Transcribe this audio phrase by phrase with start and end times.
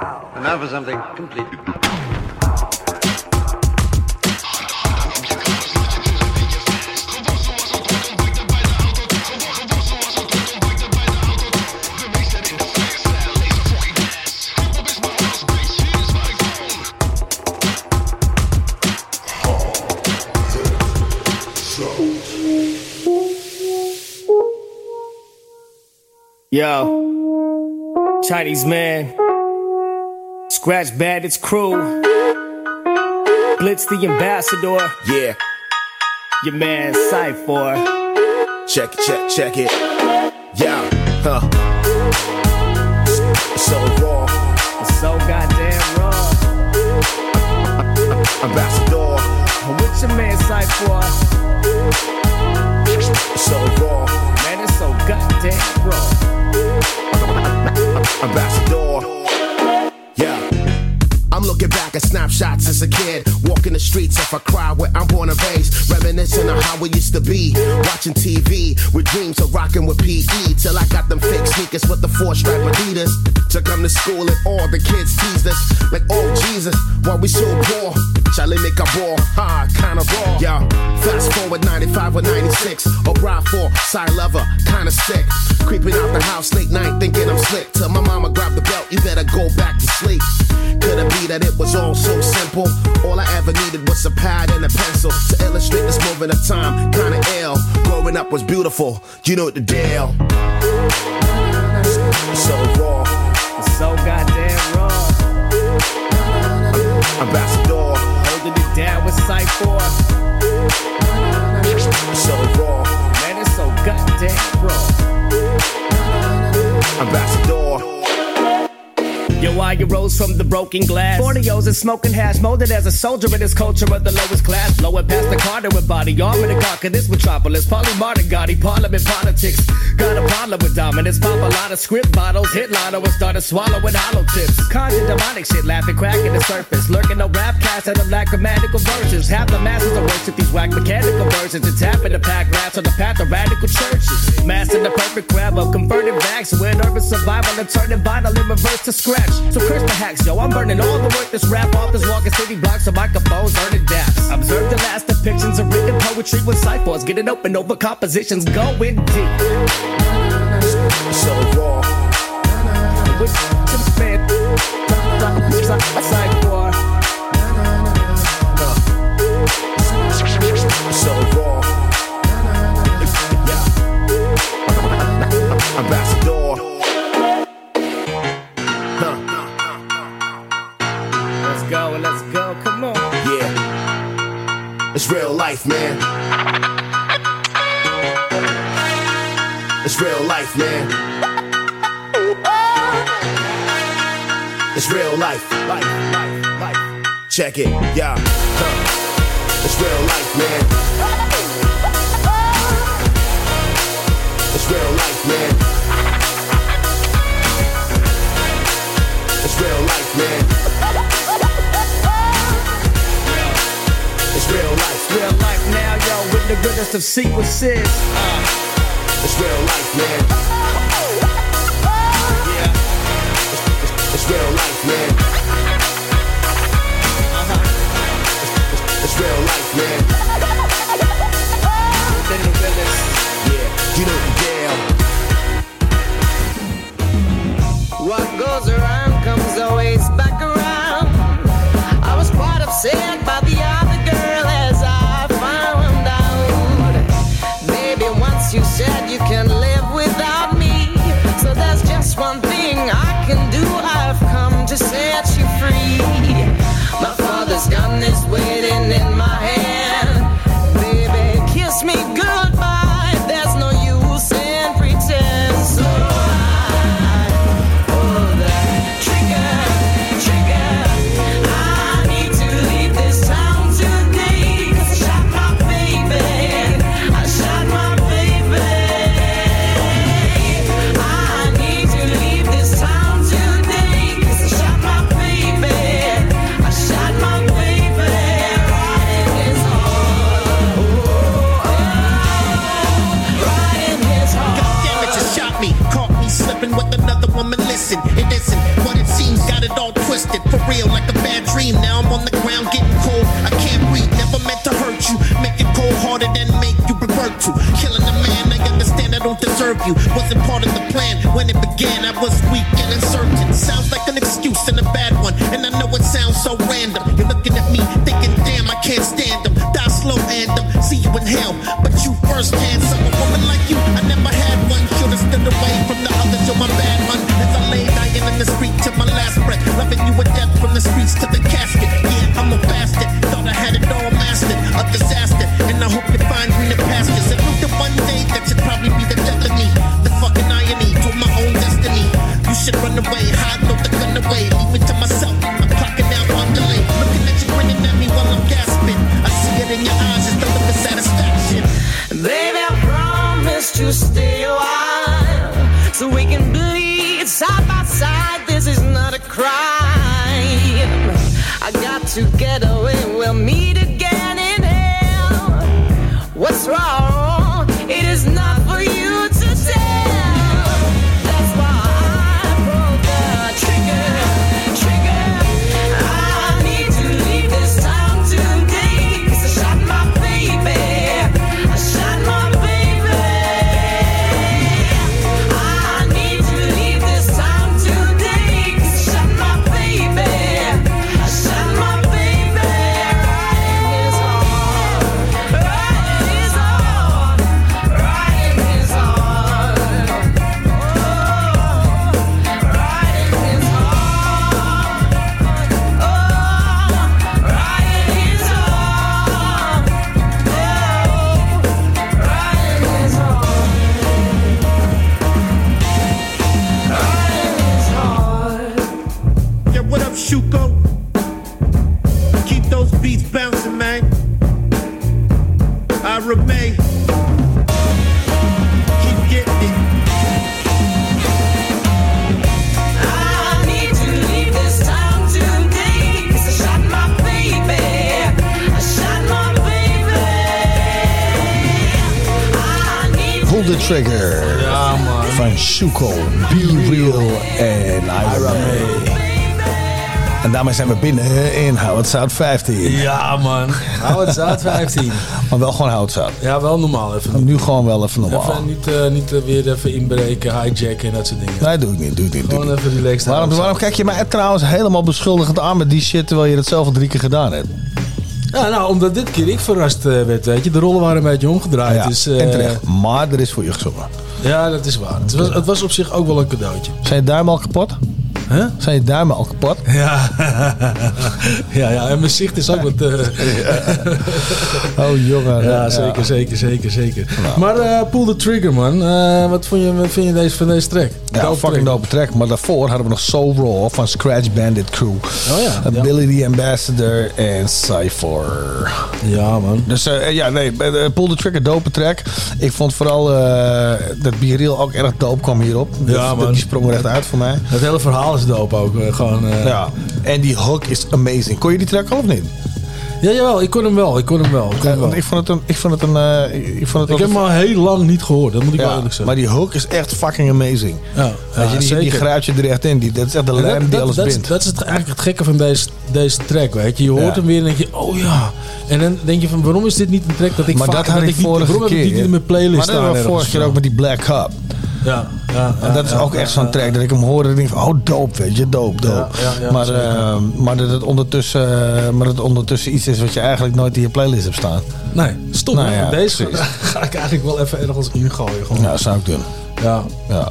[0.00, 1.58] And now for something completely.
[26.50, 29.14] Yo, Chinese man,
[30.58, 32.02] Scratch Bandits crew,
[33.60, 35.34] Blitz the ambassador, Yeah,
[36.44, 37.76] your man Cypher.
[38.66, 39.70] check it, check, check it.
[40.58, 40.82] Yeah,
[41.22, 41.40] huh.
[43.56, 44.26] So raw,
[44.80, 46.26] It's so goddamn raw.
[48.42, 49.14] ambassador.
[49.78, 51.02] With your man Cypher,
[53.38, 54.06] So raw,
[54.42, 56.04] man, it's so goddamn raw.
[58.28, 59.27] ambassador.
[61.94, 65.42] At snapshots as a kid, walking the streets if I cry where I'm born and
[65.44, 67.54] raised, reminiscing of how we used to be,
[67.88, 72.02] watching TV with dreams of rocking with PE till I got them fake sneakers with
[72.02, 73.10] the four stripe Adidas
[73.50, 75.58] to come to school and all the kids teased us
[75.90, 77.94] like, oh Jesus, why we so poor?
[78.36, 80.38] Charlie make a ball, ha, kinda raw.
[80.38, 80.68] Yeah,
[81.00, 85.24] fast forward 95 or 96, or ride for side lover, kinda sick.
[85.64, 87.72] Creeping out the house late night, thinking I'm slick.
[87.72, 90.22] Till my mama grabbed the belt, you better go back to sleep.
[90.88, 92.66] Could it be that it was all so simple?
[93.04, 96.40] All I ever needed was a pad and a pencil to illustrate this moment of
[96.46, 96.90] time.
[96.92, 97.56] Kinda ill.
[97.84, 100.14] Growing up was beautiful, you know what the deal.
[102.32, 103.04] So raw,
[103.58, 104.88] It's so goddamn raw.
[107.20, 107.92] ambassador.
[108.28, 109.78] Holding it down with Cypher,
[112.24, 112.82] So raw,
[113.20, 114.84] man, it's so goddamn raw.
[117.04, 117.97] ambassador.
[119.40, 121.20] Yo, why you rose from the broken glass?
[121.20, 124.76] 40 and smoking hash, molded as a soldier in this culture of the lowest class.
[124.78, 127.64] Blowing past the Carter with body armor to conquer this metropolis.
[127.64, 129.64] Polly Martin, Gotti, Parliament politics.
[129.94, 131.20] Got a problem with dominance.
[131.20, 134.58] Pop a lot of script bottles, hit lotto and started swallowing hollow tips.
[134.72, 136.90] Conjure demonic shit, laughing, cracking the surface.
[136.90, 139.28] Lurking no rap cast them lack grammatical versions.
[139.28, 142.82] Half the masses are worship these whack mechanical versions and tapping the pack rats on
[142.82, 144.44] the path of radical churches.
[144.44, 148.82] Mastering the perfect grab of converted vax with urban survival and turning vital in reverse
[148.82, 149.27] to scratch.
[149.52, 150.38] So curse the hacks, yo.
[150.38, 154.34] I'm burning all the work this rap authors walking city blocks of microphones, earning daps.
[154.34, 159.38] Observe the last depictions of written poetry with ciphers getting open over compositions going deep.
[161.12, 161.80] So raw,
[163.20, 164.28] With the man,
[185.10, 185.96] It's real life, man.
[189.82, 190.86] It's real life, man.
[194.76, 195.50] It's real life.
[195.66, 195.82] Life,
[196.12, 197.06] life, life.
[197.30, 198.16] Check it, yeah.
[198.18, 199.64] Huh.
[199.64, 200.64] It's real life, man.
[204.54, 205.54] It's real life, man.
[209.42, 210.67] It's real life, man.
[216.62, 217.86] The goodness of sequences.
[217.86, 220.20] Uh, it's real life, man.
[222.54, 222.72] Yeah.
[223.82, 225.10] It's, it's real life, man.
[227.40, 227.60] Uh-huh.
[228.72, 230.07] It's, it's real life, man.
[300.18, 301.74] Twisted, for real, like a bad dream.
[301.78, 303.26] Now I'm on the ground getting cold.
[303.46, 305.14] I can't breathe, never meant to hurt you.
[305.38, 308.50] Make it cold hearted and make you revert to killing a man.
[308.50, 309.94] I understand I don't deserve you.
[310.18, 312.02] Wasn't part of the plan when it began.
[312.02, 313.54] I was weak and uncertain.
[313.54, 315.34] Sounds like an excuse and a bad one.
[315.54, 317.02] And I know it sounds so random.
[317.14, 319.54] You're looking at me thinking, damn, I can't stand them.
[319.54, 321.54] Die slow and um, see you in hell.
[321.78, 324.82] But you first hand, some a woman like you, I never had one.
[324.98, 327.22] Should've stood away from the others, you're my bad one.
[327.38, 329.62] As I lay dying in the street to my last breath,
[330.78, 332.07] the streets to the casket.
[445.68, 446.12] Shuko,
[446.48, 449.12] Be Real en Ira May.
[450.44, 452.90] En daarmee zijn we binnen in Houtzout 15.
[452.90, 453.68] Ja, man.
[453.70, 455.12] Het zaad 15.
[455.50, 456.30] Maar wel gewoon Houtzout.
[456.40, 457.44] Ja, wel normaal even.
[457.44, 458.50] Nu gewoon wel even normaal.
[458.50, 461.54] Even niet, eh, niet eh, weer even inbreken, hijacken en dat soort dingen.
[461.62, 462.16] Nee, doe ik niet.
[462.16, 462.42] Doe ik niet.
[462.42, 462.78] Doe ik Gewoon niet.
[462.78, 466.50] even relaxed Waarom, waarom kijk je mij trouwens helemaal beschuldigend aan met die shit terwijl
[466.50, 467.68] je het zelf al drie keer gedaan hebt?
[468.52, 470.70] Ja, nou, omdat dit keer ik verrast eh, werd, weet je.
[470.70, 471.96] De rollen waren een beetje omgedraaid.
[471.96, 472.82] Ja, dus, en terecht.
[472.82, 474.06] Maar er is voor je gezongen.
[474.48, 475.20] Ja, dat is waar.
[475.20, 476.92] Het was, het was op zich ook wel een cadeautje.
[477.02, 477.96] Zijn je duimen al kapot?
[478.50, 478.64] Huh?
[478.78, 479.76] Zijn je duimen al kapot?
[479.86, 480.30] Ja.
[481.80, 482.92] ja, ja, en mijn zicht is ook wat...
[483.00, 483.12] eh,
[485.08, 485.62] Oh jongen.
[485.64, 487.26] ja, zeker, zeker, zeker, zeker.
[487.56, 489.02] Maar eh pull the trigger, man.
[489.02, 491.10] Eh, wat, vond je, wat vind je deze, van deze track?
[491.42, 492.34] Ja, fucking dope track.
[492.34, 495.08] Maar daarvoor hadden we nog Soul Raw van Scratch Bandit Crew.
[495.08, 496.00] Oh ja, ja.
[496.00, 498.92] Billy the Ambassador en Cypher.
[499.24, 499.82] Ja, man.
[499.86, 502.22] Dus eh, ja, nee, eh, eh, Pull the Trigger, dope track.
[502.58, 503.92] Ik vond vooral eh,
[504.22, 505.94] dat Biril ook erg dope kwam hierop.
[506.06, 506.52] Ja, Dat- man.
[506.52, 507.54] Die sprong er echt uit voor mij.
[507.62, 508.98] Het hele verhaal is dope ook.
[509.00, 509.88] eh, gewoon, eh, Ja,
[510.22, 511.58] en die hook is amazing.
[511.58, 512.44] Kon je die track al of niet?
[513.20, 514.18] Ja, jawel, ik kon hem wel.
[514.18, 514.64] Ik kon hem wel.
[514.64, 515.08] Ik, kon Ja, hem wel.
[515.08, 515.62] want ik vond het een...
[515.66, 518.22] Ik, vond het een, eh, ik, vond het Ik heb hem al heel lang niet
[518.22, 519.26] gehoord, dat moet ik wel eerlijk zeggen.
[519.26, 520.94] maar die hook is echt fucking amazing.
[521.14, 522.98] ja, Weet je, die, die gruit je er echt in.
[522.98, 524.42] Die, dat is echt de En lijm die dat, alles dat, dat, bindt.
[524.42, 527.04] is- dat is het, eigenlijk het gekke van deze, deze track, weet je.
[527.04, 528.50] Je hoort hem weer en denk je, oh ja.
[528.88, 530.96] En dan denk je van, waarom is dit niet een track dat ik maar vaak,
[530.96, 531.96] dat had dat ik niet, vorige waarom keer.
[531.96, 533.04] heb ik die niet in mijn playlist maar dat staan?
[533.04, 534.50] hadden we vorige keer ook met die Black Cup.
[535.08, 535.74] Ja, ja.
[535.80, 537.94] En dat is ook echt zo'n track dat ik hem hoorde en denk van, oh
[538.04, 538.66] dope, weet je.
[538.70, 539.28] Ja, ja,
[539.60, 540.02] ja, maar, zeker.
[540.02, 541.62] eh, maar dat het ondertussen,
[541.96, 544.56] eh, maar dat het ondertussen iets is wat je eigenlijk nooit in je playlist hebt
[544.56, 544.80] staan.
[545.12, 545.74] Nee, stop.
[545.74, 546.48] Nou ja, Deze
[546.80, 548.66] ga ik eigenlijk wel even ergens ingooien.
[548.66, 548.82] Gewoon.
[548.82, 549.42] Nou, zou ik doen.
[549.82, 550.04] Ja.
[550.28, 550.48] Ja.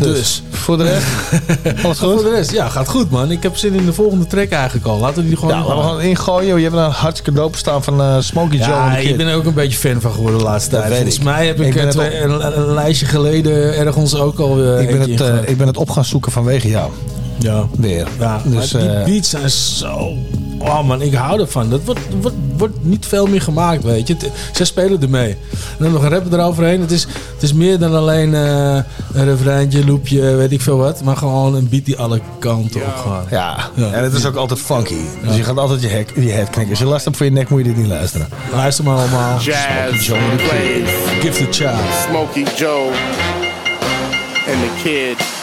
[0.00, 0.42] Dus.
[0.50, 1.06] Voor de rest,
[1.84, 2.22] alles Voor goed?
[2.22, 3.30] de rest, ja, gaat goed man.
[3.30, 4.98] Ik heb zin in de volgende track eigenlijk al.
[4.98, 5.82] Laten we die gewoon Ja, ingooien.
[5.82, 6.56] we gaan ingooien.
[6.56, 9.44] Je hebt een hartstikke dope staan van eh Smokey Joe Ja, ik ben er ook
[9.44, 10.92] een beetje fan van geworden de laatste tijd.
[10.92, 11.22] Volgens ik.
[11.22, 15.00] mij heb ik, Ik eh, een, een lijstje geleden ergens ook al uh, ik, ben
[15.10, 16.90] het, eh, ik ben het op gaan zoeken vanwege jou.
[17.38, 17.66] ja.
[17.78, 18.06] Weer.
[18.18, 20.14] Ja, dus, die eh, beats zijn zo...
[20.62, 21.70] Oh man, ik hou ervan.
[21.70, 24.16] Dat wordt, wordt, wordt niet veel meer gemaakt, weet je.
[24.52, 25.30] Zij spelen ermee.
[25.30, 25.36] En
[25.78, 26.80] dan nog een rapper eroverheen.
[26.80, 27.02] Het is,
[27.34, 28.74] het is meer dan alleen eh,
[29.12, 31.02] een refreintje, loopje, weet ik veel wat.
[31.02, 33.26] Maar gewoon een beat die alle kanten op gaat.
[33.30, 33.58] ja.
[33.74, 33.92] Ja.
[33.92, 34.94] en het is ook altijd funky.
[35.26, 36.70] Dus je gaat altijd je, hek, je head knikken.
[36.70, 38.28] Als je last hebt voor je nek, moet je dit niet luisteren.
[38.52, 39.38] Luister maar allemaal.
[39.38, 40.90] Jazz Joe the plays
[41.20, 42.08] Gifted Child.
[42.08, 42.86] Smokey Joe
[44.46, 45.39] and the kid.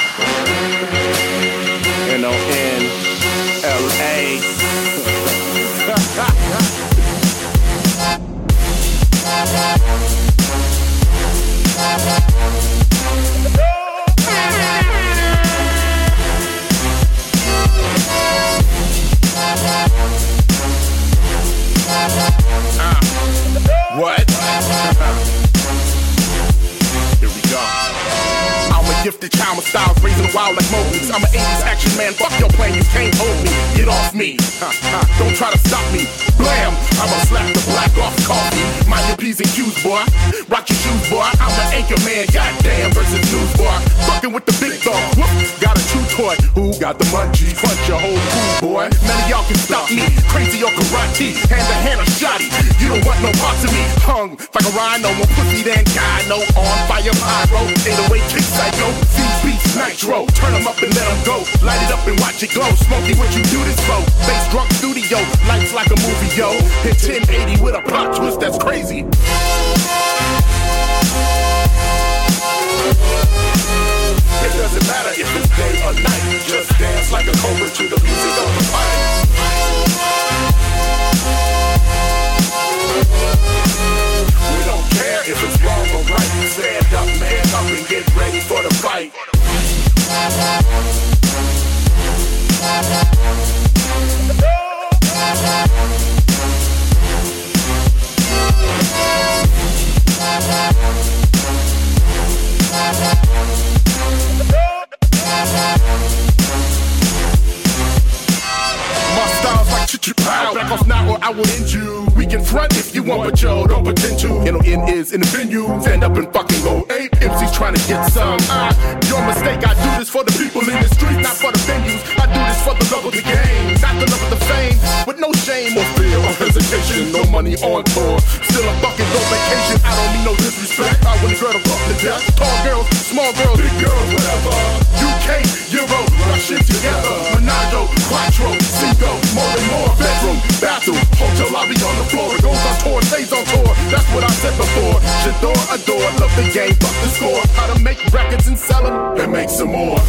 [22.79, 23.99] Uh.
[23.99, 24.25] What?
[27.19, 27.87] Here we go
[29.03, 30.67] gifted child with styles raising wild like
[31.13, 33.51] I'm 80s action man, fuck your plan, you can't hold me.
[33.75, 34.35] Get off me,
[35.17, 36.26] don't try to stop me.
[36.37, 38.63] Blam, I'ma slap the black off coffee.
[38.89, 40.01] Mind your P's and Q's, boy.
[40.47, 41.27] Rock your shoes, boy.
[41.41, 43.77] I'm the anchor man, goddamn, versus news, boy.
[44.07, 45.31] Fucking with the big dog, whoop.
[45.59, 47.57] Got a true toy, who got the munchies?
[47.57, 48.85] Punch your whole crew, boy.
[49.03, 50.05] None of y'all can stop me.
[50.29, 52.47] Crazy or karate, hand to hand or shotty.
[52.79, 53.83] You don't want no parts of me.
[54.05, 57.61] Hung like a rhino, more pussy than guy no On fire pyro,
[58.07, 58.87] away kick psycho.
[59.43, 61.37] Beats nitro, turn them up and let them go.
[61.63, 62.67] Light it up and watch it glow.
[62.75, 63.99] Smokey, what you do this for?
[64.27, 66.51] Bass drunk studio, lights like a movie, yo.
[66.81, 68.99] Hit 1080 with a plot twist that's crazy.
[68.99, 69.11] It
[74.57, 76.41] doesn't matter if it's day or night.
[76.47, 78.97] Just dance like a cobra to the music of the fight.
[84.57, 86.31] We don't care if it's wrong or right.
[86.49, 89.13] Stand up, man up, and get ready for the fight.
[110.53, 112.07] Back off now or I will end you.
[112.15, 114.27] We can front if you want, but yo, don't pretend to.
[114.41, 115.65] N-O-N is in the venue.
[115.81, 116.85] Stand up and fucking go.
[116.91, 118.37] Eight MCs trying to get some.
[118.49, 118.73] Ah,
[119.07, 119.65] your mistake.
[119.65, 122.16] I do this for the people in the streets, not for the venues.
[122.67, 124.75] For the love of the game, not the love of the fame.
[125.07, 127.15] With no shame or fear or hesitation.
[127.15, 128.19] No money on tour.
[128.43, 129.79] Still a fucking no vacation.
[129.87, 130.99] I don't mean no disrespect.
[131.07, 132.27] I want a girl to death.
[132.35, 134.51] Tall girls, small girls, big girls, whatever.
[134.99, 135.47] UK,
[135.79, 137.15] Euro, Russian together.
[137.39, 139.91] Monado, Quattro, Cinco, more and more.
[139.95, 142.35] Bedroom, bathroom, hotel lobby on the floor.
[142.35, 143.71] It goes on tour, stays on tour.
[143.95, 144.99] That's what I said before.
[145.23, 147.39] J'adore, adore, love the game, fuck the score.
[147.55, 150.03] How to make records and sell them, and make some more.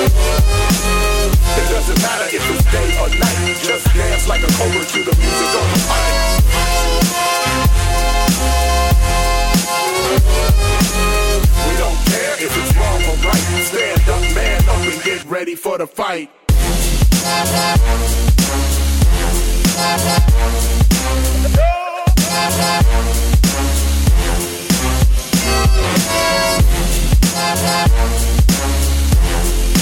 [0.00, 3.56] It doesn't matter if it's day or night.
[3.62, 6.12] Just dance like a cobra to the music on the mic.
[11.66, 13.44] We don't care if it's wrong or right.
[13.64, 16.30] Stand up, man up, and get ready for the fight.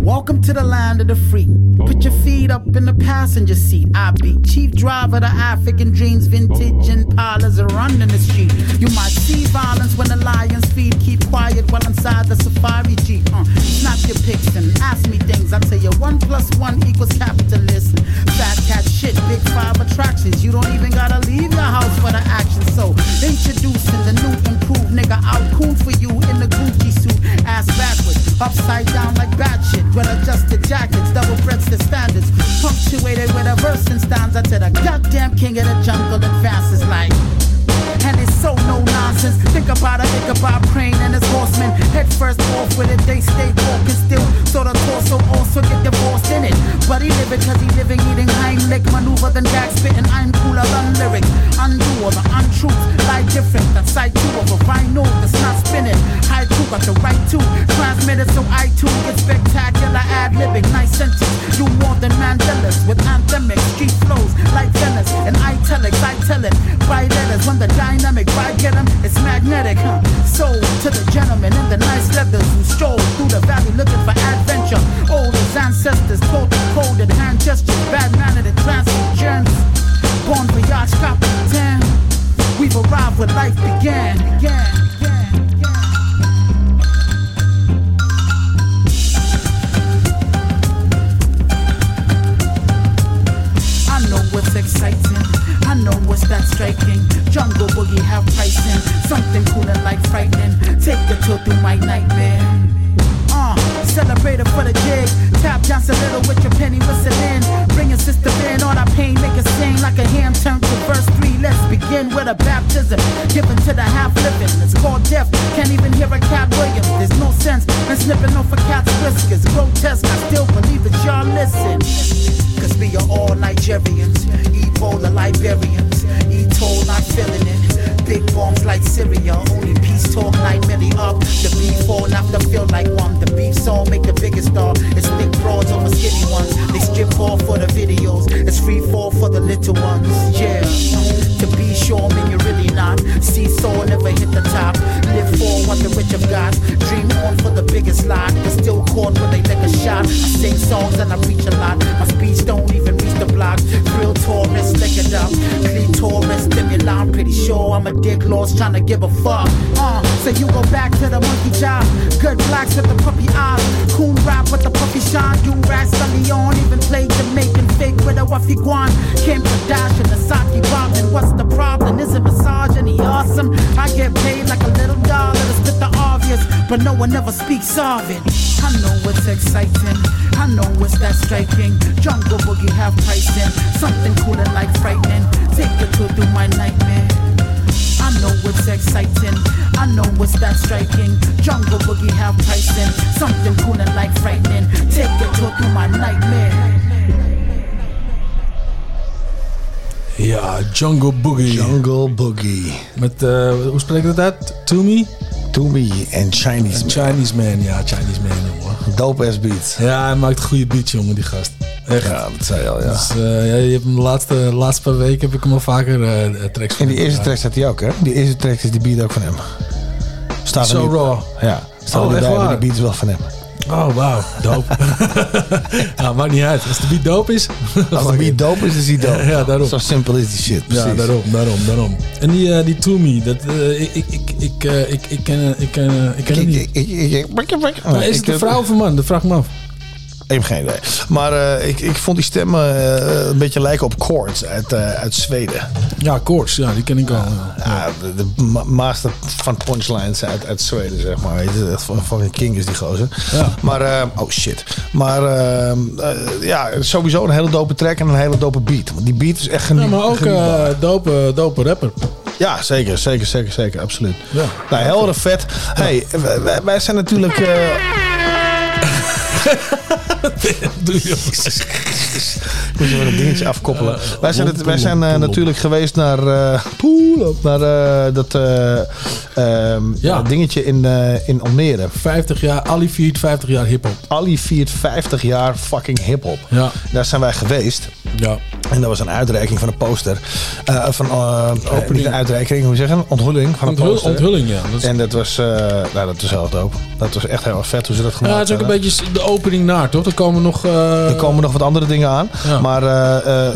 [0.00, 1.46] Welcome to the land of the free.
[1.76, 3.86] Put your feet up in the passenger seat.
[3.94, 6.26] I be chief driver the African dreams.
[6.26, 8.50] Vintage Impalas are running the street.
[8.80, 10.98] You might see violence when the lions feed.
[11.00, 13.28] Keep quiet while inside the safari jeep.
[13.34, 15.52] Uh, snap your pics and ask me things.
[15.52, 18.02] I tell you one plus one equals capitalism.
[18.40, 20.42] Fat cat shit, big five attractions.
[20.42, 22.64] You don't even gotta leave your house for the action.
[22.72, 27.09] So introducing the new improved nigga out cool for you in the Gucci suit.
[27.46, 29.84] Ass backwards, upside down like bad shit.
[29.94, 32.30] Well adjusted jackets, double breasted standards.
[32.62, 36.86] Punctuated with a verse and stanza to the goddamn king of the jungle and fastest
[36.88, 37.12] like.
[38.04, 39.36] And it's so no nonsense.
[39.52, 41.70] Think about a Ichabod Crane and his horsemen.
[41.92, 44.26] Head first off with it, they stay walking still.
[44.48, 46.56] So the torso also get divorced in it.
[46.88, 48.84] But he live cause he living, eating Heimlich.
[48.92, 51.28] Maneuver than Jack spitting, I'm cooler than lyrics.
[51.60, 53.68] Undo all the untruths, lie different.
[53.76, 56.00] That side two of a rhino that's not spinning.
[56.24, 57.20] High two got the right
[57.76, 60.66] transmit it so I too get spectacular ad libbing.
[60.72, 61.22] Nice sentence,
[61.58, 66.00] You more than Mandela's with anthemic street flows like Venice and italics.
[66.02, 66.54] I tell it
[66.88, 69.78] by letters when the dynamic vibe get 'em, it's magnetic.
[69.78, 70.00] Huh?
[70.24, 70.46] So
[70.82, 74.82] to the gentlemen in the nice leathers who stroll through the valley looking for adventure.
[75.10, 79.48] Old as ancestors taught the coded hand gestures, bad mannered and transient
[80.26, 81.80] Born for yacht Capitan.
[82.58, 84.16] We've arrived where life began.
[84.18, 84.80] began.
[93.88, 95.39] I exciting.
[95.70, 96.98] I know what's that striking.
[97.30, 98.80] Jungle boogie have pricing.
[99.06, 100.58] Something cooler like frightening.
[100.80, 102.69] Take the tour through my nightmare.
[104.00, 105.04] Celebrate it for the jig.
[105.44, 107.44] Tap dance a little with your penny whistling.
[107.76, 110.76] Bring your sister in, all that pain, make it sing like a hand turned to
[110.88, 111.36] verse three.
[111.36, 112.96] Let's begin with a baptism
[113.28, 114.48] given to the half living.
[114.64, 115.28] It's called death.
[115.52, 116.88] Can't even hear a cat Williams.
[116.96, 119.44] There's no sense in snipping off a cat's whiskers.
[119.52, 121.84] Grotesque, I still believe that y'all listen.
[122.56, 127.79] Cause we are all Nigerians, Ebola Liberians, E-toll not feeling it.
[128.10, 131.20] Big bombs like Syria, only peace talk, nine million up.
[131.20, 133.20] The beef all off to feel like one.
[133.20, 134.74] The beef all make the biggest star.
[134.98, 136.50] It's thick broads over skinny ones.
[136.74, 138.26] They strip off for the videos.
[138.32, 140.10] It's free fall for the little ones.
[140.34, 140.58] Yeah.
[141.38, 142.98] To be sure, I man, you're really not.
[143.22, 144.74] Seesaw never hit the top.
[145.14, 146.50] Live for what the rich have got.
[146.90, 148.34] Dream on for the biggest lot.
[148.42, 150.02] But still caught when they take a shot.
[150.02, 151.78] I sing songs and I preach a lot.
[151.78, 153.60] My speech don't even the block.
[154.00, 155.30] Real tourists, lick it up.
[155.60, 157.12] Clitoris, stimulant.
[157.12, 159.48] Pretty sure I'm a dick lost trying to give a fuck.
[159.76, 161.84] Uh, so you go back to the monkey job.
[162.20, 163.62] Good blacks with the puppy eyes.
[163.92, 165.38] Coon rap with the puppy shine.
[165.44, 165.88] You rat
[166.32, 166.56] on.
[166.64, 168.88] Even play Jamaican fake with a waffy guan.
[169.24, 171.12] Kim Kardashian, the Saki Robin.
[171.12, 171.98] What's the problem?
[171.98, 173.52] Is it misogyny awesome?
[173.78, 177.32] I get paid like a little dollar to spit the obvious, but no one ever
[177.32, 178.22] speaks of it.
[178.64, 179.98] I know it's exciting.
[180.40, 181.76] I know it's that striking.
[182.00, 183.50] Jungle boogie half pricing.
[183.82, 185.24] Something cool and like frightening.
[185.58, 187.08] Take a tour through my nightmare.
[188.06, 189.36] I know it's exciting.
[189.82, 191.18] I know it's that striking.
[191.42, 192.90] Jungle boogie half pricing.
[193.18, 194.66] Something cool and like frightening.
[194.94, 196.54] Take a tour through my nightmare.
[200.16, 201.54] Ja, Jungle Boogie.
[201.54, 202.72] Jungle Boogie.
[202.98, 204.54] Met, eh, hoe spreek ik dat uit?
[204.64, 205.06] To Me?
[205.50, 206.90] To Me en Chinese Man.
[206.90, 208.76] Chinese Man, ja, Chinese Man, jongen.
[208.96, 209.76] Dope ass beats.
[209.78, 211.50] Ja, hij maakt goede beats, jongen, die gast.
[211.86, 212.06] Echt.
[212.06, 212.92] Ja, dat zei je al, ja.
[212.92, 213.16] Dus, eh,
[213.48, 216.44] ja, je hebt hem de laatste, laatste paar weken heb ik hem al vaker eh,
[216.44, 217.88] tracks van En die eerste track staat hij ook, hè?
[218.02, 219.34] Die eerste track is die beat ook van hem.
[220.42, 221.18] Staat So raw.
[221.40, 222.48] Ja, staat Oh, echt waar?
[222.48, 223.18] die beat is wel van hem.
[223.70, 224.20] Oh, wauw.
[224.42, 224.76] Dope.
[225.96, 226.62] nou, maakt niet uit.
[226.68, 227.46] Als de beat dope is...
[227.90, 229.22] Als de beat dope is, is die dope.
[229.26, 229.68] Ja, daarom.
[229.68, 230.84] Zo simpel is die shit, precies.
[230.84, 231.96] Ja, daarom, daarom, daarom.
[232.20, 235.54] En die, eh die To Me, dat, eh, ik, ik, ik, ik, ik, ik ken,
[235.58, 236.56] ik ken, ik ken niet.
[236.56, 238.96] ik- ik- ik- ik- Maar is het een vrouw of een man?
[238.96, 239.46] Dat vraag ik me af.
[240.30, 240.78] Ik heb geen idee.
[241.08, 244.92] Maar eh, ik, ik vond die stemmen eh, een beetje lijken op Chords uit, eh,
[244.94, 245.68] uit Zweden.
[245.98, 247.18] Ja, Koorts, ja, die ken ik wel.
[247.18, 247.54] ja.
[247.64, 251.34] Ja, de, de ma- master van punchlines uit, uit Zweden, zeg maar.
[251.36, 253.08] Weet je, van, king is die gozer.
[253.32, 253.54] Ja.
[253.60, 254.64] Maar, eh, oh shit.
[254.92, 255.22] Maar
[256.40, 258.90] ja, sowieso een hele dope track en een hele dope beat.
[258.94, 259.90] Want die beat is echt Ja, geniet.
[259.90, 261.90] maar ook eh dope, dope rapper.
[262.38, 264.14] Ja, zeker, zeker, zeker, zeker, absoluut.
[264.30, 264.44] Ja.
[264.70, 265.44] Nou, heel erg vet.
[265.74, 267.38] Hey, wij- wij, wij zijn natuurlijk...
[270.44, 271.10] eh, Doe je
[272.72, 273.98] Ik moet je wel een dingetje afkoppelen.
[274.20, 275.26] wij zijn, het, wij zijn eh, pull-up.
[275.28, 277.60] natuurlijk geweest naar, eh pull-up, naar
[278.06, 278.78] eh, dat eh,
[279.74, 280.22] ehm, Ja.
[280.22, 281.88] dingetje in, eh, in Almere.
[282.00, 283.92] 50 jaar, Ali viert 50 jaar hiphop.
[284.08, 286.38] Ali viert 50 jaar fucking hip-hop.
[286.48, 286.70] Ja.
[286.92, 287.88] Daar zijn wij geweest.
[288.16, 288.36] Ja.
[288.70, 290.18] En dat was een uitreiking van een poster.
[290.64, 291.50] Eh, van, eh,
[291.82, 292.94] eh, niet een uitreiking, hoe zeg je?
[292.94, 294.10] Een onthulling van een poster.
[294.10, 294.60] onthulling, ja.
[294.70, 295.46] Dat is, En dat was, eh,
[295.94, 296.76] nou, dat was heel dope.
[296.98, 298.66] Dat was echt heel erg vet hoe ze dat gemaakt ja, het is ook een
[298.70, 298.90] hebben.
[298.90, 300.06] beetje de opening naar, toch?
[300.06, 300.64] Er komen nog...
[300.64, 302.30] Er komen nog wat andere dingen aan.
[302.46, 302.60] Ja.
[302.60, 302.82] Maar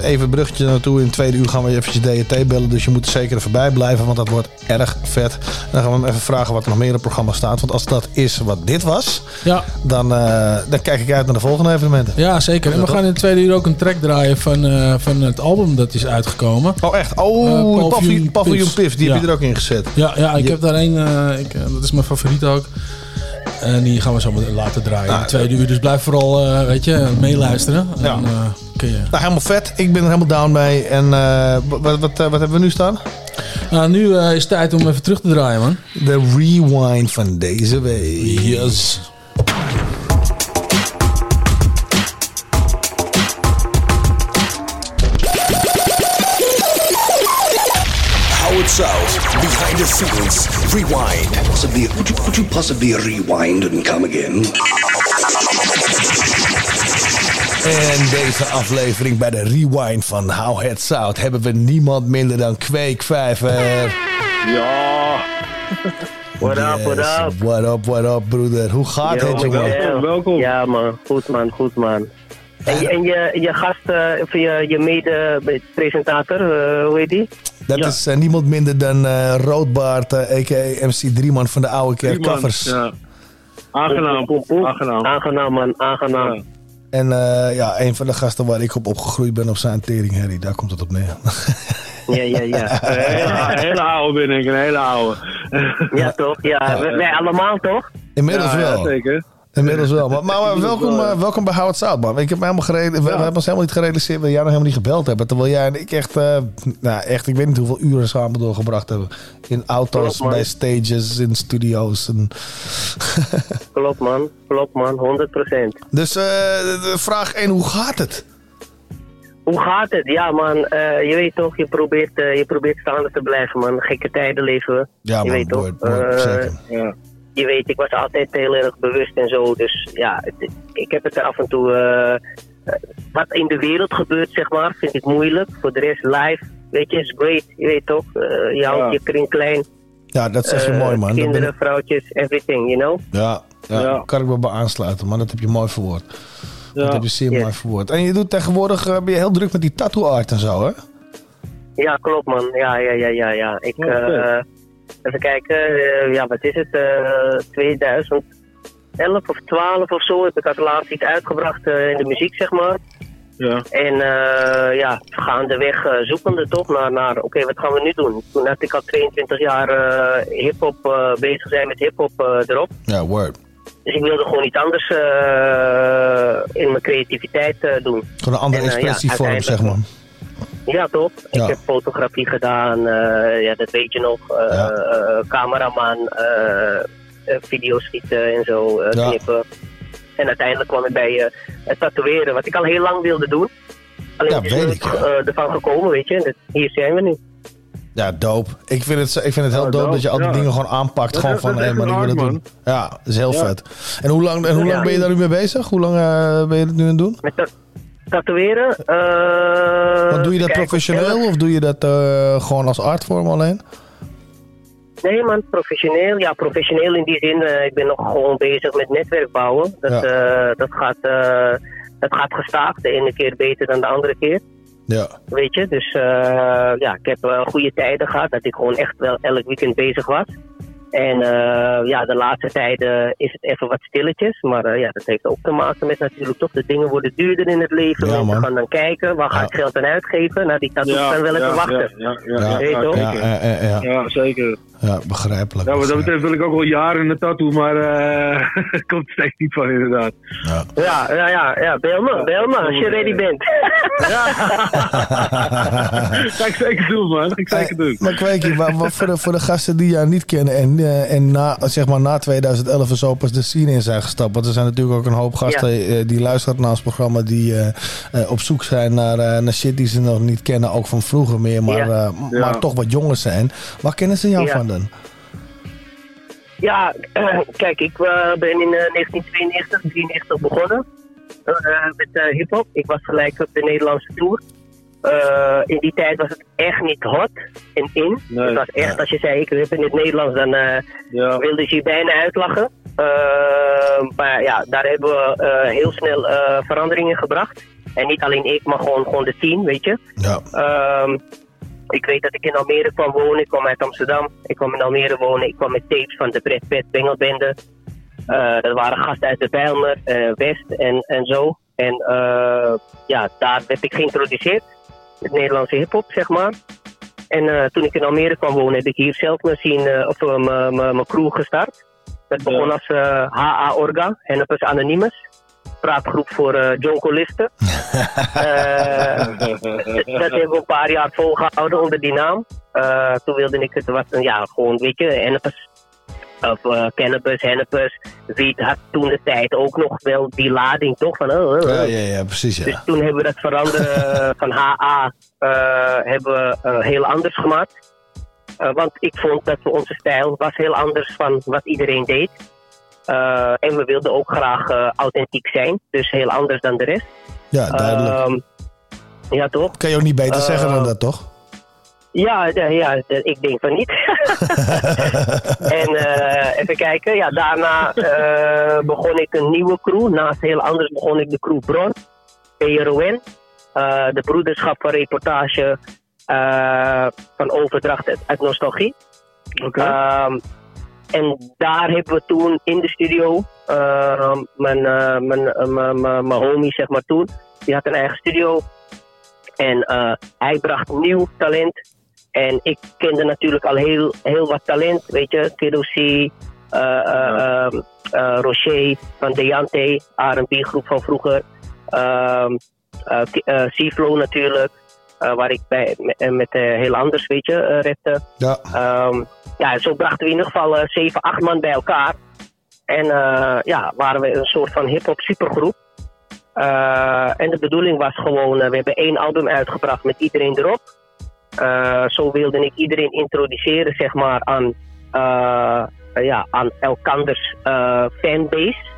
[0.01, 0.99] even een bruggetje naartoe.
[0.99, 2.69] In het tweede uur gaan we eventjes DET bellen.
[2.69, 4.05] Dus je moet er zeker even bij blijven.
[4.05, 5.33] Want dat wordt erg vet.
[5.33, 5.39] En
[5.71, 7.61] dan gaan we hem even vragen wat er nog meer in het programma staat.
[7.61, 9.23] Want als dat is wat dit was.
[9.45, 10.09] Ja, Dan,
[10.69, 12.13] dan kijk ik uit naar de volgende evenementen.
[12.17, 12.73] ja, zeker.
[12.73, 15.41] En we gaan in het tweede uur ook een track draaien van, eh, van het
[15.41, 16.75] album dat is uitgekomen.
[16.81, 17.21] Oh echt?
[17.21, 17.99] Oh,
[18.43, 18.73] Piffs.
[18.73, 18.97] Piffs.
[18.97, 19.13] Die Ja.
[19.13, 19.87] heb je er ook in gezet.
[19.95, 22.67] Ja, ja ik heb daar één, eh, ik, dat is mijn favoriet ook.
[23.61, 25.67] En die gaan we zo laten draaien Nou, tweede uur.
[25.67, 27.89] Dus blijf vooral, weet je, meeluisteren.
[28.03, 28.15] Ja.
[28.15, 28.25] En,
[28.77, 28.95] kun je...
[28.95, 29.73] Nou, helemaal vet.
[29.77, 30.85] Ik ben er helemaal down mee.
[30.85, 31.11] En
[31.69, 32.99] wat, wat, wat, hebben we nu staan?
[33.71, 35.77] Nou, nu is het tijd om even terug te draaien, man.
[35.93, 38.41] De rewind van deze week.
[38.41, 39.01] Yes.
[49.83, 51.29] Scenes, rewind.
[51.49, 54.45] Possibly, could you, could you possibly rewind and come again?
[57.65, 62.57] En deze aflevering bij de rewind van How Head South hebben we niemand minder dan
[62.57, 63.53] Kweekvijver.
[64.47, 65.17] Ja.
[66.39, 67.33] What up, what up?
[67.39, 68.71] What up, what up, broeder?
[68.71, 69.63] Hoe gaat Yo, het, jongen?
[69.63, 70.35] welkom, welkom.
[70.37, 70.99] Ja, man.
[71.07, 71.51] Goed, man.
[71.51, 72.07] Goed, man.
[72.65, 77.29] En, je- en je, je gast, eh, of je, je mede-presentator, eh, hoe heet die?
[77.67, 77.87] Dat Ja.
[77.87, 80.87] is eh, niemand minder dan eh Roodbaard, eh, a.k.a.
[80.87, 82.63] MC Drieman van de Oude Kerk Kaffers.
[82.65, 82.93] Ja.
[83.71, 84.27] Aangenaam.
[84.67, 85.07] Aangenaam.
[85.07, 85.75] Aangenaam, man.
[85.77, 86.45] Aangenaam.
[86.91, 90.19] En eh, ja, een van de gasten waar ik op opgegroeid ben op zijn tering,
[90.21, 90.39] Harry.
[90.39, 91.17] Daar komt het op neer.
[92.07, 92.83] Ja, ja, ja.
[93.53, 95.17] Een hele oude ben ik, een hele oude.
[95.95, 96.43] Ja, toch?
[96.43, 97.91] Ja, wij, wij allemaal, toch?
[98.15, 98.85] Inmiddels Ja, ja, wel.
[98.85, 99.25] zeker.
[99.55, 100.09] Inmiddels wel.
[100.09, 102.19] Maar, maar, maar Inmiddels welkom, wel, eh, welkom bij Howard South, man.
[102.19, 104.67] Ik heb helemaal gereden, we, we hebben ons helemaal niet gerealiseerd dat jij nog helemaal
[104.67, 105.29] niet gebeld hebt.
[105.29, 106.39] Terwijl jij en ik echt, eh,
[106.81, 109.09] nou echt, ik weet niet hoeveel uren samen doorgebracht hebben.
[109.49, 112.09] In auto's, Klopt, bij stages, in studio's.
[112.09, 112.29] En...
[113.73, 114.29] Klopt, man.
[114.49, 115.19] Klopt, man.
[115.75, 115.87] 100%.
[115.91, 118.25] dus de vraag 1, hoe gaat het?
[119.45, 120.07] Hoe gaat het?
[120.07, 120.57] Ja, man.
[120.57, 123.81] je weet toch, je probeert, je probeert staande te blijven, man.
[123.81, 124.87] Gekke tijden leven we.
[125.01, 125.73] Ja, je man, weet toch?
[126.21, 126.53] zeker.
[126.69, 126.95] Ja.
[127.35, 129.55] Je weet, ik was altijd heel erg bewust en zo.
[129.55, 131.73] Dus ja, het- ik heb het er af en toe.
[131.73, 132.21] eh, eh,
[133.13, 135.49] wat in de wereld gebeurt, zeg maar, vind ik moeilijk.
[135.61, 137.45] Voor de rest live, weet je, is great.
[137.57, 138.05] Je weet toch?
[138.15, 138.91] eh, je houdt Ja.
[138.91, 139.65] je kring klein.
[140.07, 141.15] Ja, dat zeg je mooi, man.
[141.15, 142.99] Kinderen, ik- vrouwtjes, everything, you know?
[143.11, 144.03] Ja, Ja, Ja.
[144.07, 146.05] kan ik me bij aansluiten, maar dat heb je mooi verwoord.
[146.75, 147.41] Dat heb je zeer Yes.
[147.43, 147.91] mooi verwoord.
[147.91, 150.71] En je doet tegenwoordig, ben je heel druk met die tattoo art en zo, hè?
[151.75, 152.51] Ja, klopt man.
[152.53, 153.31] Ja, ja, ja, ja.
[153.31, 153.57] ja.
[153.61, 154.39] Ik, eh,
[155.07, 155.57] even kijken.
[155.57, 156.69] eh, ja, wat is het?
[156.71, 162.05] Eh 2011 of 12 of zo heb ik als laatst iets uitgebracht eh, in de
[162.05, 162.77] muziek, zeg maar.
[163.37, 163.63] Ja.
[163.71, 168.23] En eh, ja, gaandeweg eh, zoekende toch naar, naar oké, wat gaan we nu doen?
[168.33, 172.69] Toen had ik al 22 jaar eh hip-hop eh, bezig zijn met hip-hop eh, erop.
[172.85, 173.39] Ja, word.
[173.85, 178.03] Dus ik wilde gewoon iets anders eh, in mijn creativiteit eh, doen.
[178.17, 179.77] Gewoon een andere eh, ja, expressievorm, zeg maar.
[180.67, 181.11] Ja, toch?
[181.31, 181.43] Ja.
[181.43, 184.19] Ik heb fotografie gedaan, eh, ja, dat weet je nog.
[184.31, 184.71] eh, Ja.
[184.71, 185.99] eh, cameraman,
[187.41, 189.09] video's schieten en zo, Ja.
[189.09, 189.43] knippen.
[190.17, 191.31] En uiteindelijk kwam ik bij eh,
[191.65, 193.49] het tatoeëren, wat ik al heel lang wilde doen.
[194.17, 196.15] Alleen Ja, weet ik, eh, ervan gekomen, weet je.
[196.25, 197.17] En hier zijn we nu.
[197.95, 198.51] Ja, dope.
[198.67, 200.33] Ik vind het, ik vind het heel Ja, dope dope, dat je al die ja.
[200.33, 201.13] dingen gewoon aanpakt.
[201.13, 202.43] Dat gewoon is- van, hé man, ik wil het doen.
[202.65, 203.39] Ja, dat is heel Ja.
[203.47, 203.63] vet.
[204.03, 204.83] En hoe lang, en hoe lang Ja.
[204.83, 205.69] ben je daar nu mee bezig?
[205.69, 205.95] Hoe lang
[206.49, 207.19] ben je het nu aan het doen?
[207.21, 207.53] Met
[208.09, 208.77] tatoeëren.
[208.85, 213.27] eh, Want doe je dat kijk, professioneel of doe je dat eh, gewoon als artvorm
[213.27, 213.61] alleen?
[215.03, 216.19] Nee man, professioneel.
[216.19, 217.43] Ja, professioneel in die zin.
[217.43, 219.75] eh, ik ben nog gewoon bezig met netwerk bouwen.
[219.81, 220.03] Dat, Ja.
[220.03, 221.67] eh, dat, gaat, eh,
[221.99, 222.75] dat gaat gestaag.
[222.77, 224.41] De ene keer beter dan de andere keer.
[224.87, 225.07] Ja.
[225.27, 226.03] Weet je, dus eh,
[226.79, 230.07] ja, ik heb eh, goede tijden gehad dat ik gewoon echt wel elk weekend bezig
[230.07, 230.25] was.
[230.95, 234.41] En eh, ja, de laatste tijden is het even wat stilletjes.
[234.41, 237.47] Maar eh, ja, dat heeft ook te maken met natuurlijk toch de dingen worden duurder
[237.49, 238.09] in het leven.
[238.09, 239.45] Ja, Mensen gaan dan kijken, waar ga Ja.
[239.45, 240.47] ik geld aan uitgeven?
[240.47, 241.93] Nou, die tattoos Ja, gaan wel even ja, wachten.
[241.97, 243.79] Ja, ja?
[243.81, 244.57] Ja, zeker.
[244.85, 244.95] Ja, ja, ja.
[244.95, 245.01] Ja.
[245.01, 245.69] Ja, begrijpelijk.
[245.69, 249.07] Ja, wat dat betreft wil ik ook al jaren een tattoo, maar eh het komt
[249.07, 250.13] er steeds niet van inderdaad.
[250.45, 250.65] Ja.
[250.75, 251.79] Ja, ja, ja, ja.
[251.79, 253.43] bel me, bel me als je ready bent.
[256.39, 257.29] Ga ik zeker doen, man.
[257.31, 257.97] Ga ik zeker doen.
[257.99, 261.13] Maar Kweekie, wa- wa- voor, de, voor de gasten die jou niet kennen en, eh,
[261.13, 264.35] en na, zeg maar na 2011 en zo pas de scene in zijn gestapt.
[264.35, 267.55] Want er zijn natuurlijk ook een hoop gasten eh, die luisteren naar ons programma die
[267.59, 267.67] eh,
[268.13, 271.03] eh, op zoek zijn naar, eh, naar shit die ze nog niet kennen, ook van
[271.03, 271.85] vroeger meer, maar, Ja.
[271.85, 272.39] eh, Ja.
[272.41, 273.51] maar toch wat jonger zijn.
[273.81, 274.57] Waar kennen ze jou Ja.
[274.57, 274.89] van dan?
[276.57, 276.95] Ja,
[277.57, 280.87] kijk, ik eh, ben in eh, 1992, 93 begonnen
[281.45, 282.67] eh, met eh, hip-hop.
[282.73, 284.41] Ik was gelijk op de Nederlandse tour.
[285.03, 287.31] Eh, in die tijd was het echt niet hot
[287.75, 288.19] en in.
[288.29, 288.47] Nee.
[288.47, 290.79] het was echt, als je zei ik rap in het Nederlands, dan eh,
[291.11, 291.39] Ja.
[291.39, 292.71] wilden ze je bijna uitlachen.
[292.97, 297.65] Eh, maar ja, daar hebben we eh, heel snel eh, veranderingen gebracht.
[297.95, 299.99] En niet alleen ik, maar gewoon, gewoon de team, weet je.
[300.15, 300.41] Ja.
[301.95, 303.41] Ik weet dat ik in Almere kwam wonen.
[303.41, 304.29] Ik kwam uit Amsterdam.
[304.43, 305.49] Ik kwam in Almere wonen.
[305.49, 307.55] Ik kwam met tapes van de Brad Pitt Bengelbende.
[308.27, 311.59] Eh dat waren gasten uit de Bijlmer, eh, West en, en zo.
[311.77, 312.75] En eh,
[313.07, 314.63] ja, daar werd ik geïntroduceerd.
[315.21, 316.55] Het Nederlandse hip-hop, zeg maar.
[317.29, 320.23] En eh, toen ik in Almere kwam wonen, heb ik hier zelf mijn eh, of
[320.23, 321.85] eh, mijn- crew gestart.
[322.29, 325.27] Dat begon als eh, HA Orga, Hennepers Anonymous.
[325.89, 327.51] Praatgroep voor eh John Colisten.
[328.35, 329.17] Eh,
[330.05, 332.45] dat hebben we een paar jaar volgehouden onder die naam.
[332.73, 335.69] Eh, toen wilde ik het wat, ja, gewoon, weet je, hennepers.
[336.41, 337.99] Of eh cannabis, hennepers.
[338.27, 341.17] Wiet had toen de tijd ook nog wel die lading, toch?
[341.17, 341.63] Van, oh, oh, oh.
[341.63, 342.57] Ja, ja, ja, precies.
[342.57, 342.83] Dus Ja.
[342.85, 345.51] toen hebben we dat veranderen eh, van HA eh,
[346.03, 347.93] hebben we eh, heel anders gemaakt.
[348.59, 352.31] Eh, want ik vond dat onze stijl was heel anders van wat iedereen deed.
[353.05, 355.81] Eh, en we wilden ook graag eh, authentiek zijn.
[355.91, 357.07] Dus heel anders dan de rest.
[357.49, 358.15] ja, duidelijk.
[358.15, 358.39] Ehm,
[359.31, 359.77] ja, toch?
[359.77, 361.33] kan je ook niet beter eh, zeggen dan dat, toch?
[362.13, 363.89] Ja, ja, ja, ik denk van niet.
[365.81, 370.09] en eh, even kijken, ja, daarna eh, begon ik een nieuwe crew.
[370.09, 371.93] Naast heel anders begon ik de crew Bron,
[372.59, 373.21] PRON.
[373.73, 375.79] eh, de broederschap van reportage
[376.27, 378.95] eh, van overdracht uit, uit nostalgie.
[379.65, 379.83] Oké.
[379.83, 380.39] Ehm,
[381.15, 386.27] en daar hebben we toen in de studio, ehm, mijn, eh, mijn, eh, mijn, mijn,
[386.27, 387.29] mijn homie zeg maar toen,
[387.65, 388.61] die had een eigen studio.
[389.57, 391.93] En eh, hij bracht nieuw talent.
[392.31, 395.53] En ik kende natuurlijk al heel, heel wat talent, weet je.
[395.57, 396.31] Kiddo C, eh,
[396.71, 401.43] eh, ehm, eh, Rocher van Deante, R&B groep van vroeger.
[401.89, 402.57] Ehm
[403.05, 404.73] eh, Ki- eh, C-Flow natuurlijk,
[405.19, 408.21] eh, waar ik bij, met, eh, met eh, heel anders, weet je, eh, rapte.
[408.37, 408.59] Ja.
[408.73, 409.25] Ehm,
[409.59, 412.15] ja, zo brachten we in ieder geval eh, zeven, acht man bij elkaar.
[412.85, 415.75] En eh, ja, waren we een soort van hip-hop supergroep.
[416.55, 420.81] Eh, en de bedoeling was gewoon, we hebben één album uitgebracht met iedereen erop.
[422.07, 424.75] Zo wilde ik iedereen introduceren, zeg maar, aan,
[426.15, 427.55] ja, aan elkanders
[428.21, 428.94] fanbase.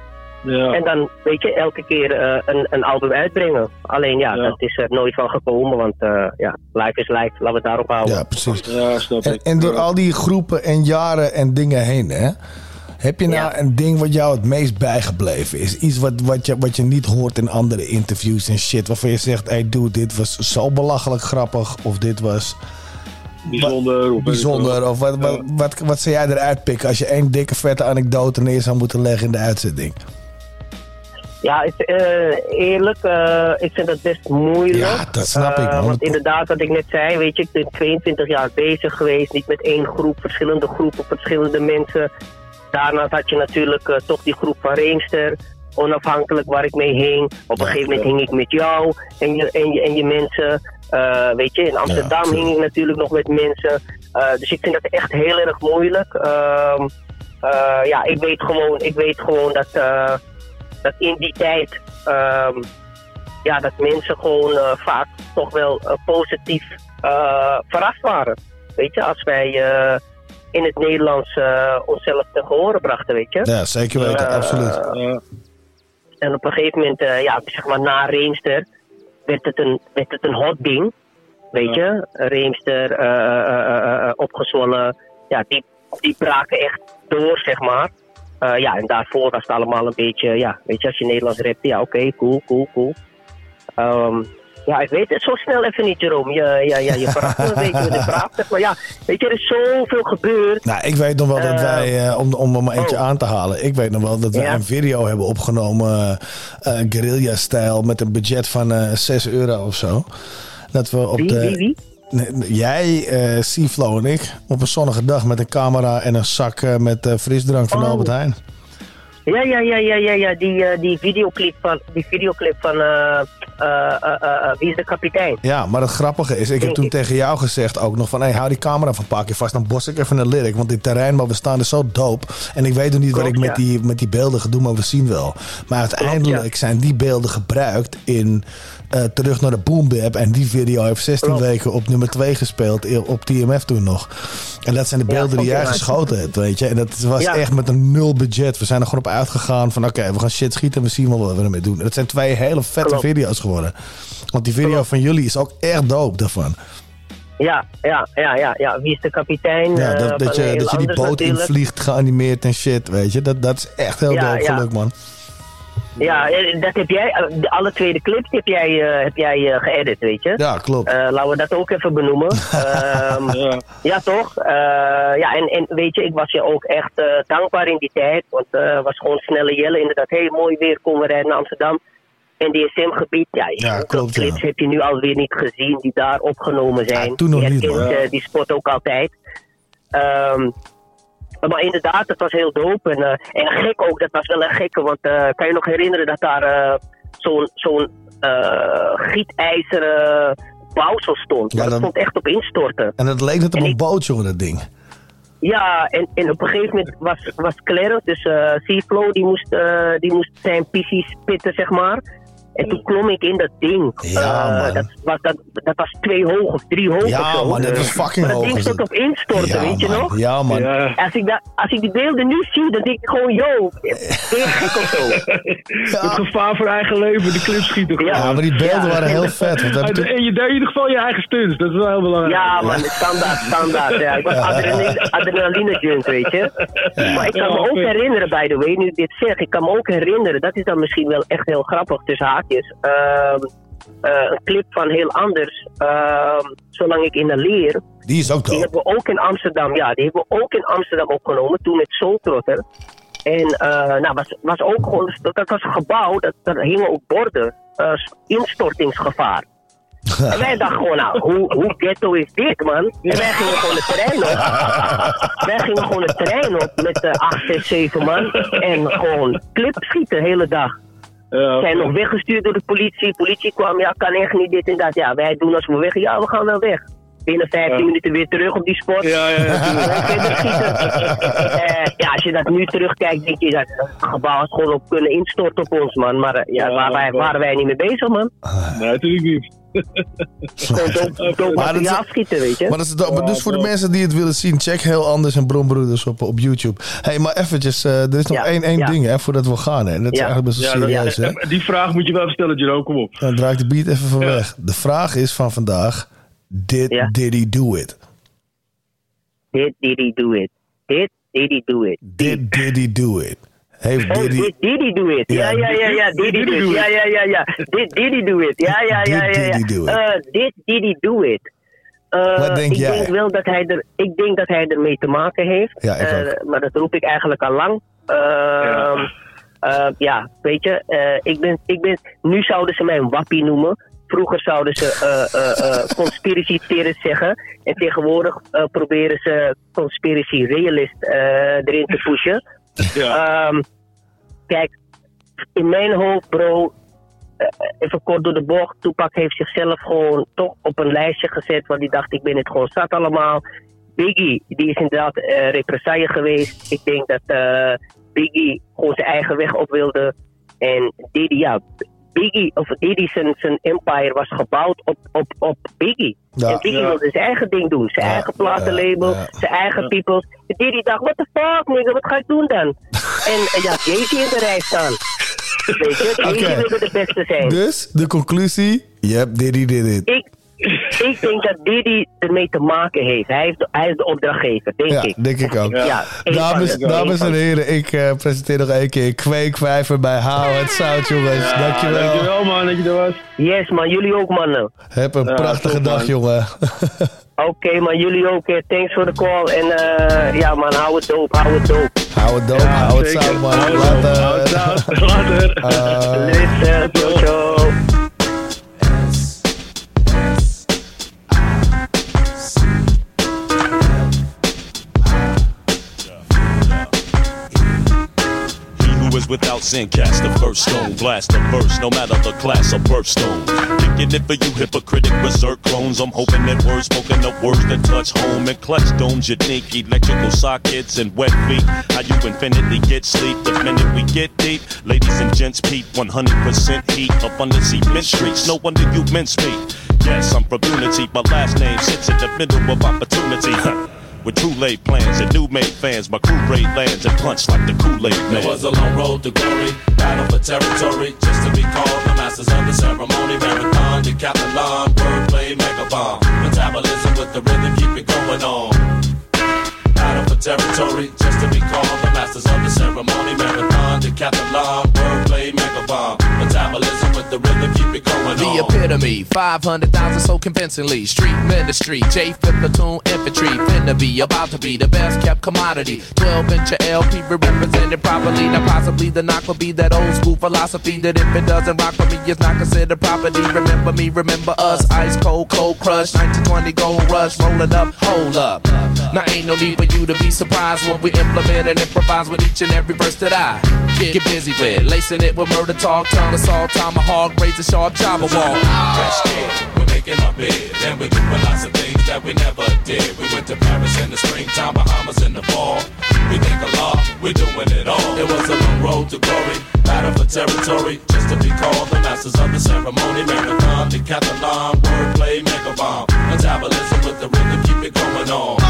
[0.47, 0.73] Ja.
[0.73, 3.69] En dan, weet je, elke keer eh, een, een album uitbrengen.
[3.83, 4.43] Alleen ja, Ja.
[4.49, 7.63] dat is er nooit van gekomen, want eh, ja, life is life, laten we het
[7.65, 8.15] daarop houden.
[8.15, 8.61] Ja, precies.
[8.65, 9.43] Ja, snap En, ik.
[9.43, 12.31] en door al die groepen en jaren en dingen heen, hè,
[12.97, 15.79] Heb je nou een ding wat jou het meest bijgebleven is?
[15.79, 18.89] Iets wat, wat, je, wat je niet hoort in andere interviews en shit.
[18.89, 21.77] Waarvan je zegt, hey dude, dit was zo belachelijk grappig.
[21.83, 22.57] Of dit was
[23.51, 24.13] Bijzonder.
[24.13, 24.89] Of bijzonder.
[24.89, 28.43] Of wat, wat, wat, wat zou jij eruit pikken als je één dikke vette anekdote
[28.43, 29.93] neer zou moeten leggen in de uitzending?
[31.47, 34.79] Ja, eh, eerlijk, eh, ik vind dat best moeilijk.
[34.79, 35.87] Ja, dat snap ik, Eh, man.
[35.87, 39.33] want inderdaad, wat ik net zei, weet je, ik ben 22 jaar bezig geweest.
[39.33, 42.11] Niet met één groep, verschillende groepen, verschillende mensen.
[42.71, 45.37] Daarnaast had je natuurlijk toch die groep van Reemster.
[45.75, 47.33] Onafhankelijk waar ik mee hing.
[47.47, 50.61] Op een gegeven moment hing ik met jou en je, en je, en je mensen.
[51.37, 53.83] Weet je, in Amsterdam hing ik natuurlijk nog met mensen.
[54.39, 56.15] Dus ik vind dat echt heel erg moeilijk.
[56.15, 56.87] Ehm,
[57.41, 59.69] eh, ja, ik weet gewoon, ik weet gewoon dat,
[60.87, 62.63] dat in die tijd ehm,
[63.47, 66.65] ja, dat mensen gewoon eh, vaak toch wel eh, positief
[67.01, 68.39] eh, verrast waren.
[68.77, 69.49] Weet je, als wij
[70.51, 71.39] in het Nederlands
[71.87, 73.41] onszelf te horen brachten, weet je.
[73.43, 74.77] Ja, zeker weten, absoluut.
[76.19, 78.67] En op een gegeven moment, ja, zeg maar na Reemster,
[79.27, 80.93] werd het een, werd het een hot ding.
[81.51, 82.91] Weet je, Reemster,
[84.17, 84.97] opgezwollen,
[85.29, 85.65] ja, die,
[86.01, 87.91] die braken echt door, zeg maar.
[88.39, 91.39] Eh, ja, en daarvoor was het allemaal een beetje, ja, weet je, als je Nederlands
[91.41, 92.95] rapte, ja, oké, cool, cool, cool.
[93.75, 94.23] Ehm,
[94.67, 96.33] ja, ik weet het zo snel even niet, Jerome.
[96.33, 98.75] Je, ja, ja, je vraagt me een beetje vraag, zeg maar ja,
[99.07, 100.65] weet je, er is zoveel gebeurd.
[100.65, 103.17] Nou, ik weet nog wel dat Eh, wij, eh, om, om er maar eentje aan
[103.17, 103.65] te halen.
[103.65, 104.55] Ik weet nog wel dat wij Ja.
[104.55, 106.19] een video hebben opgenomen,
[106.61, 110.05] eh, guerrilla-stijl, met een budget van eh 6 euro of zo.
[110.73, 111.41] Dat we op Wie, de.
[111.41, 111.77] wie, wie?
[112.47, 116.61] Jij, eh Seaflow en ik, op een zonnige dag met een camera en een zak
[116.61, 117.89] eh, met eh, frisdrank van Oh.
[117.89, 118.35] Albert Heijn.
[119.25, 120.35] Ja, ja, ja, ja, ja, ja.
[120.35, 122.77] Die, die videoclip van, die videoclip van
[124.59, 125.39] Wie is de kapitein?
[125.41, 128.21] Ja, maar het grappige is, ik heb toen tegen jou gezegd ook nog van...
[128.21, 130.57] Hey, hou die camera van keer vast, dan bos ik even een lyric.
[130.57, 132.27] Want dit terrein waar we staan is zo dope.
[132.55, 134.75] En ik weet nog niet wat ik met, die, met die beelden ga doen, maar
[134.75, 135.35] we zien wel.
[135.69, 138.45] Maar uiteindelijk zijn die beelden gebruikt in
[138.91, 140.17] eh, Terug naar de Boom Bap.
[140.17, 141.43] En die video heeft 16 Klopt.
[141.45, 144.09] weken op nummer 2 gespeeld, op TMF toen nog.
[144.65, 146.67] En dat zijn de Ja, beelden die jij geschoten hebt, weet je.
[146.67, 147.35] En dat was Ja.
[147.37, 148.59] echt met een nul budget.
[148.59, 151.09] We zijn er gewoon op uitgegaan van oké, we gaan shit schieten en we zien
[151.09, 151.79] wel wat we ermee doen.
[151.79, 153.05] En dat zijn twee hele vette Klopt.
[153.05, 153.73] video's geworden.
[154.27, 156.55] Want die video van jullie is ook echt dope daarvan.
[157.39, 158.81] Ja, ja, ja, ja, ja.
[158.81, 159.77] Wie is de kapitein?
[159.77, 161.39] Ja, Eh, dat, dat, van je, dat je die boot natuurlijk.
[161.41, 163.23] invliegt, geanimeerd en shit, weet je.
[163.23, 164.93] Dat, dat is echt heel Ja, dope geluk, man.
[165.99, 169.17] Ja, eh, dat heb jij, eh, de- alle twee de clips heb jij, eh, heb
[169.17, 170.33] jij eh, geëdit, weet je?
[170.37, 170.89] Ja, klopt.
[170.89, 172.29] Eh, laten we dat ook even benoemen.
[172.53, 173.61] Ehm, Ja.
[173.83, 174.37] ja, toch?
[174.37, 174.53] Eh,
[175.19, 178.25] ja, en, en weet je, ik was je ook echt eh, dankbaar in die tijd.
[178.31, 179.81] Want eh, het was gewoon snelle jellen.
[179.81, 181.79] Inderdaad, heel mooi weer komen we rijden naar Amsterdam.
[182.37, 184.21] En DSM-gebied, ja, Ja, klopt, ja.
[184.23, 187.09] clips heb je nu alweer niet gezien die daar opgenomen zijn.
[187.09, 189.13] Ja, toen nog Je niet, herkent, eh, die spot ook altijd.
[189.91, 190.51] Ehm,
[191.49, 192.91] maar inderdaad, het was heel dope.
[192.91, 194.83] En, eh, en gek ook, dat was wel een gekke.
[194.83, 196.75] Want eh, kan je nog herinneren dat daar eh,
[197.19, 197.91] zo'n zo'n
[198.95, 200.35] gietijzeren
[200.75, 201.53] bouwsel stond?
[201.53, 202.93] Ja, dat dat- stond echt op instorten.
[202.97, 204.61] En het leek net op En een ik- boot, jongen, dat ding.
[205.41, 209.51] Ja, en, en op een gegeven moment was, was Clarence, dus eh Seaflow, die moest,
[209.99, 212.03] die moest zijn pissie spitten, zeg maar.
[212.57, 213.93] En toen klom ik in dat ding.
[214.01, 214.75] Ja, man.
[214.75, 217.47] dat, was, dat, dat was twee hoog of drie hoog Ja, of zo.
[217.47, 219.99] man, dat was fucking maar dat hoog, ding stond op instorten, Ja, weet je man.
[219.99, 220.19] nog?
[220.19, 220.59] Ja, man.
[220.59, 220.93] Ja.
[220.97, 223.91] Als ik, dat, als ik die beelden nu zie, dan denk ik gewoon, yo, ben
[224.39, 225.33] je gek of zo?
[226.07, 228.05] Het gevaar voor eigen leven, de clip schieten.
[228.05, 228.89] Ja, maar die beelden Ja.
[228.89, 229.59] waren heel vet.
[229.73, 232.35] Toen- En je deed in ieder geval je eigen stunts, dat is wel heel belangrijk.
[232.35, 234.01] Ja, man, standaard, standaard.
[234.01, 234.15] Ja.
[234.17, 236.51] Ik was adrenaline, adrenaline weet je.
[237.15, 239.63] Maar ik kan me ook herinneren, by the way, nu ik dit zeg, ik kan
[239.63, 242.45] me ook herinneren, dat is dan misschien wel echt heel grappig tussen haakjes.
[242.49, 243.41] Ehm,
[244.01, 247.81] eh, een clip van heel anders, ehm, zolang ik in de leer.
[247.99, 250.65] Die is ook Die hebben we ook in Amsterdam, ja, die hebben we ook in
[250.65, 252.65] Amsterdam opgenomen, toen met Soul Trotter.
[253.25, 257.01] En eh nou, was, was ook gewoon, dat was een gebouw, dat, daar hingen ook
[257.07, 257.93] borden, eh,
[258.27, 259.45] instortingsgevaar.
[260.33, 262.85] En wij dachten gewoon, nou, hoe, hoe ghetto is dit, man?
[263.03, 264.39] En wij gingen gewoon het terrein op.
[265.49, 268.33] wij gingen gewoon het terrein op met eh 8, 6, 7 man.
[268.33, 270.73] En gewoon clip schieten de hele dag.
[271.31, 273.17] Ja, Zijn nog weggestuurd door de politie.
[273.17, 274.95] Politie kwam, ja, kan echt niet dit en dat.
[274.95, 275.95] Ja, wij doen als we weg.
[275.95, 276.81] Ja, we gaan wel weg.
[277.25, 277.85] Binnen 15 Ja.
[277.85, 279.03] minuten weer terug op die spot.
[279.03, 279.55] Ja, ja, ja.
[279.55, 280.75] Schieten.
[281.67, 284.83] Eh, ja, als je dat nu terugkijkt, denk je dat het gebouw had gewoon op
[284.89, 286.19] kunnen instorten op ons, man.
[286.19, 288.31] Maar eh, ja, Ja, waar wij, waren wij niet mee bezig, man.
[288.79, 289.56] Nee, natuurlijk niet.
[290.55, 292.69] Gewoon dood, dood Maar dat is- materiaal schieten, weet je.
[292.69, 292.95] Maar dat is.
[292.95, 296.23] Maar dus voor de mensen die het willen zien, check heel anders en Bronbroeders op,
[296.23, 296.81] op YouTube.
[297.01, 298.87] hey, maar eventjes, eh, er is nog Ja, één, één ja.
[298.87, 299.87] ding hè, voordat we gaan.
[299.87, 299.95] Hè.
[299.95, 301.17] En dat is eigenlijk best wel serieus.
[301.17, 301.31] hè.
[301.49, 303.19] die vraag moet je wel even stellen, Jerome, kom op.
[303.19, 304.55] Dan draai ik de beat even van weg.
[304.59, 306.09] De vraag is van vandaag,
[306.49, 307.09] did, Ja.
[307.13, 307.97] did he do it?
[309.51, 310.51] Did, did he do it?
[310.87, 311.99] Dit Diddy do it.
[312.01, 313.37] Did Diddy do it?
[313.87, 314.41] Heeft Oh, Diddy...
[314.41, 315.33] did Diddy do it?
[315.33, 316.11] Ja, ja, ja, ja.
[316.11, 316.75] Diddy do it.
[316.75, 317.45] Ja, ja, ja, ja.
[317.57, 318.61] Did Diddy do it?
[318.61, 319.31] Ja, ja, ja, ja.
[319.31, 319.53] Did ja.
[319.55, 319.89] Diddy do it?
[319.89, 321.53] Eh, did Diddy do it?
[322.09, 322.91] Eh, Wat denk ik jij?
[322.91, 325.83] Denk wel dat hij er, ik denk dat hij ermee te maken heeft.
[325.83, 327.81] Ja, ik Eh, maar dat roep ik eigenlijk al lang.
[328.07, 329.07] Ehm,
[329.61, 333.45] eh, ja, weet je, eh, ik ben, ik ben, nu zouden ze mij een wappie
[333.45, 333.85] noemen.
[334.07, 337.43] Vroeger zouden ze eh eh eh, conspiracy theorist zeggen.
[337.65, 342.45] En tegenwoordig eh, proberen ze conspiracy realist eh, erin te pushen.
[342.95, 343.63] Ehm,
[344.47, 344.79] kijk,
[345.53, 346.73] in mijn hoofd, bro,
[347.37, 348.77] eh, even kort door de bocht.
[348.81, 351.67] Tupac heeft zichzelf gewoon toch op een lijstje gezet.
[351.67, 353.41] Want die dacht, ik ben het gewoon zat allemaal.
[353.95, 356.73] Biggie, die is inderdaad eh represaille geweest.
[356.73, 357.75] Ik denk dat eh,
[358.13, 360.15] Biggie gewoon zijn eigen weg op wilde.
[360.59, 361.61] En Diddy, ja,
[362.13, 366.17] Biggie, of Diddy zijn, zijn empire was gebouwd op, op, op Biggie.
[366.31, 366.49] Ja.
[366.51, 366.89] en Biggie Ja.
[366.89, 367.89] wilde zijn eigen ding doen.
[367.89, 370.27] Zijn Ja, eigen platenlabel, zijn eigen peoples.
[370.47, 372.77] En Diddy dacht, what the fuck nigga, wat ga ik doen dan?
[373.27, 374.93] En eh, ja, Jay-Z in de rij staan.
[375.67, 377.49] Weet je, Jay-Z wilde de beste zijn.
[377.49, 378.85] Dus, de conclusie...
[379.01, 380.03] Yep, Diddy did it.
[380.09, 380.29] Ik,
[381.07, 383.29] ik denk dat Diddy ermee te maken heeft.
[383.29, 385.15] Hij, heeft de, hij is de opdrachtgever, denk ja, ik.
[385.25, 385.77] denk ik ook.
[385.77, 390.71] Ja, dames, dames en heren, ik eh, presenteer nog één keer Kweekvijver bij Hou het
[390.71, 391.51] Zout, jongens.
[391.51, 392.07] Ja, dankjewel.
[392.07, 393.15] dankjewel man dat je er was.
[393.37, 394.73] Yes man, jullie ook mannen.
[394.89, 396.07] Heb een Ja, prachtige top, dag, man.
[396.07, 396.47] jongen.
[397.37, 398.47] Oké man, jullie ook.
[398.47, 399.45] eh, Thanks voor de call.
[399.45, 401.89] En eh, ja man, hou het doop, hou het doop.
[402.15, 403.53] hou het doop, hou het zout, man.
[403.53, 404.39] Hou het Later.
[404.41, 405.01] het zout.
[405.01, 405.57] Later.
[419.17, 420.95] Is without sin cast the first stone.
[420.97, 423.47] Blast the verse, no matter the class or birthstone.
[423.81, 426.01] Kicking it for you hypocritic berserk clones.
[426.01, 429.29] I'm hoping that words spoken the words that touch home and clutch domes.
[429.29, 431.63] You think electrical sockets and wet feet.
[431.95, 434.61] How you infinitely get sleep the minute we get deep.
[434.85, 438.47] Ladies and gents, peep 100% heat up the cement streets.
[438.47, 440.05] No wonder you misspeak.
[440.05, 441.09] Yes, I'm from unity.
[441.15, 444.06] My last name sits in the middle of opportunity.
[444.27, 447.65] With true laid plans and new made fans, my crew raid lands and punch like
[447.65, 448.43] the Kool-Aid man.
[448.43, 452.15] There was a long road to glory, battle for territory, just to be called the
[452.19, 453.39] masters of the ceremony.
[453.39, 456.19] Marathon, decathlon, wordplay, mega bomb.
[456.43, 458.75] Metabolism with the rhythm, keep it going on.
[459.95, 463.39] Battle for territory, just to be called the masters of the ceremony.
[463.39, 466.19] Marathon, decathlon, wordplay, mega bomb.
[466.43, 468.71] Metabolism the rhythm, keep it going The on.
[468.71, 471.05] epitome, 500,000 so convincingly.
[471.07, 473.49] Street ministry, J Fifth platoon infantry.
[473.49, 476.03] Finna be about to be the best kept commodity.
[476.17, 478.49] 12 inch LP represented properly.
[478.49, 481.95] Now, possibly the knock will be that old school philosophy that if it doesn't rock
[481.95, 483.41] for me, it's not considered property.
[483.41, 484.89] Remember me, remember us.
[484.91, 486.15] Ice cold, cold crush.
[486.15, 488.65] 1920 gold rush, roll it up, hold up.
[489.15, 492.43] Now, ain't no need for you to be surprised when we implement and improvise with
[492.47, 493.61] each and every verse that I
[493.99, 494.83] get, get busy with.
[494.85, 498.57] Lacing it with murder talk, tongue assault, tomahawk, razor sharp, chopper wall.
[498.97, 500.53] Fresh kid, we're making our bed.
[500.81, 503.17] Then we doing lots of things that we never did.
[503.17, 505.81] We went to Paris in the springtime, Bahamas in the fall.
[506.29, 508.13] We think a lot, we're doing it all.
[508.21, 512.01] It was a long road to glory, battle for territory, just to be called the
[512.05, 513.25] masters of the ceremony.
[513.25, 516.07] Marathon, decathlon, wordplay, mega bomb.
[516.29, 518.61] Metabolism with the rhythm, keep it going on.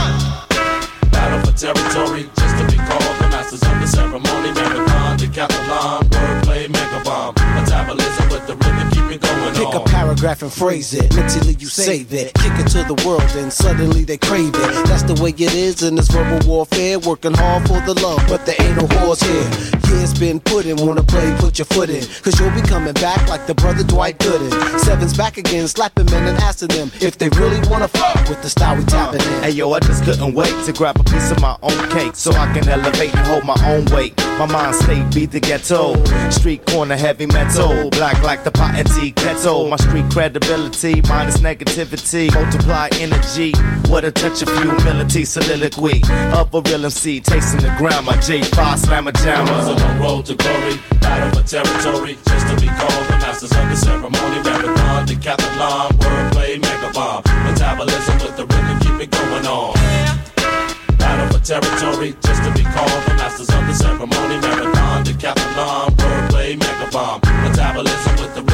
[1.10, 4.52] Battle for territory, just to be called the masters of the ceremony.
[4.52, 7.34] Marathon, decathlon, wordplay, mega bomb.
[7.54, 11.14] Metabolism with the rhythm, keep it going Pick a paragraph and phrase it.
[11.14, 12.34] Mentally you save it.
[12.34, 14.86] Kick it to the world and suddenly they crave it.
[14.86, 16.98] That's the way it is in this verbal warfare.
[16.98, 19.48] Working hard for the love, but there ain't no horse here.
[19.88, 22.04] Years been put in, wanna play, put your foot in.
[22.22, 24.50] Cause you'll be coming back like the brother Dwight Gooden.
[24.80, 28.50] Seven's back again, slapping men and asking them if they really wanna fuck with the
[28.50, 29.42] style we tapping in.
[29.42, 32.32] Hey yo, I just couldn't wait to grab a piece of my own cake so
[32.32, 34.16] I can elevate and hold my own weight.
[34.38, 35.96] My mind stay beat the ghetto,
[36.30, 39.68] street corner heavy metal, black like the pot and tea kettle.
[39.68, 43.52] My street credibility minus negativity, multiply energy.
[43.88, 46.02] What a touch of humility, soliloquy
[46.34, 48.06] of a real MC, tasting the ground.
[48.06, 49.50] My J5 slammer jammer.
[49.50, 53.76] long road to glory, battle for territory, just to be called the masters of the
[53.76, 54.42] ceremony.
[54.44, 57.22] Marathon, decathlon, wordplay, mega bomb.
[57.44, 60.35] Metabolism with the rhythm, keep it going on.
[61.26, 64.38] Battle for territory, just to be called the masters of the ceremony.
[64.40, 67.20] Marathon, decathlon, wordplay, mega bomb.
[67.42, 68.45] Metabolism with the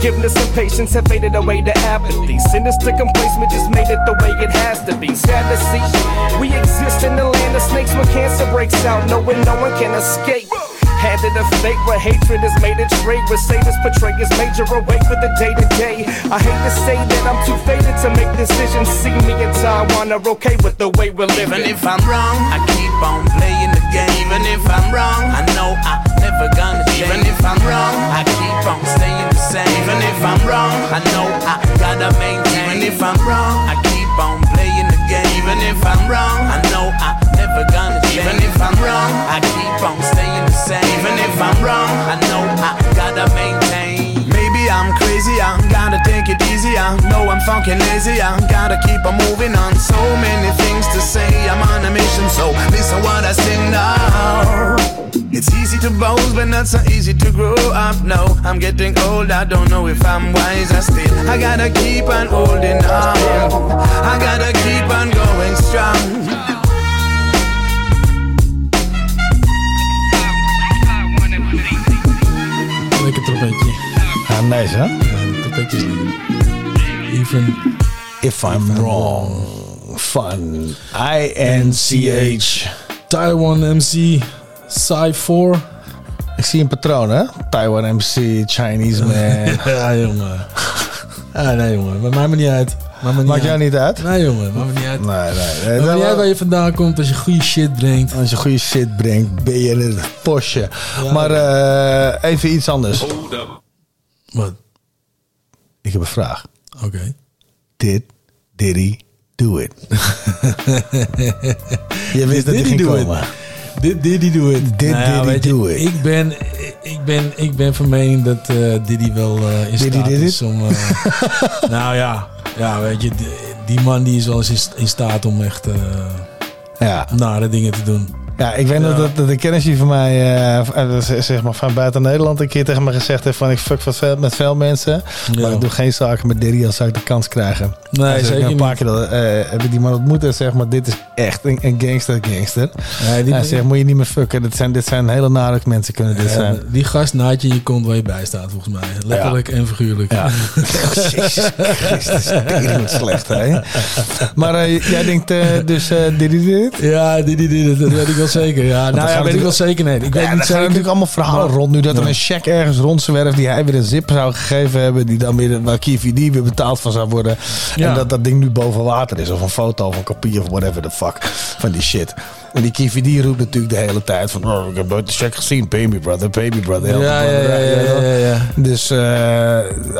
[0.00, 2.38] Forgiveness and patience have faded away to apathy.
[2.48, 5.12] Sinister complacement just made it the way it has to be.
[5.12, 5.84] Sad to see,
[6.40, 9.92] we exist in the land of snakes when cancer breaks out, knowing no one can
[9.92, 10.48] escape.
[11.04, 15.04] Handed a fate where hatred is made a trade, where Satan's portray is major awake
[15.04, 16.08] for the day to day.
[16.32, 18.88] I hate to say that I'm too faded to make decisions.
[18.88, 21.60] See me in Taiwan are okay with the way we're living.
[21.60, 24.16] Even if I'm wrong, I keep on playing the game.
[24.16, 26.89] Even if I'm wrong, I know I'm never gonna.
[27.00, 29.72] Even if I'm wrong, I keep on staying the same.
[29.80, 32.76] Even if I'm wrong, I know I gotta maintain.
[32.76, 35.24] Even if I'm wrong, I keep on playing the game.
[35.40, 38.20] Even if I'm wrong, I know I'm never gonna change.
[38.20, 40.84] Even if I'm wrong, I keep on staying the same.
[41.00, 44.20] Even if I'm wrong, I know I gotta maintain.
[44.28, 46.76] Maybe I'm crazy, I gotta take it easy.
[46.76, 49.72] I know I'm fucking lazy, I gotta keep on moving on.
[49.72, 52.28] So many things to say, I'm on a mission.
[52.28, 55.09] So listen what I sing now.
[55.32, 58.02] It's easy to boast, but not so easy to grow up.
[58.04, 60.72] No, I'm getting old, I don't know if I'm wise.
[60.72, 63.16] I still, I gotta keep on holding on.
[64.02, 66.00] I gotta keep on going strong.
[73.04, 73.72] Lekker trompetje.
[74.28, 74.84] Ja, nice hè?
[74.84, 77.20] Ja, trompetje is lekker.
[77.20, 77.54] Even
[78.22, 79.46] If I'm wrong.
[79.96, 80.76] Fun.
[80.92, 82.68] I-N-C-H.
[83.08, 84.22] Taiwan MC
[84.90, 85.62] Psy 4.
[86.36, 87.24] Ik zie een patroon hè?
[87.50, 89.14] Taiwan MC, Chinese man.
[89.74, 90.46] ja, jongen.
[91.32, 92.00] Ah, nee, jongen.
[92.00, 92.76] Maar maakt me niet uit.
[93.02, 94.02] Maakt, me niet Maakt jou niet uit?
[94.02, 94.52] Nee, jongen.
[94.52, 95.00] Maakt me niet uit.
[95.00, 95.78] Nee, nee.
[95.78, 95.80] nee.
[95.80, 98.14] Maakt me niet uit waar je vandaan komt als je goede shit brengt.
[98.14, 100.68] Als je goede shit brengt, ben je een posje.
[101.02, 101.12] Ja.
[101.12, 103.04] maar eh, even iets anders.
[104.32, 104.52] Wat?
[105.80, 106.44] Ik heb een vraag.
[106.84, 107.14] Oké.
[107.76, 108.02] Did
[108.56, 108.98] Diddy
[109.34, 109.74] do it?
[112.18, 113.38] je wist dat he ging do it?
[113.80, 114.00] Komen.
[114.02, 114.78] Did, did he do it?
[114.78, 115.80] Did Nou Diddy do it?
[115.80, 116.32] Ik ben,
[116.82, 118.56] ik ben, ik ben van mening dat eh
[118.86, 120.48] Diddy wel eh, in Diddy staat did is it?
[120.48, 120.60] om...
[120.66, 120.72] eh,
[121.76, 122.28] nou ja,
[122.58, 123.10] ja, weet je,
[123.66, 125.74] die, man die is wel eens in, in staat om echt eh,
[126.78, 127.06] Ja.
[127.16, 128.08] nare dingen te doen.
[128.40, 132.02] Ja, ik weet dat, dat een kennisje van mij, eh, eh, zeg maar van buiten
[132.02, 135.02] Nederland, een keer tegen me gezegd heeft van ik fuck met veel, met veel mensen,
[135.32, 135.40] Ja.
[135.40, 137.74] maar ik doe geen zaken met Diddy als zou ik de kans krijgen.
[137.90, 138.76] Nee, zeker Een paar niet.
[138.76, 139.20] keer dat, eh,
[139.50, 142.68] heb ik die man ontmoet en zeg maar dit is echt een, een gangster gangster.
[143.10, 145.60] Nee, die- Hij zegt moet je niet meer fucken, dit zijn, dit zijn hele nare
[145.64, 146.58] mensen kunnen dit zijn.
[146.68, 148.82] die gast naait je in je kont waar je bij staat, volgens mij.
[149.06, 150.12] Letterlijk en figuurlijk.
[150.12, 150.28] Ja.
[151.16, 152.32] Jezus Christus,
[152.86, 153.58] slecht hè.
[154.34, 155.28] Maar jij denkt
[155.64, 155.88] dus
[156.18, 156.74] Diddy dit?
[156.80, 158.64] Ja, Diddy dit, dat weet ik wel zeker.
[158.64, 159.84] Ja, nou ja, weet ik wel zeker.
[159.84, 162.14] Nee, ik weet niet er gaan natuurlijk allemaal verhalen Maar- rond nu dat er een
[162.14, 165.78] cheque ergens rondzwerft die hij weer een zip zou gegeven hebben, die dan weer waar
[165.78, 167.36] KVD weer betaald van zou worden.
[167.76, 170.48] En dat dat ding nu boven water is, of een foto of een kopie of
[170.48, 171.16] whatever the fuck
[171.58, 172.14] van die shit.
[172.52, 175.68] En die KVD roept natuurlijk de hele tijd van, oh, ik heb de cheque gezien,
[175.68, 177.00] pay me brother, pay me brother.
[177.00, 178.36] Ja, ja, ja, ja, ja, ja.
[178.56, 178.98] Dus, eh,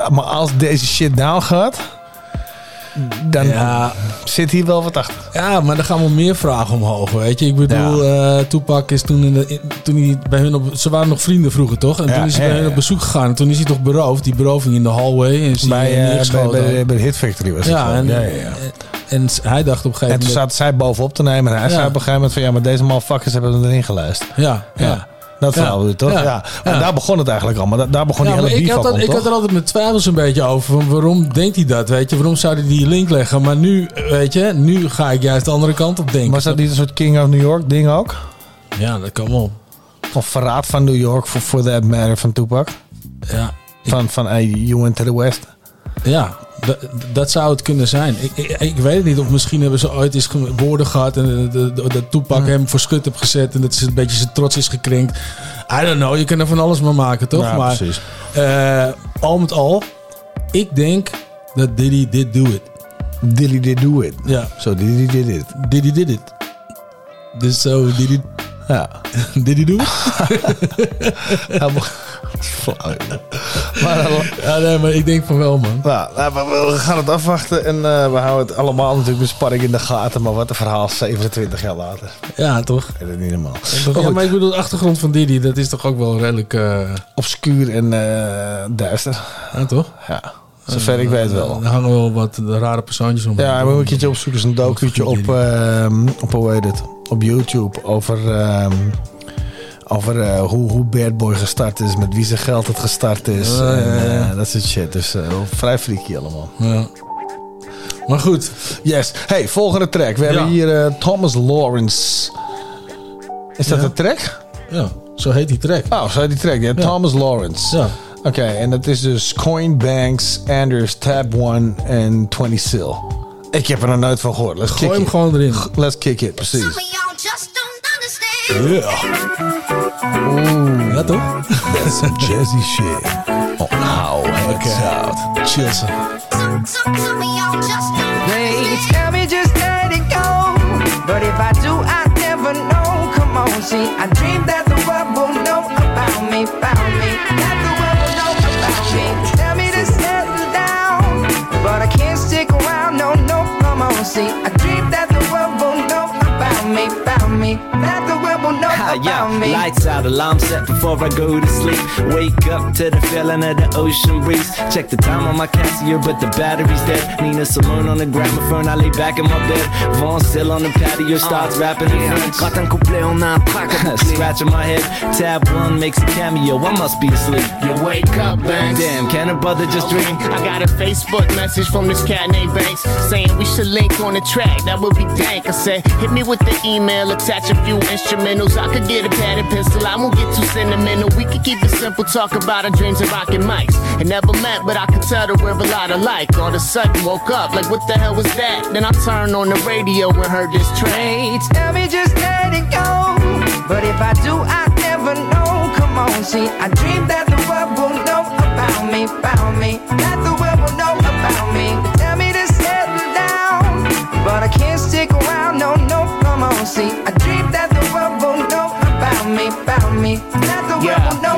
[0.08, 1.78] maar als deze shit down gaat,
[3.24, 3.92] dan Ja.
[4.24, 5.14] zit hier wel wat achter.
[5.32, 7.46] Ja, maar er gaan wel meer vragen omhoog, weet je.
[7.46, 10.74] Ik bedoel, eh Tupac is toen, in de, in- toen hij bij hun op...
[10.74, 12.00] Ze waren nog vrienden vroeger, toch?
[12.00, 12.68] En Ja, toen is hij ja, bij hun ja.
[12.70, 13.24] op bezoek gegaan.
[13.28, 14.24] En toen is hij toch beroofd.
[14.24, 15.34] Die beroving in de hallway.
[15.34, 18.20] En is Bij, eh, bij, bij, bij de Hit Factory was het ja, en, ja,
[18.20, 18.52] ja, ja.
[19.08, 20.52] en hij dacht op een gegeven En toen moment...
[20.52, 21.52] zaten zij bovenop te nemen.
[21.52, 21.74] En hij Ja.
[21.74, 22.42] zei op een gegeven moment van...
[22.42, 24.30] Ja, maar deze motherfuckers hebben erin geluisterd.
[24.36, 25.06] Ja, ja.
[25.40, 25.60] Dat Ja.
[25.60, 26.12] verhaal toch?
[26.12, 26.22] Ja.
[26.22, 26.44] Ja.
[26.64, 27.78] En daar begon het eigenlijk allemaal.
[27.78, 29.52] Daar, daar begon die hele ik, beef had, ook dat, om, ik had er altijd
[29.52, 30.74] mijn twijfels een beetje over.
[30.74, 31.88] Van waarom denkt hij dat?
[31.88, 32.16] Weet je?
[32.16, 33.42] Waarom zou hij die link leggen?
[33.42, 36.30] Maar nu, weet je, nu ga ik juist de andere kant op denken.
[36.30, 38.14] Was dat niet een soort King of New York ding ook?
[38.78, 39.50] Ja, dat kan wel.
[40.14, 42.68] Of verraad van New York, for, for that matter, van Tupac?
[43.32, 43.52] Ja.
[43.84, 45.46] Van, van hey, you went to the West.
[46.02, 46.36] Ja,
[46.66, 46.78] dat,
[47.12, 48.16] dat zou het kunnen zijn.
[48.20, 49.18] Ik, ik, ik weet het niet.
[49.18, 51.16] Of misschien hebben ze ooit eens woorden gehad.
[51.16, 53.54] En de Toepak hem voor schut heeft gezet.
[53.54, 55.18] En dat ze een beetje zijn trots is gekrenkt.
[55.82, 56.16] I don't know.
[56.16, 57.42] Je kan er van alles maar maken, toch?
[57.42, 58.00] Ja, maar precies.
[58.32, 58.88] eh,
[59.20, 59.82] al met al.
[60.50, 61.10] Ik denk
[61.54, 62.62] dat Diddy did do it.
[63.20, 64.14] Diddy did do it.
[64.24, 64.48] Ja.
[64.58, 65.44] Zo, Diddy did it.
[65.68, 66.20] Diddy did it.
[67.38, 68.20] Dus zo, Diddy...
[68.74, 68.88] Ja.
[69.44, 69.88] Diddy do it?
[71.48, 71.92] Ja, maar-
[72.40, 72.94] Flauw.
[73.82, 75.80] Maar, eh, ja, nee, maar ik denk van wel, man.
[75.84, 77.64] nou, nou, we gaan het afwachten.
[77.64, 80.22] En eh, we houden het allemaal natuurlijk met spanning in de gaten.
[80.22, 82.10] Maar wat een verhaal 27 jaar later.
[82.36, 82.86] Ja, toch?
[82.98, 83.52] Dat is niet normaal.
[84.02, 86.54] Ja, maar ik bedoel, de achtergrond van Diddy, dat is toch ook wel redelijk...
[86.54, 86.80] eh
[87.14, 87.90] Obscuur en
[88.76, 89.20] duister.
[89.52, 89.86] ja, toch?
[90.08, 90.22] Ja,
[90.66, 91.60] zover ik weet wel.
[91.62, 93.38] Er hangen wel wat de rare persoontjes om.
[93.38, 94.40] Ja, we moet een keertje opzoeken.
[94.40, 95.18] is een docu'tje op,
[96.22, 96.82] op, hoe heet het?
[97.08, 98.72] Op YouTube over, ehm,
[99.88, 103.56] over eh, hoe, hoe Bad Boy gestart is, met wie zijn geld het gestart is.
[103.56, 104.92] Ja, en, eh, dat soort shit.
[104.92, 105.22] Dus eh,
[105.54, 106.50] vrij freaky allemaal.
[106.58, 106.86] Ja.
[108.06, 108.50] Maar goed.
[108.82, 109.12] Yes.
[109.26, 110.16] Hey, volgende track.
[110.16, 112.30] We hebben hier eh, Thomas Lawrence.
[113.56, 113.84] Is dat Ja.
[113.84, 114.44] een track?
[114.70, 115.84] Ja, zo heet die track.
[115.90, 116.60] Oh, zo heet die track.
[116.60, 116.82] Ja, Ja.
[116.86, 117.76] Thomas Lawrence.
[117.76, 117.88] Ja.
[118.22, 122.94] Oké, en dat is dus Coin Banks, Anders, Tab One en 20Syl.
[123.50, 124.58] Ik heb er nog nooit van gehoord.
[124.58, 125.08] Let's Gooi kick hem it.
[125.08, 125.54] gewoon erin.
[125.74, 126.64] Let's kick it, precies.
[128.68, 128.90] Ja.
[130.94, 131.22] Ja, toch?
[131.74, 133.04] That's some jazzy shit.
[133.58, 135.48] Oh, how it's out.
[135.48, 135.86] Chill ze.
[138.26, 140.54] They tell me just let it go.
[141.06, 143.12] But if I do, I never know.
[143.14, 144.59] Come on, see, I dream that
[157.56, 159.38] That the world will know Uh, about yeah.
[159.38, 159.52] me.
[159.52, 161.78] Lights out, alarm set before I go to sleep.
[162.14, 164.50] Wake up to the feeling of the ocean breeze.
[164.74, 167.22] Check the time on my Casio, but the battery's dead.
[167.22, 169.96] Nina Simone on the gramophone, I lay back in my bed.
[169.96, 172.56] Vaughn still on the patio, starts uh, rapping in French.
[172.56, 173.70] Un couplet en un track
[174.10, 174.82] Scratching my head,
[175.14, 176.58] tab one makes a cameo.
[176.58, 177.46] I must be asleep.
[177.62, 178.80] You wake up, Banks.
[178.80, 180.04] Damn, can a brother just dream?
[180.04, 184.14] I got a Facebook message from this cat named Banks saying we should link on
[184.14, 184.64] the track.
[184.64, 185.46] That would be dank.
[185.46, 188.56] I said, hit me with the email, attach a few instrumentals.
[188.56, 189.86] I could get a pad and pencil.
[189.86, 191.08] I won't get too sentimental.
[191.16, 193.74] We could keep it simple, talk about our dreams and rocking mics.
[194.00, 196.36] And never met, but I could tell that we're a lot alike.
[196.38, 198.70] All of a sudden, woke up like, what the hell was that?
[198.72, 200.68] Then I turned on the radio and heard this.
[200.80, 203.16] They tell me just let it go.
[203.68, 205.72] But if I do, I never know.
[205.76, 210.09] Come on, see, I dream that the world will know about me, about me.
[220.80, 221.29] That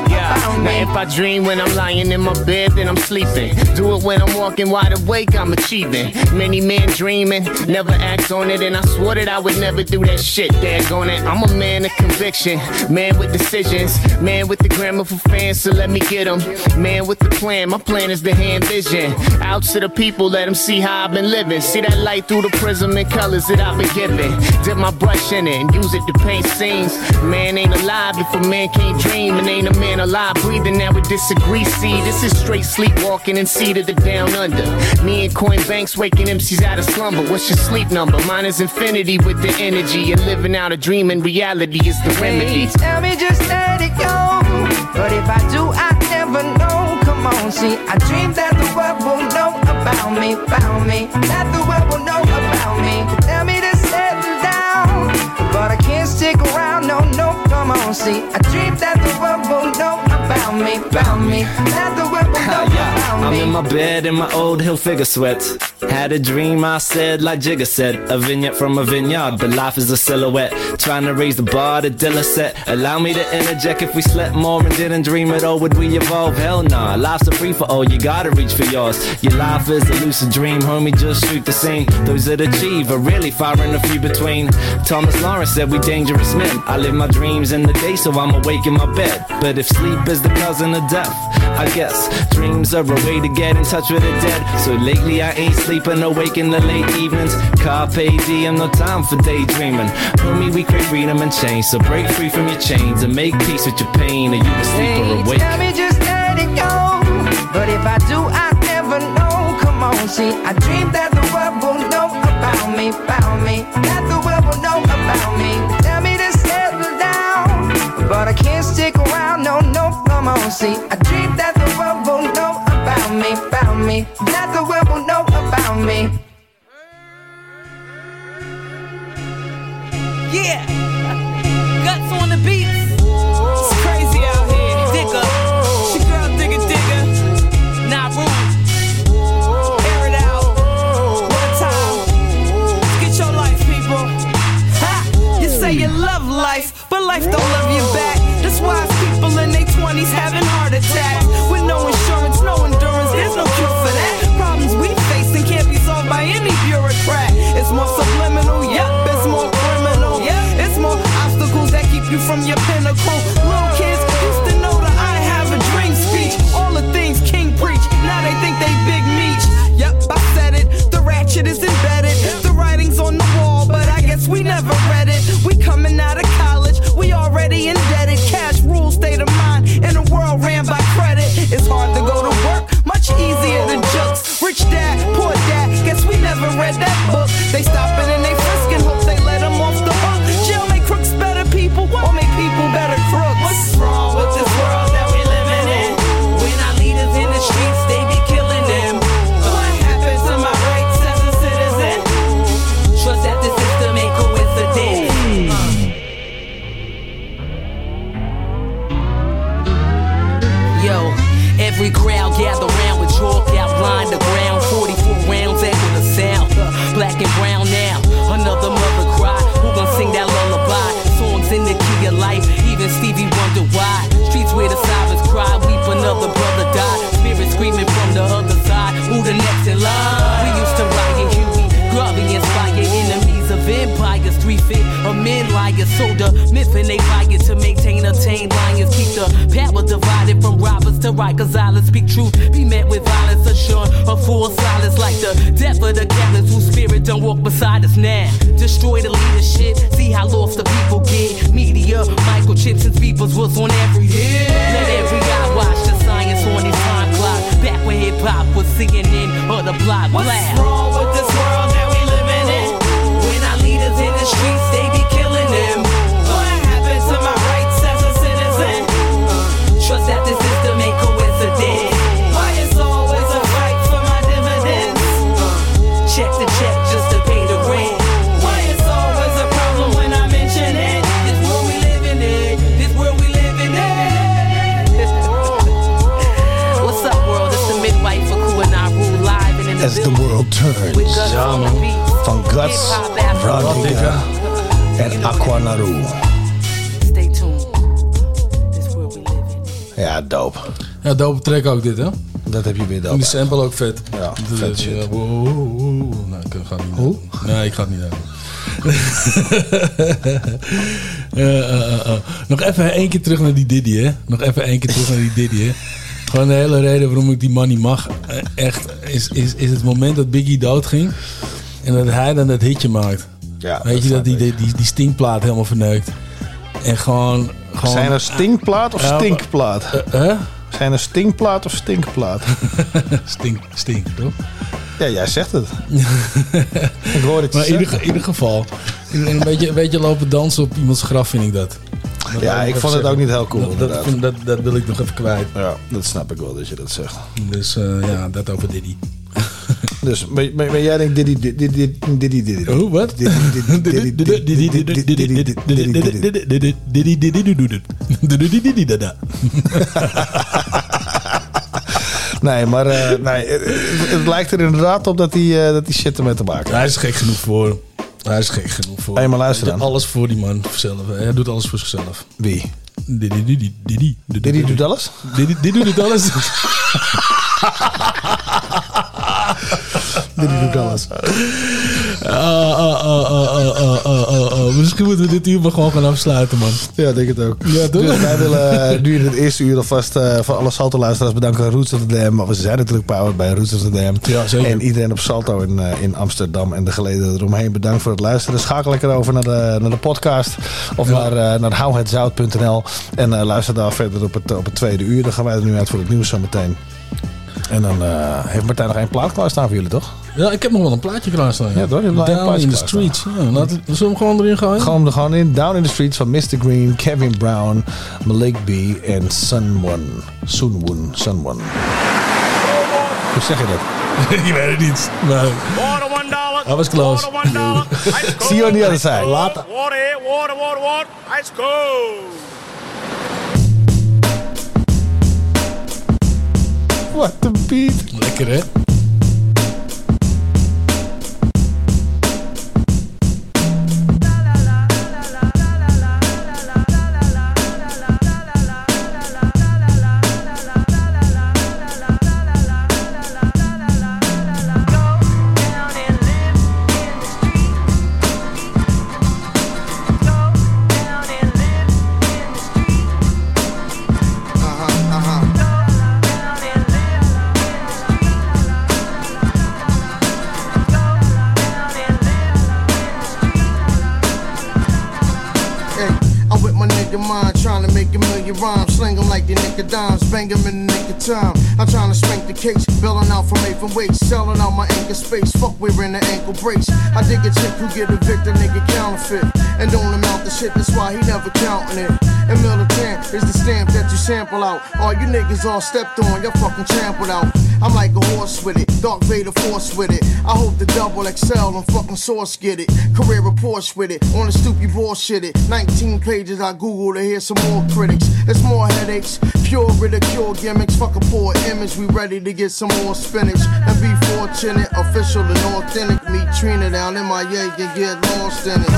[0.81, 3.55] if I dream when I'm lying in my bed, then I'm sleeping.
[3.75, 6.13] Do it when I'm walking wide awake, I'm achieving.
[6.37, 9.99] Many men dreaming, never act on it, and I swore that I would never do
[10.05, 10.51] that shit.
[10.53, 12.57] Daggone it, I'm a man of conviction,
[12.93, 16.39] man with decisions, man with the grammar for fans, so let me get 'em.
[16.81, 20.45] Man with the plan, my plan is to hand vision out to the people, let
[20.45, 21.61] them see how I've been living.
[21.61, 24.31] See that light through the prism and colors that I've been given.
[24.63, 26.93] Dip my brush in it and use it to paint scenes.
[27.23, 30.93] Man ain't alive if a man can't dream, and ain't a man alive breathing that
[30.93, 31.65] would disagree.
[31.65, 34.63] See, this is straight sleepwalking and see to the down under.
[35.03, 37.21] Me and Coin Banks waking MCs out of slumber.
[37.29, 38.17] What's your sleep number?
[38.25, 42.11] Mine is infinity with the energy and living out a dream and reality is the
[42.21, 42.65] remedy.
[42.65, 44.07] They tell me just let it go.
[44.93, 46.97] But if I do, I never know.
[47.03, 51.07] Come on, see, I dream that the world will know about me, about me.
[51.27, 53.03] That the world will know about me.
[53.27, 55.11] Tell me to settle down.
[55.51, 57.43] But I can't stick around, no, no.
[57.49, 58.23] Come on, see.
[58.31, 60.12] I dream that the world will know
[60.43, 61.43] about me, about me.
[61.43, 65.55] That the world will know I'm in my bed in my old Hilfiger sweats.
[65.81, 67.95] Had a dream, I said, like Jigga said.
[68.11, 70.51] A vignette from a vineyard, but life is a silhouette.
[70.79, 72.55] Trying to raise the bar to Dilla set.
[72.67, 75.59] Allow me to interject if we slept more and didn't dream it all.
[75.59, 76.35] Would we evolve?
[76.35, 76.95] Hell nah.
[76.95, 78.97] Life's a free for all, you gotta reach for yours.
[79.23, 81.85] Your life is a lucid dream, homie, just shoot the scene.
[82.05, 84.47] Those that achieve are really far and a few between.
[84.85, 86.61] Thomas Lawrence said we dangerous men.
[86.65, 89.25] I live my dreams in the day, so I'm awake in my bed.
[89.41, 91.15] But if sleep is the cousin of death,
[91.57, 91.97] I guess
[92.35, 94.41] dreams are a way to get in touch with the dead.
[94.65, 97.33] So lately I ain't sleeping, awake in the late evenings.
[97.63, 99.87] Carpe diem, no time for daydreaming.
[100.19, 101.65] Homie, we crave freedom and change.
[101.65, 104.31] So break free from your chains and make peace with your pain.
[104.33, 105.39] Are you asleep or Hey, awake?
[105.39, 106.71] tell me just let it go.
[107.55, 109.57] But if I do, I never know.
[109.63, 113.63] Come on, see, I dream that the world will know about me, about me.
[113.87, 114.32] That the world
[120.23, 120.75] come on, see.
[120.89, 124.07] I dream that the world will know about me, about me.
[124.31, 126.09] That the world will know about me.
[130.31, 130.63] Yeah.
[131.83, 132.71] Guts on the beats.
[132.93, 133.39] It's
[301.89, 302.11] ook dit, hè?
[302.49, 303.15] Dat heb je weer En dope.
[303.17, 304.01] die sample ook vet.
[304.11, 304.91] Ja, Dat vet shit.
[305.01, 306.13] ja, wow, wow, wow.
[306.29, 307.15] Nou, ik ga het niet Hoe?
[307.45, 308.09] Nee, ik ga het niet doen.
[311.33, 312.13] Eh, eh, eh, eh.
[312.47, 314.11] Nog even één keer terug naar die Diddy, hè?
[314.27, 315.71] Nog even één keer terug naar die Diddy, hè?
[316.31, 318.07] Gewoon de hele reden waarom ik die man niet mag.
[318.27, 321.11] eh, Echt, is, is, is het moment dat Biggie doodging.
[321.83, 323.27] En dat hij dan dat hitje maakt.
[323.57, 326.09] Ja, Weet je dat die, die, die stinkplaat helemaal verneukt.
[326.83, 327.51] En gewoon...
[327.73, 329.83] gewoon Zijn er stinkplaat of stinkplaat?
[329.93, 330.33] eh, hè?
[330.83, 332.43] Zijn er stinkplaat of stinkplaat?
[333.25, 334.33] stink, stink, toch?
[334.99, 335.67] Ja, jij zegt het.
[337.17, 337.99] ik hoor het Maar in ieder, zeggen.
[337.99, 338.65] in ieder geval,
[339.11, 341.77] een beetje, een beetje lopen dansen op iemands graf vind ik dat.
[342.39, 343.09] Ja, ik vond het zeggen.
[343.09, 343.75] ook niet heel cool,
[344.43, 345.47] Dat, wil ik nog even kwijt.
[345.53, 347.15] Ja, dat snap ik wel dat je dat zegt.
[347.49, 348.95] Dus eh, ja, dat over Diddy.
[350.01, 352.71] Dus, maar, maar, maar jij denkt Diddy, Diddy, Diddy, Diddy, Diddy.
[352.71, 353.13] Oh, wat?
[362.41, 366.17] Nee, maar eh, nee, het, lijkt er inderdaad op dat hij eh, dat hij shit
[366.17, 366.75] ermee te maken heeft.
[366.75, 367.79] Hij is gek genoeg voor.
[368.21, 369.15] Hij is gek genoeg voor.
[369.15, 369.91] Hey, maar luister Hij doet dan.
[369.91, 371.07] Alles voor die man zelf.
[371.07, 372.25] Hij doet alles voor zichzelf.
[372.35, 372.71] Wie?
[373.05, 374.15] Diddy, Diddy, Diddy.
[374.25, 375.11] Diddy doet alles?
[375.35, 376.23] Diddy, Diddy doet alles.
[380.35, 381.07] Diddy doet alles.
[384.77, 386.69] Misschien moeten we dit uur maar gewoon gaan afsluiten, man.
[386.95, 387.55] Ja, denk het ook.
[387.65, 387.87] Ja.
[387.87, 391.93] Dus wij willen nu in het eerste uur alvast uh, voor alle Salto-luisteraars bedanken Roots
[391.93, 392.35] of the Dam.
[392.35, 394.15] Maar we zijn natuurlijk powered bij Roots of the Dam.
[394.21, 394.43] Ja.
[394.65, 397.71] En iedereen op Salto in, in Amsterdam en de geleden eromheen.
[397.71, 398.59] Bedankt voor het luisteren.
[398.59, 400.55] Schakel lekker over naar de, naar de podcast
[400.95, 402.83] of naar, uh, naar houhetzout.nl.
[403.15, 405.23] En luister daar verder op het, op het tweede uur.
[405.23, 406.75] Dan gaan wij er nu uit voor het nieuws zometeen.
[407.73, 410.13] En dan eh, heeft Martijn nog één plaat klaarstaan voor jullie, toch?
[410.35, 411.71] Ja, ik heb nog wel een plaatje klaarstaan.
[411.75, 411.89] Ja, toch?
[411.89, 413.25] Wel een Down plaatje in the streets.
[413.37, 414.81] Ja, laat het, zullen we hem gewoon erin gooien?
[414.81, 415.53] Gewoon er gewoon in.
[415.53, 416.57] Down in the Streets van Mr.
[416.59, 417.85] Green, Kevin Brown,
[418.25, 418.69] Malik B
[419.05, 420.23] en Sunwon.
[420.45, 421.09] Sunwon.
[421.11, 421.61] Sunwon.
[423.33, 423.79] Hoe zeg je dat?
[424.45, 425.09] ik weet het niet.
[425.27, 425.45] Maar...
[426.67, 427.27] I was close.
[428.39, 429.25] See you on the other side.
[429.25, 429.65] Later.
[429.73, 431.07] Water, water, water, water.
[431.39, 432.52] Ice cold.
[437.13, 438.11] What the beat?
[438.11, 438.65] Look at it.
[438.75, 438.82] Eh?
[478.53, 478.95] To million rhymes.
[478.95, 481.53] Sling 'em like they nigga dimes, bang 'em in the nick of time.
[481.79, 485.13] I'm trying to spank the case, bailing out from Nathan Waits, selling out my anchor
[485.13, 485.51] space.
[485.51, 486.89] Fuck, we're in the ankle brace.
[487.15, 489.45] I dig a chick who get evicted, nigga counterfeit.
[489.79, 492.32] And don't amount the shit, that's why he never counting it.
[492.49, 494.81] And militant is the stamp that you sample out.
[494.99, 497.47] All you niggas all stepped on, you're fucking trampled out.
[497.81, 500.23] I'm like a horse with it, Dark Vader force with it.
[500.45, 502.89] I hope the double XL and fucking source get it.
[503.13, 505.57] Career reports with it, on the stoop you bullshit it.
[505.69, 508.27] 19 pages I Google to hear some more critics.
[508.47, 510.95] It's more headaches, pure ridicule gimmicks.
[510.95, 513.59] Fuck a poor image, we ready to get some more spinach.
[513.67, 516.23] And be fortunate, official and authentic.
[516.29, 518.89] Meet Trina down in my yank and get lost in it,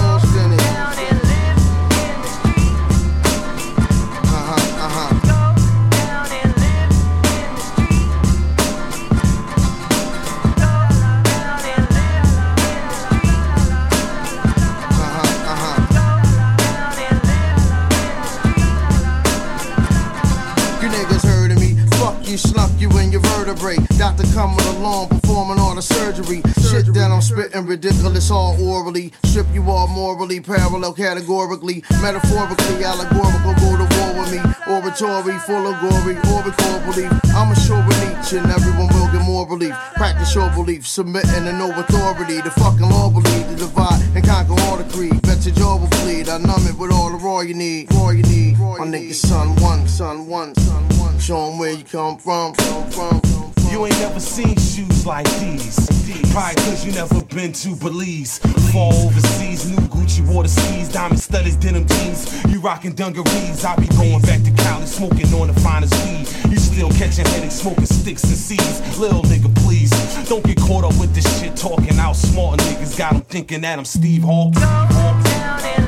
[24.16, 26.41] Doctor coming along, performing all the surgery.
[26.72, 29.11] Shit that I'm spitting ridiculous all orally.
[29.26, 31.84] Strip you all morally, parallel categorically.
[32.01, 34.39] Metaphorically, allegorical, go to war with me.
[34.72, 37.11] Oratory full of glory, oracle belief.
[37.36, 39.76] I'm a sure each and everyone will get more relief.
[39.95, 42.39] Practice your belief, submitting and no authority.
[42.39, 45.22] The fucking law believe to divide and conquer all the creed.
[45.24, 46.30] Bet your jaw will bleed.
[46.30, 47.91] I numb it with all the raw you need.
[47.91, 48.57] Raw you need.
[48.59, 51.20] My nigga, son one, son one, son one.
[51.20, 53.20] Show 'em where you come from, from, from.
[53.20, 53.55] from.
[53.72, 55.76] You ain't never seen shoes like these.
[56.32, 58.39] Probably cause you never been to Belize.
[58.72, 62.43] Fall overseas, new Gucci water skis, diamond studded denim jeans.
[62.45, 63.63] You rockin' dungarees.
[63.63, 66.28] I be going back to Cali, smoking on the finest weed.
[66.51, 68.99] You still catching headaches, smoking sticks and seeds.
[68.99, 69.91] Little nigga, please.
[70.28, 72.97] Don't get caught up with this shit talking out smart niggas.
[72.97, 75.85] Got 'em thinking that I'm Steve Hawking.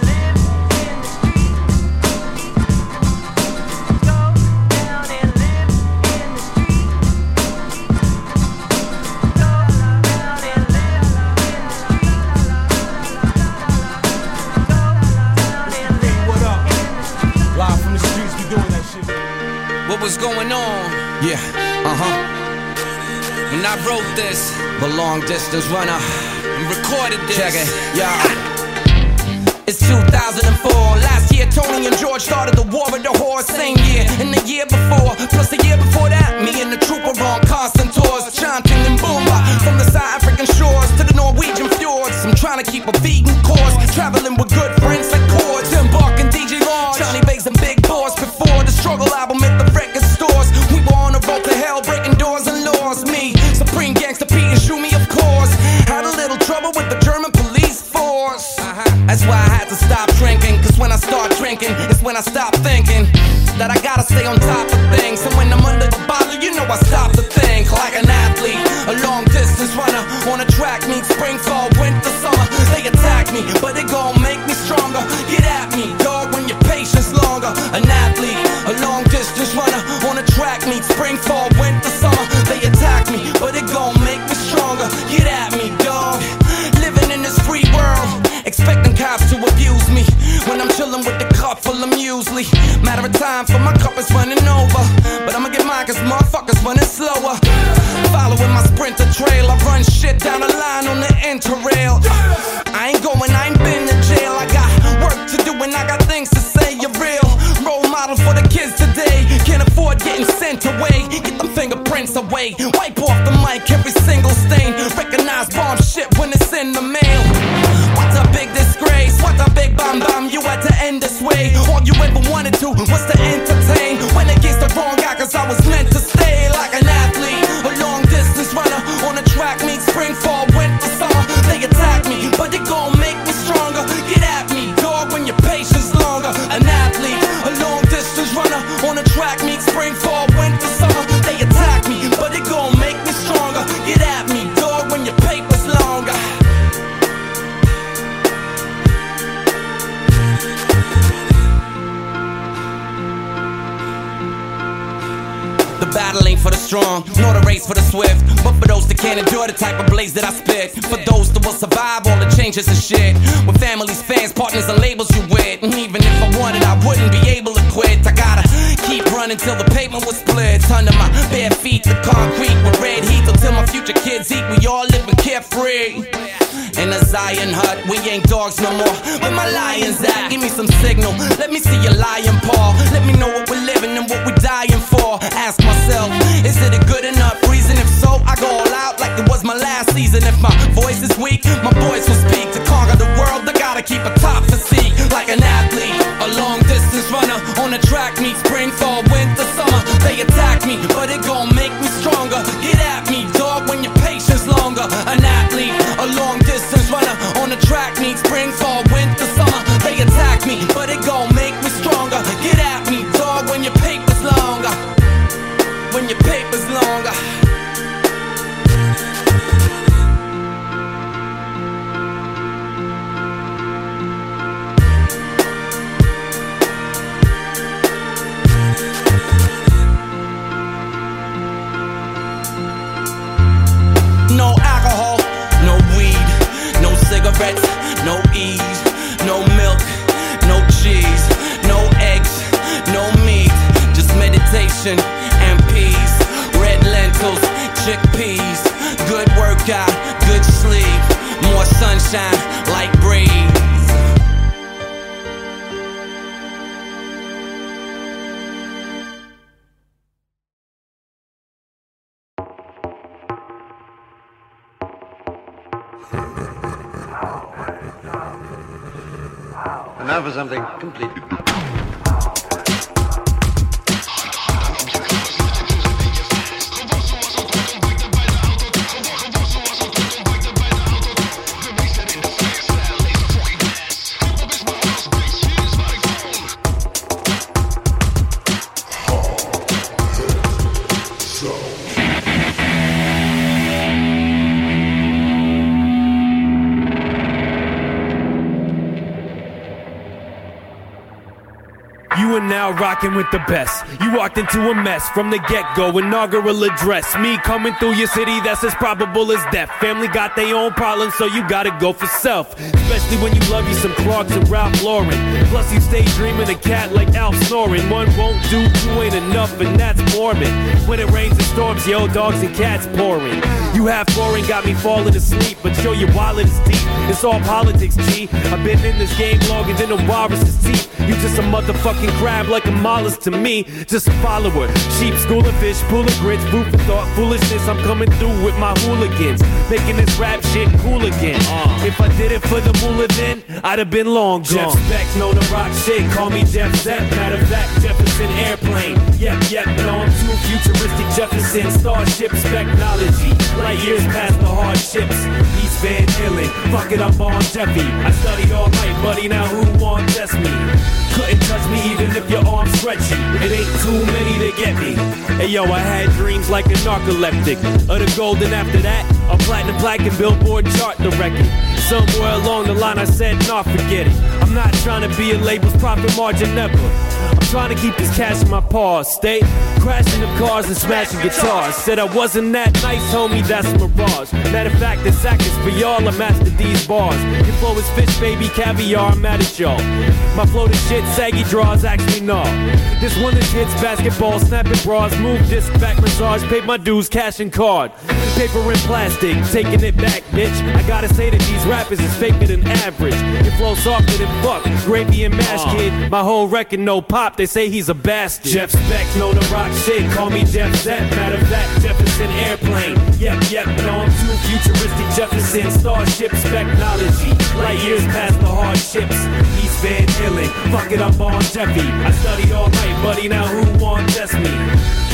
[19.98, 20.78] What was going on?
[21.26, 21.42] Yeah,
[21.82, 22.18] uh huh.
[23.50, 27.34] When I wrote this, the long distance runner, and recorded this.
[27.34, 27.66] Check it,
[27.98, 28.14] yeah.
[29.66, 30.70] It's 2004.
[31.02, 33.50] Last year, Tony and George started the war of the horse.
[33.50, 37.02] Same year, and the year before, plus the year before that, me and the troop
[37.02, 39.34] were on constant tours, chanting and boomba
[39.66, 42.22] from the South African shores to the Norwegian fjords.
[42.22, 45.90] I'm trying to keep a vegan course, traveling with good friends like Chords, and
[46.30, 48.14] DJ Large, Johnny Bass and Big Boss.
[48.20, 49.37] Before the struggle album
[59.68, 60.56] had to stop drinking.
[60.64, 63.04] Cause when I start drinking, it's when I stop thinking
[63.60, 65.26] that I gotta stay on top of things.
[65.26, 68.60] And when I'm under the bottle, you know I stop to think like an athlete,
[68.88, 72.46] a long distance runner on a track meet spring, fall, winter, summer.
[72.72, 74.17] They attack me, but they gon'
[92.08, 92.48] muesli.
[92.84, 94.84] Matter of time for my cup is running over,
[95.26, 97.36] but I'ma get mine cause motherfuckers running slower.
[98.16, 102.00] Following my sprinter trail, I run shit down the line on the interrail.
[102.74, 104.34] I ain't going, I ain't been to jail.
[104.34, 104.70] I got
[105.04, 106.78] work to do and I got things to say.
[106.80, 107.28] You're real
[107.66, 109.28] role model for the kids today.
[109.46, 111.08] Can't afford getting sent away.
[111.10, 112.56] Get them fingerprints away.
[112.78, 114.74] Wipe off the mic, every single stain.
[114.96, 117.22] Recognize bomb shit when it's in the mail.
[117.98, 119.22] What's a big disgrace?
[119.22, 120.30] What a big bam bam.
[120.30, 121.57] You had to end this way.
[122.38, 123.98] Wanted to was to entertain.
[124.16, 124.30] Went
[124.60, 125.58] the wrong guy, cause I was
[156.18, 158.26] battle ain't for the strong, nor the race for the swift.
[158.44, 160.72] But for those that can't endure the type of blaze that I spit.
[160.86, 163.14] For those that will survive all the changes and shit.
[163.46, 165.64] With families, fans, partners, and labels you with.
[165.64, 168.06] And even if I wanted, I wouldn't be able to quit.
[168.06, 168.46] I gotta
[168.88, 170.64] keep running till the pavement was split.
[170.72, 173.28] Under my bare feet, the concrete with red heat.
[173.28, 176.08] Until my future kids eat, we all living carefree.
[176.78, 178.94] In a Zion hut, we ain't dogs no more.
[179.18, 180.30] Where my lions at?
[180.30, 181.10] Give me some signal.
[181.42, 182.78] Let me see your lion paw.
[182.94, 185.18] Let me know what we're living and what we're dying for.
[185.34, 186.07] Ask myself,
[186.46, 187.78] is it a good enough reason?
[187.78, 190.24] If so, I go all out like it was my last season.
[190.24, 192.52] If my voice is weak, my voice will speak.
[192.54, 194.94] To conquer the world, I gotta keep a top physique.
[195.12, 197.40] Like an athlete, a long distance runner.
[197.62, 199.82] On a track meet spring, fall, winter, summer.
[200.06, 200.80] They attack me,
[244.96, 246.16] and peace.
[246.56, 247.42] Red lentils,
[247.84, 248.64] chickpeas,
[249.10, 249.92] good workout,
[250.26, 251.04] good sleep,
[251.44, 252.34] more sunshine,
[252.70, 253.28] light breeze.
[270.08, 271.77] Now for something completely.
[302.98, 303.86] Rocking with the best.
[304.02, 305.96] You walked into a mess from the get go.
[305.98, 307.16] Inaugural address.
[307.18, 309.70] Me coming through your city, that's as probable as death.
[309.80, 312.60] Family got their own problems, so you gotta go for self.
[312.60, 315.12] Especially when you love you some Clarks and Ralph Lauren.
[315.50, 317.88] Plus, you stay dreaming a cat like Alf snoring.
[317.90, 320.50] One won't do, two ain't enough, and that's morbid.
[320.88, 323.42] When it rains and storms, yo, dogs and cats pouring.
[323.76, 326.82] You have boring, got me falling asleep, but show your wallet is deep.
[327.10, 328.28] It's all politics, G.
[328.52, 330.88] I've been in this game longer than a walrus's teeth.
[331.08, 333.64] You just a motherfucking crab like a mollusk to me,
[333.94, 334.68] just a follower.
[334.96, 337.64] Sheep, school of fish, pool of grits, food for thought, foolishness.
[337.68, 341.42] I'm coming through with my hooligans, making this rap shit cool again.
[341.52, 341.90] Uh.
[341.90, 344.72] If I did it for the moolah then, I'd have been long gone.
[344.72, 347.04] Jeff Beck, know the rock shit, call me Jeff Zepp.
[347.20, 348.96] Matter of fact, Jefferson Airplane.
[349.20, 351.08] Yep, yep, no, I'm too futuristic.
[351.18, 353.32] Jefferson, starship, technology.
[353.64, 355.20] Light years past the hardships.
[355.62, 357.88] East Van Halen, fuck it I'm on Jeffy.
[358.08, 361.07] I study all night, buddy, now who won't test me?
[361.18, 363.18] Couldn't touch me even if your arms stretchy.
[363.44, 364.94] It ain't too many to get me.
[365.36, 367.58] Hey yo, I had dreams like a narcoleptic.
[367.90, 371.46] Of the golden after that, I'm platinum black and billboard chart the record.
[371.90, 374.16] Somewhere along the line I said, nah, forget it.
[374.42, 376.78] I'm not trying to be a label's profit margin never.
[376.78, 379.14] I'm trying to keep this cash in my paws.
[379.14, 379.42] Stay
[379.80, 381.76] crashing the cars and smashing guitars.
[381.76, 384.34] Said I wasn't that nice, homie, that's mirage.
[384.52, 387.22] Matter of fact, sack is for y'all, I mastered these bars.
[387.24, 389.82] Your flow is fish, baby, caviar, I'm mad at y'all.
[390.36, 392.44] My flow to shit, saggy draws, actually nah.
[393.00, 397.40] This one is hits, basketball, snapping bras, move disc back massage, paid my dues, cash
[397.40, 397.92] and card.
[398.36, 400.54] Paper and plastic, taking it back, bitch.
[400.76, 403.16] I gotta say that these rappers is faker than average.
[403.44, 405.76] Your flow softer than fuck, gravy and mash, uh.
[405.76, 406.12] kid.
[406.12, 408.52] My whole record no pop, they say he's a bastard.
[408.52, 411.10] Jeff Beck, know the rock shit, call me Jeff Zepp.
[411.12, 412.96] Matter of fact, Jefferson Airplane.
[413.20, 415.08] Yep, yep, no, I'm too futuristic.
[415.16, 417.32] Jefferson, starship, technology.
[417.58, 419.18] Light years past the hardships.
[419.64, 421.82] East Van Halen, fuck it up on Jeffy.
[421.82, 425.07] I study all night, buddy, now who won't test me?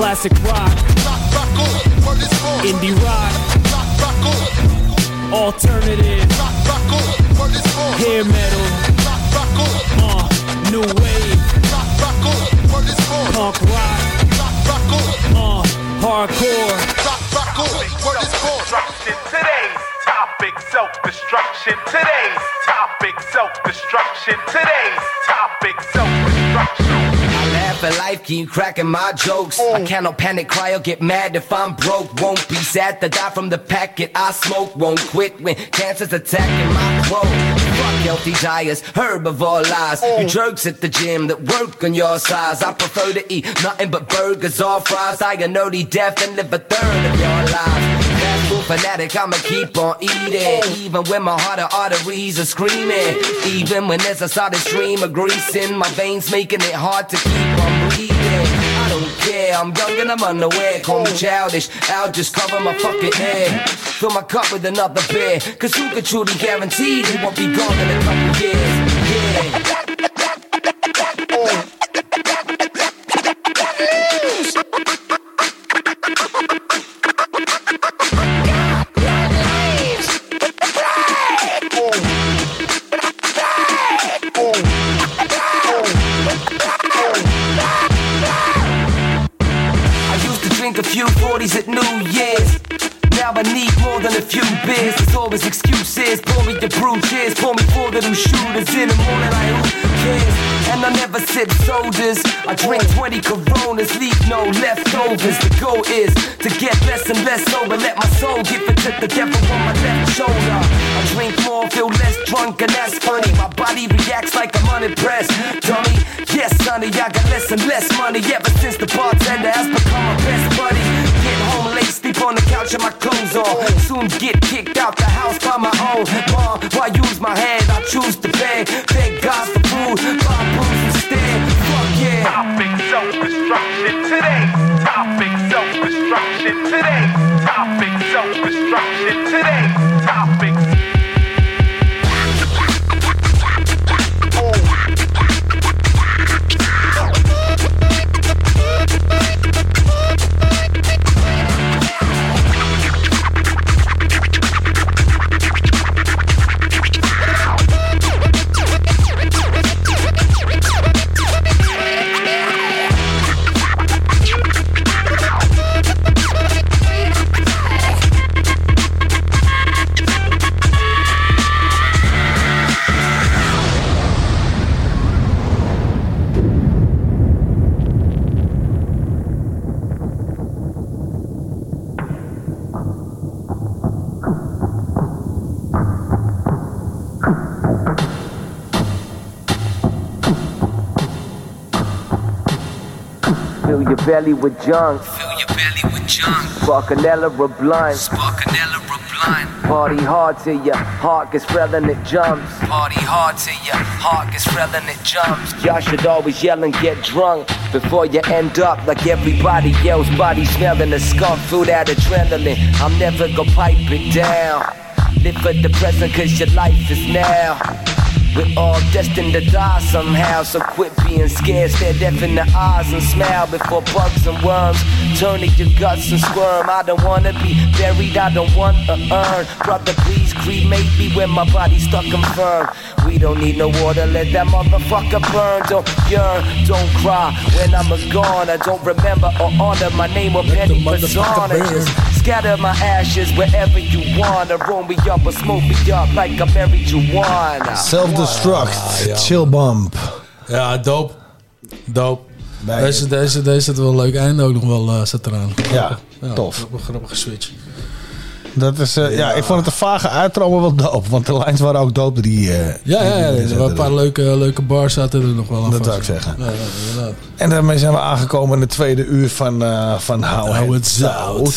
[0.00, 0.72] classic rock,
[2.64, 3.32] indie rock,
[5.30, 6.24] alternative,
[8.00, 8.64] hair metal,
[10.00, 10.24] uh,
[10.70, 11.40] new wave,
[13.34, 14.00] punk rock,
[15.36, 15.62] uh,
[16.00, 16.80] hardcore.
[20.02, 21.74] Topic, self-destruction.
[21.84, 24.34] Today's topic, self-destruction.
[24.46, 27.09] Today's topic, self-destruction.
[27.70, 29.60] Laugh at life, keep cracking my jokes.
[29.60, 29.86] I mm.
[29.86, 32.20] cannot panic, cry or get mad if I'm broke.
[32.20, 34.74] Won't be sad to die from the packet I smoke.
[34.74, 37.22] Won't quit when cancer's attacking my throat.
[37.22, 40.02] Fuck healthy diets, herbivore lies.
[40.02, 40.28] You mm.
[40.28, 42.60] jerks at the gym that work on your size.
[42.60, 45.22] I prefer to eat nothing but burgers or fries.
[45.22, 48.19] I a nerdy death and live a third of your life.
[48.50, 50.60] Food fanatic, I'ma keep on eating.
[50.82, 53.14] Even when my heart and arteries are screaming.
[53.46, 57.16] Even when there's a solid stream of grease in my veins, making it hard to
[57.16, 58.46] keep on breathing.
[58.82, 60.80] I don't care, I'm young and I'm unaware.
[60.80, 63.70] Call me childish, I'll just cover my fucking head.
[63.70, 65.38] Fill my cup with another beer.
[65.38, 68.69] Cause who could truly guarantee we won't be gone in a couple years?
[93.40, 94.92] I need more than a few beers.
[95.00, 96.20] There's always excuses.
[96.20, 97.00] Pour me the brew.
[97.40, 99.32] Pour me four little shooters in the morning.
[99.32, 100.36] Like who cares?
[100.68, 102.20] And I never sip sodas.
[102.44, 103.96] I drink 20 Coronas.
[103.96, 105.40] Leave no leftovers.
[105.40, 106.12] The goal is
[106.44, 107.80] to get less and less sober.
[107.80, 110.60] Let my soul give it to the devil on my left shoulder.
[110.60, 113.32] I drink more, feel less drunk, and that's funny.
[113.40, 115.32] My body reacts like I'm unimpressed.
[115.64, 115.96] Dummy,
[116.36, 120.16] yes, sonny, I got less and less money ever since the bartender has become my
[120.28, 120.84] best buddy.
[121.24, 121.69] Get home
[122.12, 123.78] sleep on the couch and my clothes on.
[123.80, 126.60] Soon get kicked out the house by my own mom.
[126.74, 127.62] Why use my head?
[127.68, 128.68] I choose to beg.
[128.68, 131.38] Thank God for food, buy booze instead.
[131.68, 132.24] Fuck yeah.
[132.24, 133.94] Topic self-destruction.
[134.10, 134.50] Today's
[134.84, 136.54] topic self-destruction.
[136.72, 137.10] Today's
[137.46, 139.16] topic self-destruction.
[139.30, 140.39] Today's topic.
[194.10, 195.00] Belly with junk.
[195.02, 196.44] Fill your belly with junk.
[196.58, 197.94] Sparkanella or blunt.
[197.94, 199.62] Sparkanella or blunt.
[199.62, 202.50] Party hard till your heart gets and it jumps.
[202.66, 205.64] Party hard till your heart gets and it jumps.
[205.64, 210.08] Y'all should always yell and get drunk before you end up like everybody else.
[210.18, 212.58] Body smelling the skunk food out adrenaline.
[212.80, 214.60] I'm never gonna pipe it down.
[215.22, 217.89] Live for the present cause your life is now.
[218.36, 221.70] We're all destined to die somehow, so quit being scared.
[221.72, 224.80] Stare deaf in the eyes and smile before bugs and worms
[225.18, 226.70] turn to your guts and squirm.
[226.70, 229.46] I don't wanna be buried, I don't want to earn.
[229.64, 232.68] Brother, please cremate me when my body's stuck and firm.
[233.06, 235.62] We don't need no water, let that motherfucker burn.
[235.68, 238.58] Don't yearn, don't cry when I'm a goner.
[238.58, 241.58] Don't remember or honor my name or any persona.
[241.68, 244.56] Just scatter my ashes wherever you wanna.
[244.68, 247.76] Roll me up or smoke me up like a marijuana.
[247.76, 248.76] Self-destruct,
[249.26, 249.94] chill bump.
[250.46, 251.12] Ja, dope.
[251.84, 252.28] Dope.
[252.60, 255.52] Deze, deze, deze zit wel een leuk einde ook nog wel uh, zit eraan.
[255.72, 255.98] Ja,
[256.34, 256.56] tof.
[256.56, 257.50] Grappige, grappige switch.
[258.52, 259.32] Dat is, eh, ja.
[259.32, 261.08] ik vond het een vage maar wel dope.
[261.10, 262.52] Want de lines waren ook dope die...
[262.52, 265.64] eh, Ja, ja, ja, er waren een paar leuke, leuke bars zaten er nog wel
[265.64, 266.34] aan Dat zou ik zeggen.
[266.38, 266.50] Ja, ja,
[266.88, 267.14] inderdaad.
[267.36, 270.86] En daarmee zijn we aangekomen in het tweede uur van, eh van Hou het het
[270.86, 271.54] Zout.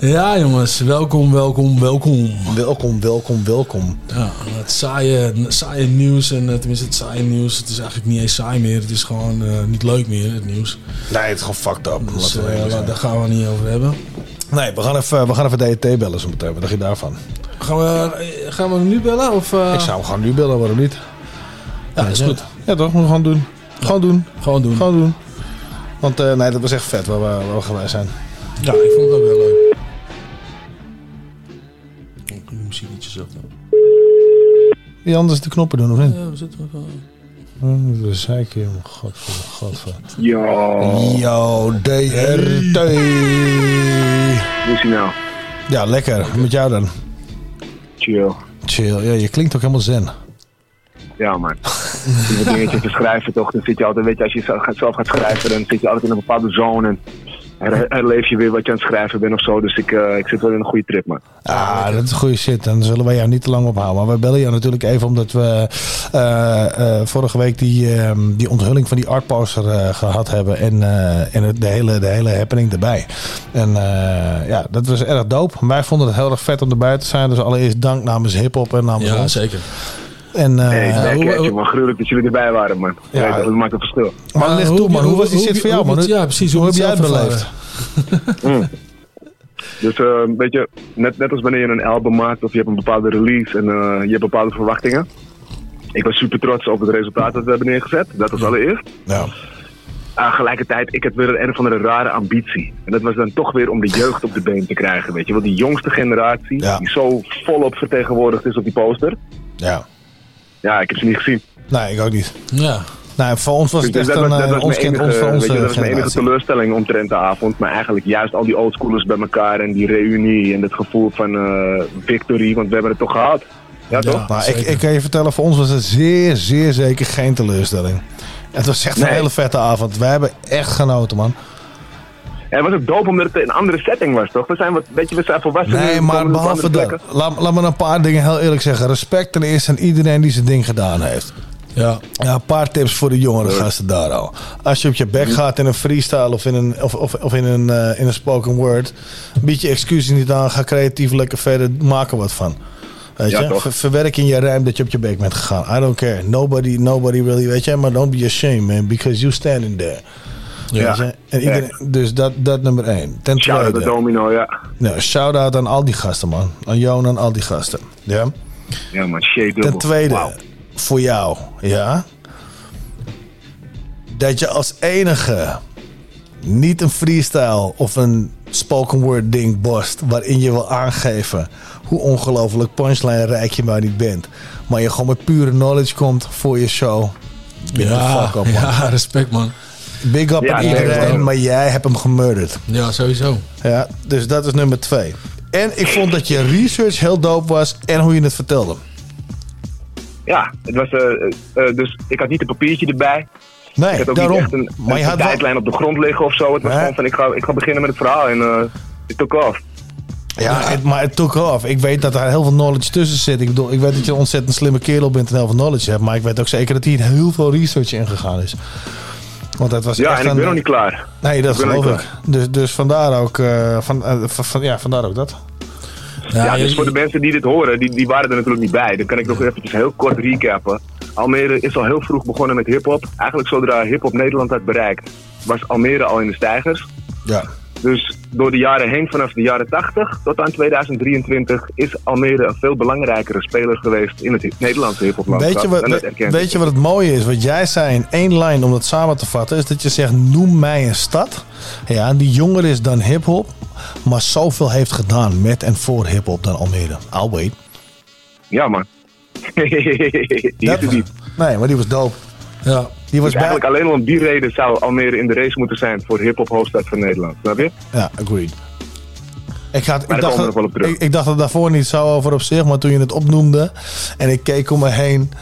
[0.00, 2.30] Ja, jongens, welkom, welkom, welkom.
[2.54, 3.98] Welkom, welkom, welkom.
[4.06, 8.34] Ja, het saaie, saaie nieuws, en tenminste het saaie nieuws, het is eigenlijk niet eens
[8.34, 8.80] saai meer.
[8.80, 10.78] Het is gewoon niet leuk meer, het nieuws.
[11.12, 12.00] Nee, het is gewoon fucked up.
[12.14, 12.32] Dus
[12.86, 13.94] daar gaan we niet over hebben.
[14.54, 16.52] Nee, we gaan even, we gaan even DET bellen zo meteen.
[16.52, 17.16] Wat dacht je daarvan?
[17.58, 18.10] Gaan we,
[18.48, 19.32] gaan we hem nu bellen?
[19.32, 19.72] Of, eh?
[19.74, 20.98] Ik zou hem gewoon nu bellen, waarom niet?
[21.94, 22.26] Ja, is ja.
[22.26, 22.44] goed.
[22.64, 22.92] Ja, toch?
[22.92, 23.44] Moeten we gewoon doen.
[23.80, 24.24] Gewoon doen.
[24.40, 24.76] Gewoon doen.
[24.76, 25.14] Gewoon doen.
[26.00, 28.08] Want eh, nee, dat was echt vet waar we, waar we geweest zijn.
[28.60, 29.76] Ja, ik vond het ook heel leuk.
[32.24, 33.40] Ik moet muziek ietsje zachter.
[35.04, 36.14] Wie anders de knoppen doen, of niet?
[36.14, 36.86] Ja, we zitten wel.
[37.58, 38.66] Hm, Dat zei ik je.
[38.82, 39.94] Godver, godver.
[40.18, 40.40] Yo.
[41.16, 42.78] Yo, DRT.
[44.64, 45.10] Hoe is hij nou?
[45.68, 46.26] Ja, lekker.
[46.36, 46.88] Met jou dan?
[47.98, 48.30] Chill.
[48.64, 49.02] Chill.
[49.02, 50.08] Ja, je klinkt ook helemaal zen.
[51.16, 51.56] Ja, man.
[52.04, 53.50] Je moet dingetjes te schrijven, toch?
[53.50, 54.42] Dan zit je altijd, weet je, als je
[54.76, 56.88] zelf gaat, schrijven, dan zit je altijd in een bepaalde zone.
[56.88, 56.98] En
[57.58, 59.60] herleef je weer wat je aan het schrijven bent of zo.
[59.60, 61.20] Dus ik, eh, ik zit wel in een goede trip, man.
[61.42, 62.64] Ah, dat is goede shit.
[62.64, 63.96] Dan zullen wij jou niet te lang ophouden.
[63.96, 65.68] Maar wij bellen jou natuurlijk even omdat we
[66.12, 70.56] eh, eh, vorige week die, ehm, die onthulling van die artposter eh, gehad hebben.
[70.58, 73.06] En, eh, en het, de, hele, de hele happening erbij.
[73.52, 75.66] En eh, ja, dat was erg dope.
[75.66, 77.28] Wij vonden het heel erg vet om erbij te zijn.
[77.28, 79.32] Dus allereerst dank namens hip-hop en namens Ja, ons.
[79.32, 79.58] zeker.
[80.34, 81.64] En, eh, Hey, hoe- lekker, hoe-.
[81.64, 82.94] Gruwelijk dat jullie erbij waren, man.
[83.10, 83.26] Ja.
[83.26, 84.12] Ja, dat maakt een verschil.
[84.32, 85.04] Maar leg toe, man.
[85.04, 86.02] Hoe was die shit voor jou, man?
[86.06, 86.52] Ja, precies.
[86.52, 87.46] Hoe heb jij het beleefd?
[88.42, 88.68] Mm.
[89.80, 92.68] Dus eh, weet je, net, net als wanneer je een album maakt of je hebt
[92.70, 95.08] een bepaalde release en eh, je hebt bepaalde verwachtingen.
[95.92, 98.06] Ik was super trots op het resultaat dat we hebben neergezet.
[98.12, 98.90] Dat was allereerst.
[99.04, 99.24] Ja.
[100.14, 102.72] Tegelijkertijd, ik had weer een of andere rare ambitie.
[102.84, 105.12] En dat was dan toch weer om de jeugd op de been te krijgen.
[105.14, 109.14] Weet je wel, die jongste generatie die zo volop vertegenwoordigd is op die poster.
[109.56, 109.86] Ja.
[110.64, 111.42] Ja, ik heb ze niet gezien.
[111.68, 112.32] Nee, ik ook niet.
[112.52, 112.80] Ja.
[113.14, 114.92] Nou, voor ons was het Dus echt dat een, was, dat eh, was ons mijn
[114.92, 117.58] kind, enige, ons, voor weet onze je, dat was mijn enige teleurstelling omtrent de avond.
[117.58, 121.34] Maar eigenlijk juist al die oldschoolers bij elkaar en die reunie en het gevoel van
[121.34, 122.54] eh, victory.
[122.54, 123.42] Want we hebben het toch gehad.
[123.88, 124.28] Ja, toch?
[124.28, 128.00] Maar ik, ik kan je vertellen, voor ons was het zeer, zeer zeker geen teleurstelling.
[128.50, 129.98] Het was echt een hele vette avond.
[129.98, 131.34] Wij hebben echt genoten, man.
[132.54, 134.46] En het was ook dope omdat het een andere setting was, toch?
[134.46, 135.74] We zijn wat, weet je, we zijn volwassen.
[135.74, 136.94] Nee, maar behalve dat.
[137.10, 138.86] Laat, laat me een paar dingen heel eerlijk zeggen.
[138.86, 141.32] Respect ten eerste aan iedereen die zijn ding gedaan heeft.
[141.72, 141.98] Ja.
[142.12, 144.34] Ja, een paar tips voor de jongere gasten daar al.
[144.62, 147.34] Als je op je bek gaat in een freestyle of in een, of, of, of
[147.34, 148.92] in een, eh, in een spoken word,
[149.40, 150.50] bied je excuses niet aan.
[150.50, 152.56] Ga creatief lekker verder, maak er wat van.
[153.16, 153.54] Weet Ja, je?
[153.60, 155.76] Ver- verwerk in je rijm dat je op je bek bent gegaan.
[155.76, 156.22] I don't care.
[156.22, 157.76] Nobody, nobody really, weet je.
[157.76, 158.86] Maar don't be ashamed, man.
[158.86, 159.98] Because you standing there.
[160.72, 160.96] Ja.
[161.28, 163.18] En iedereen, Dus dat, dat nummer één.
[163.22, 163.90] Ten Shout-out tweede.
[163.90, 164.58] Domino, ja.
[164.78, 166.50] Ja, shout-out aan al die gasten, man.
[166.64, 167.78] Aan jou en aan al die gasten.
[168.02, 168.24] Ja?
[168.92, 169.70] Ja, man, shade dubbel.
[169.70, 170.32] Ten tweede,
[170.74, 172.04] voor jou, ja.
[174.16, 175.58] Dat je als enige
[176.40, 180.00] niet een freestyle of een spoken word ding borst.
[180.08, 181.48] waarin je wil aangeven
[181.84, 184.28] hoe ongelooflijk punchline rijk je maar niet bent.
[184.66, 187.08] Maar je gewoon met pure knowledge komt voor je show.
[187.72, 188.62] Ja, fuck up, man.
[188.62, 189.50] ja, respect man.
[190.12, 192.58] Big up aan iedereen, maar jij hebt hem gemurderd.
[192.64, 193.38] Ja, sowieso.
[193.62, 195.14] Ja, dus dat is nummer twee.
[195.50, 198.74] En ik vond dat je research heel dope was en hoe je het vertelde.
[200.24, 203.26] Ja, het was, eh, eh, eh, dus ik had niet een papiertje erbij.
[203.74, 204.34] Nee, ik had ook daarom.
[204.34, 206.54] niet echt een, Maar je een had wel- tijdlijn op de grond liggen of zo.
[206.54, 206.80] Het was Nee.
[206.80, 208.62] gewoon van, ik ga, ik ga beginnen met het verhaal en eh
[209.06, 209.60] it took off.
[210.26, 211.64] Ja, het- maar het took off.
[211.64, 213.40] Ik weet dat daar heel veel knowledge tussen zit.
[213.40, 215.90] Ik bedoel, ik weet dat je een ontzettend slimme kerel bent en heel veel knowledge
[215.90, 216.02] hebt.
[216.02, 218.54] Maar ik weet ook zeker dat hier heel veel research in gegaan is.
[219.58, 221.06] Want het was Ja, echt en ik een- ben nog niet klaar.
[221.20, 222.06] Nee, dat Ik nog geloof ik.
[222.26, 225.36] Dus, dus vandaar ook, eh, van, eh, van, van- ja, vandaar ook dat.
[226.28, 228.96] Ja, dus voor de mensen die dit horen, die, die waren er natuurlijk niet bij.
[228.96, 230.80] Dan kan ik nog eventjes heel kort recappen.
[231.14, 233.04] Almere is al heel vroeg begonnen met hip-hop.
[233.16, 235.10] Eigenlijk zodra hip-hop Nederland had bereikt,
[235.44, 236.86] was Almere al in de stijgers.
[237.24, 237.44] Ja.
[237.84, 242.54] Dus door de jaren heen, vanaf de jaren 80 tot aan 2023, is Almere een
[242.54, 245.52] veel belangrijkere speler geweest in het Nederlandse hip-hoplandschap.
[245.52, 247.24] Weet je, wat, weet, je wat het mooie is?
[247.24, 250.12] Wat jij zei in één lijn om dat samen te vatten, is dat je zegt:
[250.12, 251.44] noem mij een stad.
[251.86, 253.48] Ja, die jonger is dan hip-hop,
[254.02, 256.96] maar zoveel heeft gedaan met en voor hip-hop dan Almere.
[257.14, 257.52] I'll wait.
[258.48, 258.84] Ja, man.
[259.54, 261.12] die is niet.
[261.36, 262.14] Nee, maar die was dope.
[262.64, 262.88] Ja.
[263.10, 263.48] Die was Dus bij.
[263.50, 266.82] eigenlijk alleen om die reden zou Almere in de race moeten zijn voor hip-hop hoofdstad
[266.88, 267.34] van Nederland.
[267.42, 267.70] Snap je?
[267.92, 268.52] Ja, agreed.
[269.72, 272.78] Ik, ga, ik, dacht, ik, ik dacht er daarvoor niet zo over op zich, maar
[272.78, 273.72] toen je het opnoemde
[274.16, 275.32] en ik keek om me heen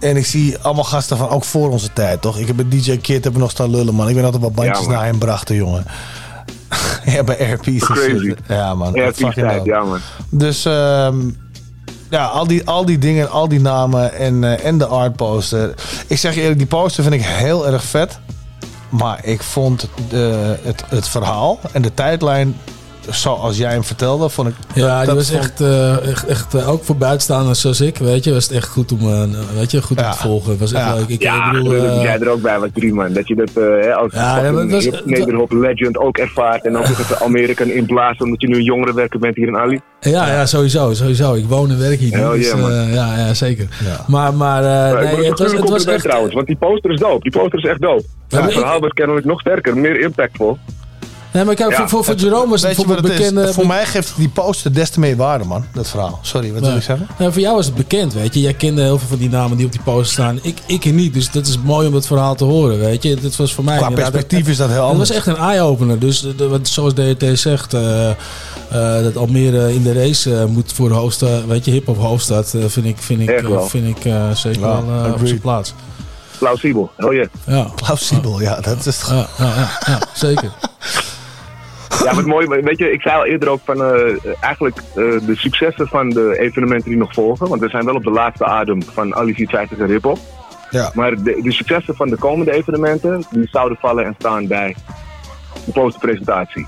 [0.00, 2.38] en ik zie allemaal gasten van ook voor onze tijd, toch?
[2.38, 4.08] Ik heb bij DJ Kid heb ik nog staan lullen, man.
[4.08, 5.84] Ik weet altijd wat bandjes Ja, naar hem brachten, jongen.
[7.04, 7.84] ja, bij RP's.
[7.84, 8.34] Crazy.
[8.48, 8.92] Ja, man.
[8.92, 9.98] Dat fucking tijd, ja, man.
[10.30, 11.16] Dus ehm,
[12.12, 15.74] ja, al die, al die dingen, al die namen en, eh, en de art poster.
[16.06, 18.18] Ik zeg je eerlijk, die poster vind ik heel erg vet.
[18.88, 19.88] Maar ik vond
[20.62, 22.56] het, het verhaal en de tijdlijn
[23.10, 24.54] zoals jij hem vertelde, vond ik...
[24.74, 28.24] Ja, die was vond- echt, eh, echt, echt eh, ook voor buitenstaanders zoals ik, weet
[28.24, 29.22] je, was het echt goed om, eh,
[29.54, 30.50] weet je, goed om te volgen.
[30.50, 30.94] Het was echt Ja.
[30.94, 31.08] leuk.
[31.08, 33.12] Ik, ja, ik bedoel, eh, jij er ook bij was, drie man.
[33.12, 36.64] Dat je dat hè, als Ja, was- hip- nederhop legend ook ervaart.
[36.64, 39.56] En ook nog even Almere kan inblazen omdat je nu een jongerenwerker bent hier in
[39.56, 39.80] Ali.
[40.00, 41.34] ja, ja, sowieso, sowieso.
[41.34, 42.16] Ik woon en werk hier.
[42.18, 43.68] Hell dus, yeah, eh, ja, ja, zeker.
[44.06, 46.02] Maar, maar, eh, nee, het was, het was echt...
[46.02, 47.22] trouwens, want die poster is dope.
[47.22, 48.04] Die poster is echt dope.
[48.28, 50.58] het ik- verhaal was kennelijk nog sterker, meer impactvol.
[51.32, 53.28] Nee, maar kijk, Ja, voor, voor, voor het- Jerome was het je bijvoorbeeld het is?
[53.28, 53.52] bekende...
[53.52, 55.64] Voor mij geeft die poster des te meer waarde, man.
[55.74, 56.18] Dat verhaal.
[56.22, 57.06] Sorry, wat wil ik zeggen?
[57.18, 58.40] Nou, voor jou was het bekend, weet je.
[58.40, 60.38] Jij kende heel veel van die namen die op die poster staan.
[60.42, 63.16] Ik, ik niet, dus dat is mooi om dat verhaal te horen, weet je.
[63.16, 63.76] Dat was voor mij...
[63.76, 65.08] Qua perspectief is dat heel Het anders.
[65.08, 65.98] was echt een eye-opener.
[65.98, 68.16] Dus wat- zoals DRT zegt, eh, eh,
[69.02, 72.86] dat Almere in de race eh, moet voor de hoofdstad, weet je, hip-hop hoofdstad, vind
[72.86, 75.74] ik, vind ik, vind ik eh, zeker Ja, wel eh, op zijn plaats.
[76.38, 77.26] Plausibel, hell yeah.
[77.46, 78.60] Ja, Plausibel, ja.
[78.60, 80.50] Dat is ja, ja, ja, ja, zeker.
[82.04, 85.34] Ja, wat mooi, weet je, ik zei al eerder ook van eh, eigenlijk eh, de
[85.36, 87.48] successen van de evenementen die nog volgen.
[87.48, 90.18] Want we zijn wel op de laatste adem van Ali 450 en hip-hop.
[90.70, 90.90] Ja.
[90.94, 94.76] Maar de, de successen van de komende evenementen, die zouden vallen en staan bij
[95.64, 96.66] de posterpresentatie.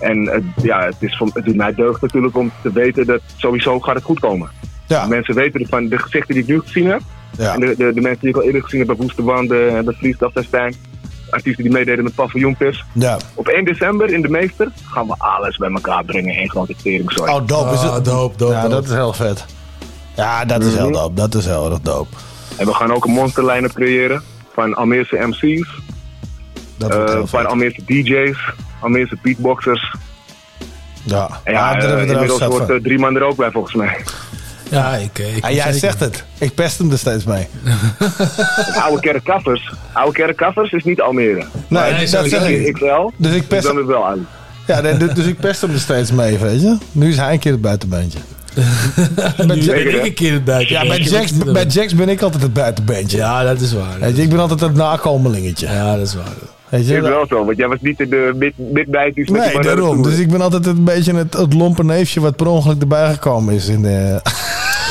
[0.00, 3.20] En het, ja, het, is van, het doet mij deugd natuurlijk om te weten dat
[3.36, 4.50] sowieso gaat het goed komen.
[4.86, 5.06] Ja.
[5.06, 7.00] Mensen weten ervan, de gezichten die ik nu gezien heb,
[7.38, 7.54] Ja.
[7.54, 9.84] en de, de, de mensen die ik al eerder gezien heb bij Woeste Wanden en
[9.84, 10.74] bij Freestyle Festijn,
[11.30, 12.84] artiesten die meededen met Paviljoenpers.
[12.92, 13.16] Ja.
[13.34, 17.30] Op 1 december in de Meester gaan we alles bij elkaar brengen in grote teringzooi.
[17.32, 17.72] Oh, dope.
[17.72, 18.04] Is Ah, het?
[18.04, 18.74] dope, dope, Ja, dope.
[18.74, 19.44] dat is heel vet.
[20.16, 20.92] Ja, dat is heel Mhm.
[20.92, 21.14] dope.
[21.14, 22.16] Dat is heel erg dope.
[22.56, 24.22] En we gaan ook een monster line-up creëren
[24.54, 25.68] van Almeerse MC's,
[26.76, 27.46] Dat wordt eh, van.
[27.46, 28.38] Almeerse DJ's,
[28.80, 29.94] Almeerse beatboxers.
[31.04, 32.70] Ja, En ja, ja, daar eh, er ook inmiddels van.
[32.70, 33.96] eh, drie man er ook bij volgens mij.
[34.70, 35.78] Ja, ik, eh, ik Ah, jij zeker.
[35.78, 36.24] zegt het.
[36.38, 37.46] Ik pest hem er steeds mee.
[38.84, 39.72] oude kerkkaffers.
[39.92, 41.44] Oude kerkkaffers is niet Almere.
[41.68, 43.12] Nee, nee, dat zeg Ik, wel.
[43.16, 44.26] Dus ik Dus pest hem, is wel Ali.
[44.66, 46.76] ja, nee, dus- dus ik pest hem er steeds mee, weet je.
[46.92, 48.18] Nu is hij een keer het buitenbeentje.
[48.58, 50.00] Ik hè?
[50.04, 50.74] een keer het buiten.
[50.74, 53.16] Ja, bij Jax, bij Jax ben ik altijd het buitenbeentje.
[53.16, 53.98] Ja, dat is waar.
[54.00, 55.66] Weet je, ik ben altijd het nakomelingetje.
[55.66, 56.24] Ja, dat is waar.
[56.68, 60.02] Weet je, Is wel zo, want jij was niet in de mid, met Nee, daarom.
[60.02, 63.54] Dus ik ben altijd een beetje het, het lompe neefje wat per ongeluk erbij gekomen
[63.54, 63.68] is.
[63.68, 64.20] In de...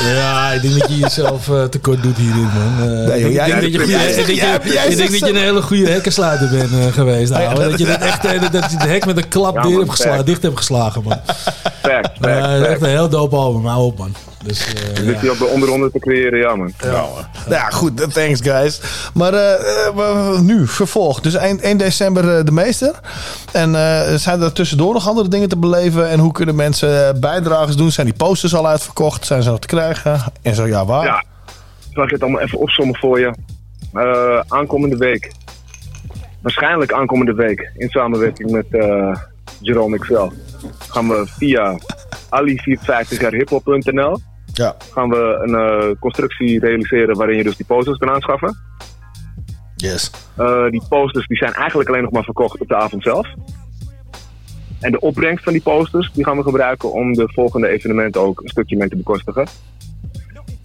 [0.04, 2.74] Ja, ik denk dat je jezelf eh, tekort doet hierin, man.
[2.78, 4.82] Eh, Nee, joh, ik jij- denk dat je, jij ik denk jij- dat je- jij
[4.86, 7.32] ik denk zegt dat je een hele goede hekkensluiter bent eh, geweest.
[7.32, 7.54] ouwe.
[7.54, 9.80] dat- dat je het echt dat je het hek met een klap Ja, dicht, man,
[9.82, 11.20] hebt geslagen, dicht hebt geslagen, man.
[11.24, 12.64] Fact, fact, fact.
[12.66, 14.14] echt een heel dope album, hou op, man.
[14.48, 15.20] Dus, eh, Dus ja.
[15.20, 16.72] die op de onderonder te creëren, ja man.
[16.82, 17.28] Ja, hoor.
[17.46, 18.12] Nou ja, goed.
[18.14, 18.80] Thanks, guys.
[19.14, 21.20] Maar eh, eh, nu, vervolg.
[21.20, 23.00] Dus eind 1 december eh, de meester.
[23.52, 26.08] En eh, zijn er tussendoor nog andere dingen te beleven?
[26.08, 27.90] En hoe kunnen mensen eh, bijdrages doen?
[27.90, 29.26] Zijn die posters al uitverkocht?
[29.26, 30.20] Zijn ze nog te krijgen?
[30.42, 31.04] En zo ja, waar?
[31.04, 31.24] Ja,
[31.92, 33.34] zal ik het allemaal even opzommen voor je.
[33.92, 35.32] Eh, aankomende week.
[36.42, 37.70] Waarschijnlijk aankomende week.
[37.76, 39.16] In samenwerking met eh
[39.60, 40.28] Jerome XL.
[40.88, 41.78] Gaan we via
[42.30, 44.18] ali450rhiphop.nl
[44.58, 44.76] Ja.
[44.92, 48.56] gaan we een eh, constructie realiseren waarin je dus die posters kan aanschaffen.
[49.76, 50.10] Yes.
[50.36, 53.26] Eh, die posters die zijn eigenlijk alleen nog maar verkocht op de avond zelf.
[54.80, 58.40] En de opbrengst van die posters die gaan we gebruiken om de volgende evenementen ook
[58.40, 59.46] een stukje mee te bekostigen.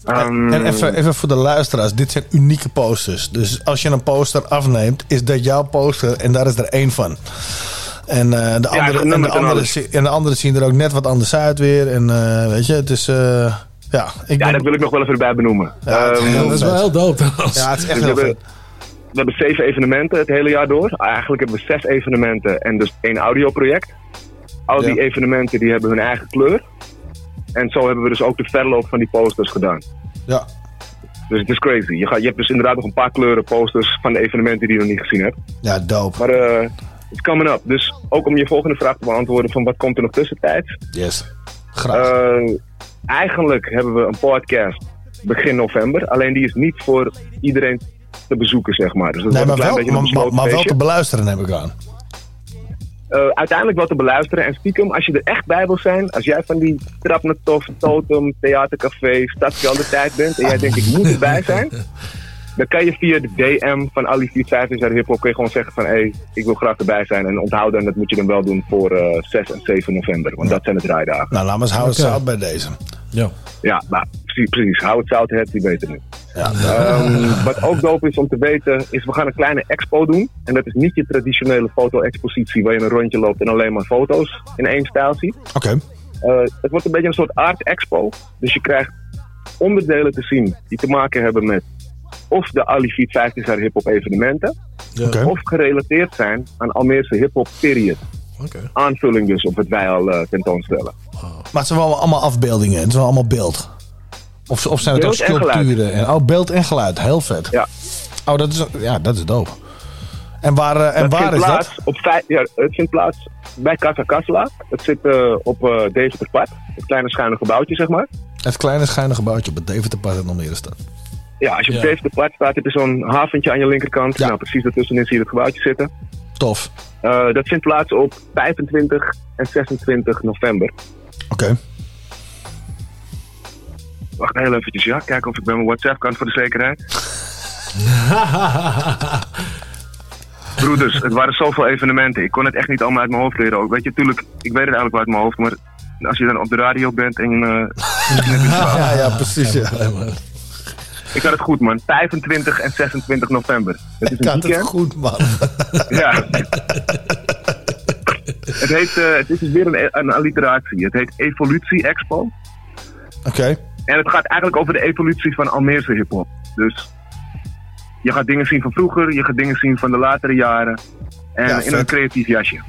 [0.03, 1.93] Ehm, En even, even voor de luisteraars.
[1.93, 3.29] Dit zijn unieke posters.
[3.29, 6.17] Dus als je een poster afneemt, is dat jouw poster.
[6.17, 7.17] En daar is er één van.
[8.05, 11.07] En, eh, de, andere, en, de andere, en de andere zien er ook net wat
[11.07, 11.87] anders uit weer.
[11.87, 12.07] En
[12.49, 13.09] weet je, het is...
[13.97, 15.73] ja, ik ja, ben- dat wil ik nog wel even erbij benoemen.
[15.85, 17.55] Ja, het Ehm, heel dat is wel heel dope trouwens.
[17.57, 18.43] Ja, het is echt Dus heel we hebben-
[19.11, 20.89] we hebben zeven evenementen het hele jaar door.
[20.97, 23.93] Eigenlijk hebben we zes evenementen en dus één audioproject.
[24.65, 25.01] Al die Ja.
[25.01, 26.63] evenementen die hebben hun eigen kleur.
[27.53, 29.81] En zo hebben we dus ook de verloop van die posters gedaan.
[30.25, 30.45] Ja.
[31.29, 31.93] Dus het is crazy.
[31.93, 34.75] Je, gaat, je hebt dus inderdaad nog een paar kleuren posters van de evenementen die
[34.77, 35.37] je nog niet gezien hebt.
[35.61, 36.17] Ja, dope.
[36.19, 36.69] Maar eh
[37.11, 37.59] it's coming up.
[37.63, 40.77] Dus ook om je volgende vraag te beantwoorden van wat komt er nog tussentijds.
[40.91, 41.35] Yes.
[41.71, 42.09] Graag.
[42.09, 42.51] Eh,
[43.05, 44.85] eigenlijk hebben we een podcast
[45.23, 46.07] begin november.
[46.07, 47.81] Alleen die is niet voor iedereen
[48.27, 49.11] te bezoeken, zeg maar.
[49.11, 51.39] Dus dat nee, maar een wel, maar, een maar, besloten maar wel te beluisteren neem
[51.39, 51.71] ik aan.
[53.13, 54.45] Eh, uiteindelijk wel te beluisteren.
[54.45, 58.33] En stiekem, als je er echt bij wil zijn, als jij van die Trapnetof, Totem,
[58.39, 61.69] Theatercafé, Stadskelder tijd bent en jij denkt ik moet erbij zijn,
[62.55, 65.49] dan kan je via de DM van Ali 45 jaar Hip Hop kun je gewoon
[65.49, 67.25] zeggen van hé, hey, ik wil graag erbij zijn.
[67.25, 70.35] En onthouden, en dat moet je dan wel doen voor eh 6 en 7 november,
[70.35, 71.27] want dat zijn de draaidagen.
[71.29, 72.69] Nou, laat maar eens houden zout bij deze.
[73.09, 73.29] Ja.
[73.61, 74.77] Ja, nou, precies, precies.
[74.77, 75.99] Hou het zout, het, die beter nu.
[76.33, 76.51] Ja.
[76.51, 80.29] Ehm, wat ook dope is om te weten, is we gaan een kleine expo doen.
[80.43, 83.83] En dat is niet je traditionele foto-expositie waar je een rondje loopt en alleen maar
[83.83, 85.35] foto's in één stijl ziet.
[85.53, 85.79] Oké.
[86.21, 88.09] Eh, het wordt een beetje een soort art expo.
[88.39, 88.91] Dus je krijgt
[89.57, 91.63] onderdelen te zien die te maken hebben met
[92.27, 94.57] of de Alifiet 15 jaar hip-hop evenementen,
[95.25, 97.97] of gerelateerd zijn aan Almeerse hip-hop period.
[98.73, 100.93] Aanvulling dus op wat wij al eh, tentoonstellen.
[101.21, 102.79] Maar het zijn wel allemaal afbeeldingen.
[102.79, 103.69] Het is wel allemaal beeld.
[104.47, 105.93] Of, of zijn het Beeld ook sculpturen?
[105.93, 107.01] En, oh, beeld en geluid.
[107.01, 107.47] Heel vet.
[107.51, 107.67] Ja.
[108.25, 109.49] Oh, dat is, ja, dat is dope.
[110.41, 111.85] En waar, eh, en dat waar is plaats dat?
[111.85, 114.49] Op vijf, ja, het vindt plaats bij Casa Casla.
[114.69, 116.49] Het zit eh, op eh Deventerpad.
[116.75, 118.07] Het kleine schuine gebouwtje, zeg maar.
[118.37, 120.75] Het kleine schuine gebouwtje op het Deventerpad in Almere staat.
[121.43, 121.83] Ja, als je op Ja.
[121.83, 124.17] Deventerpad staat, heb je zo'n haventje aan je linkerkant.
[124.17, 125.89] Nou, precies daartussenin zie je het gebouwtje zitten.
[126.37, 126.69] Tof.
[127.01, 130.71] Eh, dat vindt plaats op 25 en 26 november.
[131.29, 131.57] Oké.
[134.17, 134.97] Wacht heel eventjes, ja.
[134.97, 136.85] Kijken of ik bij mijn WhatsApp kan voor de zekerheid.
[140.55, 142.23] Broeders, het waren zoveel evenementen.
[142.23, 143.71] Ik kon het echt niet allemaal uit mijn hoofd leren ook.
[143.73, 145.53] Weet je, tuurlijk, ik weet het eigenlijk wel uit mijn hoofd, maar
[146.01, 147.43] als je dan op de radio bent en...
[147.43, 147.65] eh,
[148.49, 149.51] ja, ja, precies.
[149.53, 149.69] Ja.
[151.13, 151.79] Ik had het goed, man.
[151.85, 153.77] 25 en 26 november.
[153.99, 155.17] Het is Ik had het goed, man.
[155.89, 156.23] Ja.
[158.45, 160.83] het, heet, eh, het is dus weer een, een alliteratie.
[160.85, 162.29] Het heet Evolutie Expo.
[163.23, 163.55] Oké.
[163.85, 166.27] En het gaat eigenlijk over de evolutie van Almeerse hip-hop.
[166.55, 166.89] Dus
[168.01, 170.79] je gaat dingen zien van vroeger, je gaat dingen zien van de latere jaren.
[171.33, 171.73] En Ja, in vet.
[171.73, 172.61] een creatief jasje.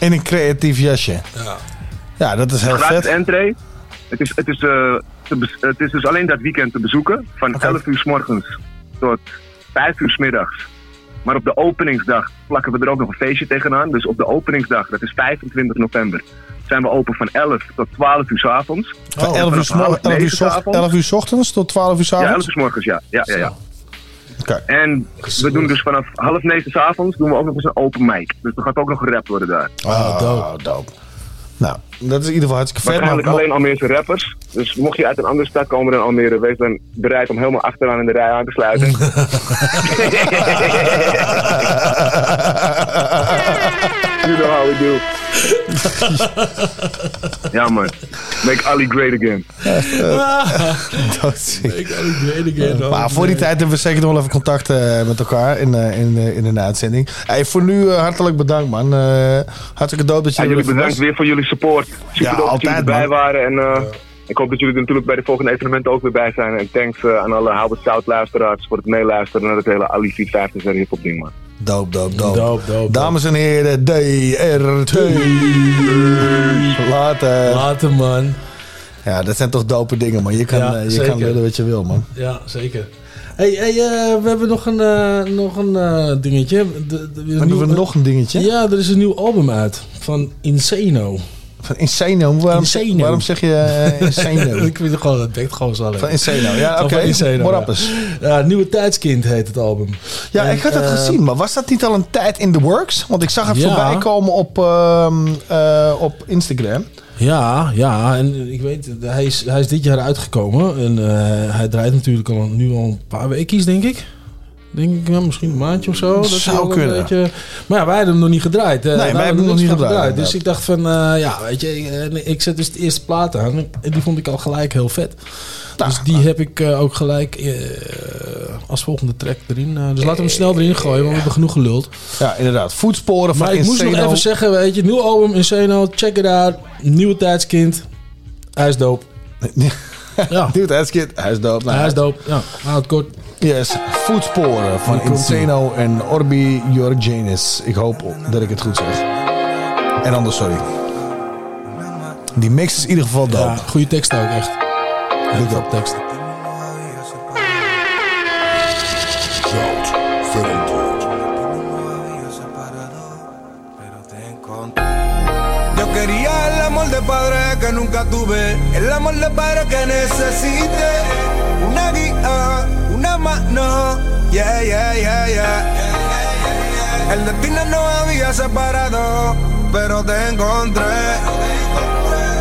[0.00, 1.20] In een creatief jasje.
[1.34, 1.56] Ja.
[2.16, 3.06] Ja, dat is heel Gratis vet.
[3.06, 3.54] entree.
[4.08, 4.94] Het is, het, is, eh,
[5.38, 7.28] te het is dus alleen dat weekend te bezoeken.
[7.34, 8.58] Van 11 uur s morgens
[8.98, 9.18] tot
[9.72, 10.66] 5 uur s middags.
[11.22, 13.90] Maar op de openingsdag plakken we er ook nog een feestje tegenaan.
[13.90, 16.22] Dus op de openingsdag, dat is 25 november,
[16.66, 18.94] zijn we open van 11 tot 12 uur s avonds.
[19.08, 21.98] Van 11 uur, s mor- 11 uur, s ocht- 11 uur s ochtends tot 12
[21.98, 22.46] uur s Ja, 11 avonds?
[22.46, 23.00] uur s morgens, ja.
[23.10, 23.52] ja, ja, ja.
[24.40, 24.52] Oké.
[24.66, 25.06] En
[25.40, 28.04] we doen dus vanaf half negen s avonds doen we ook nog eens een open
[28.04, 28.32] mic.
[28.42, 29.70] Dus er gaat ook nog gerapt worden daar.
[29.86, 30.62] Oh, dope.
[30.62, 30.90] dope.
[31.60, 32.92] Nou, dat is in ieder geval hartstikke vet.
[32.96, 34.36] Waarschijnlijk maar- alleen Almeerse rappers.
[34.52, 37.60] Dus mocht je uit een andere stad komen dan Almere, wees dan bereid om helemaal
[37.60, 38.90] achteraan in de rij aan te sluiten.
[44.26, 44.98] you know how we do.
[47.52, 47.88] ja man.
[48.44, 49.44] Make Ali great again.
[51.20, 51.90] Doodziek.
[52.82, 55.58] Oh, Maar voor die tijd hebben we zeker nog wel even contact eh, met elkaar
[55.58, 57.08] in, eh, in, eh, in de uitzending.
[57.26, 58.94] Hey, voor nu hartelijk bedankt, man.
[58.94, 59.40] Eh,
[59.74, 60.98] hartstikke dood dat je Ja, jullie bedankt was.
[60.98, 61.86] weer voor jullie support.
[62.12, 63.08] Super Ja, dat jullie erbij man.
[63.08, 63.44] waren.
[63.44, 63.82] En eh,
[64.30, 66.58] ik hoop dat jullie er natuurlijk bij de volgende evenementen ook weer bij zijn.
[66.58, 70.12] En thanks eh, aan alle Howard South luisteraars voor het meeluisteren naar het hele Ali
[70.12, 71.30] 450 serie hip hop ding, man.
[71.58, 72.18] Doop, doop,
[72.66, 72.92] doop.
[72.92, 74.98] Dames en heren, DRT.
[76.90, 77.54] Later.
[77.54, 78.32] Later, man.
[79.04, 80.36] Ja, dat zijn toch dope dingen, man.
[80.36, 81.08] Je kan, Ja, eh, je zeker.
[81.08, 82.04] kan willen wat je wil, man.
[82.14, 82.88] Ja, zeker.
[83.36, 86.66] Hey, hey eh, we hebben nog een, nog een dingetje.
[86.88, 88.40] De, de, Maar doen we nog een dingetje?
[88.40, 91.18] Ja, er is een nieuw album uit van Insano.
[91.60, 92.36] Van Insano?
[92.36, 92.64] Waarom,
[92.96, 94.56] waarom zeg je eh, Insano?
[94.66, 95.98] ik weet het gewoon, het werkt gewoon zo alleen.
[95.98, 96.96] Van Insano, ja, oké.
[96.96, 97.02] Ja.
[97.66, 97.90] eens.
[98.20, 99.88] Ja, Nieuwe Tijdskind heet het album.
[100.30, 102.52] Ja, En, ik had dat eh, gezien, maar was dat niet al een tijd in
[102.52, 103.04] the works?
[103.08, 103.66] Want ik zag het Ja.
[103.66, 106.84] voorbij komen op, ehm, eh, op Instagram.
[107.16, 110.78] Ja, ja, en ik weet, hij is, hij is dit jaar uitgekomen.
[110.78, 110.96] En
[111.52, 114.04] hij draait natuurlijk al, nu al een paar weekjes, denk ik.
[114.72, 116.20] Denk ik, ja, misschien een maandje of zo.
[116.20, 116.96] Dat Zou kunnen.
[116.96, 117.30] beetje-
[117.66, 118.86] Maar ja, wij hebben hem nog niet gedraaid.
[118.86, 121.60] eh, Nee, wij hebben hem nog niet gedraaid, Dus ik dacht van, eh, ja, weet
[121.60, 123.58] je, ik, ik zet dus de eerste plaat aan.
[123.58, 125.14] En die vond ik al gelijk heel vet.
[125.76, 127.54] Nou, dus die heb ik eh, ook gelijk eh,
[128.66, 129.76] als volgende track erin.
[129.76, 131.88] Eh, dus laten we hem snel erin gooien, want we hebben genoeg geluld.
[132.18, 132.74] Ja, inderdaad.
[132.74, 136.26] Voetsporen van Maar ik moest nog even zeggen, weet je, nieuw album Insano, check it
[136.26, 136.54] out.
[136.82, 137.82] Nieuwe tijdskind.
[138.52, 139.04] Hij is dope.
[140.30, 140.50] Ja.
[140.52, 141.64] Nieuw tijdskid, hij is dope.
[141.64, 142.18] Nou, hij is dope.
[142.26, 143.06] Ja, houd kort.
[143.40, 145.00] Yes, voetsporen van.
[145.02, 147.60] Insano en Orbi Georgianis.
[147.64, 149.00] Ik hoop dat ik het goed zeg.
[150.02, 150.56] En anders, sorry.
[152.34, 153.44] Die mix is in ieder geval dope.
[153.44, 154.50] Ja, goede tekst ook, echt.
[155.38, 155.56] Big up.
[155.56, 155.94] op tekst.
[165.76, 170.88] Yo quería el amor de padre que nunca tuve, el amor de padre que necesite.
[171.68, 172.79] Una guía,
[173.20, 173.98] una mano,
[174.30, 177.12] yeah, yeah, yeah, yeah.
[177.12, 179.36] El destino no había separado,
[179.72, 180.84] pero te encontré.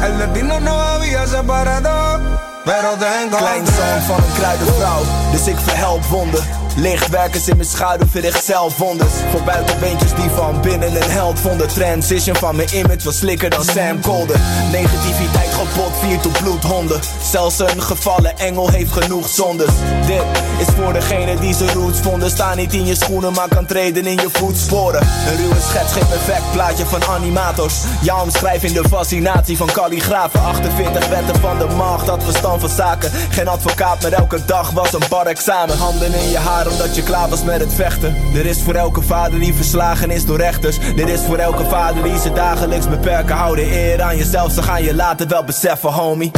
[0.03, 2.19] El destino no había separado,
[2.65, 3.47] pero te encontré.
[3.47, 6.43] Klein zoon van een kruidenvrouw, dus ik verhelp wonden.
[6.81, 9.14] Lichtwerkers in mijn schaduw verricht zelfwonders.
[9.31, 11.68] Voor buitenbeentjes die van binnen een held vonden.
[11.68, 14.39] Transition van mijn image was slikker dan Sam Colder.
[14.72, 16.99] Negativiteit gepot viert op bloedhonden.
[17.31, 19.69] Zelfs een gevallen engel heeft genoeg zondes.
[20.06, 20.23] Dit
[20.60, 22.30] is voor degene die zijn roots vonden.
[22.30, 25.01] Sta niet in je schoenen, maar kan treden in je voetsporen.
[25.01, 27.76] Een ruwe schets geen perfect plaatje van animators.
[28.01, 30.41] Jouw omschrijving de fascinatie van kalligrafen.
[30.41, 33.11] 48 wetten van de macht, dat verstand van zaken.
[33.30, 35.77] Geen advocaat, maar elke dag was een bar examen.
[35.77, 38.16] Handen in je haar omdat je klaar was met het vechten.
[38.36, 40.78] Er is voor elke vader die verslagen is door rechters.
[40.96, 43.36] Dit is voor elke vader die ze dagelijks beperken.
[43.36, 46.32] Hou de eer aan jezelf, ze gaan je later wel beseffen, homie.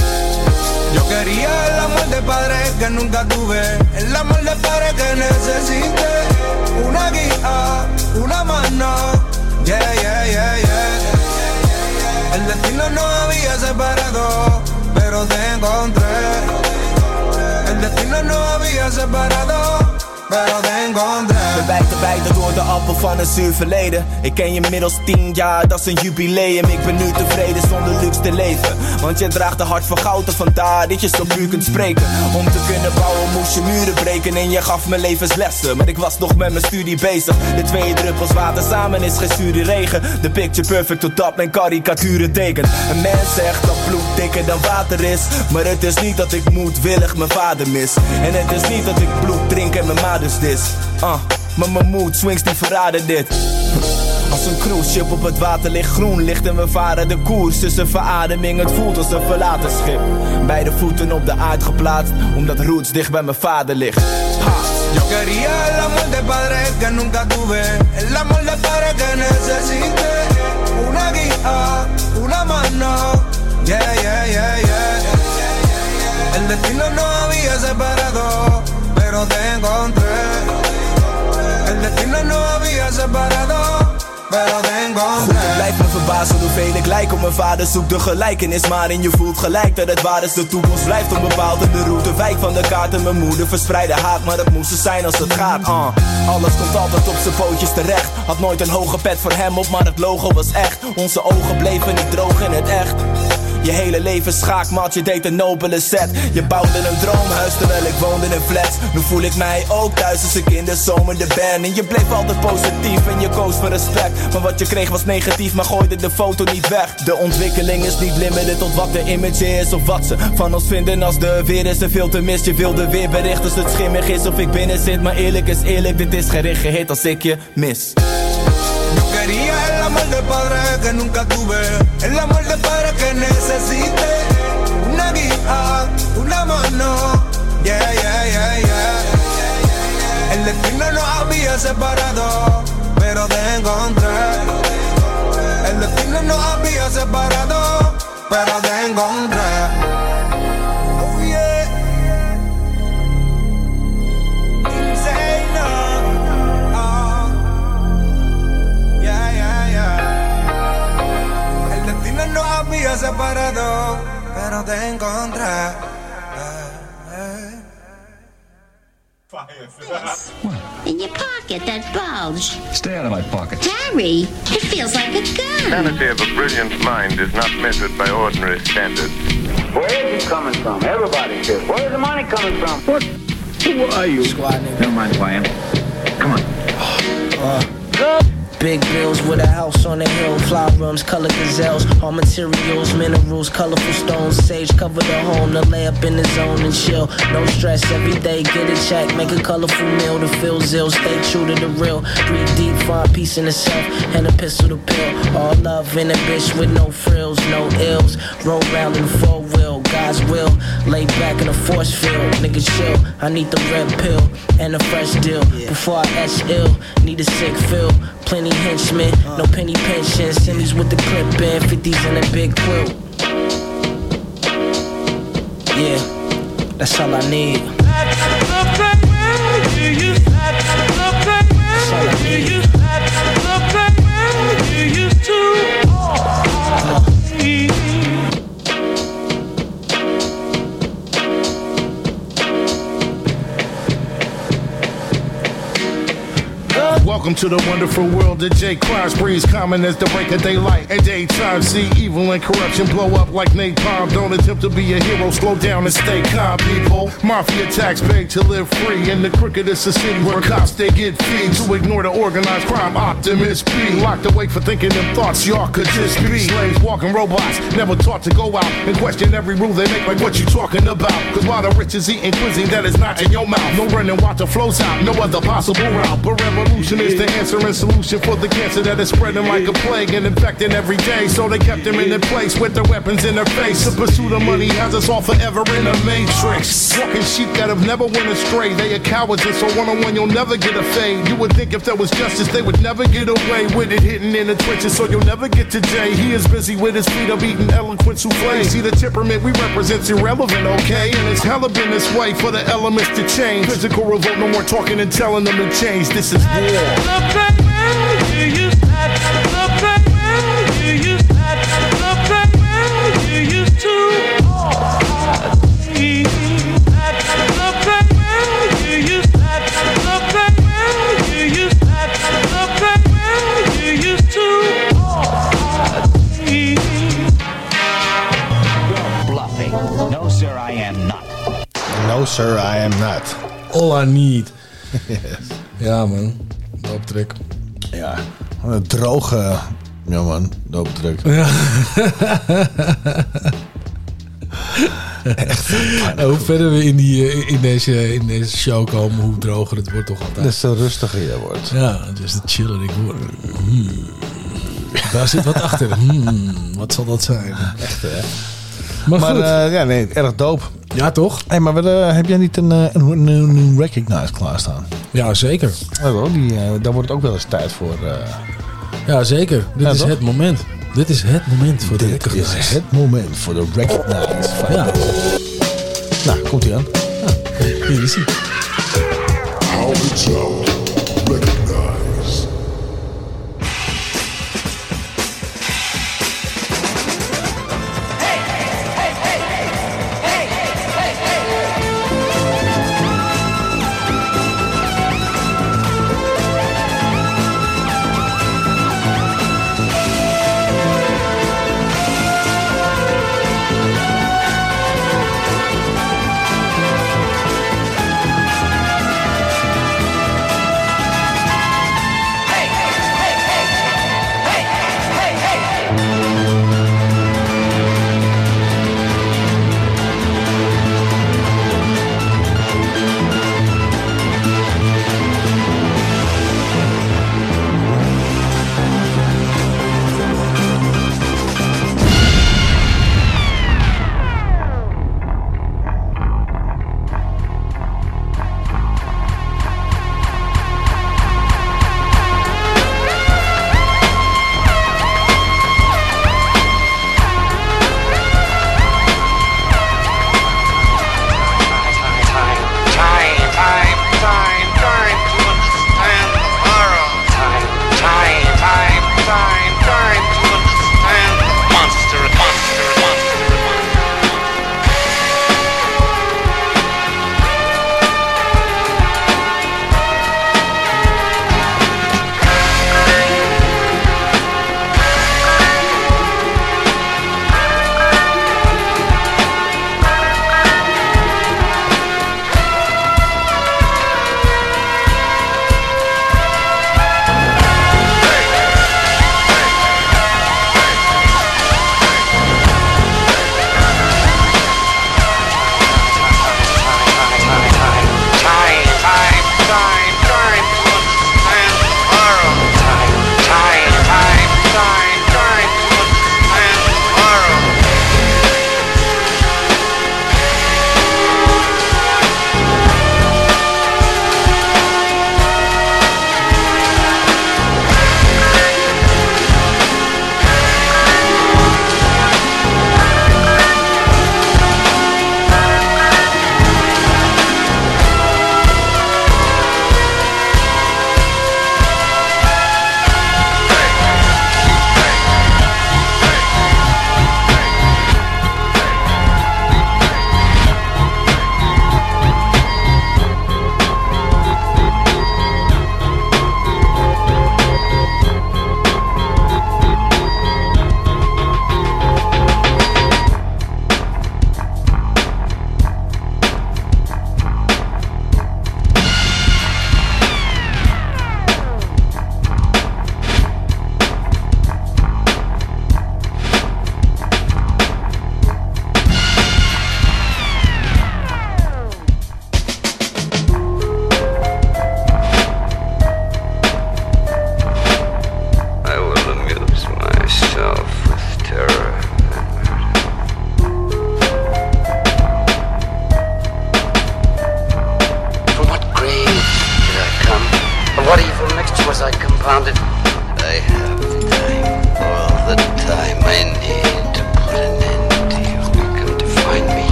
[0.94, 3.62] Yo quería el amor de padre que nunca tuve,
[3.94, 6.14] el amor de padre que necesité.
[6.88, 7.86] Una guía,
[8.24, 8.94] una mano,
[9.64, 12.36] yeah, yeah, yeah, yeah.
[12.36, 14.62] El destino no había separado,
[14.94, 16.18] pero te encontré.
[17.70, 19.80] El destino no había separado,
[20.32, 21.38] te encontré.
[21.56, 24.06] Bewijt de beide door de appel van een zuur verleden.
[24.22, 26.66] Ik ken je middels tien jaar, dat is een jubileum.
[26.66, 28.78] Ik ben nu tevreden zonder luxe te leven.
[29.02, 32.06] Want je draagt de hart van goud en vandaar dat je zo puur kunt spreken.
[32.36, 34.36] Om te kunnen bouwen moest je muren breken.
[34.36, 37.36] En je gaf me levenslessen, maar ik was nog met mijn studie bezig.
[37.56, 40.02] De twee druppels water samen is geen zure regen.
[40.22, 42.68] De picture perfect totdat mijn karikaturen tekent.
[42.92, 45.22] Een mens zegt dat bloed dikker dan water is.
[45.52, 47.96] Maar het is niet dat ik moedwillig mijn vader mis.
[48.22, 50.62] En het is niet dat ik bloed drink en mijn maders dis.
[51.00, 51.20] Ah,
[51.56, 53.28] maar mijn mood swings die verraden dit.
[54.32, 57.60] Als een cruise ship op het water ligt groen ligt en we varen de koers
[57.60, 58.60] tussen verademing.
[58.60, 60.00] Het voelt als een verlaten schip.
[60.46, 63.98] Beide voeten op de aard geplaatst, omdat roots dicht bij mijn vader ligt.
[63.98, 64.54] Ha.
[64.94, 67.62] Yo quería el amor de padre que nunca tuve,
[67.96, 70.14] el amor de padre que necesité.
[70.88, 71.86] Una guía,
[72.24, 73.24] una mano,
[73.64, 74.82] yeah, yeah, yeah, yeah.
[76.36, 78.64] El destino no había separado,
[78.96, 80.01] pero te encontré.
[82.12, 83.88] No había separado,
[85.56, 87.66] blijft me verbazen hoeveel ik lijk op mijn vader.
[87.66, 90.34] Zoek de gelijkenis, maar en je voelt gelijk dat het waar is.
[90.34, 92.94] De toekomst blijft onbepaald en de route wijk van de kaart.
[92.94, 95.64] En mijn moeder verspreidde haat, maar dat moest er zijn als het gaat.
[95.66, 95.88] ah.
[96.28, 98.10] Alles komt altijd op zijn pootjes terecht.
[98.26, 100.78] Had nooit een hoge pet voor hem op, maar het logo was echt.
[100.96, 102.94] Onze ogen bleven niet droog in het echt.
[103.64, 106.10] Je hele leven schaakmat, je deed een nobele set.
[106.34, 108.78] Je bouwde een droomhuis terwijl ik woonde in flats.
[108.94, 111.64] Nu voel ik mij ook thuis als ik in de zomer de ben.
[111.64, 114.34] En je bleef altijd positief en je koos voor respect.
[114.34, 116.96] Maar wat je kreeg was negatief, maar gooide de foto niet weg.
[116.96, 120.68] De ontwikkeling is niet limited tot wat de image is of wat ze van ons
[120.68, 121.04] vinden.
[121.04, 124.08] Als de weer is er veel te mis, je wilde weer bericht als het schimmig
[124.08, 125.02] is of ik binnen zit.
[125.02, 127.94] Maar eerlijk is eerlijk, dit is geen hit als ik je mis.
[128.96, 131.58] Yo quería el amor de padre que nunca tuve,
[132.04, 134.14] el amor de padre que necesité.
[134.92, 135.88] Una guía,
[136.18, 137.26] una mano,
[137.64, 140.34] yeah, yeah, yeah, yeah.
[140.34, 142.64] El destino no había separado,
[143.00, 144.08] pero te encontré.
[145.70, 147.94] El destino no había separado,
[148.30, 150.11] pero te encontré.
[162.84, 164.00] No separado,
[164.34, 165.42] pero te encontré.
[170.86, 172.58] In your pocket, that bulge.
[172.74, 173.64] Stay out of my pocket.
[173.66, 175.70] Harry, it feels like a gun.
[175.70, 179.14] sanity of a brilliant mind is not measured by ordinary standards.
[179.74, 180.84] Where is it coming from?
[180.84, 182.82] Everybody says, where's the money coming from?
[182.82, 183.04] What?
[183.04, 184.26] Who are you?
[184.26, 184.80] Squad nigga.
[184.80, 185.44] Never mind who I am.
[186.20, 186.40] Come on.
[188.04, 188.41] Oh.
[188.62, 193.50] Big bills with a house on the hill, fly rooms, color gazelles, all materials, minerals,
[193.50, 197.08] colorful stones, sage cover the home, to lay up in the zone and chill.
[197.34, 201.32] No stress every day, get a check, make a colorful meal to feel zill, stay
[201.32, 202.02] true to the real.
[202.28, 203.84] Breathe deep, find peace in the self,
[204.16, 205.38] and a pistol to pill.
[205.38, 208.16] All love in a bitch with no frills, no ills.
[208.46, 210.50] Roll round in the four wheel, God's will.
[210.88, 212.98] Lay back in a force field, niggas chill.
[213.22, 214.24] I need the red pill
[214.60, 215.44] and a fresh deal.
[215.46, 217.92] Before I ash ill, need a sick feel.
[218.26, 219.38] Plenty henchmen, uh.
[219.38, 220.40] no penny pensions.
[220.40, 222.92] Semis with the clip in, 50s in a big quilt.
[225.78, 226.00] Yeah,
[226.78, 227.81] that's all I need.
[247.06, 248.76] Welcome to the wonderful world of J.
[248.76, 250.92] Crime sprees, common as the break of daylight.
[250.92, 254.14] And daytime, see evil and corruption blow up like napalm.
[254.14, 257.10] Don't attempt to be a hero, slow down and stay calm, people.
[257.24, 259.10] Mafia tax beg to live free.
[259.10, 262.96] In the crookedest of cities where cops they get feed to ignore the organized crime.
[262.96, 266.38] Optimist be locked away for thinking them thoughts y'all could just be.
[266.38, 270.20] Slaves walking robots, never taught to go out and question every rule they make, like
[270.20, 271.34] what you talking about.
[271.34, 274.18] Cause while the rich is eating cuisine that is not in your mouth, no running
[274.18, 276.22] water flows out, no other possible route.
[276.22, 279.74] But revolution is the answer and solution for the cancer that is spreading like a
[279.86, 281.28] plague and infecting every day.
[281.28, 283.86] So they kept them in their place with their weapons in their face.
[283.86, 286.98] The pursuit of money has us all forever in a matrix.
[286.98, 288.74] Walking sheep that have never went astray.
[288.74, 291.28] They are cowards, and so one on one you'll never get a fade.
[291.28, 294.36] You would think if there was justice, they would never get away with it hitting
[294.36, 296.14] in the trenches, so you'll never get to Jay.
[296.14, 298.64] He is busy with his feet up eating eloquent souffle.
[298.66, 301.12] See the temperament we represent's irrelevant, okay?
[301.12, 303.68] And it's hella been this way for the elements to change.
[303.68, 306.10] Physical revolt, no more talking and telling them to change.
[306.10, 306.81] This is war.
[328.90, 329.72] You're bluffing.
[330.12, 331.24] No, sir, I am not.
[332.08, 333.24] No sir, I am not.
[333.74, 334.50] All I need.
[335.10, 335.50] Yes.
[335.80, 336.34] Ja man,
[336.92, 337.34] dooptrek.
[337.92, 338.16] Ja,
[338.66, 339.58] een droge...
[340.08, 341.20] Ja man, doopdruk.
[341.24, 341.48] Ja.
[346.16, 349.78] En hoe verder we in, die, eh, in, deze, in deze show komen, hoe droger
[349.78, 350.46] het wordt toch altijd.
[350.46, 351.70] Des te rustiger je wordt.
[351.70, 352.84] Ja, dus de chiller.
[352.84, 353.16] Ik hoor.
[353.64, 354.10] Hmm.
[355.12, 355.96] Daar zit wat achter.
[355.96, 357.56] Hmm, wat zal dat zijn?
[357.80, 358.20] Echt, hè?
[359.06, 359.44] Maar, Maar, goed.
[359.44, 360.70] eh, ja, nee, erg doop.
[360.96, 361.42] ja, toch?
[361.48, 364.86] Hey, maar eh, heb jij niet een, eh, een, een, een Recognize klaarstaan?
[365.12, 365.72] Ja, zeker.
[366.02, 367.94] Ja, wel, die, daar wordt het ook wel eens tijd voor.
[368.06, 368.14] eh.
[369.08, 369.58] Ja, zeker.
[369.76, 370.08] Dit Ja, is toch?
[370.08, 370.60] het moment.
[370.94, 372.74] Dit is het moment voor de Dit is recognize.
[372.74, 374.50] het moment voor de Recognize.
[374.66, 374.86] van- Ja.
[376.26, 376.86] Nou, komt ie aan.
[377.88, 378.24] Hier is hij.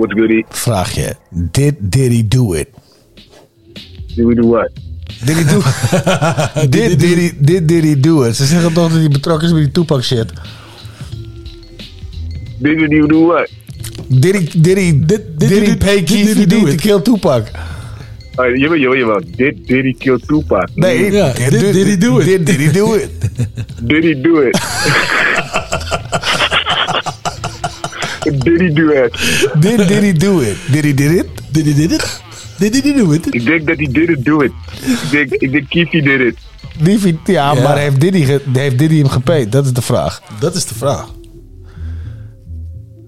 [0.00, 0.44] What's goody?
[0.48, 2.68] Vraag je, did Diddy do it?
[4.14, 4.70] Did we do what?
[5.24, 5.60] Did he do
[6.68, 8.36] did, did, he, did Diddy do it?
[8.36, 10.32] Ze zeggen toch dat hij betrokken is bij die Tupac shit.
[12.58, 13.48] Did he do what?
[14.08, 17.50] Did he, did he, did, he pay Keith he to kill Tupac?
[18.36, 19.22] Oh, jawel, jawel, jawel.
[19.36, 20.68] Did, did he kill Tupac?
[20.74, 22.24] Nee, did, did, he do it?
[22.24, 23.10] Did, did he do it?
[23.86, 24.56] Did he do it?
[28.44, 29.12] did he do it?
[29.60, 30.56] Did, did he do it?
[30.72, 31.26] Did he did it?
[31.50, 32.20] Did he did it?
[32.58, 33.34] Did he do it?
[33.34, 34.52] Ik denk dat hij didn't do it.
[34.80, 36.36] Ik denk, ik denk Kiefie did it.
[37.24, 37.62] Ja, Ja.
[37.62, 39.52] maar heeft Diddy, ge- heeft Diddy hem gepeet?
[39.52, 40.22] Dat is de vraag.
[40.40, 41.06] Dat is de vraag.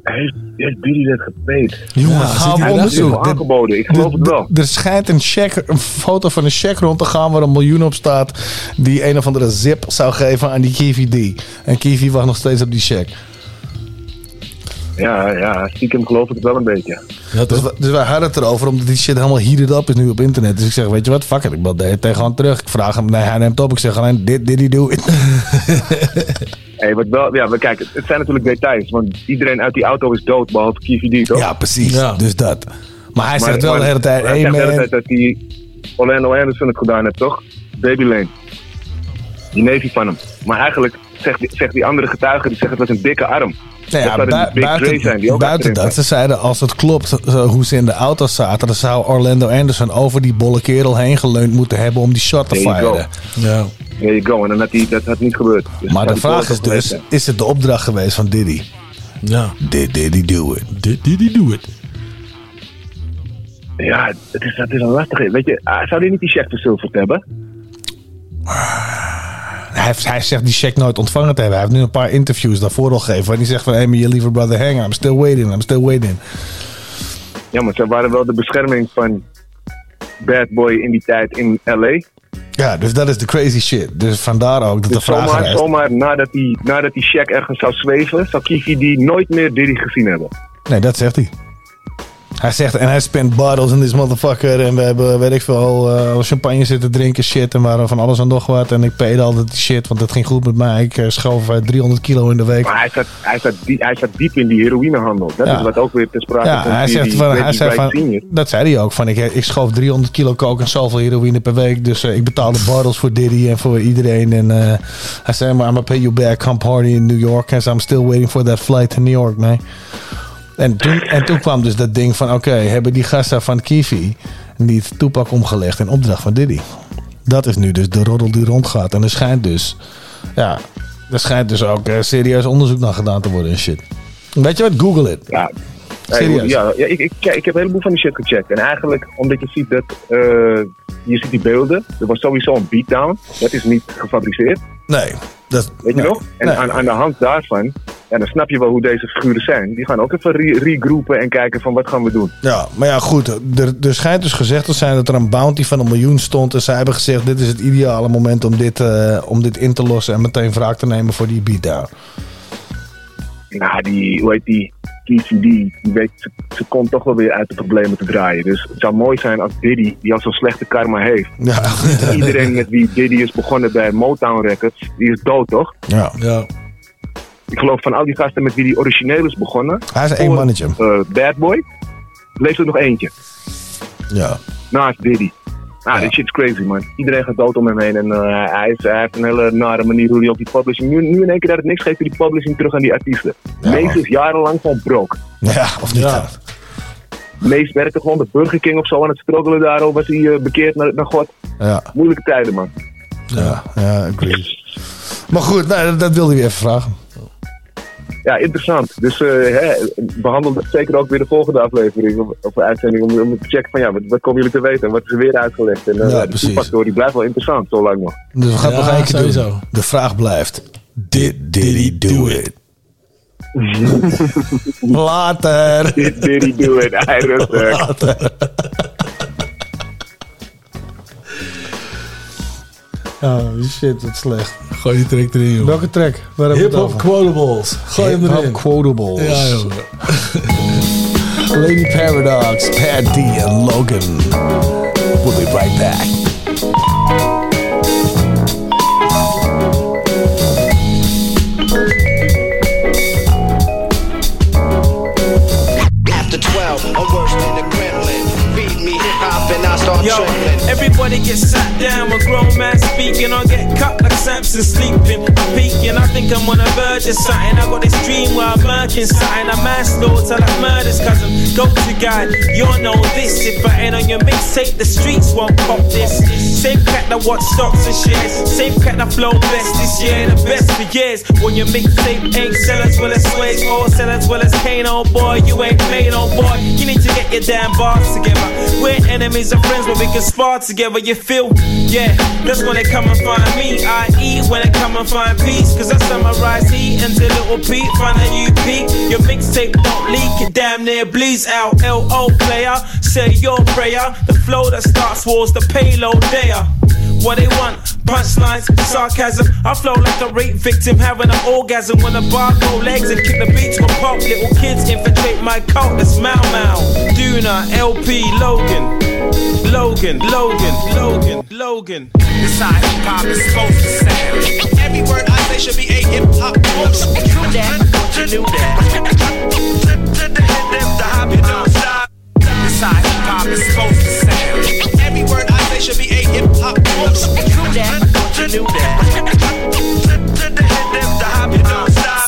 [0.03, 1.79] Heeft, heeft Diddy dat gepeet?
[1.95, 3.27] Jongen, Ja, ga op onderzoek.
[3.27, 3.79] aangeboden.
[3.79, 4.49] Ik geloof het wel.
[4.55, 7.83] Er schijnt een, check, een foto van een check rond te gaan waar een miljoen
[7.85, 8.39] op staat.
[8.77, 11.43] Die een of andere zip zou geven aan die Kiwi D.
[11.65, 13.09] En Kiwi wacht nog steeds op die check.
[15.03, 17.03] Ja, ja, stiekem geloof ik het wel een beetje.
[17.49, 20.21] dus, dus wij hadden het erover omdat die shit helemaal heated up is nu op
[20.21, 20.57] internet.
[20.57, 21.53] Dus ik zeg, weet je wat, fuck it.
[21.53, 22.61] Ik bel de- tegen hem terug.
[22.61, 23.73] Ik vraag hem, nee, hij neemt op.
[23.73, 25.05] Ik zeg alleen, dit, dit, do it.
[26.77, 28.91] Hey, wat wel, ja, maar kijk, het, zijn natuurlijk details.
[28.91, 31.39] Want iedereen uit die auto is dood, behalve Kiefie D, toch?
[31.39, 31.93] Ja, precies.
[32.17, 32.67] Dus dat.
[33.13, 34.79] Maar hij zegt wel maar- de hele tijd, Hij hey zegt de hele man.
[34.79, 35.47] tijd dat die
[35.97, 37.43] Orlando Anderson het gedaan heeft, toch?
[37.77, 38.27] Baby Lane.
[39.53, 40.17] Die neefje van hem.
[40.47, 43.55] Maar eigenlijk zegt die, zegt die andere getuige, die zegt het was een dikke arm.
[43.91, 47.47] Nou ja, dat buiten, zijn, die ook buiten dat, ze zeiden als het klopt zo
[47.47, 51.17] hoe ze in de auto zaten, dan zou Orlando Anderson over die bolle kerel heen
[51.17, 53.07] geleund moeten hebben om die shot te firen.
[53.35, 53.67] Ja.
[53.99, 54.43] There you go.
[54.43, 55.67] En dan had die, dat had niet gebeurd.
[55.81, 57.01] Dus Maar de vraag is dus, zijn.
[57.09, 58.63] is het de opdracht geweest van Diddy?
[59.21, 59.53] Ja.
[59.59, 60.83] Did Diddy do it?
[60.83, 61.69] Did Diddy do it?
[63.77, 65.31] Ja, het is, het is een lastige.
[65.31, 67.25] Weet je, ah, zou die niet die check verzilverd hebben?
[69.73, 71.59] Hij, heeft- hij zegt die check nooit ontvangen te hebben.
[71.59, 73.27] Hij heeft nu een paar interviews daarvoor al gegeven.
[73.27, 76.17] Waar hij zegt van, hey, my lieve brother hang, I'm still waiting, I'm still waiting.
[77.51, 79.23] Ja, maar ze waren wel de bescherming van
[80.19, 82.03] Bad Boy in die tijd in L.A.
[82.51, 83.89] Ja, dus dat is de crazy shit.
[84.01, 85.59] Dus vandaar ook dat de Dus vraag zomaar, rijst.
[85.59, 89.75] zomaar nadat die, nadat die check ergens zou zweven, zou Kifi die nooit meer Diddy
[89.75, 90.29] gezien hebben.
[90.71, 91.29] Nee, dat zegt hij.
[92.43, 94.61] Hij zegt, en hij spent bottles in this motherfucker.
[94.67, 97.55] En we hebben, weet ik veel, eh, champagne zitten drinken, shit.
[97.55, 98.73] En waren van alles en nog wat.
[98.73, 100.83] En ik peede altijd die shit, want het ging goed met mij.
[100.83, 102.65] Ik eh, schoof eh, 300 kilo in de week.
[102.65, 105.31] Maar hij zat, hij zat, die, hij zat diep in die heroïnehandel.
[105.37, 105.57] Dat Ja.
[105.57, 107.75] is wat ook weer te sprake Ja, komt hij zegt die van, hij Reggie zei
[107.75, 108.93] van dat zei hij ook.
[108.93, 111.85] Van, ik, ik schoof 300 kilo coke en zoveel heroïne per week.
[111.85, 114.33] Dus eh, ik betaalde bottles voor Diddy en voor iedereen.
[114.33, 114.79] En eh,
[115.23, 117.53] hij zei, maar I'm gonna pay you back, come party in New York.
[117.53, 119.59] And so I'm still waiting for that flight to New York, man.
[120.63, 124.17] En toen, en toen kwam dus dat ding van, oké, hebben die gasten van Kiwi
[124.57, 126.61] niet toepak omgelegd in opdracht van Diddy?
[127.25, 128.95] Dat is nu dus de roddel die rondgaat.
[128.95, 129.77] En er schijnt dus,
[130.35, 130.59] ja,
[131.13, 133.83] er schijnt dus ook eh, serieus onderzoek naar gedaan te worden en shit.
[134.33, 134.73] Weet je wat?
[134.77, 135.25] Google it.
[135.29, 135.51] Ja.
[136.09, 136.51] Serieus?
[136.51, 138.51] Ja, ja ik, ik, ik heb een heleboel van die shit gecheckt.
[138.51, 140.19] En eigenlijk, omdat je ziet dat, eh,
[141.03, 141.85] je ziet die beelden.
[142.01, 143.19] Er was sowieso een beatdown.
[143.41, 144.61] Dat is niet gefabriceerd.
[144.87, 145.13] Nee.
[145.53, 146.23] Dat, Weet je nog?
[146.39, 146.57] En Nee.
[146.57, 147.73] aan, aan de hand daarvan,
[148.11, 149.75] ja, dan snap je wel hoe deze figuren zijn.
[149.75, 152.31] Die gaan ook even re- regroupen en kijken van wat gaan we doen.
[152.41, 153.29] Ja, maar ja, goed.
[153.59, 156.55] Er, er schijnt dus gezegd te zijn dat er een bounty van een miljoen stond.
[156.55, 159.73] En zij hebben gezegd: dit is het ideale moment om dit, eh, om dit in
[159.73, 160.15] te lossen.
[160.15, 161.87] En meteen wraak te nemen voor die beatdown.
[163.59, 164.73] Nou, die, hoe heet die,
[165.05, 168.45] TCD, die weet, ze, ze komt toch wel weer uit de problemen te draaien.
[168.45, 171.29] Dus het zou mooi zijn als Diddy, die al zo'n slechte karma heeft.
[171.39, 171.63] Ja.
[172.15, 175.75] Iedereen met wie Diddy is begonnen bij Motown Records, die is dood, toch?
[175.87, 176.13] Ja.
[176.19, 176.47] ja.
[177.49, 179.79] Ik geloof van al die gasten met wie die origineel is begonnen.
[179.93, 180.67] Hij is één voor, mannetje.
[180.79, 181.63] eh, Bad Boy.
[182.35, 183.11] Leeft er nog eentje.
[184.13, 184.37] Ja.
[184.71, 185.31] Naast Diddy.
[185.85, 186.85] Nou, dit shit is crazy, man.
[186.97, 187.97] Iedereen gaat dood om hem heen.
[187.97, 190.91] En eh, hij, is, hij heeft een hele nare manier hoe hij op die publishing...
[190.91, 192.93] Nu, nu in één keer dat het niks geeft, hij die publishing terug aan die
[192.93, 193.35] artiesten.
[193.61, 195.17] Meest is jarenlang gewoon broke.
[195.41, 196.03] Ja, of niet?
[196.03, 196.29] Ja.
[197.39, 199.95] Meest werkte gewoon de Burger King of zo aan het struggelen daarover.
[199.95, 201.29] Was hij eh, bekeerd naar, naar God.
[201.59, 202.71] Ja, Moeilijke tijden, man.
[203.27, 204.61] ja, ja, agree.
[205.29, 207.02] Maar goed, nou, dat, dat wilde ik even vragen.
[208.23, 209.01] Ja, interessant.
[209.01, 209.73] Dus eh hè,
[210.15, 213.71] behandel dat zeker ook weer de volgende aflevering of, of uitzending om, om te checken
[213.71, 215.89] van ja, wat, wat komen jullie te weten en wat is er weer uitgelegd.
[215.89, 216.47] En uh, Ja, de precies.
[216.49, 218.15] toepasstory blijft wel interessant, zo lang nog.
[218.33, 219.49] Dus we gaan het Ja, nog één keer sowieso.
[219.49, 219.61] doen.
[219.71, 220.63] De vraag blijft:
[220.93, 222.53] Did Diddy do it?
[224.81, 225.93] Later.
[225.95, 226.93] Did, did he do it?
[227.05, 227.71] Hij rustig.
[227.79, 228.31] Later.
[233.25, 234.53] Oh shit, wat slecht.
[234.83, 235.67] Gooi die track erin, joh.
[235.67, 236.21] Welke track?
[236.35, 237.77] Waar hebben we het Hip-hop quotables.
[237.87, 238.53] Gooi hem Hip-hop erin.
[238.53, 239.21] quotables.
[239.21, 239.65] Ja, joh.
[241.63, 244.17] Lady Paradox, Pat D en Logan.
[245.25, 246.22] We'll be right back.
[260.73, 263.33] Everybody get sat down when grown man speaking.
[263.33, 265.27] I get cut Samson sleeping.
[265.27, 267.59] I'm peeking, I think I'm on a verge of something.
[267.59, 269.51] I got this dream where I'm murking something.
[269.51, 271.27] I'm manslaughter like murders, cousin.
[271.59, 273.43] Go to God, you'll know this.
[273.43, 276.23] If I ain't on your mixtape, the streets won't pop this.
[276.63, 278.33] Same cat that watch stocks and shares.
[278.47, 281.27] Same cat that flow best this year, the best for years.
[281.43, 284.87] When your mixtape ain't sell as well as Sway's or sell as well as Kane,
[284.87, 286.63] oh boy, you ain't made, oh boy.
[286.63, 288.47] You need to get your damn bars together.
[288.79, 291.01] We're enemies and friends, but we can spar together.
[291.01, 291.51] You feel?
[291.91, 292.15] Yeah,
[292.47, 293.83] that's when they come and find me.
[293.85, 295.77] I eat when I come and find peace.
[295.77, 297.91] Cause I summarize heat into little Pete.
[297.99, 298.67] Find a UP.
[299.11, 301.81] Your mixtape don't leak, it damn near bleeds out.
[301.83, 304.15] LO player, say your prayer.
[304.27, 306.65] The flow that starts wars, the payload there.
[307.23, 309.47] What they want, punchlines, sarcasm.
[309.65, 313.21] I flow like a rape victim having an orgasm when a bar go legs and
[313.21, 314.19] kick the beach with pop.
[314.19, 316.79] Little kids infiltrate my cult, that's Mau Mau.
[317.15, 319.12] Duna, LP, Logan.
[319.73, 322.11] Logan, Logan, Logan, Logan.
[322.19, 324.79] This how hip hop is supposed to sound.
[324.79, 326.93] Every word I say should be a hip hop quote.
[326.93, 327.81] True that,
[328.15, 328.77] you knew that.
[330.99, 332.11] The hop you don't stop.
[332.39, 335.01] This how hip hop is supposed to sound.
[335.01, 337.17] Every word I say should be a hip hop quote.
[337.49, 340.12] True that, you knew that.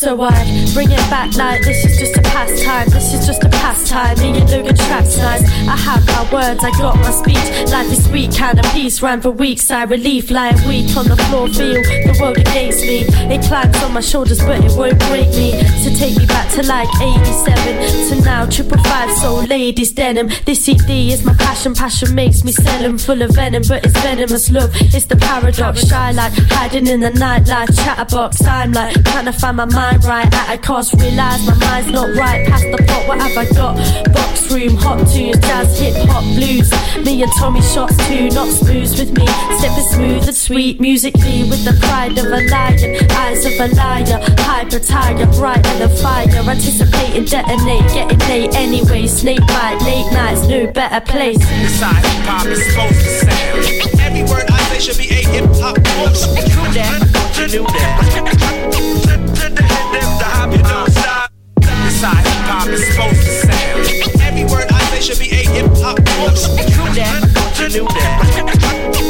[0.05, 0.45] So I
[0.75, 2.91] bring it back like this is just a pastime.
[2.91, 4.19] This is just a pastime.
[4.19, 5.43] Me and Logan traps nice.
[5.67, 7.71] I have my words, I got my speech.
[7.73, 9.01] Life is sweet, kind of peace.
[9.01, 10.31] Rhyme for weeks, I relief.
[10.31, 13.07] Lying weak on the floor, feel the world against me.
[13.33, 15.53] It climbs on my shoulders, but it won't break me.
[15.81, 18.45] So take me back to like 87 to now.
[18.45, 20.29] Triple five, so ladies denim.
[20.45, 21.75] This CD is my passion.
[21.75, 24.71] Passion makes me sell 'em full of venom, but it's venomous love.
[24.95, 25.89] It's the paradox.
[25.89, 27.75] Shy like hiding in the nightlife.
[27.83, 28.45] Chatterbox.
[28.45, 30.95] I'm like trying to find my mind right at a cost.
[30.95, 32.47] Realize my mind's not right.
[32.47, 33.77] Past the pot, what have I got?
[34.12, 36.71] Box room, hot tunes, jazz, hip hop, blues.
[37.05, 39.27] Me and Tommy shots too, not smooth with me.
[39.59, 44.19] Stepping smooth and sweet musically with the pride of a lion, eyes of a liar.
[44.41, 46.29] Hyper tiger, bright and a fire.
[46.29, 49.07] Anticipating detonate, getting late anyway.
[49.07, 51.39] Snake bite, late nights, no better place.
[51.39, 54.01] This how hip hop is supposed to sound.
[54.01, 56.15] Every word I say should be a hip hop quote.
[56.15, 58.54] True that, you knew that.
[62.05, 64.21] How hip hop is supposed to sound.
[64.21, 66.37] Every word I say should be a hip hop quote.
[66.37, 69.01] True that, you knew that.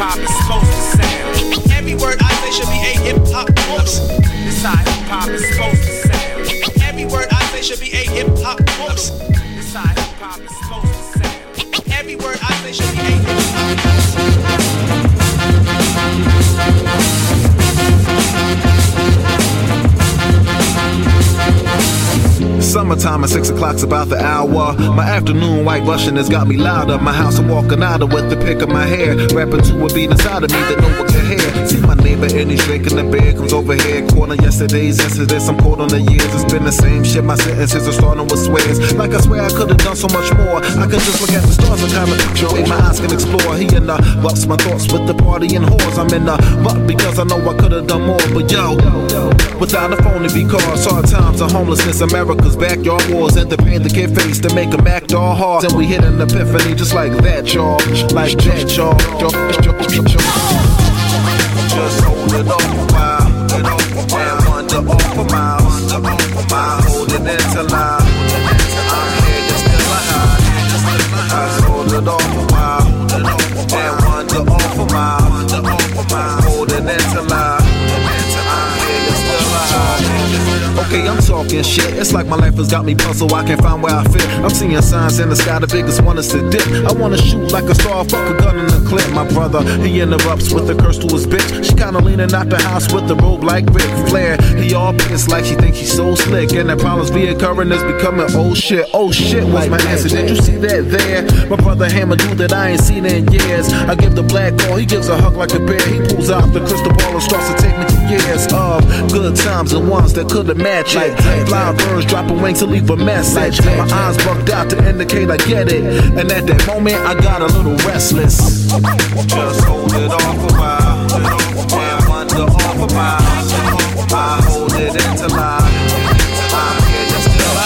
[0.00, 1.72] hop is supposed to sound.
[1.72, 3.84] Every word I say should be a hip hop quote.
[4.44, 6.82] This how hip hop is supposed to sound.
[6.82, 8.96] Every word I say should be a hip hop quote.
[8.96, 11.92] This how hip hop is supposed to sound.
[11.92, 13.89] Every word I say should be a hip hop
[22.70, 24.74] Summer time at six o'clock's about the hour.
[24.92, 26.98] My afternoon white Russian has got me louder.
[26.98, 29.16] My house I'm walking out of with the pick of my hair.
[29.34, 31.09] Rapping to a beat inside of me that no one.
[32.20, 33.32] Neighbor and he's drinking the beer.
[33.32, 35.48] Comes over here, corner yesterday's incidents.
[35.48, 36.28] I'm caught on the years.
[36.34, 37.24] It's been the same shit.
[37.24, 38.94] My sentences are starting with swears.
[38.94, 40.60] Like I swear I could have done so much more.
[40.76, 43.56] I could just look at the stars and kind of picture my eyes can explore.
[43.56, 45.96] He and the bucks my thoughts with the party and whores.
[45.96, 48.20] I'm in the butt because I know I could have done more.
[48.36, 48.76] But yo,
[49.58, 49.98] without a
[50.34, 54.42] be because hard times and homelessness, America's backyard wars and the pain the kid faced
[54.44, 55.64] to make them act all hard.
[55.64, 57.80] And we hit an epiphany just like that, y'all.
[58.12, 60.59] Like that, y'all.
[61.80, 63.24] Just hold it off a while,
[63.56, 67.74] it off a while, wander off a mile, wander off a mile, hold it until
[67.74, 67.96] I,
[68.96, 70.68] I'm here just till I hide.
[70.68, 72.84] Just hold it off a while,
[73.14, 73.24] and
[74.04, 77.59] wander off a mile, wander off a mile, hold it until I.
[80.86, 81.92] Okay, I'm talking shit.
[81.98, 83.32] It's like my life has got me puzzled.
[83.32, 84.26] I can't find where I fit.
[84.40, 85.58] I'm seeing signs in the sky.
[85.58, 86.66] The biggest one is to dip.
[86.88, 88.04] I wanna shoot like a star.
[88.06, 89.06] Fuck a gun in the clip.
[89.12, 91.64] My brother, he interrupts with a curse to his bitch.
[91.64, 94.38] She kinda leaning out the house with the robe like Ric Flair.
[94.56, 96.52] He all pissed like she thinks he's so slick.
[96.52, 98.88] And the problems be occurring is becoming oh shit.
[98.94, 100.08] Oh shit, what's my answer?
[100.08, 101.48] Did you see that there?
[101.50, 103.68] My brother Hammer dude that I ain't seen in years.
[103.70, 105.80] I give the black ball, he gives a hug like a bear.
[105.86, 108.80] He pulls out the crystal ball and starts to take me to years of
[109.12, 111.48] good times and ones that could've matched it.
[111.48, 113.60] Flying birds dropping wings to leave a message.
[113.64, 115.82] My eyes bugged out to indicate I get it.
[116.18, 118.36] And at that moment, I got a little restless.
[119.26, 121.14] Just hold it off a while.
[121.14, 123.20] And wonder off a mile.
[124.12, 125.58] I hold it until I.
[126.52, 127.60] I'm here just still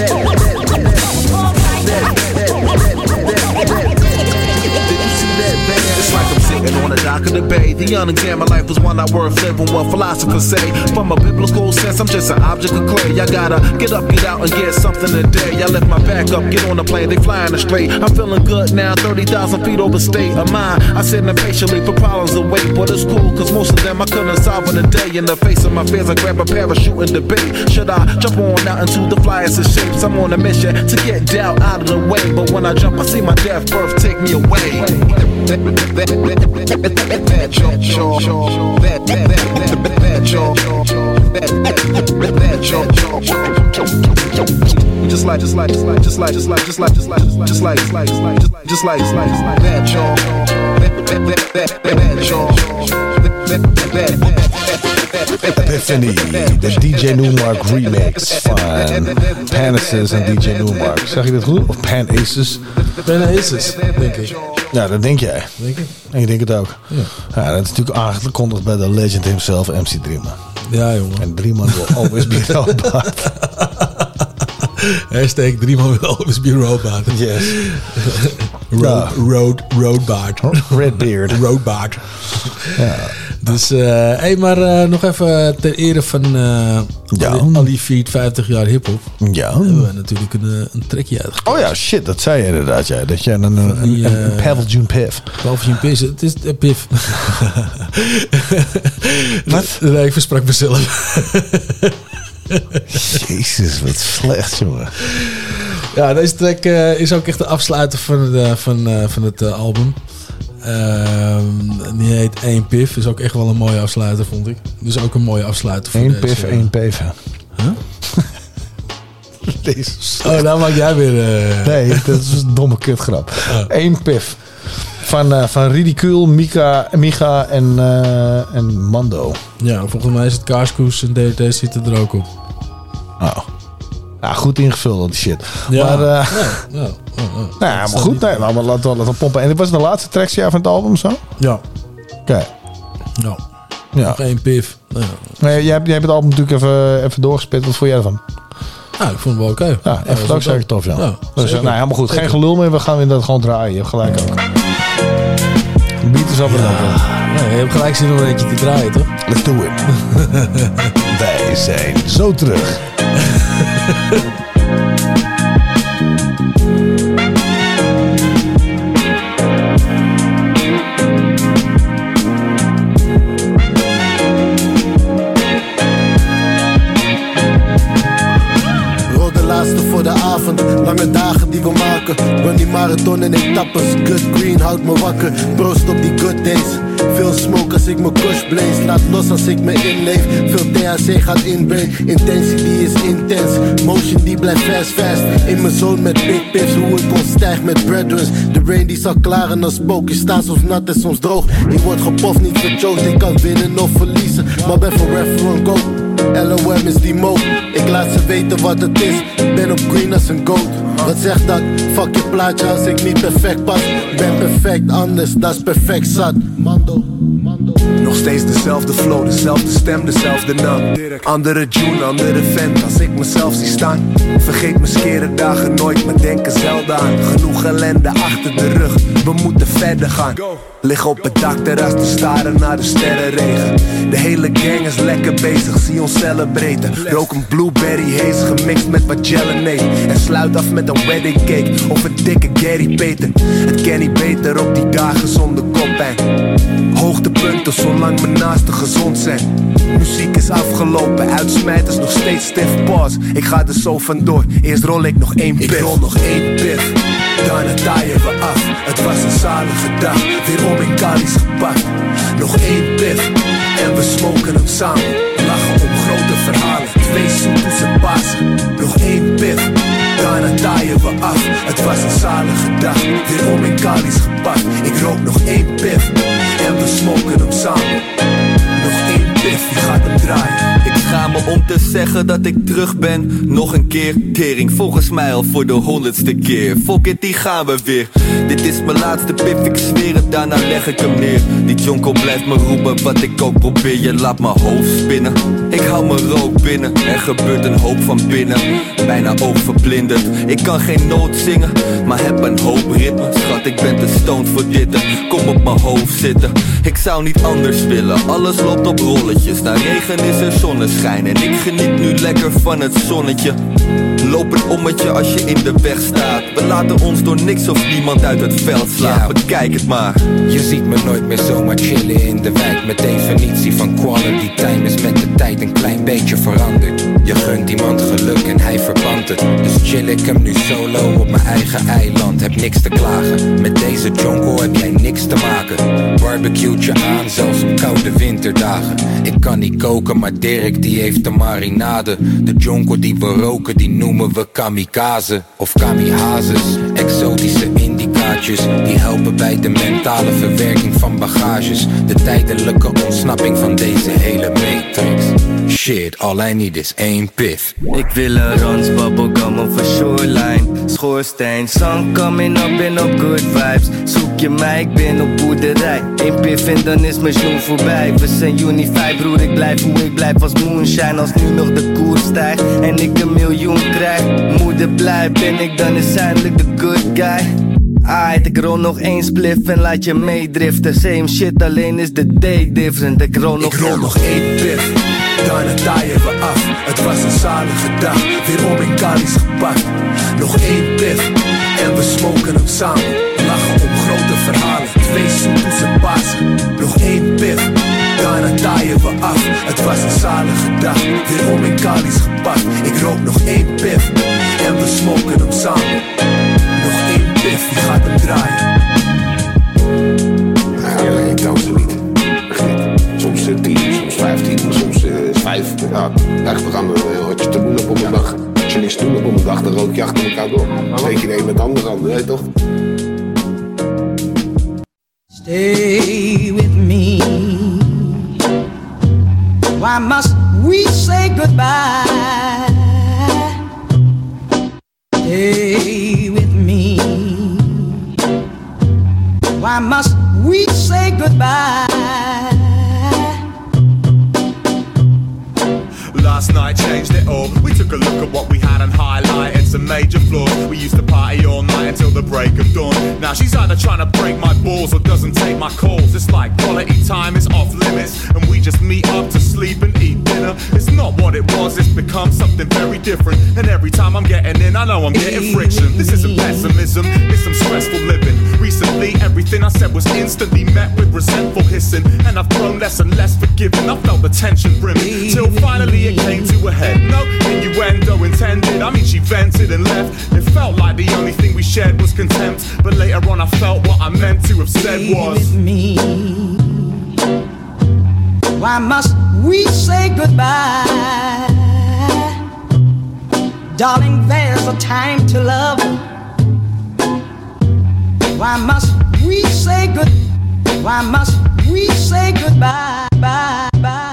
[0.00, 0.57] It's
[7.18, 7.72] sitting on the the bay.
[7.72, 9.72] The unexamined life is one not worth living.
[9.72, 10.70] What philosophers say.
[10.94, 13.20] From a biblical sense, I'm just an object of clay.
[13.20, 15.62] I gotta get up, get out, and get something today.
[15.62, 17.90] I lift my back up, get on the plane, they flying straight.
[17.90, 20.82] I'm feeling good now, 30,000 feet over state of mind.
[20.82, 24.06] I sit impatiently for problems to wait, but it's cool, cause most of them I
[24.06, 25.16] couldn't solve in a day.
[25.16, 27.70] In the face of my fears, I grab a parachute and debate.
[27.70, 30.02] Should I jump on out into the flyest of shapes?
[30.02, 32.22] I'm on a mission to get doubt out of the way.
[32.34, 34.68] But when I jump, I see my death birth take me away.
[37.08, 38.82] That, that, that, that, that, that, jump, jump, jump.
[38.82, 40.56] That, that, that, that, that, jump,
[41.32, 42.92] that, that, that, jump,
[44.34, 45.08] jump.
[45.08, 47.38] Just like, just like, just like, just like, just like, just like, just like, just
[47.38, 50.18] like, just like, just like, just like, just like, just like, just like that, jump.
[50.80, 52.56] That, that, that, that, that, that, jump.
[52.90, 53.62] That, that,
[53.92, 54.67] that, that.
[55.40, 56.14] Epiphany,
[56.60, 58.58] de DJ Newmark remix van
[59.50, 61.02] Panaces en DJ Newmark.
[61.06, 61.66] Zeg je dat goed?
[61.66, 62.58] Of Pan Aces?
[63.04, 64.36] Pan Aces, denk ik.
[64.72, 65.42] Ja, dat denk jij.
[65.56, 65.86] Denk ik.
[66.10, 66.76] En ik denk het ook.
[66.86, 67.02] Ja.
[67.34, 70.32] Ja, dat is natuurlijk aangekondigd bij de legend himself, MC Drieman.
[70.70, 71.20] Ja, jongen.
[71.20, 72.82] En Drieman wil always be robot.
[75.10, 77.02] Hashtag Drieman will always be robot.
[77.16, 77.42] Yes.
[78.70, 80.40] Road, road, roadbaard.
[80.70, 81.32] Redbeard.
[81.32, 81.98] Roadbaard.
[82.78, 82.96] Ja.
[83.40, 83.78] Dus, eh
[84.18, 87.38] hey, maar eh, nog even ter ere van eh Ja.
[87.52, 89.00] Ali- Feed 50 jaar hip-hop.
[89.32, 89.50] Ja.
[89.52, 91.60] Hebben we natuurlijk een, een trekje uitgekomen.
[91.62, 92.86] Oh ja, shit, dat zei je inderdaad.
[92.86, 93.04] Ja.
[93.04, 95.22] Dat je een, een, een, die, een, een Pavel Piff.
[95.80, 96.86] Piss, het is uh, Piff.
[99.44, 99.78] Wat?
[99.80, 100.78] Nee, ik versprak mezelf.
[103.26, 104.88] Jezus, wat slecht, jongen.
[105.94, 109.22] Ja, deze track eh, is ook echt de afsluiter van het, eh, van, eh, van
[109.22, 109.94] het eh, album.
[110.62, 111.44] Ehm,
[111.98, 112.96] die heet 1 Piff.
[112.96, 114.56] Is ook echt wel een mooie afsluiter, vond ik.
[114.80, 116.20] Dus ook een mooie afsluiter voor Eén deze.
[116.20, 117.00] pif, één peef.
[117.56, 117.66] Huh?
[119.62, 119.90] Deze
[120.26, 121.12] Oh, nou maak jij weer...
[121.66, 123.32] Nee, dat is een domme kutgrap.
[123.68, 124.36] Eén pif.
[125.08, 129.32] Van, eh van Ridicule, Mika, Micha en, eh, en Mando.
[129.56, 132.26] Ja, volgens mij is het Kaaskoes en DRT zitten er ook op.
[133.20, 133.36] Oh.
[134.20, 135.44] Ja, goed ingevuld, dat shit.
[135.70, 136.88] Ja, Maar, eh, ja, ja, ja, ja.
[137.60, 138.20] nou ja, Dat maar goed.
[138.20, 139.42] Nee, laten we laten we- laten we pompen.
[139.42, 141.10] En dit was de laatste tracks van het album, zo?
[141.36, 141.60] Ja.
[142.20, 142.46] Oké.
[143.22, 143.36] Ja.
[143.92, 144.06] Ja.
[144.08, 145.00] Nog één ja.
[145.38, 147.64] Nee, jij, hebt, jij hebt het album natuurlijk even, even doorgespit.
[147.64, 148.20] Wat vond jij ervan?
[148.98, 149.78] Ja, ik vond het wel oké.
[149.84, 150.96] Ja, ik dat ook zeker tof, ja.
[150.98, 152.10] Ja, dus, nou, helemaal goed.
[152.10, 152.70] Geen gelul meer.
[152.70, 153.70] We gaan inderdaad gewoon draaien.
[153.70, 154.57] Je hebt gelijk ook.
[156.38, 159.06] Ja, je hebt gelijk zin om een eentje te draaien, toch?
[159.26, 159.84] Let's do it.
[161.18, 162.80] Wij zijn zo terug.
[182.88, 185.32] marathon in etappes, good green houdt me wakker.
[185.56, 186.68] Proost op die good days.
[187.14, 188.84] Veel smoke als ik mijn kush blaze.
[188.86, 190.24] Laat los als ik me inleef.
[190.46, 191.92] Veel THC gaat inbrain.
[192.06, 193.82] Intensity is intens.
[193.84, 195.22] Motion die blijft fast fast.
[195.46, 196.74] In mijn zone met big pips.
[196.74, 198.28] Hoe ik ontstijg met breadruns.
[198.52, 200.08] De rain die zal klaren als spook.
[200.08, 201.44] Je staat soms nat en soms droog.
[201.68, 203.06] Ik word gepoft, niet verchoked.
[203.06, 204.44] Ik kan winnen of verliezen.
[204.66, 205.76] Maar ben forever on go.
[206.34, 207.40] LOM is die mode.
[207.72, 209.22] Ik laat ze weten wat het is.
[209.54, 210.77] Ben op green als een goat.
[211.06, 211.60] Wat zegt dat?
[211.92, 213.80] Fuck je plaatje als ik niet perfect pas.
[214.16, 216.34] Ben perfect anders, dat is perfect zat.
[216.56, 217.07] Mando.
[218.08, 220.82] Nog steeds dezelfde flow, dezelfde stem, dezelfde naam.
[221.22, 224.12] Andere tune, andere vent als ik mezelf zie staan.
[224.38, 227.18] Vergeet mijn skere dagen nooit, maar denken zelden aan.
[227.18, 228.94] Genoeg ellende achter de rug,
[229.24, 230.34] we moeten verder gaan.
[230.80, 233.76] Lig op het dakterras te staren naar de sterrenregen.
[234.10, 237.08] De hele gang is lekker bezig, zie ons celebraten.
[237.08, 239.88] Rook een blueberry haze gemixt met wat gellenade.
[240.08, 243.30] En sluit af met een wedding cake of een dikke Gary Peter.
[243.42, 246.16] Het ken niet beter op die dagen zonder koppijn.
[246.94, 249.72] Hoogtepunten zolang mijn naasten gezond zijn.
[249.98, 253.18] Muziek is afgelopen, uitsmijters nog steeds stiff pause.
[253.32, 255.72] Ik ga er zo vandoor, eerst rol ik nog één pif.
[255.72, 256.92] Ik rol nog één pif,
[257.46, 258.62] daarna taaien we af.
[258.64, 261.84] Het was een zalige dag, weer om in Cali's gepakt.
[262.38, 263.30] Nog één pif,
[263.82, 265.26] en we smoken hem samen.
[265.46, 268.54] Lachen om grote verhalen, twee soepels en Pasen.
[268.80, 269.70] Nog één pif,
[270.22, 271.46] daarna taaien we af.
[271.48, 274.64] Het was een zalige dag, weer om in Cali's gepakt.
[274.82, 276.12] Ik rook nog één pif,
[276.68, 278.02] en we smoken hem samen.
[278.82, 280.84] Nog één pif, wie gaat hem draaien?
[280.84, 283.40] Ik schaam me om te zeggen dat ik terug ben.
[283.44, 286.76] Nog een keer, tering, volgens mij al voor de honderdste keer.
[286.84, 288.08] Fuck it, die gaan we weer.
[288.48, 291.40] Dit is mijn laatste pif, ik zweer het, daarna leg ik hem neer.
[291.64, 294.00] Die jonko blijft me roepen, wat ik ook probeer.
[294.00, 295.32] Je laat mijn hoofd spinnen.
[295.78, 298.58] Ik hou mijn rook binnen, er gebeurt een hoop van binnen.
[299.06, 300.24] Bijna oogverblindend.
[300.46, 301.72] Ik kan geen noot zingen,
[302.06, 303.28] maar heb een hoop ritme.
[303.32, 304.88] Schat, ik ben te stoned voor dit.
[305.28, 306.52] Kom op mijn hoofd zitten.
[306.82, 309.62] Ik zou niet anders willen, alles loopt op rolletjes.
[309.62, 313.54] Na regen is er zonneschijn en ik geniet nu lekker van het zonnetje.
[314.30, 316.42] Loop een ommetje als je in de weg staat.
[316.54, 319.32] We laten ons door niks of niemand uit het veld slaan.
[319.32, 320.14] Bekijk het maar.
[320.48, 322.84] Je ziet me nooit meer zomaar chillen in de wijk.
[322.84, 327.00] Mijn definitie van quality time is met de tijd een klein beetje veranderd.
[327.24, 329.44] Je gunt iemand geluk en hij verpand het.
[329.62, 332.40] Dus chill ik hem nu solo op mijn eigen eiland.
[332.40, 333.60] Heb niks te klagen.
[333.60, 335.76] Met deze jonko heb jij niks te maken.
[336.20, 338.96] Barbecue je aan, zelfs op koude winterdagen.
[339.22, 342.16] Ik kan niet koken, maar Dirk die heeft de marinade.
[342.42, 345.42] De jonko die we roken, die noemen we kamikaze.
[345.56, 348.60] Of kamihazes, exotische indicaatjes.
[348.60, 351.86] Die helpen bij de mentale verwerking van bagages.
[352.06, 355.24] De tijdelijke ontsnapping van deze hele matrix.
[355.78, 357.74] Shit, all I need is één pif.
[357.92, 360.66] Ik wil een Rons bubblegum of een shoreline.
[360.86, 363.88] Schoorsteen, sun coming up en op good vibes.
[364.04, 366.02] Zoek je mij, ik ben op boerderij.
[366.16, 368.12] Eén pif en dan is mijn snoer voorbij.
[368.14, 370.42] We zijn juni 5 broer, ik blijf hoe ik blijf.
[370.42, 372.62] Als moonshine Als nu nog de koers stijgt.
[372.80, 374.22] En ik een miljoen krijg.
[374.62, 377.66] Moeder blij, ben ik dan is eindelijk de good guy?
[378.02, 380.94] Aight, ik rol nog één spliff en laat je meedriften.
[380.94, 383.22] Same shit, alleen is de day different.
[383.22, 384.92] Ik rol nog, Ik rol nog één pif,
[385.46, 386.60] daarna taaien we af.
[386.90, 389.84] Het was een zalige dag, weer om in Cali's gepakt.
[390.38, 391.30] Nog één pif,
[391.84, 393.26] en we smoken hem samen.
[393.46, 396.54] Lachen om grote verhalen, twee soepels en Pasen.
[396.80, 397.70] Nog één pif,
[398.22, 399.40] daarna taaien we af.
[399.70, 402.66] Het was een zalige dag, weer om in Cali's gepakt.
[402.82, 404.10] Ik rook nog één pif,
[404.66, 406.00] en we smoken hem samen.
[406.84, 408.57] Nog één pif, wie gaat hem draaien?
[415.98, 416.12] 5.
[416.44, 418.34] Ja, echt, we gaan eh, wat je te doen op een dag.
[418.64, 418.80] Als je
[419.16, 420.66] op een dag, dan rook je achter elkaar door.
[420.94, 422.40] Steek je de een met de weet je toch?
[425.26, 427.16] Stay with me.
[429.78, 432.66] Why must we say goodbye?
[435.16, 436.96] Stay with me.
[439.60, 440.14] Why must
[440.44, 442.57] we say goodbye?
[446.28, 447.48] Last night changed it all.
[447.64, 450.54] We took a look at what we had and highlighted some major flaws.
[450.68, 453.18] We used to party all night until the break of dawn.
[453.18, 456.14] Now she's either trying to break my balls or doesn't take my calls.
[456.14, 459.96] It's like quality time is off limits, and we just meet up to sleep and
[460.02, 460.54] eat dinner.
[460.76, 463.38] It's not what it was, it's become something very different.
[463.56, 465.96] And every time I'm getting in, I know I'm getting friction.
[465.96, 468.36] This isn't pessimism, it's some stressful living.
[468.60, 473.16] Recently, everything I said was instantly met with resentful hissing, and I've grown less and
[473.16, 473.88] less forgiving.
[473.88, 477.00] I felt the tension brimming till finally it came to a head.
[477.02, 478.82] No innuendo intended.
[478.82, 480.32] I mean, she vented and left.
[480.32, 482.64] It felt like the only thing we shared was contempt.
[482.82, 485.52] But later on, I felt what I meant to have said was.
[485.54, 485.96] me.
[488.58, 489.14] Why must
[489.44, 490.84] we say goodbye?
[493.76, 495.78] Darling, there's a time to love.
[498.38, 498.92] Why must
[499.24, 500.08] we say good?
[500.82, 501.36] Why must
[501.70, 503.06] we say goodbye?
[503.20, 504.07] Bye, bye, bye.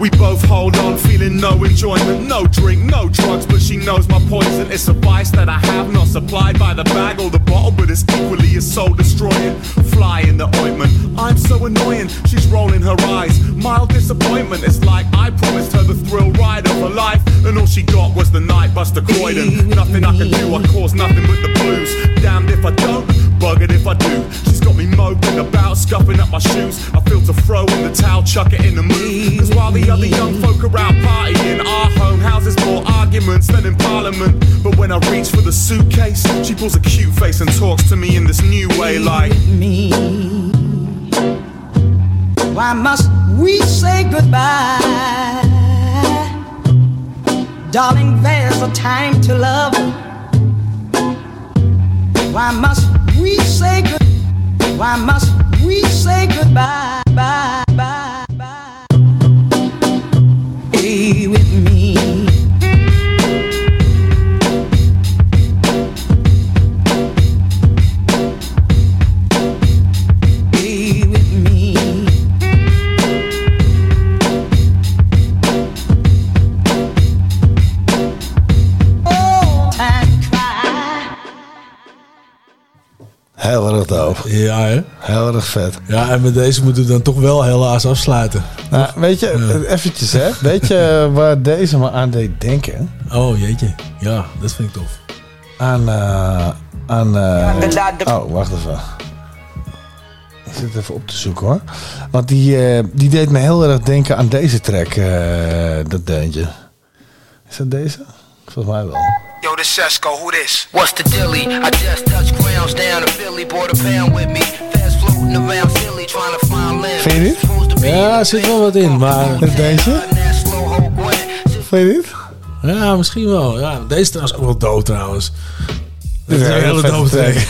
[0.00, 4.18] We both hold on, feeling no enjoyment, no drink, no drugs, but she knows my
[4.30, 4.72] poison.
[4.72, 7.90] It's a vice that I have, not supplied by the bag or the bottle, but
[7.90, 9.60] it's equally as soul destroying.
[9.92, 12.08] Fly in the ointment, I'm so annoying.
[12.24, 14.64] She's rolling her eyes, mild disappointment.
[14.64, 18.16] It's like I promised her the thrill ride of her life, and all she got
[18.16, 19.68] was the night buster Croydon.
[19.68, 22.22] Nothing I can do, I cause nothing but the blues.
[22.22, 23.06] Damned if I don't,
[23.40, 24.30] buggered if I do.
[24.44, 26.88] She's got me moping about, scuffing up my shoes.
[26.94, 29.38] I feel to throw in the towel, chuck it in the mood.
[29.38, 33.66] Cause while the other young folk are out partying, our home houses more arguments than
[33.66, 34.44] in parliament.
[34.62, 37.96] But when I reach for the suitcase, she pulls a cute face and talks to
[37.96, 39.90] me in this new way like me.
[42.52, 44.78] Why must we say goodbye?
[47.70, 49.74] Darling, there's a time to love.
[52.34, 54.02] Why must we say good?
[54.78, 55.30] Why must
[55.64, 57.02] we say goodbye?
[57.14, 57.79] Bye, bye.
[84.14, 84.38] Dope.
[84.38, 84.82] Ja, hè?
[84.98, 85.78] Heel erg vet.
[85.86, 88.42] Ja, en met deze moeten we dan toch wel helaas afsluiten.
[88.70, 90.30] Nou, weet je, eventjes hè.
[90.40, 92.90] Weet je waar deze me aan deed denken?
[93.12, 93.74] Oh, jeetje.
[94.00, 94.98] Ja, dat vind ik tof.
[95.58, 96.48] Aan, eh,
[96.86, 98.78] aan, eh, oh, wacht even.
[100.44, 101.60] Ik zit even op te zoeken hoor.
[102.10, 106.48] Want die, eh, die deed me heel erg denken aan deze track, eh, dat deuntje.
[107.48, 107.98] Is dat deze?
[108.44, 109.19] Volgens mij wel.
[109.42, 110.68] Yo, this Sesco, who this?
[110.70, 111.46] What's the dilly?
[111.46, 114.42] I just touched grounds down in Philly, bought a pound with me.
[114.72, 117.02] Fast floating around Philly, trying to find land.
[117.02, 117.82] Vind je dit?
[117.82, 119.38] Ja, er zit wel wat in, maar...
[119.38, 120.02] Dat deuntje?
[121.68, 122.06] Vind je dit?
[122.62, 123.60] Ja, misschien wel.
[123.60, 125.32] Ja, deze is trouwens ook wel dood trouwens.
[126.30, 127.40] Dit is een hele dood vette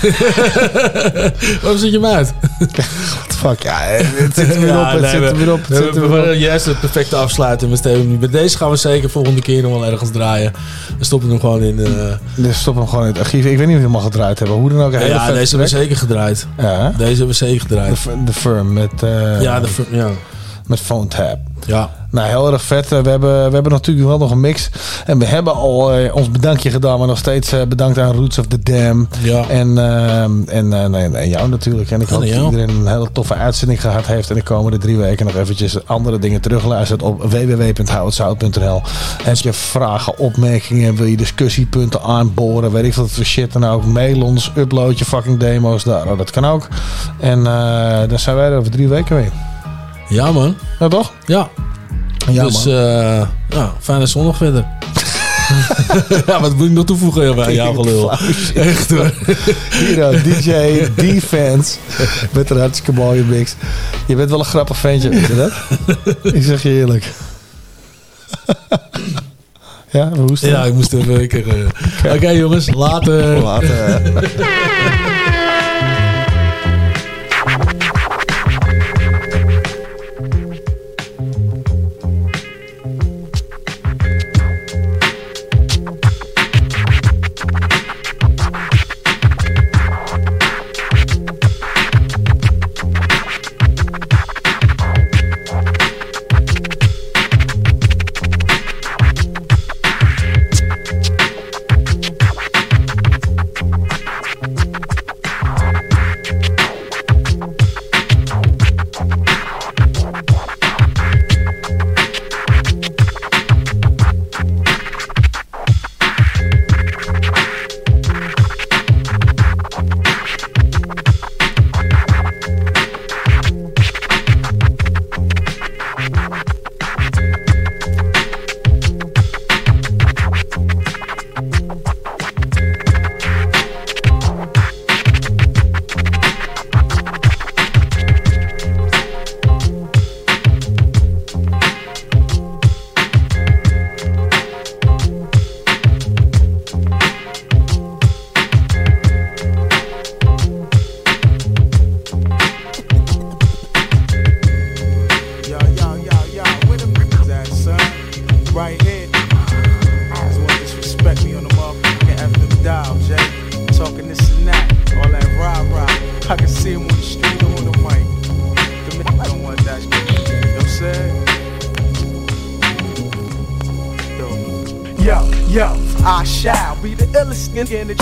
[1.63, 2.33] Waarom zet je hem uit?
[2.59, 3.79] What fuck, ja.
[4.25, 6.41] Het zit er weer op, het zit er we- weer op, het we zit.
[6.41, 7.71] Juist het perfecte afsluiten.
[7.71, 8.21] We hem niet.
[8.21, 10.53] Met deze gaan we zeker volgende keer nog wel ergens draaien.
[10.99, 11.79] We stoppen hem gewoon in...
[11.87, 11.93] eh,
[12.35, 13.45] Dus stop hem gewoon in het archief.
[13.45, 14.57] Ik weet niet of we hem al gedraaid hebben.
[14.57, 14.93] Hoe dan ook.
[14.93, 15.83] Een hele ja, deze hebben we track.
[15.83, 16.47] zeker gedraaid.
[16.59, 16.89] Ja.
[16.97, 17.99] Deze hebben we zeker gedraaid.
[18.27, 19.03] De, firm met...
[19.03, 20.09] eh, Ja, de ja.
[20.67, 21.39] Met phone tap.
[21.67, 21.91] Ja.
[22.11, 22.93] Nou, heel erg vet.
[22.93, 24.71] Eh, We hebben, we hebben natuurlijk wel nog een mix.
[25.07, 26.99] En we hebben al eh, ons bedankje gedaan.
[26.99, 29.09] Maar nog steeds eh, bedankt aan Roots of the Dam.
[29.23, 29.49] Ja.
[29.49, 29.79] En,
[30.49, 31.91] en nee, nee, jou natuurlijk.
[31.91, 32.45] En ik hoop dat jou.
[32.45, 34.31] iedereen een hele toffe uitzending gehad heeft.
[34.31, 38.83] En de komende drie weken nog eventjes andere dingen terugluistert op www.houtshout.nl.
[39.23, 43.85] Heb je vragen, opmerkingen, wil je discussiepunten aanboren, weet ik wat voor shit dan ook.
[43.85, 46.11] Mail ons, upload je fucking demo's daar.
[46.11, 46.69] Oh, dat kan ook.
[47.19, 49.33] En eh, dan zijn wij er over drie weken weer.
[50.09, 50.55] Ja, man.
[50.79, 51.13] Ja, toch?
[51.27, 51.49] Ja.
[52.29, 52.75] Ja, dus man.
[52.75, 54.65] eh, ja, fijne zondag verder.
[56.27, 58.13] ja, wat moet ik nog toevoegen bij jouw gelul?
[58.55, 59.13] Echt hoor.
[59.71, 60.53] Hier dan, DJ
[60.95, 61.77] Defense.
[62.31, 63.55] Met een hartstikke mooie mix.
[64.07, 65.53] Je bent wel een grappig ventje, weet je dat?
[66.35, 67.13] Ik zeg je eerlijk.
[69.91, 70.51] Ja, hoe is het?
[70.51, 73.39] Ja, ik moest even eh, Oké jongens, later.
[73.39, 74.03] Later.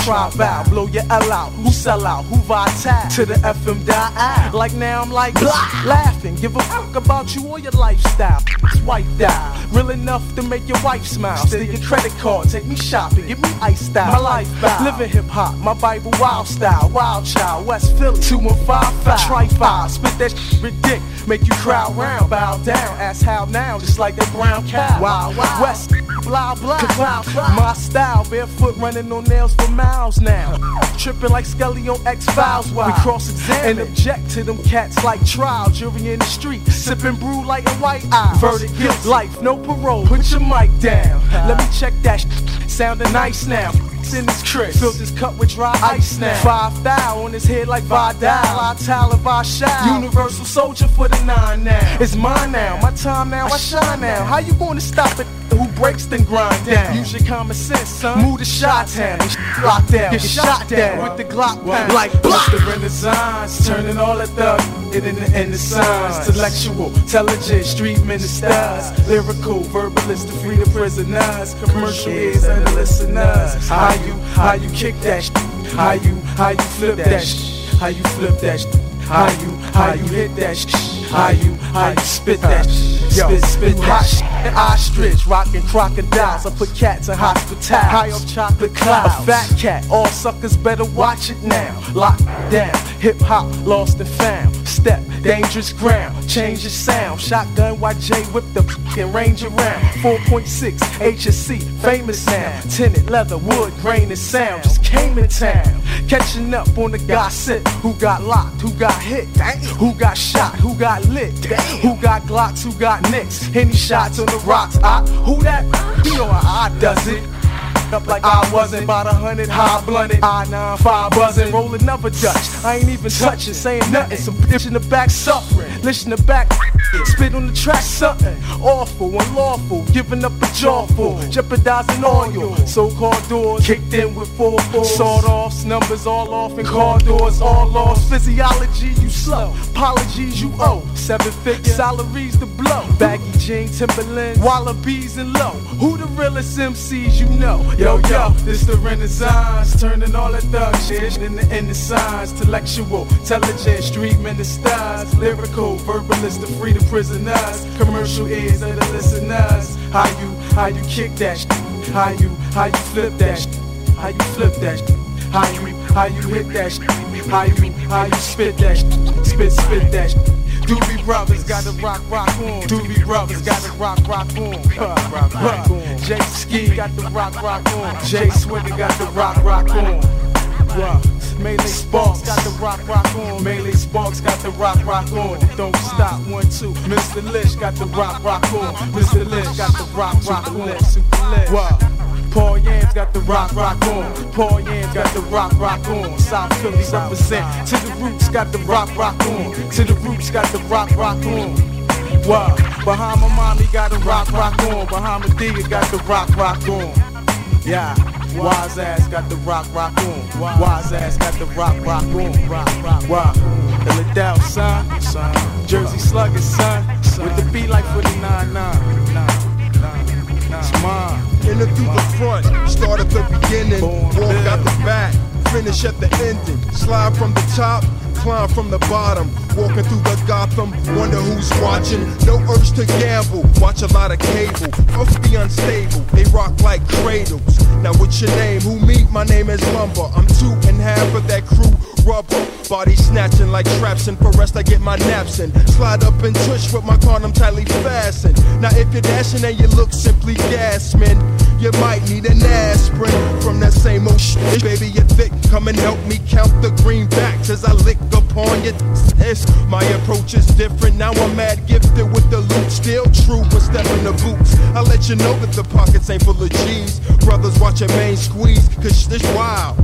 [0.09, 0.71] in out.
[0.71, 1.53] Blow your L out.
[1.53, 2.25] Who sell out?
[2.27, 3.11] Who vital?
[3.11, 4.55] To the FM die out.
[4.55, 6.35] Like now I'm like blah, laughing.
[6.37, 8.43] Give a fuck about you or your lifestyle.
[8.75, 9.67] Swipe out.
[9.73, 11.37] Real enough to make your wife smile.
[11.47, 12.49] Steal your credit card.
[12.49, 13.27] Take me shopping.
[13.27, 14.13] Give me ice style.
[14.13, 14.85] My life bow.
[14.85, 15.57] Living hip hop.
[15.59, 16.89] My Bible wild style.
[16.91, 17.67] Wild child.
[17.67, 18.21] West Philly.
[18.21, 19.27] 2155.
[19.27, 19.91] Try five.
[19.91, 21.29] Spit that shit ridic.
[21.29, 22.31] Make you crowd round.
[22.31, 23.01] Bow down.
[23.01, 23.79] Ask how now.
[23.79, 25.03] Just like that brown cow.
[25.03, 25.63] Wow, wow.
[25.63, 25.98] West.
[26.29, 26.79] Blah, blah.
[26.97, 27.49] Blah, blah.
[27.57, 28.25] My style.
[28.29, 30.57] Barefoot running on nails for miles now.
[30.99, 32.71] Tripping like Skelly on X Files.
[32.71, 35.71] We cross examine and object to them cats like trial.
[35.71, 36.67] Jury in the street.
[36.67, 38.37] Sipping brew like a white eye.
[38.41, 39.05] Verdict guilt.
[39.07, 39.41] Life.
[39.41, 40.07] No parole.
[40.07, 41.21] Put your mic down.
[41.49, 42.21] Let me check that.
[42.21, 42.27] Sh-
[42.71, 43.73] Sounding nice now.
[44.17, 46.33] In this crib, filled this cup with dry ice now.
[46.43, 48.31] Five thou on his head like Vidal.
[48.31, 49.87] I tell if I shout.
[50.01, 51.97] Universal soldier for the nine now.
[52.01, 54.25] It's mine now, my time now, I shine now.
[54.25, 55.27] How you gonna stop it?
[55.59, 56.97] Who breaks then grind down?
[56.97, 58.23] Use your common sense, son.
[58.23, 59.19] Move to shot town.
[59.65, 60.13] Lock down.
[60.13, 61.93] Get shot down with the Glock pound.
[61.93, 63.67] Like what's the Renaissance?
[63.67, 64.61] Turning all the thug
[64.95, 66.29] it in the, in the signs.
[66.29, 69.09] Intellectual, intelligent, street ministers.
[69.09, 71.55] Lyrical, verbalist to free the prisoners.
[71.65, 73.69] Commercial ears and the listeners.
[73.69, 75.31] How you, how you kick that sh-
[75.75, 78.67] How you, how you flip that sh- How you flip that sh-
[79.07, 83.45] How you, how you hit that sh- how you, how you spit that sh- Spit,
[83.45, 84.23] spit that sh-
[84.55, 86.47] Ostrich, rockin' crocodiles.
[86.47, 87.67] I put cats in hospitals.
[87.69, 89.15] High up chocolate clouds.
[89.23, 91.81] A fat cat, all suckers better watch it now.
[91.95, 92.19] Lock
[92.51, 94.55] down, hip hop lost and found.
[94.67, 97.21] Step, dangerous ground, change your sound.
[97.21, 99.83] Shotgun YJ whip the fucking range around.
[100.03, 102.71] 4.6 HSC, famous sound.
[102.71, 104.63] Tinted leather, wood, grain and sound.
[104.63, 105.83] Just came in town.
[106.09, 107.67] Catching up on the gossip.
[107.83, 109.27] Who got locked, who got hit,
[109.79, 111.33] who got shot, who got lit,
[111.83, 113.55] who got glocks, who got nicks.
[113.55, 115.65] Any shots on the rocks, I, who that?
[116.05, 117.23] You know how I does it
[117.93, 118.85] up like I wasn't.
[118.85, 122.65] About a hundred high blunted, I nine five buzzing, roll another Dutch.
[122.65, 124.19] I ain't even touching, saying nothing.
[124.19, 126.53] Some bitch in the back suffering, listen the back.
[127.05, 133.29] Spit on the track, something awful, unlawful, giving up a jawful, jeopardizing all your so-called
[133.29, 133.67] doors.
[133.67, 138.09] Kicked in with four fours, sawed offs, numbers all off, and car doors all lost.
[138.09, 139.55] Physiology, you slow.
[139.71, 140.83] Apologies, you owe.
[140.95, 142.87] Seven figure salaries to blow.
[142.99, 145.53] Baggy jeans, Timberlands, wallabies, and low.
[145.81, 147.59] Who the realest MCs you know?
[147.79, 152.33] Yo, yo, this the Renaissance, turning all the thug shit into in the signs.
[152.33, 157.65] Intellectual, intelligent, street ministers, lyrical, verbalist to free the prisoners.
[157.79, 159.77] Commercial ears of the listeners.
[159.93, 161.53] How you, how you kick that shit?
[161.95, 163.55] How you, how you flip that shit?
[163.95, 164.91] How you flip that shit?
[165.31, 166.83] How you, how you hit that shit?
[167.31, 168.77] How you, how you spit that?
[169.25, 170.11] Spit, spit that.
[170.69, 172.61] Doobie Brothers got the rock, rock on.
[172.69, 174.53] Doobie Brothers got the rock, rock on.
[174.77, 175.99] Rock, rock on.
[175.99, 177.95] Jay Ski got the rock, rock on.
[178.05, 179.99] Jay Swigger got the rock, rock on.
[181.43, 183.43] Melee Sparks got the rock, rock on.
[183.43, 185.41] Melee Sparks got the rock, rock on.
[185.57, 186.75] Don't stop, one, two.
[186.85, 187.23] Mr.
[187.33, 188.75] Lish got the rock, rock on.
[188.93, 189.27] Mr.
[189.27, 190.79] Lish got the rock, rock on.
[190.85, 191.51] Super lit.
[191.51, 192.08] Wow.
[192.31, 194.33] Paul Yams got the rock, rock on.
[194.33, 196.19] Paul Yams got the rock, rock on.
[196.19, 197.69] South Philly represent.
[197.69, 199.53] To the roots got the rock, rock on.
[199.71, 201.55] To the roots got the rock, rock on.
[202.27, 202.55] Wow.
[202.85, 204.87] Bahama Mommy got the rock, rock on.
[204.87, 206.93] Behind Bahama Diga got the rock, rock on.
[207.65, 207.95] Yeah.
[208.37, 210.41] Wise ass got the rock, rock on.
[210.61, 212.49] Wise ass got the rock, rock on.
[212.49, 213.35] Rock, rock, rock.
[213.85, 215.01] Philadelphia, son.
[215.01, 215.67] son.
[215.67, 216.87] Jersey Sluggers, son.
[217.23, 218.99] With the beat like 49, 9.
[220.51, 221.28] It's mine.
[221.49, 225.15] Enter through the front, start at the beginning, walk out the back,
[225.51, 227.83] finish at the ending, slide from the top,
[228.17, 232.07] climb from the bottom, walking through the Gotham, wonder who's watching.
[232.25, 237.59] No urge to gamble, watch a lot of cable, filthy unstable, they rock like cradles.
[237.83, 238.61] Now what's your name?
[238.61, 239.05] Who me?
[239.11, 240.11] My name is Lumber.
[240.15, 241.71] I'm two and half of that crew.
[242.05, 245.53] Rubber, body snatching like traps, and for rest I get my naps in.
[245.67, 248.37] Slide up and tush with my condom tightly fastened.
[248.61, 251.17] Now if you're dashing and you look simply gas, man,
[251.61, 254.63] you might need an aspirin from that same old shit.
[254.63, 255.33] Baby, you're thick.
[255.51, 258.75] Come and help me count the greenbacks as I lick upon your
[259.19, 259.48] tits.
[259.69, 260.97] My approach is different.
[260.97, 262.71] Now I'm mad gifted with the loot.
[262.71, 264.57] Still true, but step in the boots.
[264.75, 267.01] I let you know that the pockets ain't full of G's.
[267.25, 269.77] Brothers watch your main squeeze, cause this wild.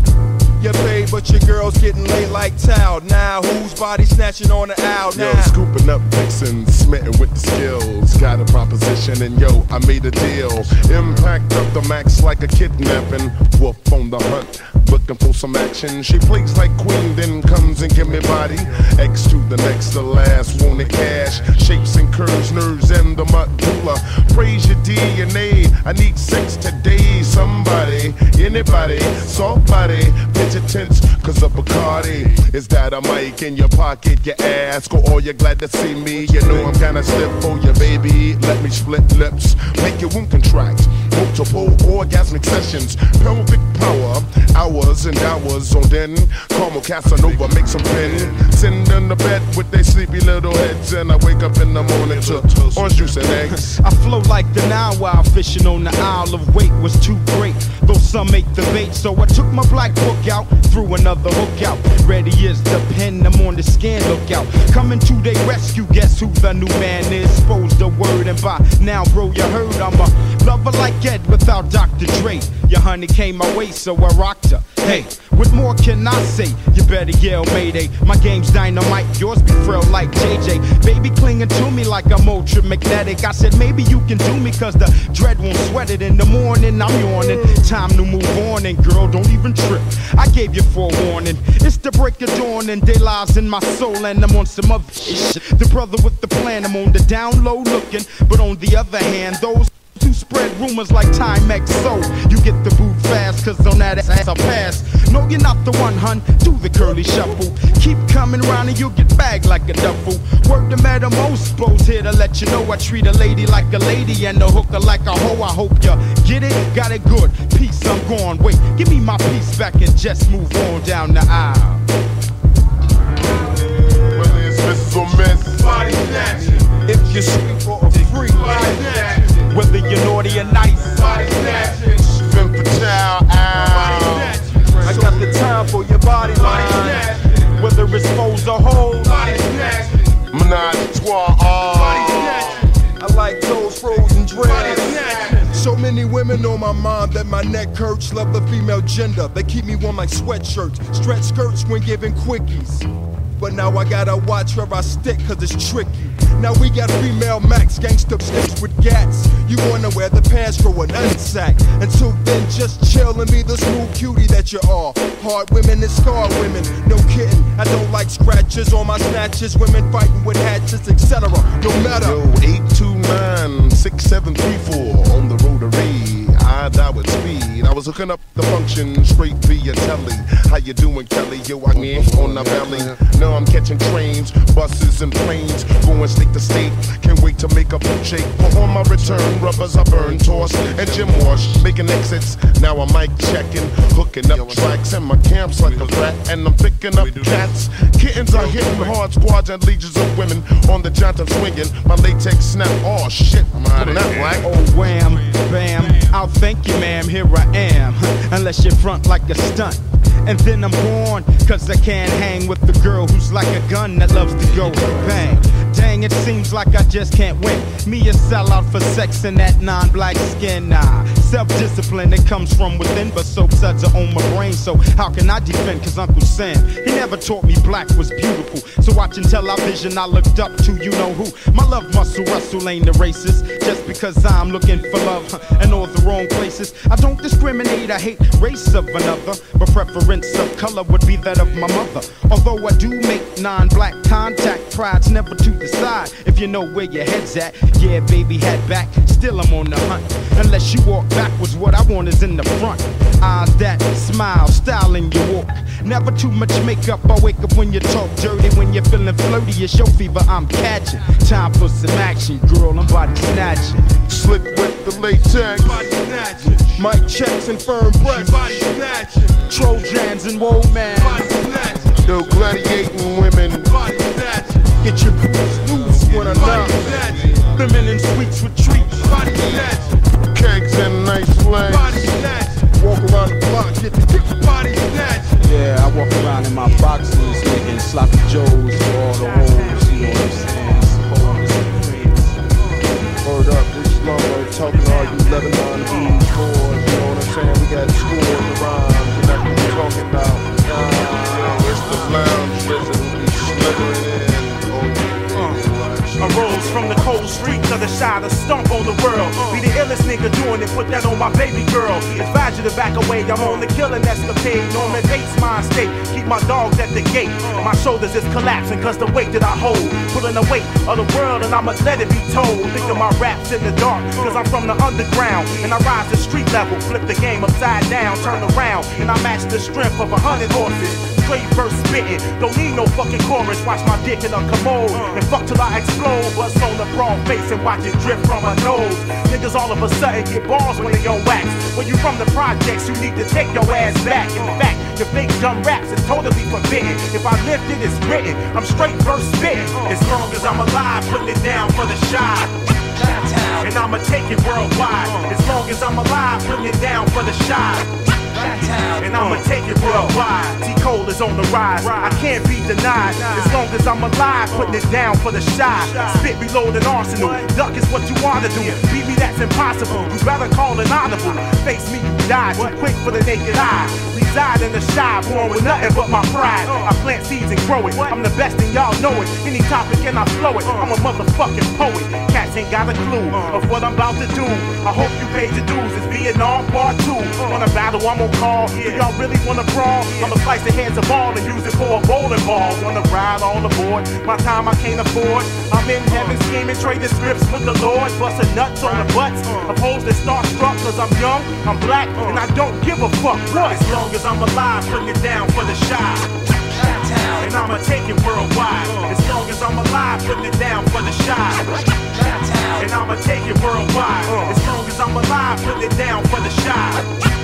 [0.65, 3.01] Get paid, but your girl's getting laid like towel.
[3.03, 5.41] Now who's body snatching on the owl Yo, now?
[5.43, 8.17] scooping up vixens, smitten with the skills.
[8.17, 10.57] Got a proposition, and yo, I made a deal.
[10.91, 13.31] Impact up the max like a kidnapping.
[13.61, 16.03] Wolf on the hunt, looking for some action.
[16.03, 18.59] She plays like queen, then comes and give me body.
[18.99, 21.45] X to the next, the last, wanted cash.
[21.63, 24.01] Shapes and curves, nerves, and the medulla.
[24.33, 25.69] Praise your DNA.
[25.85, 27.23] I need sex today.
[27.23, 30.05] Somebody, anybody, somebody,
[30.35, 32.55] pitch a tense, cause a Bacardi.
[32.55, 34.25] Is that a mic in your pocket?
[34.25, 36.27] You ask, or are you glad to see me?
[36.27, 38.37] You know I'm kinda stiff for you, baby.
[38.47, 40.87] Let me split lips, make your womb contract.
[41.11, 44.23] Multiple orgasmic sessions, pelvic power,
[44.57, 46.17] hours and hours on then.
[46.51, 48.53] Carmel Casanova, make some pen.
[48.53, 51.83] Send them to bed with their sleepy little heads, and I wake up in the
[51.83, 52.37] morning to
[52.77, 53.81] orange juice and eggs.
[53.81, 57.55] I flow like the Nile while fishing on the Isle of Weight was too great.
[57.83, 61.63] Though some make the bait, so I took my black book out, threw another hook
[61.63, 61.79] out.
[62.05, 64.47] Ready is the pen, I'm on the scan lookout.
[64.73, 67.31] Coming to their rescue, guess who the new man is?
[67.39, 71.71] Expose the word, and by now, bro, you heard I'm a lover like Ed without
[71.71, 72.07] Dr.
[72.21, 72.41] Dre.
[72.69, 74.63] Your honey came my way, so I rocked her.
[74.85, 76.55] Hey, what more can I say?
[76.75, 77.89] You better yell Mayday.
[78.05, 80.85] My game's dynamite, yours be frail like JJ.
[80.85, 83.25] Baby clinging to me like I'm ultra magnetic.
[83.25, 86.27] I said maybe you can do me cause the dread won't sweat it in the
[86.27, 86.83] morning.
[86.83, 87.43] I'm yawning.
[87.65, 89.81] Time to move on and girl, don't even trip.
[90.19, 91.39] I gave you forewarning.
[91.65, 94.71] It's the break of dawn and day lies in my soul and I'm on some
[94.71, 95.43] other shit.
[95.59, 98.03] The brother with the plan, I'm on the down low looking.
[98.29, 99.71] But on the other hand, those
[100.01, 101.69] to spread rumors like Timex.
[101.83, 101.97] So
[102.29, 105.11] you get the boot fast cause on that ass I pass.
[105.11, 106.21] No you're not the one hun.
[106.39, 107.53] Do the curly shuffle.
[107.81, 110.19] Keep coming round and you'll get bagged like a duffel.
[110.51, 113.79] Word to Madam Osbo's here to let you know I treat a lady like a
[113.79, 115.43] lady and a hooker like a hoe.
[115.43, 115.95] I hope you
[116.27, 117.31] get it got it good.
[117.57, 118.39] Peace I'm gone.
[118.39, 122.14] Wait give me my piece back and just move on down the aisle
[147.95, 148.13] my hurts.
[148.13, 149.29] Love the female gender.
[149.29, 150.95] They keep me warm like sweatshirts.
[150.95, 152.83] Stretch skirts when giving quickies.
[153.41, 155.91] But now I gotta watch where I stick, cause it's tricky.
[156.41, 159.29] Now we got female max gangsta sticks with gats.
[159.49, 161.55] You wanna wear the pants for an unsack.
[161.83, 164.93] Until then, just chill and be the smooth cutie that you are.
[165.23, 167.45] Hard women and scarred women, no kidding.
[167.59, 169.59] I don't like scratches on my snatches.
[169.59, 171.29] Women fighting with hatchets, etc.
[171.63, 172.09] No matter.
[172.09, 176.04] Yo, 829 6734 on the rotary.
[176.65, 177.67] With speed.
[177.67, 180.13] I was hooking up the function straight via telly.
[180.51, 181.39] How you doing, Kelly?
[181.47, 182.83] Yo, I me on the valley.
[183.21, 185.65] Now I'm catching trains, buses, and planes.
[185.87, 186.73] Going state to state.
[187.03, 188.27] Can't wait to make a boot shake.
[188.39, 191.63] But on my return, rubbers I burn, toss, and gym wash.
[191.63, 192.37] Making exits.
[192.61, 194.93] Now I'm mic checking, hooking up tracks.
[194.93, 196.15] And my camp's like a rat.
[196.29, 197.69] And I'm picking up cats.
[197.99, 200.43] Kittens are hitting hard squads and legions of women.
[200.71, 201.71] On the Johnson swinging.
[201.87, 202.71] My latex snap.
[202.85, 204.43] Oh shit, I'm pulling that whack.
[204.45, 205.15] Oh, wham,
[205.53, 205.85] bam.
[206.13, 207.09] I'll thank you, ma'am.
[207.09, 207.95] Here I am.
[208.33, 209.81] Unless you front like a stunt.
[210.27, 213.99] And then I'm born, cause I can't hang with the girl who's like a gun
[213.99, 214.71] that loves to go
[215.07, 215.39] bang.
[215.95, 217.57] Dang, it seems like I just can't win.
[217.87, 220.69] Me a sellout for sex and that non black skin.
[220.69, 224.55] Nah, self discipline, it comes from within, but soap suds are on my brain.
[224.55, 225.83] So how can I defend?
[225.85, 228.57] Cause Uncle Sam, he never taught me black was beautiful.
[228.83, 231.27] So watching television, I looked up to you know who.
[231.53, 233.47] My love muscle Russell ain't the racist.
[233.65, 236.75] Just because I'm looking for love in all the wrong places.
[236.91, 241.39] I don't discriminate, I hate race of another, but preference of color would be that
[241.39, 242.01] of my mother.
[242.33, 245.51] Although I do make non black contact, pride's never to
[245.85, 247.55] decide if you know where your head's at.
[247.81, 250.05] Yeah, baby, head back, still I'm on the hunt.
[250.45, 252.81] Unless you walk backwards, what I want is in the front.
[253.23, 255.49] Eyes that smile, styling your walk.
[255.85, 258.49] Never too much makeup, I wake up when you talk dirty.
[258.57, 261.01] When you're feeling flirty, it's your fever I'm catching.
[261.29, 263.83] Time for some action, girl, I'm body snatching.
[264.09, 265.63] Slick with the latex.
[265.65, 266.57] Body snatching.
[266.81, 268.31] Mike checks and firm breath.
[268.31, 269.29] Body snatching.
[269.51, 270.99] Trojans and woe man.
[271.01, 272.09] Body snatching.
[272.09, 273.63] Yo, gladiating women.
[273.65, 274.74] Body snatching.
[274.85, 276.69] Get your boots loose when I knock.
[277.59, 279.01] Women in sweets with treats.
[279.09, 280.01] Body snatching.
[280.35, 281.75] Kegs and nice legs.
[281.75, 282.69] Body snatching.
[282.85, 285.41] Walk around the block, get the dick body snatching.
[285.49, 290.05] Yeah, I walk around in my boxes, making sloppy joes for all the hoes, you
[290.05, 290.85] know what I'm saying?
[293.25, 297.57] Word up, Reach Lumber, talking all you Lebanon dudes, boys, you know what I'm saying?
[297.57, 300.37] We got scores of rhymes, and that's what we're talking about.
[301.73, 303.94] It's the lounge visibly slithering in.
[306.25, 309.29] I rose from the cold streets of the Chi to stomp on the world.
[309.53, 312.01] Be the illest nigga doing it, put that on my baby girl.
[312.17, 314.65] Advise you to back away, I'm on the killing escapade.
[314.73, 317.29] Norman Bates mind state, keep my dogs at the gate.
[317.61, 319.85] My shoulders is collapsing cause the weight that I hold.
[320.17, 322.65] Pulling the weight of the world and I'ma let it be told.
[322.73, 325.45] Think of my raps in the dark, cause I'm from the underground.
[325.61, 328.89] And I rise to street level, flip the game upside down, turn around.
[328.97, 331.14] And I match the strength of a hundred horses.
[331.25, 333.57] Straight verse spitting, don't need no fucking chorus.
[333.65, 335.17] Watch my dick in a commode uh.
[335.17, 336.29] and fuck till I explode.
[336.37, 338.93] Bust on the broad face and watch it drip from my nose.
[339.33, 341.49] Niggas all of a sudden get balls when they on wax.
[341.77, 344.29] When you from the projects, you need to take your ass back.
[344.37, 344.59] In uh.
[344.61, 346.93] fact, your fake dumb raps is totally forbidden.
[347.17, 348.37] If I lift it, it's written.
[348.55, 349.65] I'm straight verse spitting.
[349.81, 349.97] Uh.
[349.97, 352.37] As long as I'm alive, putting it down for the Chi.
[353.65, 355.09] And I'ma take it worldwide.
[355.33, 358.14] As long as I'm alive, putting it down for the Chi.
[359.05, 360.63] And I'ma take it worldwide.
[360.63, 361.87] T Cole is on the rise.
[361.87, 363.15] I can't be denied.
[363.17, 365.77] As long as I'm alive, putting it down for the Chi.
[366.19, 367.31] Spit reload an arsenal.
[367.57, 368.63] Duck is what you wanna do.
[368.93, 370.03] Beat me, that's impossible.
[370.13, 371.35] You better call an honorable.
[371.65, 372.53] Face me, you die.
[372.55, 373.89] Too quick for the naked eye.
[374.17, 376.67] Reside in the Chi, born with nothing but my pride.
[376.69, 377.95] I plant seeds and grow it.
[377.99, 379.29] I'm the best and y'all know it.
[379.47, 380.65] Any topic and I flow it.
[380.67, 382.03] I'm a motherfucking poet.
[382.35, 384.45] Cats ain't got a clue of what I'm about to do.
[384.45, 385.93] I hope you paid your dues.
[385.97, 387.13] It's Vietnam Part 2.
[387.55, 388.69] On a battle, I'm on call.
[388.69, 390.03] Do y'all really wanna brawl?
[390.23, 392.71] I'ma slice the heads of all and use it for a bowling ball.
[392.83, 394.03] Wanna ride all aboard?
[394.25, 395.45] My time I can't afford.
[395.73, 398.11] I'm in heaven scheming, trading scripts with the Lord.
[398.19, 399.43] Busting nuts on the butts
[399.85, 400.77] hoes that starstruck.
[400.81, 403.39] Cause I'm young, I'm black, and I don't give a fuck.
[403.53, 403.73] What?
[403.77, 406.01] As long as I'm alive, putting it down for the Chi.
[407.45, 408.89] And I'ma take it worldwide.
[409.13, 411.45] As long as I'm alive, putting it down for the Chi.
[412.83, 414.25] And I'ma take it worldwide.
[414.53, 417.44] As long as I'm alive, putting it down for the Chi.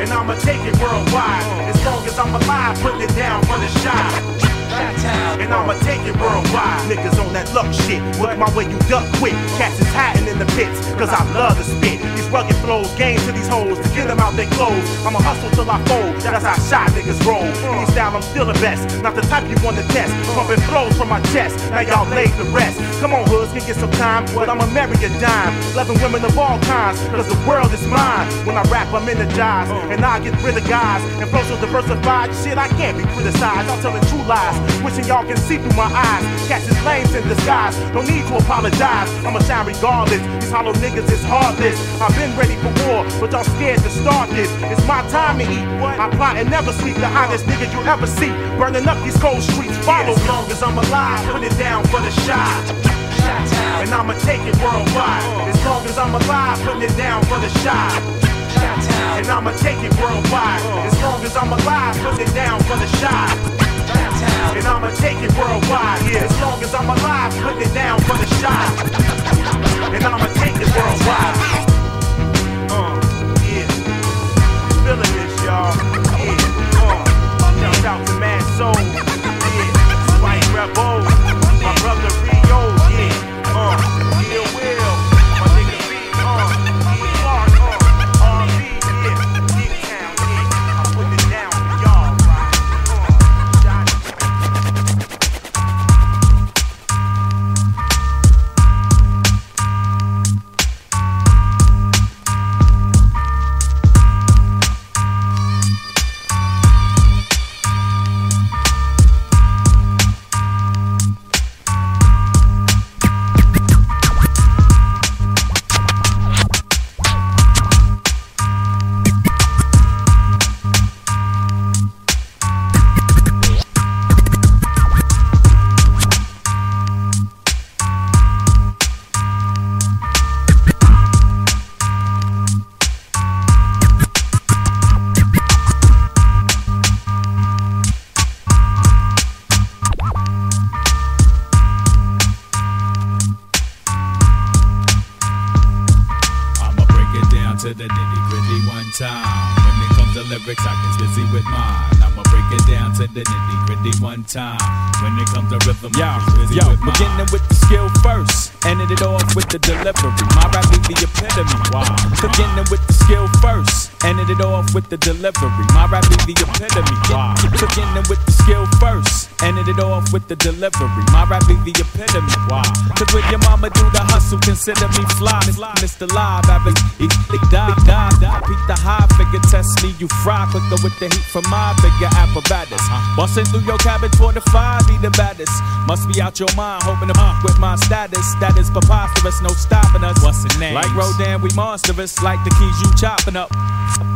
[0.00, 1.44] And I'ma take it worldwide.
[1.68, 4.53] As long as I'm alive, putting it down for the Chi.
[4.74, 6.80] And I'ma take it worldwide.
[6.88, 8.00] Niggas on that luck shit.
[8.18, 9.34] Look my way, you duck quick.
[9.60, 12.00] Cats is hiding in the pits, cause I love to spit.
[12.16, 14.86] These rugged flows, game to these hoes to get them out their clothes.
[15.04, 16.16] I'ma hustle till I fold.
[16.22, 17.44] That's how Chi niggas roll.
[17.44, 19.02] Any style, I'm still the best.
[19.02, 20.12] Not the type you wanna test.
[20.34, 21.58] Pumping flows from my chest.
[21.70, 22.80] Now y'all laid the rest.
[23.00, 24.24] Come on, hoods, can get some time.
[24.34, 25.52] But I'ma marry a dime.
[25.74, 28.26] Loving women of all kinds, cause the world is mine.
[28.46, 29.70] When I rap, I'm energized.
[29.92, 31.02] And I get rid of guys.
[31.20, 33.68] And flow so diversified, shit, I can't be criticized.
[33.68, 34.56] I'm telling true lies.
[34.84, 36.24] Wishing y'all can see through my eyes.
[36.48, 37.76] Catch flames lames in disguise.
[37.92, 39.08] No need to apologize.
[39.24, 40.22] I'ma shine regardless.
[40.40, 41.78] These hollow niggas is heartless.
[42.00, 44.50] I've been ready for war, but y'all scared to start this.
[44.72, 45.66] It's my time to eat.
[45.98, 46.96] I plot and never sleep.
[46.96, 48.32] The honest nigga you ever see.
[48.58, 49.76] Burning up these cold streets.
[49.84, 51.20] Follow as long as I'm alive.
[51.32, 52.64] Put it down for the shot.
[53.82, 55.24] And I'ma take it worldwide.
[55.48, 57.92] As long as I'm alive, putting it down for the shot.
[59.18, 60.62] And I'ma take it worldwide.
[60.88, 63.54] As long as I'm alive, putting it down for the shot.
[64.52, 66.02] And I'ma take it worldwide.
[66.10, 68.68] Yeah, as long as I'm alive, putting it down for the shot.
[69.94, 71.36] And I'ma take it worldwide.
[72.70, 73.00] Uh,
[73.48, 73.68] yeah.
[74.84, 75.72] Feeling this, y'all.
[76.20, 76.36] Yeah.
[76.76, 78.76] Uh, shout out to Mad Soul.
[78.76, 80.22] Yeah.
[80.22, 81.00] White Rebel.
[81.62, 82.23] My brother
[164.84, 165.64] with the delivery.
[165.72, 166.96] My rap be the epitome.
[167.08, 167.34] Wow.
[167.40, 171.04] Beginning with the skill first, ended it off with the delivery.
[171.12, 172.28] My rap be the epitome.
[172.52, 172.68] Wow.
[172.96, 175.40] Cause when your mama do the hustle, consider me fly.
[175.80, 176.04] Mr.
[176.12, 176.44] Live,
[177.00, 178.40] he, he die, die, die.
[178.44, 182.10] Beat the high figure test me, you fry quicker with the heat from my bigger
[182.20, 182.82] apparatus.
[183.16, 185.52] Busting through your cabin for the five, be the baddest.
[185.88, 188.36] Must be out your mind, hoping to fuck with my status.
[188.40, 190.20] That is preposterous, no stopping us.
[190.20, 190.74] What's the name?
[190.74, 193.48] Like Rodan, we monstrous, like the keys you chopping up.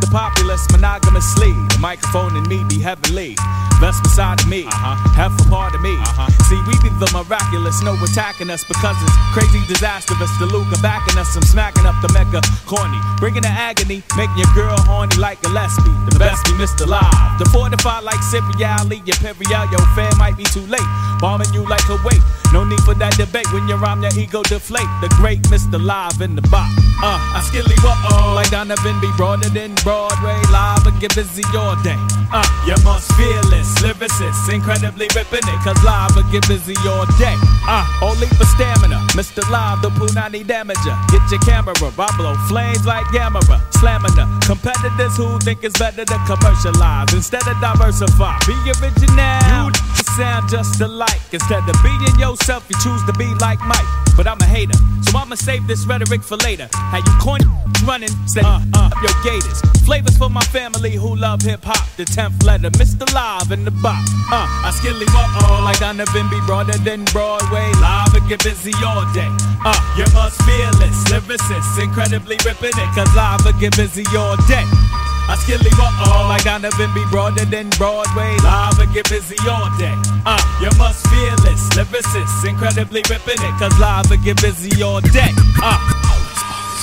[0.09, 1.53] The populace monogamously.
[1.69, 3.37] The microphone and me be heavenly.
[3.77, 4.97] That's beside me, uh-huh.
[5.13, 5.93] half a part of me.
[6.01, 6.33] Uh-huh.
[6.49, 10.33] See, we be the miraculous, no attacking us because it's crazy, disastrous.
[10.41, 12.97] The Luca backing us, I'm smacking up the mecca corny.
[13.21, 15.93] Bringing the agony, making your girl horny like Gillespie.
[16.09, 16.89] The best be Mr.
[16.89, 17.37] Live.
[17.37, 20.89] The fortified like Cipriali, your your fan might be too late.
[21.21, 22.25] Bombing you like a Kuwait.
[22.53, 24.89] No need for that debate when you rhyme, your ego deflate.
[25.01, 25.77] The great Mr.
[25.77, 26.73] Live in the box.
[26.99, 30.35] Uh, I skilly what oh, like Donovan be broader than Broadway.
[30.51, 31.99] Live and get busy all day.
[32.33, 33.09] Uh, you must
[33.49, 37.37] this, lyricist, incredibly ripping it, cause live and get busy all day.
[37.69, 39.45] Uh, only for stamina, Mr.
[39.49, 40.97] Live, the Punani damager.
[41.09, 46.05] Get your camera, I blow flames like Gamera, slamming the competitors who think it's better
[46.05, 48.37] to commercialize instead of diversify.
[48.47, 51.20] Be original, you sound just alike.
[51.33, 53.86] Instead of being yourself, you choose to be like Mike.
[54.16, 56.69] But I'm a hater, so I'ma save this rhetoric for later.
[56.73, 57.47] How you corny
[57.86, 59.60] running, say uh, uh, your gators.
[59.85, 61.85] Flavors for my family who love hip hop.
[61.97, 63.06] The 10th letter, Mr.
[63.15, 64.10] Live in the box.
[64.31, 67.70] Uh, I skilly what all like Donovan be broader than Broadway.
[67.81, 69.31] Live and get busy all day.
[69.65, 72.89] Uh, you must feel it, lyricist, incredibly ripping it.
[72.94, 74.65] Cause live and get busy all day.
[75.29, 78.35] I skilly all like Donovan be broader than Broadway.
[78.43, 79.93] Live and get busy all day.
[80.25, 83.55] Uh, you must feel it, lyricist, incredibly ripping it.
[83.61, 85.33] Cause live and get busy all day.
[85.63, 86.08] Uh,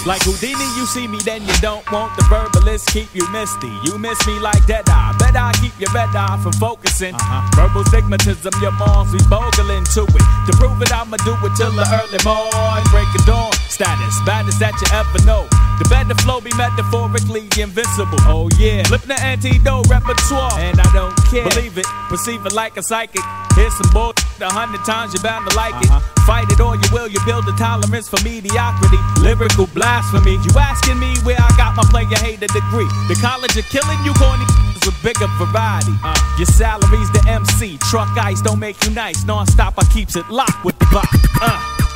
[0.05, 3.73] like Houdini, you see me, then you don't want the verbalist keep you misty.
[3.83, 5.15] You miss me like dead eye.
[5.17, 7.15] Bet I keep your red eye from focusing.
[7.15, 7.41] Uh-huh.
[7.57, 10.25] Verbal stigmatism, your moms be bogling to it.
[10.47, 12.85] To prove it, I'ma do it till the early morning.
[12.93, 13.51] Break a dawn.
[13.67, 15.49] Status, baddest that you ever know.
[15.81, 18.21] The better flow be metaphorically invincible.
[18.29, 21.49] Oh yeah, flip the antidote repertoire, and I don't care.
[21.49, 23.21] Believe it, perceive it like a psychic.
[23.55, 25.91] Here's some bull a hundred times, you're bound to like it.
[26.25, 28.97] Fight it or you will, you build a tolerance for mediocrity.
[29.21, 30.41] Lyrical blasphemy.
[30.41, 32.89] You asking me where I got my player hater degree?
[33.07, 34.45] The college of killing you corny
[34.83, 35.93] with bigger variety.
[36.37, 37.77] Your salary's the MC.
[37.89, 39.23] Truck ice don't make you nice.
[39.23, 41.09] Non-stop, I keeps it locked with the box.
[41.41, 41.94] Uh.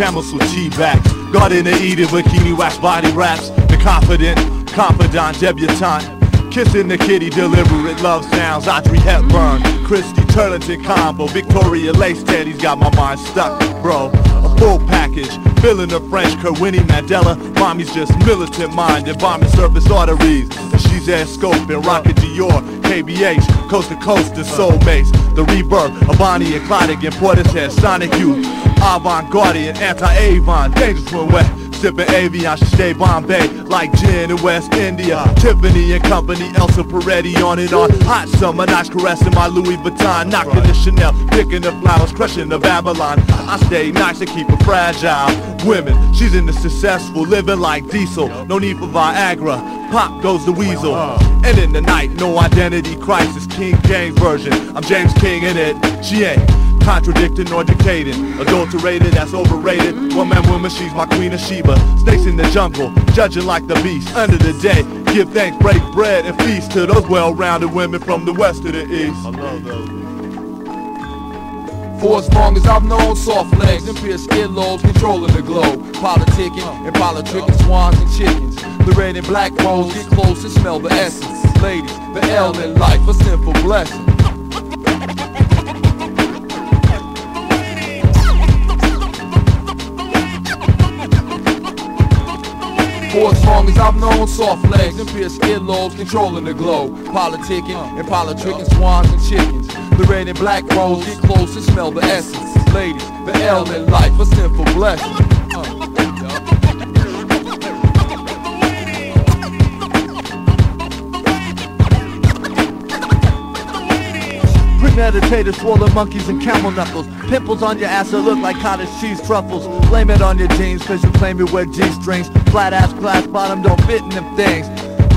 [0.00, 0.98] Camels with G-back
[1.30, 3.50] Garden of Eden, bikini wax body wraps.
[3.50, 4.38] The confident,
[4.72, 6.08] confidant, debutante.
[6.50, 8.66] Kissing the kitty, deliberate love sounds.
[8.66, 11.26] Audrey Hepburn, Christy Turlington combo.
[11.26, 14.10] Victoria Lace Teddy's got my mind stuck, bro.
[14.42, 16.32] A full package, feeling the French.
[16.40, 17.36] Kerwinnie Mandela.
[17.56, 20.48] Mommy's just militant minded, bombing surface arteries
[20.90, 26.08] And she's at scope and rockin' Dior KBH, coast to coast to soulmates The rebirth
[26.08, 28.44] of Bonnie and Clyde again Portishead, Sonic Youth
[28.82, 35.24] Avant-Gardian, anti-Avon, dangerous when wet Sipping Avion, stay Bombay Like gin in West India.
[35.36, 37.88] Tiffany and company, Elsa Peretti on and on.
[38.00, 40.30] Hot summer nights caressing my Louis Vuitton.
[40.30, 43.18] Knocking the Chanel, picking the flowers, crushing the Babylon.
[43.30, 45.30] I stay nice and keep it fragile.
[45.66, 48.28] Women, she's into successful, living like diesel.
[48.44, 50.94] No need for Viagra, pop goes the weasel.
[50.94, 53.46] And in the night, no identity crisis.
[53.46, 56.04] King James version, I'm James King in it.
[56.04, 58.38] She ain't Contradicting nor dictating.
[58.40, 60.14] Adulterated, that's overrated.
[60.14, 61.76] One man woman, she's my queen of Sheba.
[61.98, 64.14] Snakes in the jungle, judging like the beast.
[64.16, 64.82] Under the day,
[65.12, 68.84] give thanks, break bread And feast to those well-rounded women From the west to the
[68.84, 69.16] east.
[69.24, 69.88] I love those
[72.00, 75.92] For as long as I've known soft legs and pierced earlobes controlling the globe.
[75.94, 78.56] Politicking and politicking swans and chickens.
[78.86, 81.62] The red and black rolls get close and smell the essence.
[81.62, 84.19] Ladies, the L in life, a simple blessing
[93.12, 96.96] For as long as I've known soft legs and pierced earlobes controlling the globe.
[97.06, 99.66] Politicking and politicking swans and chickens.
[99.98, 102.72] The red and black rose get close and smell the essence.
[102.72, 105.29] Ladies, the L in life, a sinful blessing.
[115.10, 117.04] Premeditated, swollen monkeys and camel knuckles.
[117.28, 119.66] Pimples on your ass that look like cottage cheese truffles.
[119.88, 122.28] Blame it on your jeans, cause you claim you wear G-strings.
[122.50, 124.68] Flat ass glass bottom don't fit in them things.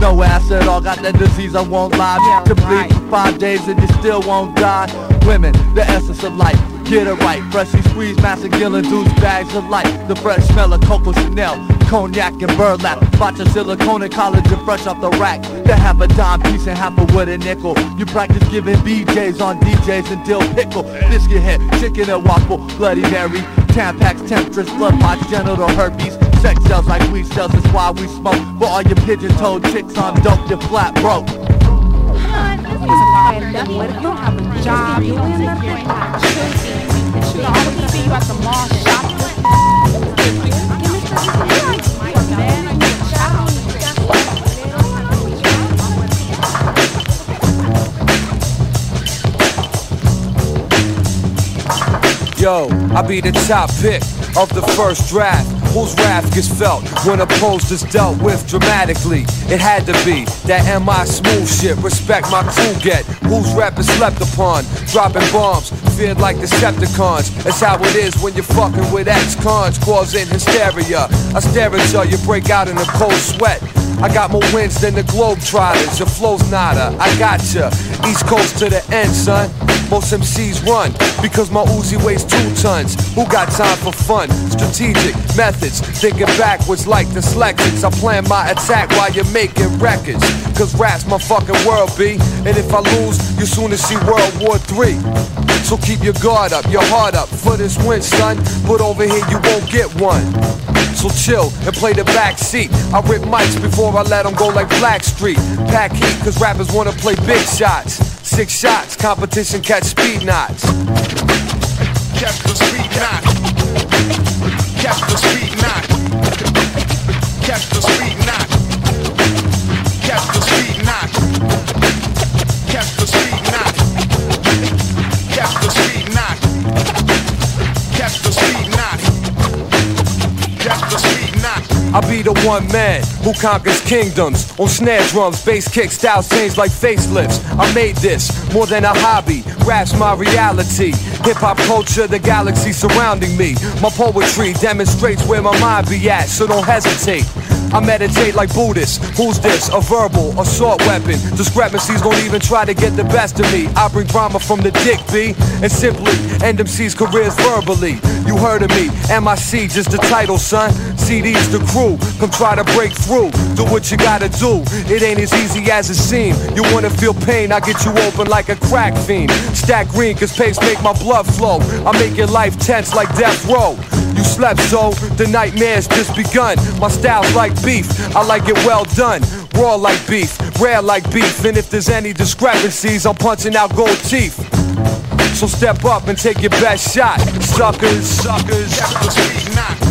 [0.01, 2.17] No ass at all, got that disease, I won't lie.
[2.27, 4.89] Yeah, to bleed for five days and you still won't die.
[5.27, 6.59] Women, the essence of life.
[6.85, 10.07] Get it right, freshly squeezed Master Gillen dudes bags of light.
[10.07, 11.55] The fresh smell of Coco Chanel,
[11.93, 12.99] cognac and burlap.
[13.17, 15.43] Vodka silicone and collagen fresh off the rack.
[15.63, 17.77] They have a dime piece and half a wooden nickel.
[17.99, 20.81] You practice giving BJs on DJs and dill pickle.
[21.11, 23.41] Biscuit head, chicken and waffle, Bloody Mary.
[23.77, 26.15] Tampax, temptress, blood pots, genital herpes.
[26.41, 28.41] Sex cells like weed cells, that's why we smoke.
[28.57, 31.27] For all your pigeon-toed chicks on dope, you're flat broke.
[34.17, 35.55] have a job, you don't your
[37.29, 39.72] should always see you the mall shopping.
[52.43, 54.01] Yo, I be the top pick
[54.35, 55.62] of the first draft.
[55.73, 59.25] Whose wrath gets felt when opposed is dealt with dramatically?
[59.49, 61.77] It had to be that MI smooth shit.
[61.77, 63.03] Respect my crew get.
[63.25, 64.65] Whose rap is slept upon?
[64.93, 67.33] Dropping bombs, feared like Decepticons.
[67.43, 71.07] That's how it is when you're fucking with ex-cons, causing hysteria.
[71.33, 73.59] I stare at ya, you break out in a cold sweat.
[73.97, 75.97] I got more wins than the Globetrotters.
[75.97, 76.95] Your flow's nada.
[76.99, 77.69] I got ya.
[78.05, 79.49] East Coast to the end, son.
[79.93, 80.91] Most MCs run
[81.21, 82.95] because my Uzi weighs two tons.
[83.13, 84.27] Who got time for fun?
[84.49, 87.83] Strategic methods, thinking backwards like dyslexics.
[87.83, 90.23] I plan my attack while you're making records.
[90.57, 92.17] Cause rap's my fucking world, B.
[92.43, 94.97] And if I lose, you soon see World War III.
[95.61, 98.37] So keep your guard up, your heart up for this win, son.
[98.65, 100.72] But over here you won't get one.
[101.03, 102.71] So chill and play the back seat.
[102.93, 105.35] I rip mics before I let them go like Blackstreet.
[105.67, 107.95] Pack heat, cause rappers wanna play big shots.
[108.25, 110.63] Six shots, competition catch speed knots.
[112.15, 113.21] Catch the speed knot.
[114.79, 115.83] Catch the speed knot.
[117.43, 118.22] Catch the speed knot.
[131.93, 136.57] I be the one man who conquers kingdoms on snare drums, bass kick styles change
[136.57, 137.37] like facelifts.
[137.55, 139.43] I made this more than a hobby.
[139.63, 140.93] Rap's my reality.
[141.23, 143.53] Hip hop culture, the galaxy surrounding me.
[143.79, 147.25] My poetry demonstrates where my mind be at, so don't hesitate.
[147.73, 148.97] I meditate like Buddhists.
[149.17, 149.69] Who's this?
[149.73, 151.17] A verbal assault weapon.
[151.35, 153.65] Discrepancies don't even try to get the best of me.
[153.75, 156.13] I bring drama from the dick, B, and simply
[156.45, 157.97] end MC's careers verbally.
[158.27, 160.71] You heard of me, MIC, just the title, son.
[160.97, 163.31] CD's the crew, come try to break through.
[163.55, 164.63] Do what you gotta do.
[164.93, 166.37] It ain't as easy as it seems.
[166.55, 169.31] You wanna feel pain, I get you open like a crack fiend.
[169.57, 171.59] Stack green, cause pace make my blood flow.
[171.85, 173.77] I make your life tense like death row.
[174.15, 176.57] You slept so, the nightmare's just begun.
[176.79, 179.21] My style's like beef, I like it well done.
[179.55, 181.43] Raw like beef, rare like beef.
[181.45, 184.37] And if there's any discrepancies, I'm punching out gold teeth.
[185.35, 187.19] So step up and take your best shot.
[187.41, 189.82] Suckers, suckers.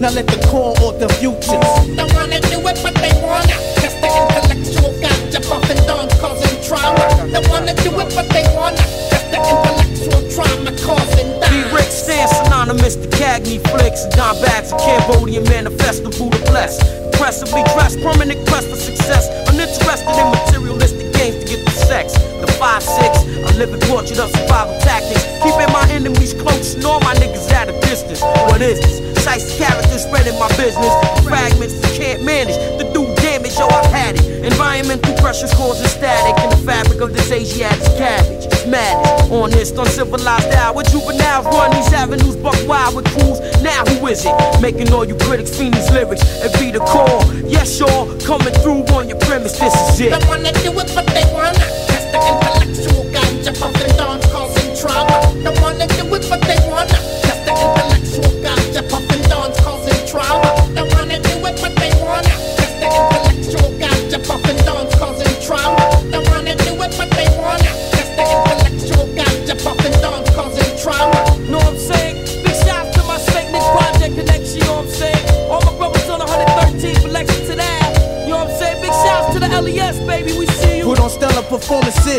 [0.00, 1.48] Now let the core or the futures.
[1.96, 7.24] They wanna do it, but they wanna test the intellectual gotcha, buffing dons causing trauma.
[7.32, 8.76] They wanna do it, but they wanna
[9.08, 11.64] test the intellectual trauma causing B.
[11.72, 16.76] Rick Stan, synonymous to Cagney flicks, and Don Bags, a Cambodian manifesto, Buddha bless.
[17.16, 19.32] Impressively dressed, permanent quest for success.
[19.48, 22.12] Uninterested in materialistic games to get the sex.
[22.44, 25.24] The 5-6, I live in portrait of survival tactics.
[25.40, 28.20] Keeping my enemies close and all my niggas at a distance.
[28.20, 29.05] What is this?
[29.26, 30.94] Shiesty characters spreading my business.
[31.26, 34.46] Fragments that can't manage to do damage, yo, I've had it.
[34.46, 38.46] Environmental pressures causing static in the fabric of this Asiatic cabbage.
[38.46, 39.28] It's madness.
[39.28, 40.80] Honest, uncivilized hour.
[40.84, 43.42] Juveniles run these avenues, buck wild with crews.
[43.66, 44.62] Now who is it?
[44.62, 47.26] Making all you critics fiend these lyrics and be the call.
[47.42, 50.14] Yes, y'all, coming through on your premise, this is it.
[50.14, 55.15] They wanna do it, but they wanna test the intellectual gotcha, buffing dons causing trauma.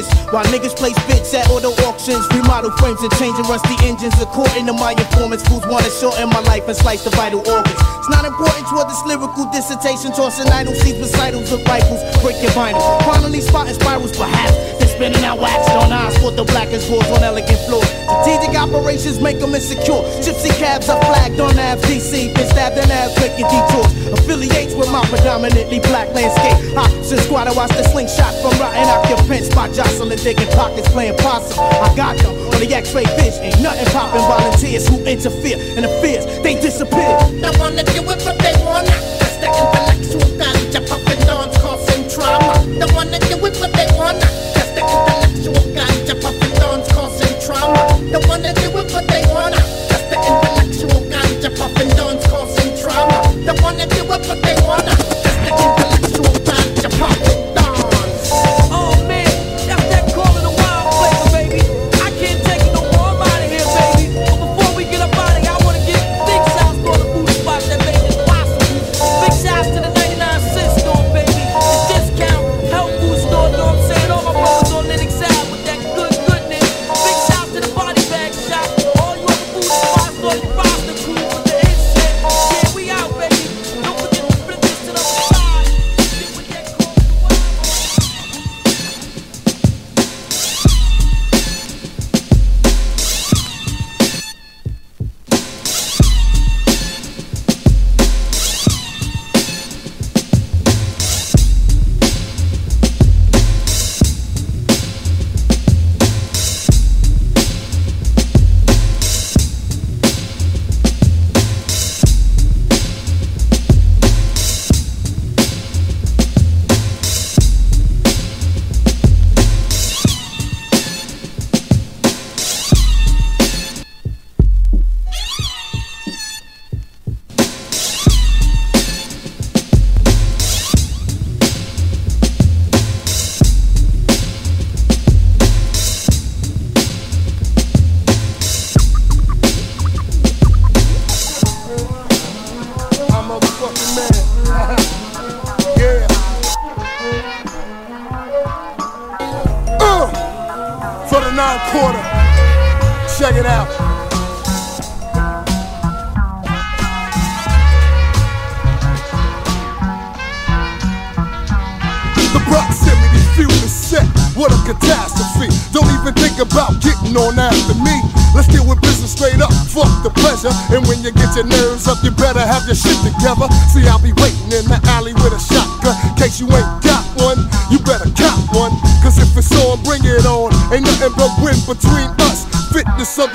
[0.07, 2.27] Performances while niggas place bids at auto auctions.
[2.33, 4.13] Remodel frames and changing rusty engines.
[4.21, 7.79] According to my informants, fools wanna shorten my life and slice the vital organs.
[7.99, 10.11] It's not important toward this lyrical dissertation.
[10.11, 12.01] Tossing idle seeds, recitals of rifles.
[12.21, 12.81] Break your vinyl.
[13.05, 14.76] Finally spotting spirals, perhaps.
[14.97, 17.85] Spinning out wax on eyes for the blackest boards on elegant floors.
[18.25, 20.01] Strategic operations make them insecure.
[20.25, 22.33] Gypsy cabs are flagged on Ave DC.
[22.33, 23.93] Been stabbed in abs making detours.
[24.17, 26.57] Affiliates with my predominantly black landscape.
[26.73, 29.53] Option squad, I watch the slingshot from rotten occupants.
[29.53, 31.61] By jostling, digging pockets, playing possum.
[31.61, 33.53] I got them on the x-ray vision.
[33.53, 35.61] Ain't nothing popping volunteers who interfere.
[35.77, 37.21] And the fears, they disappear.
[37.37, 42.65] They wanna do it, but they wanna test the intellectual gotcha, buffing dons causing trauma.
[42.65, 44.25] They wanna do it, but they wanna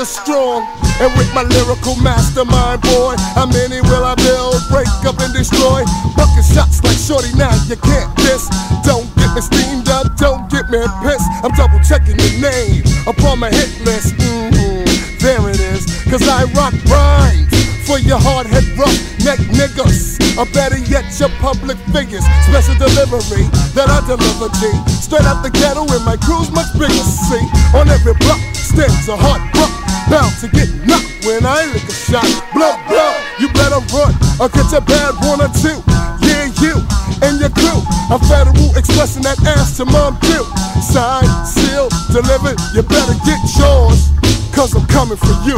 [0.03, 0.67] the strong.
[0.99, 5.87] And with my lyrical mastermind, boy, how many will I build, break up, and destroy?
[6.19, 8.43] Bucket shots like Shorty now, you can't diss.
[8.83, 11.29] Don't get me steamed up, don't get me pissed.
[11.47, 14.15] I'm double checking your name upon my hit list.
[14.19, 14.83] hmm
[15.23, 17.55] there it is, cause I rock rhymes
[17.87, 20.19] for your hard head rough neck niggas.
[20.35, 22.25] Or better yet, your public figures.
[22.49, 23.47] Special delivery
[23.79, 24.67] that I deliver G.
[24.99, 26.02] Straight out the ghetto and
[42.13, 42.61] delivered.
[42.77, 44.13] You better get yours,
[44.53, 45.57] cause I'm coming for you.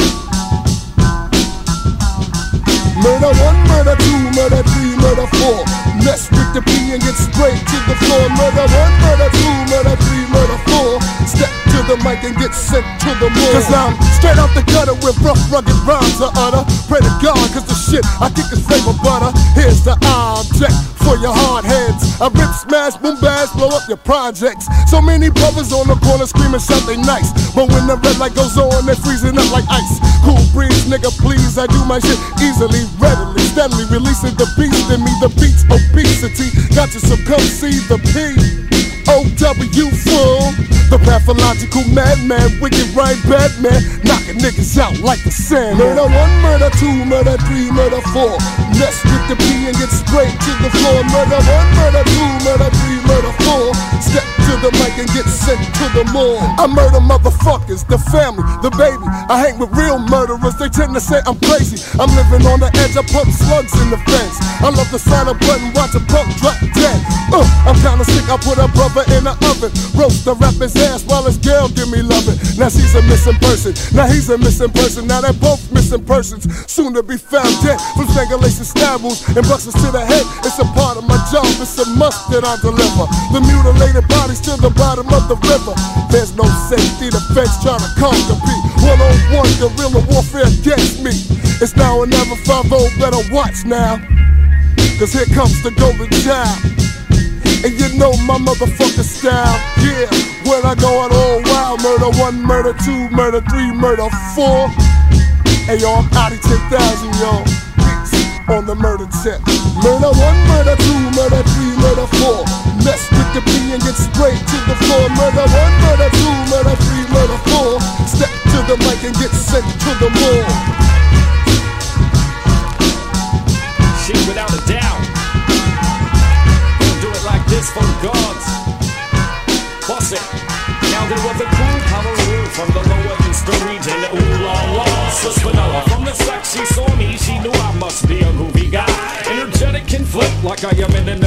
[3.02, 5.66] Murder one, murder two, murder three, murder four.
[6.06, 8.24] Mess with the P and get straight to the floor.
[8.38, 11.02] Murder one, murder two, murder three, murder four.
[11.26, 13.52] Step to the mic and get sent to the moon.
[13.52, 16.62] Cause I'm straight out the gutter with rough, rugged rhymes to utter.
[16.86, 19.34] Pray to God, cause the shit I kick is flavor butter.
[19.58, 22.14] Here's the object for your hard heads.
[22.22, 23.33] I rip, smash, boom, blow
[23.74, 24.70] up your projects.
[24.86, 27.34] So many brothers on the corner screaming, something nice.
[27.52, 29.98] But when the red light goes on, they're freezing up like ice.
[30.22, 31.58] Cool breeze, nigga, please.
[31.58, 35.12] I do my shit easily, readily, steadily, releasing the beast in me.
[35.18, 36.54] The beats obesity.
[36.74, 38.64] Got so come see the P.
[39.06, 45.76] O-W fool The pathological madman, wicked right bad man Knocking niggas out like the sand.
[45.76, 48.38] Murder one, murder two, murder three, murder four.
[49.02, 51.02] With the P and get straight to the floor.
[51.10, 53.74] Murder one, murder two, murder three, murder four.
[54.00, 54.23] Step
[54.64, 56.04] the mic and get sent to the
[56.56, 59.04] I murder motherfuckers, the family, the baby.
[59.28, 61.76] I hang with real murderers, they tend to say I'm crazy.
[62.00, 64.40] I'm living on the edge, I pump slugs in the fence.
[64.64, 66.96] I love the sign a button, watch a punk drop dead.
[67.28, 69.68] Uh, I'm kinda sick, I put a brother in the oven.
[69.92, 73.76] Roast the rapper's ass while his girl give me loving Now she's a missing person,
[73.92, 75.04] now he's a missing person.
[75.04, 77.76] Now they're both missing persons, soon to be found dead.
[77.98, 80.24] From strangulation stab wounds and busts to the head.
[80.40, 83.04] It's a part of my job, it's a must that I deliver.
[83.34, 85.74] The mutilated bodies the bottom of the river
[86.10, 91.02] There's no safety, the feds trying to conquer me One on one, guerrilla warfare against
[91.02, 91.12] me
[91.62, 93.98] It's now or never 5 better watch now
[94.98, 96.74] Cause here comes the golden child
[97.64, 100.04] and you know my motherfucker style, yeah.
[100.44, 104.04] When I go out all wild, murder one, murder two, murder three, murder
[104.36, 104.68] four.
[105.64, 106.68] Hey yo, I'm Audi 10,000,
[107.24, 107.40] yo.
[107.80, 108.12] Beats
[108.52, 109.40] on the murder tip.
[109.80, 112.40] Murder one, murder two, murder three, murder four.
[112.80, 115.04] Mess with the P and get straight to the floor.
[115.20, 117.76] Murder one, murder two, murder three, murder four.
[118.08, 120.56] Step to the mic and get sent to the morgue.
[124.00, 125.02] Shit, without a doubt.
[126.80, 128.46] We'll do it like this for gods.
[129.84, 130.24] Boss it.
[130.92, 133.98] Now there was a cool Cameroon from the lower eastern region.
[134.16, 134.88] Ooh la la,
[135.20, 135.38] Swiss.
[135.88, 138.88] From the sex she saw me, she knew I must be a groovy guy.
[139.28, 141.24] Energetic and flip like I am in an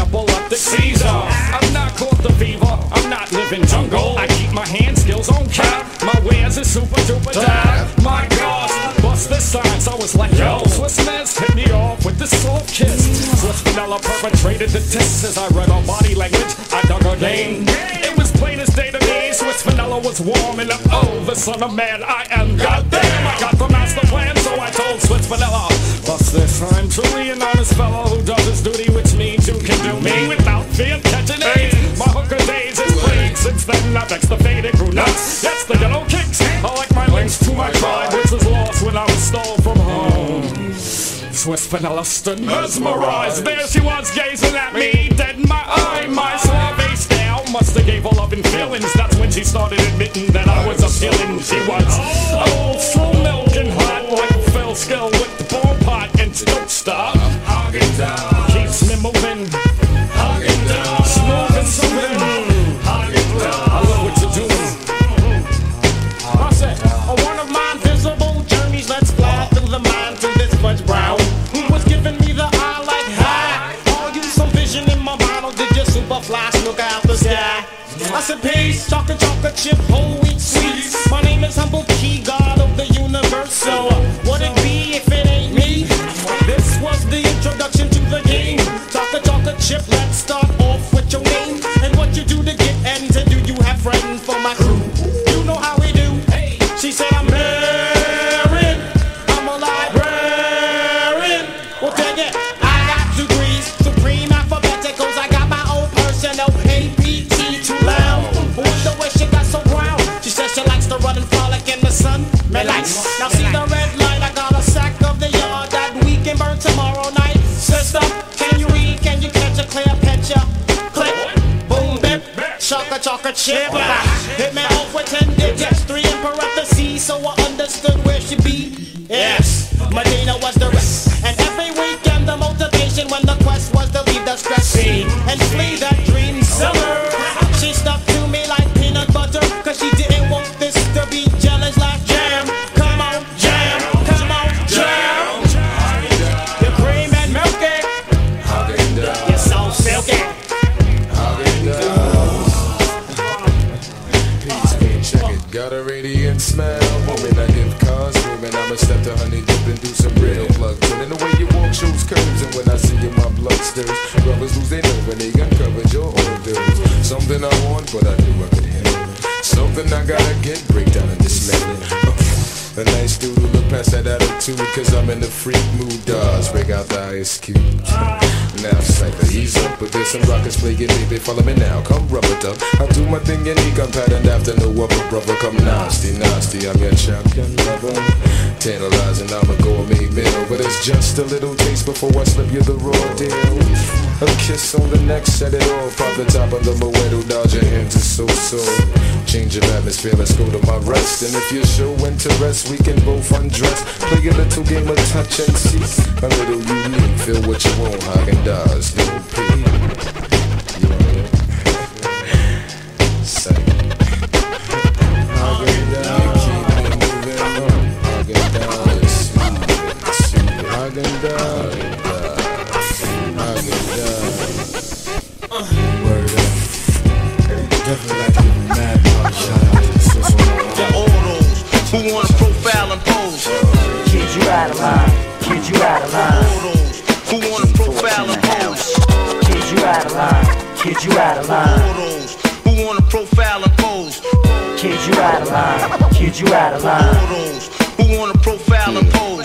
[0.58, 1.08] epileptic seizure.
[1.08, 2.66] I'm not caught the fever.
[2.92, 4.18] I'm not living jungle.
[4.18, 5.86] I keep my hand skills on cap.
[6.02, 8.04] My wares is super duper dab.
[8.04, 10.60] My gosh, bust this sign, I was like yo.
[10.66, 13.42] Swiss mess hit me off with this soft kiss.
[13.42, 16.54] Swiss vanilla perpetrated the test as I read her body language.
[16.72, 18.07] I dug her game.
[18.38, 19.34] Plain as day to me.
[19.34, 20.82] Swiss vanilla was warming up.
[20.92, 22.58] Oh, the son of man I am.
[22.58, 25.68] Goddamn, I got the master plan, so I told Swiss vanilla.
[26.06, 29.78] Bust this, I'm truly an honest fellow who does his duty, which means you can
[29.84, 32.00] do me without fear catching AIDS.
[32.00, 33.38] My hooker days is played.
[33.38, 35.42] Since then, I've ex the faded grew nuts.
[35.42, 36.42] That's the yellow kicks.
[36.42, 39.78] I like my links to my tribe, which was lost when I was stole from
[39.78, 40.74] home.
[41.34, 43.46] Swiss vanilla stood mesmerized.
[43.46, 46.08] There she was gazing at me, dead in my eye.
[46.08, 46.87] My style
[47.52, 48.92] must have gave her loving feelings.
[48.94, 51.40] That's when she started admitting that I was appealing.
[51.40, 51.88] She was
[52.52, 57.16] old, slow and hot, like a fell skill with the ball pot, and don't stop.
[58.52, 59.37] Keeps me moving.
[78.42, 81.10] Said, peace, chocolate, chocolate chip, whole wheat sweets.
[81.10, 83.54] My name is Humble Key, God of the universe.
[83.54, 83.90] So,
[84.26, 85.84] what it be if it ain't me?
[86.46, 88.60] This was the introduction to the game.
[88.92, 89.82] Chocolate, chocolate chip,
[123.50, 124.07] a
[167.28, 169.44] Something I want, but I knew I could handle.
[169.44, 172.80] Something I gotta get, break down and dismantle it.
[172.80, 176.50] A nice dude who look past that attitude, cause I'm in the freak mood, dawes.
[176.50, 177.60] Break out the ice cube.
[178.64, 181.20] Now, psycho, ease up, but there's some rockets playing, baby.
[181.20, 182.56] Follow me now, come rubber duck.
[182.80, 185.36] I do my thing unique, I'm patterned after no other brother.
[185.44, 187.92] Come nasty, nasty, I'm your champion lover.
[188.64, 192.54] Tantalizing, I'ma go a gourmet meal, but it's just a little taste before I slip
[192.54, 194.07] you the raw deal.
[194.20, 195.96] A kiss on the neck, set it off.
[195.96, 198.66] Pop the top of the Moedo, dodge your hands, it's so sore.
[199.28, 201.22] Change of atmosphere, let's go to my rest.
[201.22, 203.84] And if you show interest, we can both undress.
[204.10, 206.04] Play a little game of touch and see.
[206.26, 209.87] A little unique, feel what you want, Häagen-Dazs, no P.
[240.98, 241.80] Kid, you out of line.
[242.64, 244.20] Who wanna profile and pose.
[244.78, 246.12] Kid, you out of line.
[246.12, 247.16] Kid, you out of line.
[247.98, 249.37] who wanna profile and pose.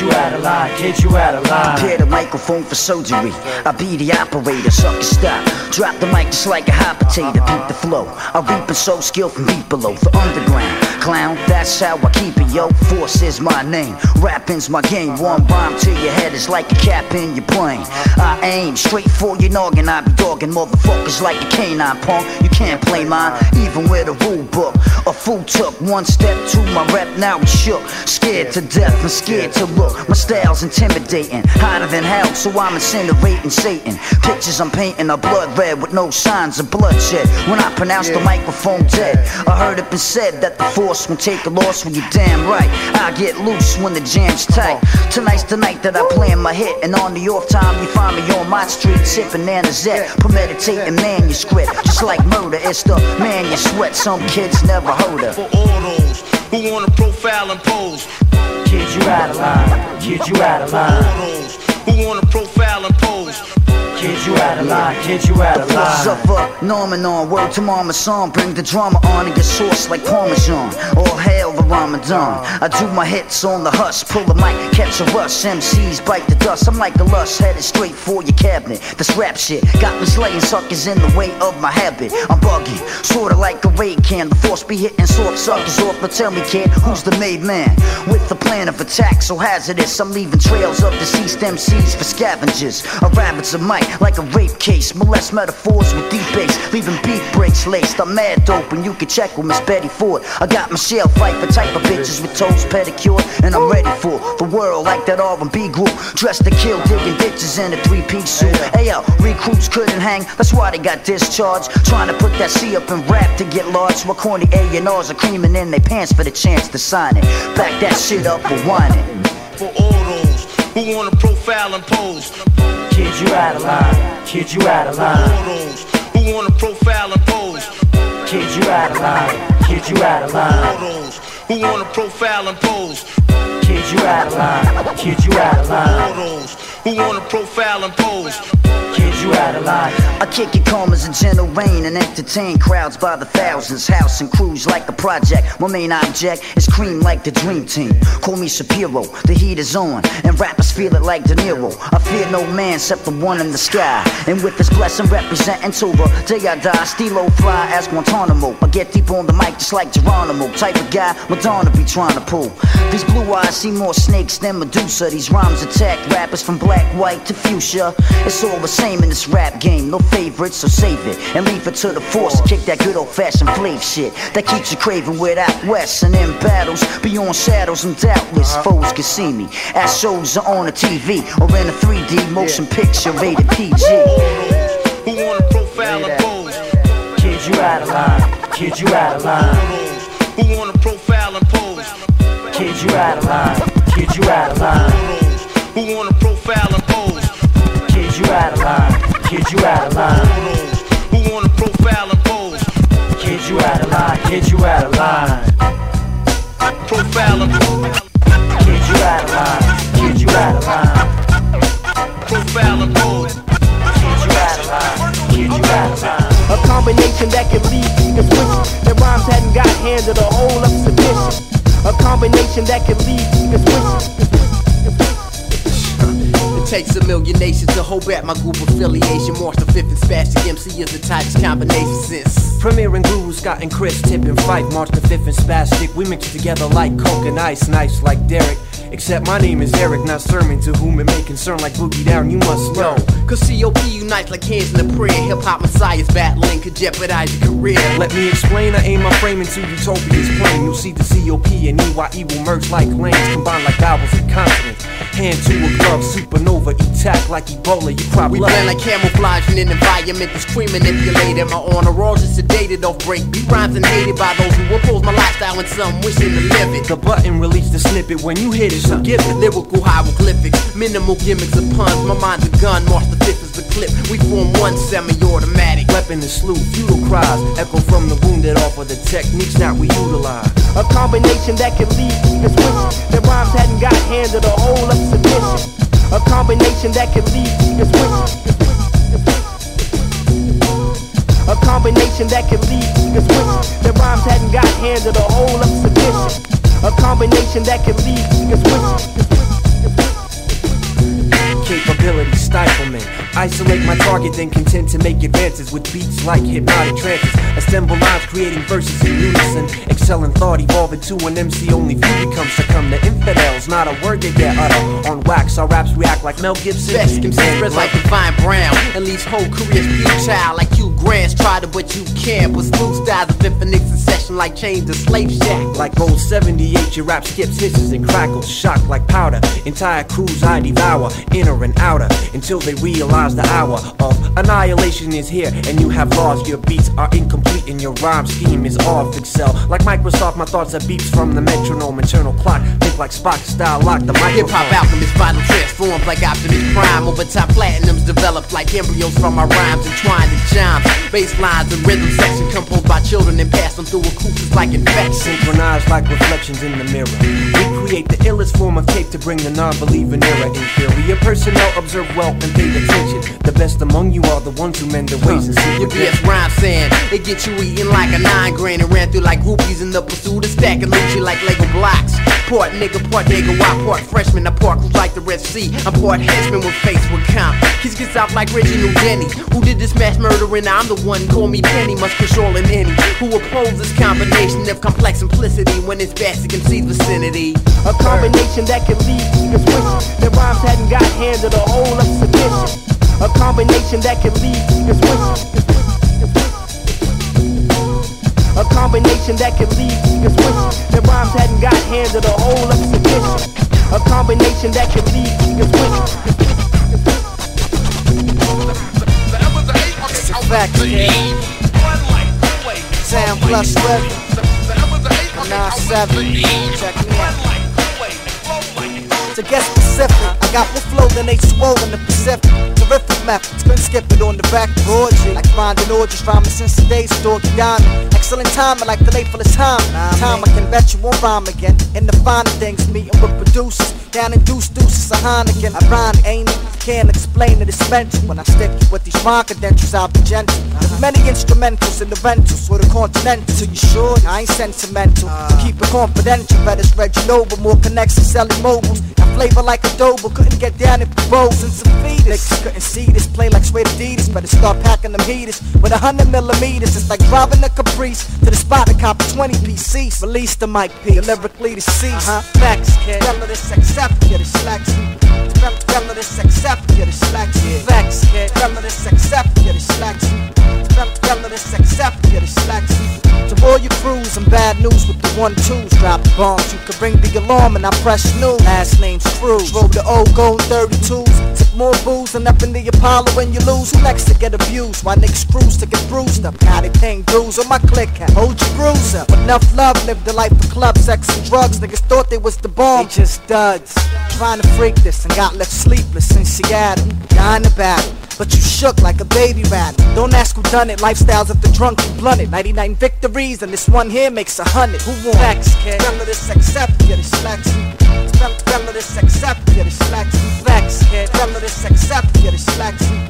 [0.00, 0.74] You out of line.
[0.78, 1.78] Kid, you out of line.
[1.78, 3.32] Prepare the microphone for surgery.
[3.66, 5.44] I be the operator, sucker stop.
[5.72, 7.32] Drop the mic just like a hot potato.
[7.32, 8.06] Beat the flow.
[8.32, 9.92] I reap and sow skill from deep below.
[9.94, 10.82] The underground.
[11.02, 12.68] Clown, that's how I keep it, yo.
[12.88, 13.96] Force is my name.
[14.16, 15.18] Rapping's my game.
[15.18, 17.84] One rhyme to your head is like a cap in your plane.
[18.16, 19.88] I aim straight for your noggin.
[19.88, 22.26] I be dogging motherfuckers like a canine punk.
[22.42, 24.74] You can't play mine, even with a rule book.
[25.06, 27.86] A fool took one step to my rep, now he shook.
[28.06, 29.89] Scared to death and scared to look.
[30.08, 33.96] My style's intimidating, hotter than hell, so I'm incinerating Satan.
[34.22, 37.28] Pictures I'm painting are blood red with no signs of bloodshed.
[37.48, 41.20] When I pronounce the microphone dead, I heard it been said that the force won't
[41.20, 42.70] take a loss when you're damn right.
[43.00, 44.80] I get loose when the jam's tight.
[45.10, 48.16] Tonight's the night that I plan my hit, and on the off time you find
[48.16, 51.72] me on my street sipping Anazette, premeditating manuscript.
[51.84, 53.94] Just like murder, it's the man you sweat.
[53.96, 55.34] Some kids never heard of.
[55.34, 56.20] For all those
[56.50, 58.06] who wanna profile and pose.
[58.70, 60.00] Kid, you out of line.
[60.00, 61.02] Kid, you out of line.
[61.86, 63.19] Who wanna profile and pose.
[64.00, 64.96] Kid, you out of line.
[65.02, 66.62] Kid, you out of line.
[66.62, 68.30] a Norman on word to Mama song.
[68.30, 70.74] Bring the drama on and get sauce like Parmesan.
[70.96, 72.42] All hail the Ramadan.
[72.62, 74.02] I do my hits on the hush.
[74.04, 75.44] Pull the mic, catch a rush.
[75.44, 76.66] MCs bite the dust.
[76.66, 78.80] I'm like a lush, headed straight for your cabinet.
[78.96, 82.10] This rap shit got me slaying suckers in the way of my habit.
[82.30, 84.30] I'm buggy, sorta like a raid can.
[84.30, 86.00] The force be hitting soft suckers off.
[86.00, 87.76] But tell me, kid, who's the made man?
[88.08, 90.00] With the plan of attack so hazardous.
[90.00, 92.82] I'm leaving trails of deceased MCs for scavengers.
[93.02, 94.94] A rabbit's a mic like a rape case.
[94.94, 98.00] Molest metaphors with deep bass, leaving beat breaks laced.
[98.00, 100.22] I'm mad dope, and you can check with Miss Betty Ford.
[100.40, 104.48] I got Michelle Pfeiffer type of bitches with toes pedicured, and I'm ready for the
[104.52, 105.90] world like that R&B group.
[106.14, 108.56] Dressed to kill, digging ditches in a three-piece suit.
[108.74, 111.70] Hey yo, recruits couldn't hang, that's why they got discharged.
[111.86, 114.02] Trying to put that C up in rap to get large.
[114.02, 117.22] What corny A&Rs are creaming in their pants for the chance to sign it.
[117.56, 119.24] Back that shit up for whining.
[119.56, 120.44] For all those
[120.74, 122.79] who wanna profile and pose.
[123.00, 124.26] Kid, you out of line.
[124.26, 125.16] Kid, you out of line.
[126.12, 127.66] who wanna profile and pose.
[128.26, 129.62] Kid, you out of line.
[129.64, 130.76] Kid, you out of line.
[131.48, 133.04] who wanna profile and pose.
[133.62, 134.96] Kid, you out of line.
[134.98, 136.12] Kid, you out of line.
[136.84, 138.36] who wanna profile and pose.
[138.94, 139.92] Kid, you out of line.
[140.20, 143.86] I kick it calm as a gentle rain and entertain crowds by the thousands.
[143.86, 145.60] House and crews like a project.
[145.60, 147.92] My main object is cream like the dream team.
[148.22, 151.76] Call me Shapiro, the heat is on, and rappers feel it like De Niro.
[151.92, 154.04] I fear no man except the one in the sky.
[154.26, 158.56] And with this blessing representing till day I die, Stilo fly as Guantanamo.
[158.62, 160.50] I get deep on the mic just like Geronimo.
[160.54, 162.50] Type of guy Madonna be trying to pull.
[162.90, 165.10] These blue eyes see more snakes than Medusa.
[165.10, 167.94] These rhymes attack rappers from black, white to fuchsia.
[168.26, 169.90] It's all the same in this rap game.
[169.90, 172.40] No favorites, so save it and leave it to the force.
[172.42, 176.04] Kick that good old fashioned flave shit that keeps you craving without west.
[176.04, 178.62] And in battles, beyond shadows and doubtless, uh-huh.
[178.62, 179.48] foes can see me.
[179.74, 183.84] As shows are on the TV or in a 3D motion picture rated PG.
[185.04, 186.56] Who wanna profile and pose?
[187.20, 188.52] Kid, you out of line.
[188.52, 189.56] Kid, you out of line.
[190.38, 191.86] Who wanna profile and pose?
[192.54, 193.60] Kid, you out of line.
[193.92, 194.90] Kid, you out of line.
[195.74, 197.26] Who wanna profile and pose?
[197.92, 198.99] Kid, you out of line.
[199.30, 200.26] Kid, you out of line.
[201.14, 202.58] Who wanna profile and pose?
[203.22, 204.18] Kid, you out of line.
[204.26, 205.38] Kid, you out of line.
[206.88, 208.00] Profile and pose.
[208.66, 209.62] Kid, you out of line.
[209.94, 211.06] Kid, you out of line.
[212.26, 213.34] Profile and pose.
[214.02, 215.14] Kid, you out of line.
[215.30, 216.50] Kid, you out of line.
[216.50, 217.86] A combination that can lead
[218.18, 218.82] to switch.
[218.82, 221.54] The rhymes hadn't got handed a whole of submission.
[221.86, 224.59] A combination that can lead to switch.
[226.60, 229.34] It takes a million nations to hold back my group affiliation.
[229.40, 232.60] March the 5th and Spastic MC is the tightest combination since.
[232.60, 235.94] Premier and Guru, Scott and Chris, Tip and Fife, March the 5th and Spastic.
[235.94, 238.58] We mix together like Coke and Ice, nice like Derek.
[238.92, 242.28] Except my name is Eric, not Sermon, to whom it may concern like Boogie Down,
[242.28, 242.96] you must know.
[243.26, 245.12] Cause COP unites like hands in a prayer.
[245.12, 247.78] Hip hop messiahs battling could jeopardize your career.
[247.98, 250.64] Let me explain, I aim my frame into utopia's plane.
[250.64, 254.84] You'll see the COP and EYE will merge like lanes, combined like vowels and consonants.
[255.14, 259.58] Hand to a glove, supernova, attack like Ebola, you crop We blend like camouflage in
[259.58, 261.46] an environment that's cream manipulated.
[261.48, 263.22] My honor rolls is sedated off break.
[263.30, 266.74] Beat rhymes and hated by those who oppose my lifestyle and some wishing to live
[266.74, 266.84] it.
[266.88, 269.36] The button release the snippet when you hit it, so give it.
[269.36, 272.02] Lyrical hieroglyphics, minimal gimmicks of puns.
[272.04, 273.90] My mind's a gun, March the 5th is the clip.
[274.10, 275.88] We form one semi-automatic.
[275.88, 279.86] Weapon is slew, futile cries, echo from the wounded off of the techniques that we
[280.02, 280.50] utilize.
[280.74, 282.96] A combination that can lead to switch.
[283.14, 285.89] The rhymes hadn't got handed a whole of submission.
[286.12, 288.34] A combination that can lead to switch.
[291.46, 293.82] A combination that can lead to switch.
[293.84, 296.42] The rhymes hadn't got handed a whole of submission.
[296.82, 299.59] A combination that can lead to switch.
[301.70, 303.06] Capability stiflement.
[303.36, 307.32] Isolate my target, then content to make advances with beats like hypnotic trances.
[307.56, 309.66] Assemble lines, creating verses in unison.
[309.88, 311.72] Excel in thought, evolve into an MC.
[311.72, 313.68] Only few become succumb to infidels.
[313.68, 315.08] Not a word they dare utter.
[315.08, 316.92] On wax, our raps react like Mel Gibson.
[316.92, 318.74] Best MC spreads like Divine Brown.
[318.96, 321.34] And leaves whole careers futile like Hugh Grant's.
[321.34, 322.52] Try to, but you can't.
[322.52, 325.76] With styles of infinite succession like chains to slave shack.
[325.76, 328.48] Like old 78, your rap skips, hisses, and crackles.
[328.50, 329.40] Shock like powder.
[329.66, 332.08] Entire crews I devour, inner and outer.
[332.34, 335.50] Until they realize the hour of annihilation is here.
[335.68, 336.46] And you have lost.
[336.46, 339.52] Your beats are incomplete and your rhyme scheme is off Excel.
[339.68, 341.98] Like Microsoft, my thoughts are beats from the metronome.
[341.98, 342.62] Internal clock.
[342.80, 344.34] Think like Spock style, lock the microphone.
[344.34, 347.06] Hip hop alchemist, vital transforms like Optimus Prime.
[347.06, 350.84] Over time, platinums developed like embryos from my rhymes entwined in chimes.
[351.10, 355.12] Bass lines and rhythm section composed by children and passed them through acoustics like infection.
[355.12, 357.10] Synchronized like reflections in the mirror.
[357.20, 360.48] We create the illest form of tape to bring the non-believing era.
[360.48, 361.16] Inferior
[361.50, 363.20] personnel observe well and pay attention.
[363.44, 366.22] The best among you are the ones who mend their ways and see Your BS
[366.26, 369.82] rhyme saying it get you eating like a nine grain and ran through like groupies
[369.82, 372.18] in the pursuit of stacking Lucci like Lego blocks.
[372.48, 374.46] Part nigga, part nigga, why part freshman?
[374.46, 375.70] I part who's like the Red Sea.
[375.86, 377.56] I'm part henchman with face with comp.
[377.80, 379.26] Kids gets out like Reginald Denny.
[379.52, 380.66] Who did this mass murdering?
[380.66, 381.94] I'm the one, call me Penny.
[381.94, 382.90] Must control an any.
[383.18, 387.54] Who opposes this combination of complex simplicity when it's basic MC's vicinity?
[387.86, 390.04] A combination that can lead to switch.
[390.20, 392.68] The rhymes hadn't got handed a whole of submission.
[393.24, 395.40] A combination that can lead to switch.
[398.60, 400.76] A combination that can lead to switch.
[400.92, 403.48] The rhymes hadn't got handed a whole of submission.
[403.96, 406.50] A combination that can lead to switch.
[410.50, 411.08] Fact, kid.
[413.06, 414.30] Sam plus left.
[415.48, 416.34] Nine seven.
[416.76, 417.49] Check me out.
[419.40, 422.79] To get specific, I got more flow than they swole in the Pacific.
[422.90, 425.14] Terrific methods, couldn't skip it on the backboard.
[425.32, 427.86] Like finding orgies, rhyming since the days Dorky Diamond.
[428.12, 429.78] Excellent timing, like the late for the time.
[430.18, 431.78] Time I can bet you won't rhyme again.
[431.94, 433.94] In the finer things, meeting with producers.
[434.10, 435.78] Down in Deuce Deuces, a Heineken.
[435.86, 436.58] Ironic, ain't it?
[436.80, 438.26] Can't explain it, it's mental.
[438.26, 440.58] When I stick with these rhyme credentials, I'll be gentle.
[440.82, 443.54] There's many instrumentals in the rentals with a continental.
[443.70, 444.18] You sure?
[444.26, 445.30] I ain't sentimental.
[445.62, 448.98] Keep it confidential, spread you know, but more connections selling mobiles.
[449.22, 452.40] I flavor like adobo, couldn't get down in bowls and some feeders.
[452.40, 454.32] Niggas couldn't and see this play like suede Adidas.
[454.32, 456.96] Better start packing them heaters with a hundred millimeters.
[456.96, 460.22] It's like driving a Caprice to the spot to cop a 20 PCs.
[460.22, 462.28] Release the mic P, lyrically deceased.
[462.28, 462.40] Uh-huh.
[462.58, 463.20] Facts, kid.
[463.20, 464.92] Tell this accept, yeah, this slacks.
[465.86, 467.60] Tell this accept, yeah, this slacks.
[467.84, 468.48] Facts, kid.
[468.50, 470.89] Tell this accept, yeah, this slacks.
[471.00, 472.20] Accept.
[473.48, 475.90] To all your crews and bad news with the one twos.
[475.98, 478.60] Drop the bombs, you can ring the alarm and I press snooze.
[478.60, 479.72] Last name's Scrooge.
[479.72, 481.58] Drove the old gold 32s.
[481.58, 483.92] Took more booze than up in the Apollo when you lose.
[483.92, 485.04] Who next to get abused?
[485.04, 486.60] Why niggas cruise to get bruised up?
[486.62, 488.30] Now they paying dues on my click hat.
[488.30, 489.30] Hold your bruise up.
[489.30, 491.80] Enough love, live the life of club, sex and drugs.
[491.80, 493.06] Niggas thought they was the bomb.
[493.06, 493.94] They just duds.
[494.36, 497.06] Trying to freak this and got left sleepless in Seattle.
[497.30, 498.14] Dying the battle.
[498.38, 499.94] But you shook like a baby rat.
[500.14, 500.89] Don't ask who done it.
[500.98, 502.50] Lifestyles of the drunk and blunted.
[502.50, 505.00] 99 victories and this one here makes a hundred.
[505.02, 505.36] Who won?
[505.38, 506.02] Facts, kid.
[506.02, 507.72] Remember this accept, yeah, this slacks.
[508.66, 510.36] Remember this accept, yeah, this slacks.
[510.62, 511.28] Facts, kid.
[511.34, 513.29] Remember this accept, yeah, this.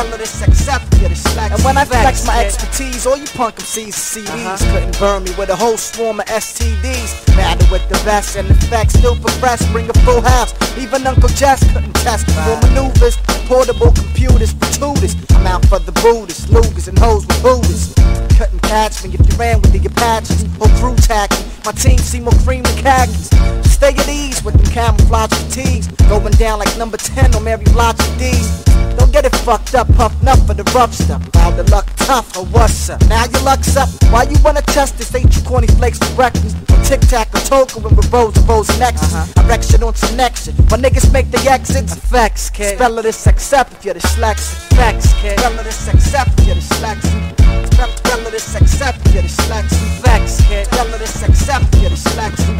[0.00, 1.54] Remember this accept, yeah, this slacks.
[1.54, 4.72] And when I flex my expertise, all you punk MCs and CDs uh-huh.
[4.72, 7.26] couldn't burn me with a whole swarm of STDs.
[7.36, 9.60] Battle with the best and the facts still progress.
[9.72, 10.54] Bring a full house.
[10.78, 13.18] Even Uncle Jess couldn't test for maneuvers.
[13.44, 15.14] Portable computers for tutors.
[15.36, 17.92] I'm out for the Buddhists, Lugers, and hoes with Buddhists.
[18.38, 21.44] Couldn't catch me if you ran with the Apaches or crew tacky.
[21.66, 23.28] My team see more cream than khakis.
[23.68, 25.88] Stay at ease with them camouflage fatigues.
[26.08, 28.64] Going down like number 10 on Mary Blige D's.
[28.96, 31.22] Don't get it fucked up, puffed up for the rough stuff.
[31.32, 33.00] Found the luck tough, or what's up?
[33.08, 33.88] Now your luck's up.
[34.10, 35.14] Why you wanna test this?
[35.14, 36.56] Ain't you corny flakes for breakfast?
[36.84, 39.14] Tic tac or token with rows and X's.
[39.14, 40.54] I wreck shit on connection.
[40.70, 41.92] My niggas make the exits.
[41.92, 42.76] Effects, kid.
[42.76, 44.76] Spell of this accept if you're dyslexic.
[44.76, 45.38] Facts, kid.
[45.38, 47.39] Spell of this accept if you're the dyslexic.
[47.74, 50.02] Spell of this accept if you're dyslexic.
[50.02, 50.66] Facts, kid.
[50.66, 52.56] Spell of this accept if you're dyslexic.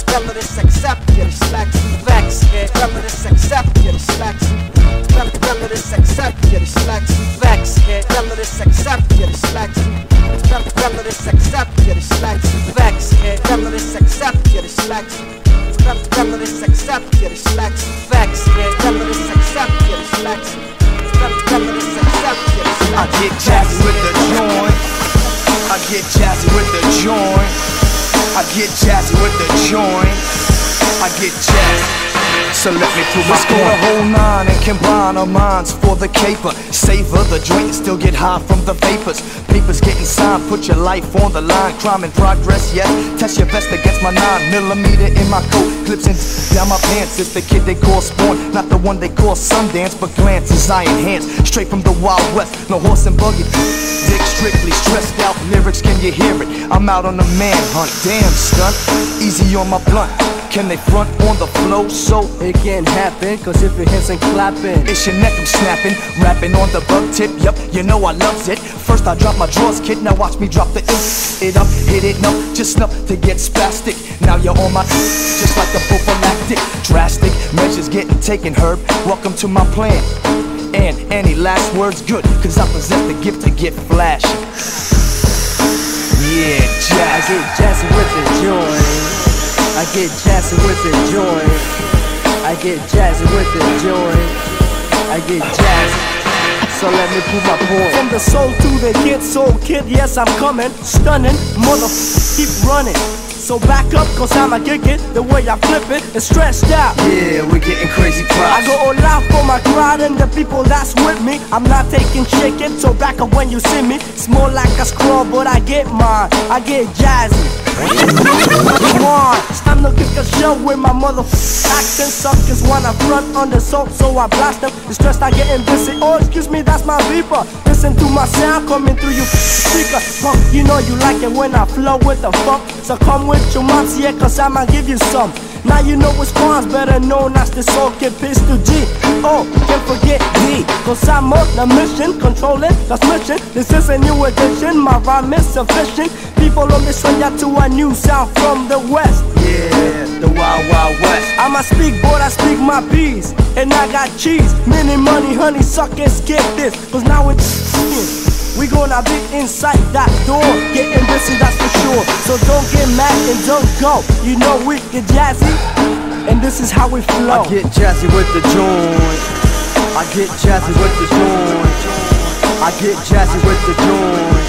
[0.00, 2.04] Spell of this accept if you're dyslexic.
[2.06, 2.68] Facts, kid.
[2.68, 4.58] Spell of this accept if you're dyslexic.
[5.08, 7.40] Spell of this accept if you're dyslexic.
[7.40, 8.04] Facts, kid.
[8.04, 10.08] Spell of this accept if you're dyslexic.
[10.48, 12.74] Spell of this accept if you're dyslexic.
[12.74, 13.38] Facts, kid.
[13.38, 15.26] Spell of this accept if you're dyslexic.
[16.04, 17.88] Spell of this accept if you're dyslexic.
[18.10, 18.72] Facts, kid.
[18.78, 20.60] Spell of this accept if you're dyslexic.
[21.46, 22.07] Spell of this accept.
[22.28, 24.76] I get jazzy with the joint.
[25.72, 27.52] I get jazzy with the joint.
[28.36, 30.14] I get jazzy with the joint.
[31.02, 32.17] I get jazzy.
[32.52, 36.08] So let me prove Let's go the whole nine and combine our minds for the
[36.08, 36.50] caper.
[36.72, 39.20] Savor the joint and still get high from the vapors.
[39.46, 41.78] Papers getting signed, put your life on the line.
[41.78, 42.88] Crime in progress, yes.
[43.20, 45.70] Test your vest against my nine millimeter in my coat.
[45.86, 46.18] Clips and
[46.54, 47.18] down my pants.
[47.18, 50.82] It's the kid they call Spawn, not the one they call Sundance, but glances I
[50.82, 51.26] enhance.
[51.48, 53.44] Straight from the Wild West, no horse and buggy.
[54.08, 56.48] Dick strictly stressed out lyrics, can you hear it?
[56.70, 57.92] I'm out on a manhunt.
[58.02, 58.74] Damn, stunt.
[59.22, 60.37] Easy on my blunt.
[60.50, 63.38] Can they front on the flow so it can't happen?
[63.38, 65.92] Cause if it hits and clapping, it's your neck I'm snapping.
[66.22, 68.58] Rapping on the bug tip, yup, you know I loves it.
[68.58, 70.80] First I drop my drawers, kid, now watch me drop the
[71.40, 73.94] it up, hit it no, just enough to get spastic.
[74.22, 76.58] Now you're on my just like a prophylactic.
[76.82, 78.80] Drastic measures getting taken, Herb.
[79.04, 80.02] Welcome to my plan.
[80.74, 84.28] And any last words good, cause I possess the gift to get flashy.
[86.32, 86.98] Yeah, jazz.
[86.98, 89.17] I get jazzy with the joint.
[89.78, 91.46] I get jazzy with the joint.
[92.42, 94.30] I get jazzy with the joint.
[95.06, 96.18] I get jazzy.
[96.80, 97.94] So let me prove my point.
[97.94, 100.70] From the soul to the kid, soul kid, yes I'm coming.
[100.82, 101.86] Stunning, mother,
[102.34, 102.98] keep running.
[103.48, 106.94] So back up, cause I'ma kick it the way I flip it and stressed out.
[107.08, 108.60] Yeah, we're getting crazy props.
[108.60, 111.40] I go all out for my crowd and the people that's with me.
[111.50, 113.94] I'm not taking chicken, so back up when you see me.
[114.12, 116.28] It's more like a scroll, but I get mine.
[116.52, 117.40] I get jazzy.
[118.92, 121.24] Come on, it's time to kick a show with my mother
[121.78, 124.70] acting suckers wanna front on the soap, so I blast them.
[124.88, 125.98] The stress I getting busy.
[126.02, 127.42] Oh, excuse me, that's my beeper.
[127.66, 130.00] Listen to my sound coming through your speaker.
[130.22, 132.62] Punk, you know you like it when I flow with the funk.
[132.82, 135.32] So come with your moms, yeah, cause I'ma give you some.
[135.64, 138.84] Now you know it's one's better known as the soul kid pistol G.
[139.24, 140.64] Oh, can't forget D.
[140.84, 143.38] Cause I'm on the mission, controlling transmission.
[143.52, 146.10] This is a new edition, my rhyme is sufficient.
[146.36, 149.24] People on this way to a new sound from the west.
[149.36, 151.38] Yeah, the wild, wild west.
[151.38, 153.32] I'ma speak, boy, I speak my peas.
[153.56, 156.74] And I got cheese, many money, honey, suckers, get this.
[156.92, 158.27] Cause now it's
[158.58, 160.42] we gonna be inside that door,
[160.74, 162.02] getting busy, that's for sure.
[162.26, 164.02] So don't get mad and don't go.
[164.26, 165.54] You know we get jazzy,
[166.26, 167.46] and this is how we flow.
[167.46, 169.22] I get jazzy with the joint.
[169.94, 171.78] I get jazzy with the joint.
[172.58, 174.48] I get jazzy with the joint.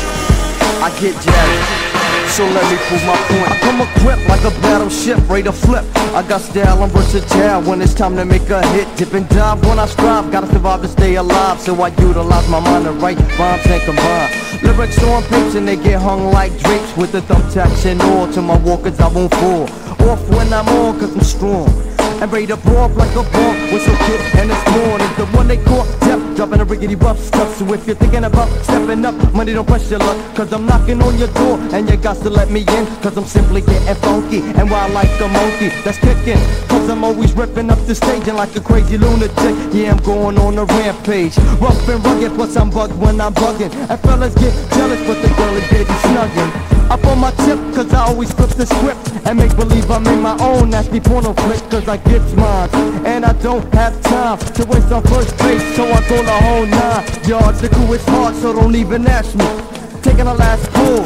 [0.81, 1.98] I get jazzy.
[2.29, 3.51] So let me prove my point.
[3.51, 5.85] I come equipped like a battleship, ready to flip.
[6.13, 8.87] I got style, I'm versatile when it's time to make a hit.
[8.97, 11.59] Dip and dive when I strive, gotta survive to stay alive.
[11.59, 14.29] So I utilize my mind to write rhymes and combine.
[14.63, 18.31] Lyrics on papes and they get hung like drapes with the thumbtacks and all.
[18.33, 19.63] To my walkers, I won't fall.
[20.09, 21.88] Off when I'm on, cause I'm strong.
[22.21, 25.55] And blow up like a bomb Whistle kid and it's born is the one they
[25.55, 27.55] call death Dropping a riggedy rough stuff.
[27.55, 30.17] So if you're thinking about stepping up Money don't press your luck.
[30.35, 32.85] Cause I'm knocking on your door And you got to let me in.
[33.01, 36.43] Cause I'm simply getting funky And while like a monkey that's kicking.
[36.67, 39.55] Cause I'm always ripping up the stage And like a crazy lunatic.
[39.73, 41.37] Yeah I'm going on a rampage.
[41.61, 43.71] Rough and rugged Plus I'm bugged when I'm bugging.
[43.89, 47.93] And fellas get jealous But the girl is getting snugging up on my tip, cause
[47.93, 51.61] I always flip the script And make believe I'm in my own nasty porno flick
[51.69, 52.69] Cause I get mine,
[53.05, 56.65] and I don't have time To waste on first base, so I go the whole
[56.65, 59.45] nine Yards, the crew is hard, so don't even ask me
[60.01, 61.05] Taking a last pull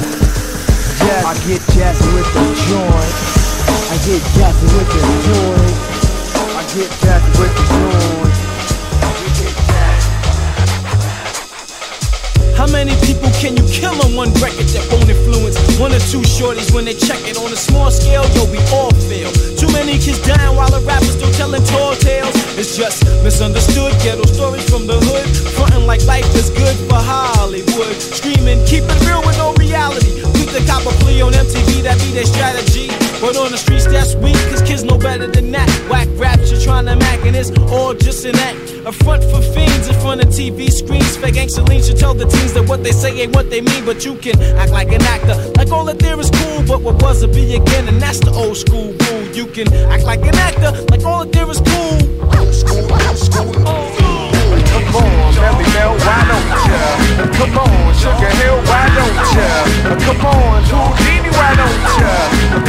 [1.03, 1.25] Jazz.
[1.25, 3.13] I get jazzy with the joint.
[3.91, 5.75] I get jazzy with the joint.
[6.55, 8.32] I get jazzy with the joint.
[12.55, 16.21] How many people can you kill on one record that won't influence one or two
[16.21, 18.23] shorties when they check it on a small scale?
[18.37, 19.33] Yo, we all fail.
[19.57, 22.33] Too many kids dying while the rappers still telling tall tales.
[22.53, 27.97] It's just misunderstood ghetto stories from the hood, frontin' like life is good for Hollywood.
[27.97, 30.21] Screaming, keep it real with no reality.
[30.37, 32.93] Quick to cop a plea on MTV, that be their strategy.
[33.23, 35.69] But on the streets, that's weak, cause kids know better than that.
[35.89, 38.59] Whack raps, you're trying to mac, and it's all just an act.
[38.85, 41.15] A front for fiends in front of TV screens.
[41.15, 43.85] Fake Angeline should tell the teens that what they say ain't what they mean.
[43.85, 46.63] But you can act like an actor, like all that there is cool.
[46.67, 49.23] But what was a be again, and that's the old school rule.
[49.33, 51.97] You can act like an actor, like all that there is cool.
[52.37, 53.53] Old school, old school.
[54.73, 56.81] Come on, Melle Mel, why don't ya?
[57.37, 59.49] Come on, Sugar Hill, why don't ya?
[60.05, 62.13] Come on, Houdini, why don't ya?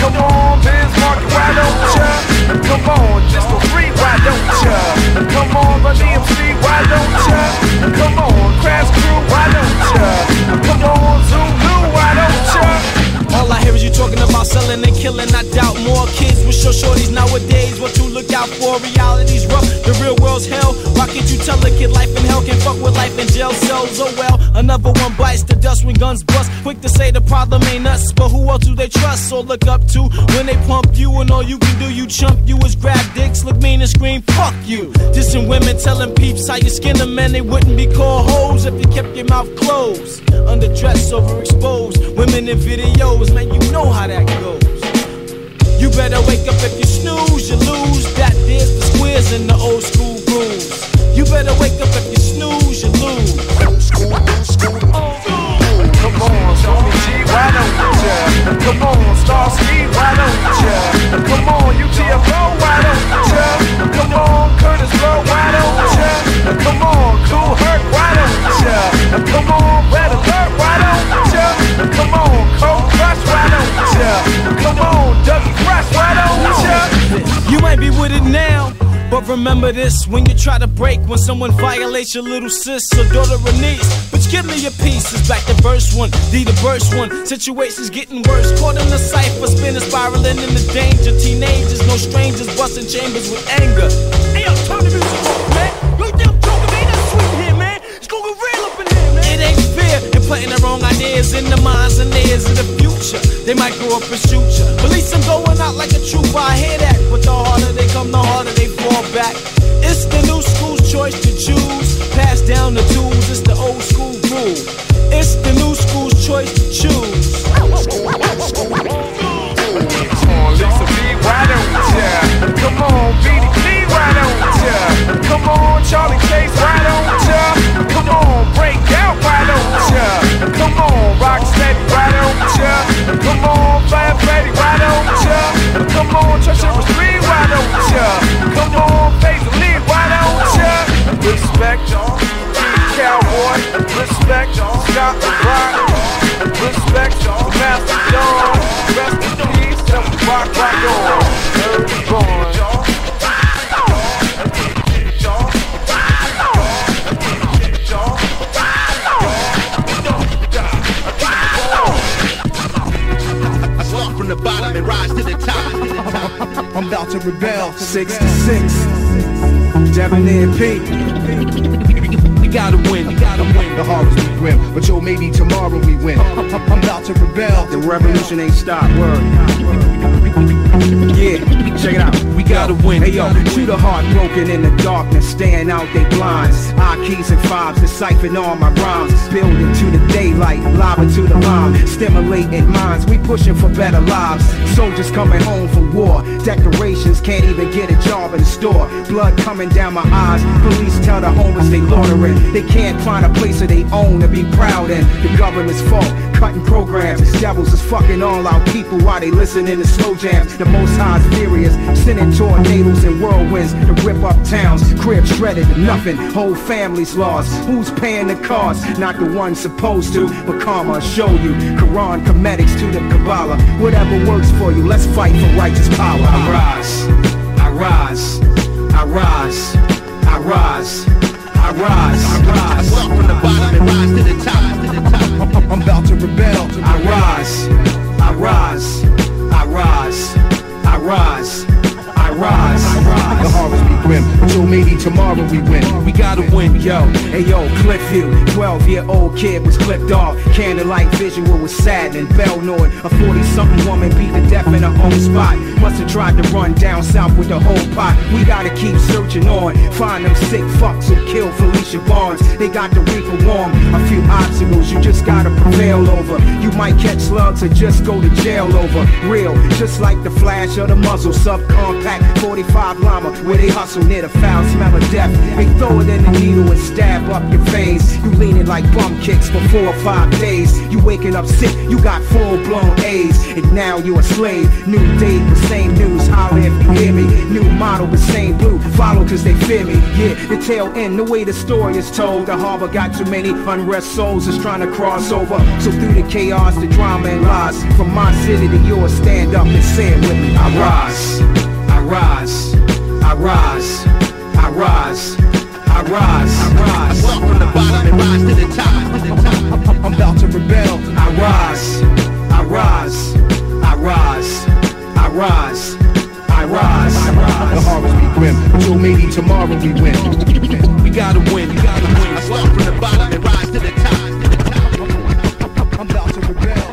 [0.00, 2.08] Come on, Biz Markie, why don't ya?
[2.64, 4.78] Come on, Disco Free, why don't ya?
[5.34, 7.40] Come on, the DMC, why don't ya?
[7.98, 10.10] Come on, Crash Crew, why don't ya?
[10.66, 13.13] Come on, Zulu, why don't ya?
[13.34, 15.28] All I hear is you talking about selling and killing.
[15.34, 17.80] I doubt more kids with short shorties nowadays.
[17.80, 18.78] What you look out for?
[18.78, 20.74] Reality's rough, the real world's hell.
[20.94, 23.52] Why can't you tell a kid life in hell can fuck with life in jail
[23.52, 23.98] cells?
[24.00, 26.50] Oh well, another one bites the dust when guns bust.
[26.62, 29.66] Quick to say the problem ain't us, but who else do they trust or look
[29.66, 30.02] up to
[30.34, 33.44] when they pump you and all you can do you chump you is grab dicks,
[33.44, 34.92] look mean and scream fuck you.
[35.14, 38.74] Dissing women telling peeps how you skin them and they wouldn't be called hoes if
[38.74, 40.22] you kept your mouth closed.
[40.52, 44.62] Underdressed, overexposed, women in videos, man you know how that goes.
[45.80, 48.04] You better wake up if you snooze, you lose.
[48.16, 50.66] That there's the squares in the old school rules.
[51.16, 53.38] You better wake up if you snooze, you lose.
[53.64, 54.74] Old school, old school.
[54.96, 55.54] old school.
[56.02, 58.16] Come on, Tony G, why don't ya?
[58.64, 60.76] Come on, Starski, why don't ya?
[61.28, 63.46] Come on, UTFO, why don't ya?
[63.94, 66.10] Come on, Kurtis Blow, why don't ya?
[66.64, 68.78] Come on, Kool Herc, why don't ya?
[69.32, 71.46] Come on, Red Alert, why don't ya?
[71.96, 72.93] Come on, Crush,
[73.26, 74.58] why don't?
[74.62, 77.50] Come on, Dougie Fresh, why don't ya?
[77.50, 78.72] You might be with it now.
[79.10, 83.06] But remember this when you try to break when someone violates your little sis or
[83.12, 83.86] daughter or niece.
[84.10, 87.24] But give me your pieces back to verse one, D the verse one.
[87.24, 91.16] Situations getting worse, caught in the cipher, spinning, spiraling into danger.
[91.20, 93.88] Teenagers, no strangers, busting chambers with anger.
[94.34, 94.98] Hey, yo, the
[95.54, 95.70] man.
[96.00, 96.34] Yo, damn
[97.14, 97.80] sweet here, man.
[97.96, 99.24] It's gonna get real up in here, man.
[99.30, 99.73] It ain't
[100.28, 103.20] putting the wrong ideas in the minds and ears of the future.
[103.44, 104.44] They might grow up and shoot
[104.94, 106.38] least I'm going out like a trooper.
[106.38, 109.34] I hear that, but the harder they come, the harder they fall back.
[109.82, 111.98] It's the new school's choice to choose.
[112.14, 114.56] Pass down the tools, it's the old school rule.
[115.12, 117.44] It's the new school's choice to choose.
[117.44, 117.90] Come
[120.30, 122.12] on, Lisa B, why don't ya?
[122.62, 124.78] Come on, BDP, why don't ya?
[125.28, 127.23] Come on, Charlie Chase, why don't ya?
[132.64, 132.80] Ya?
[133.20, 135.40] Come on, Fire Freddy, why don't ya?
[135.92, 138.08] Come on, Treacherous Three, why don't ya?
[138.56, 140.72] Come on, Faith Lee, why don't ya?
[141.28, 141.92] Respect,
[142.96, 143.60] Cowboy,
[144.00, 145.76] respect, Scott Rock,
[146.64, 147.20] respect,
[147.60, 148.56] Master Dawn,
[148.96, 151.23] rest in peace, and rock, rock on,
[164.36, 165.74] the bottom and rise to the top.
[166.76, 167.72] I'm about to rebel.
[167.72, 168.74] 66,
[169.94, 172.03] Debonair P.
[172.54, 173.74] We gotta win, we gotta win.
[173.74, 176.20] The harvest is grim, but yo, maybe tomorrow we win.
[176.20, 176.38] I'm
[176.78, 177.66] about to rebel.
[177.66, 178.96] The revolution ain't stopped.
[178.96, 179.18] Word.
[181.18, 181.38] Yeah,
[181.76, 182.14] check it out.
[182.36, 183.02] We gotta win.
[183.02, 186.70] Hey yo, shoot a heart broken in the darkness, staying out they blinds.
[186.74, 189.28] Our keys and fobs, deciphering all my rhymes.
[189.30, 193.04] Building to the daylight, lava to the lime, stimulating minds.
[193.06, 194.44] We pushing for better lives.
[194.76, 196.22] Soldiers coming home from war.
[196.44, 198.86] Decorations can't even get a job in the store.
[199.08, 200.42] Blood coming down my eyes.
[200.62, 202.43] Police tell the homeless they loitering.
[202.52, 205.06] They can't find a place of their own to be proud in.
[205.22, 206.12] The government's fault.
[206.34, 207.32] Cutting programs.
[207.32, 210.56] The Devils is fucking all our people while they listening to slow jams.
[210.58, 211.74] The most high's furious.
[212.04, 214.82] Sending tornadoes and whirlwinds to rip up towns.
[215.00, 216.16] Cribs shredded to nothing.
[216.16, 217.50] Whole families lost.
[217.66, 218.98] Who's paying the cost?
[218.98, 221.52] Not the one supposed to, but karma show you.
[221.80, 223.58] Quran, comedics to the Kabbalah.
[223.80, 226.20] Whatever works for you, let's fight for righteous power.
[226.20, 227.02] I rise,
[227.60, 228.40] I rise,
[228.94, 229.76] I rise,
[230.26, 231.23] I rise,
[231.74, 232.92] rise, I rise.
[232.92, 235.70] I from the bottom and rise to the top.
[235.72, 236.68] I'm about to rebel.
[236.84, 237.68] I rise,
[238.20, 239.04] I rise,
[239.52, 240.36] I rise,
[240.86, 241.73] I rise.
[242.36, 242.82] Rise.
[243.42, 246.04] The harvest be grim, so maybe tomorrow we win.
[246.04, 247.06] We gotta win, yo.
[247.30, 250.36] Hey yo, Cliffview, 12 year old kid was clipped off.
[250.52, 252.26] Candlelight visual was saddening.
[252.36, 255.58] Bell Nord, a 40 something woman beat to death in her own spot.
[255.80, 258.16] Must have tried to run down south with the whole pot.
[258.32, 259.76] We gotta keep searching on.
[259.92, 262.40] Find them sick fucks who killed Felicia Barnes.
[262.58, 263.72] They got the reaper warm.
[263.94, 266.38] A few obstacles you just gotta prevail over.
[266.60, 269.04] You might catch slugs or just go to jail over.
[269.28, 271.32] Real, just like the flash of the muzzle.
[271.32, 275.32] Subcompact 45 llama where they hustle near the foul smell of death.
[275.56, 278.16] They throw it in the needle and stab up your face.
[278.18, 280.78] You leaning like bum kicks for four or five days.
[280.92, 283.38] You waking up sick, you got full blown AIDS.
[283.56, 284.86] And now you a slave.
[284.86, 286.26] New day, the same news.
[286.28, 287.26] Holler if you hear me.
[287.50, 288.78] New model, the same blue.
[288.92, 289.94] Follow cause they fear me.
[290.18, 292.46] Yeah, the tail end, the way the story is told.
[292.46, 295.58] The harbor got too many unrest souls is trying to cross over.
[295.80, 297.82] So through the chaos, the drama and lies.
[297.96, 300.54] From my city to yours, stand up and say it with me.
[300.56, 301.73] I rise.
[302.04, 302.74] I rise,
[303.24, 304.06] I rise,
[304.58, 305.38] I rise,
[305.88, 307.24] I rise, I rise.
[307.24, 310.04] I from the bottom and rise to the top.
[310.04, 311.00] I'm about to rebel.
[311.18, 312.02] I rise,
[312.52, 313.34] I rise,
[313.82, 314.66] I rise,
[315.16, 315.96] I rise,
[316.50, 317.14] I rise.
[317.72, 321.02] The harvest be grim, so maybe tomorrow we win.
[321.02, 322.36] We gotta win, we gotta win.
[322.36, 324.20] I start from the bottom and rise to the top.
[325.98, 326.83] I'm about to rebel.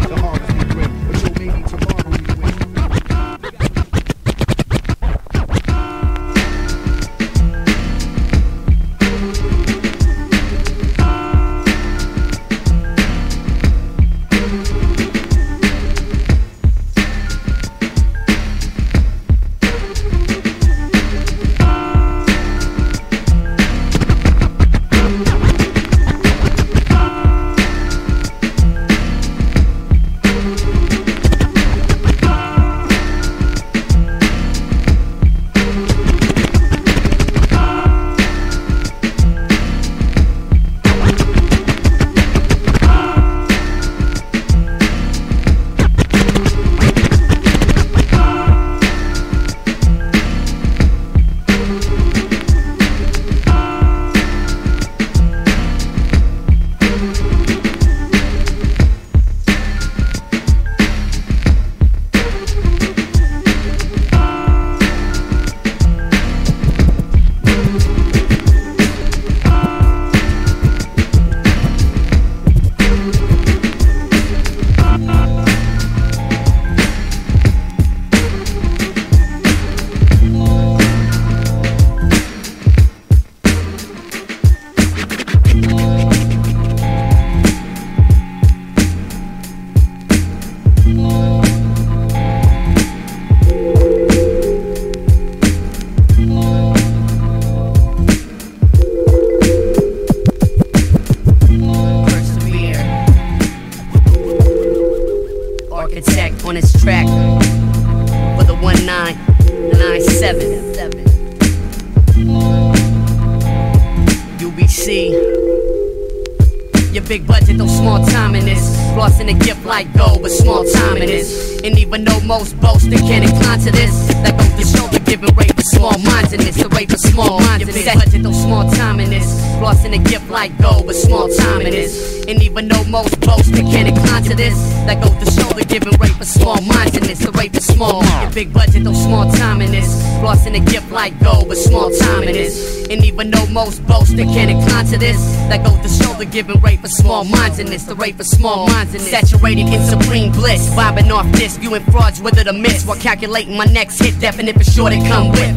[142.91, 145.15] And even though most boast they can't incline to this,
[145.47, 147.83] that goes to show the giving rate for small minds in this.
[147.85, 149.11] The rate for small minds in this.
[149.11, 150.69] Saturated in supreme bliss.
[150.71, 152.85] Vibing off this, viewing frauds whether the miss.
[152.85, 155.55] While calculating my next hit, definite for sure to come with.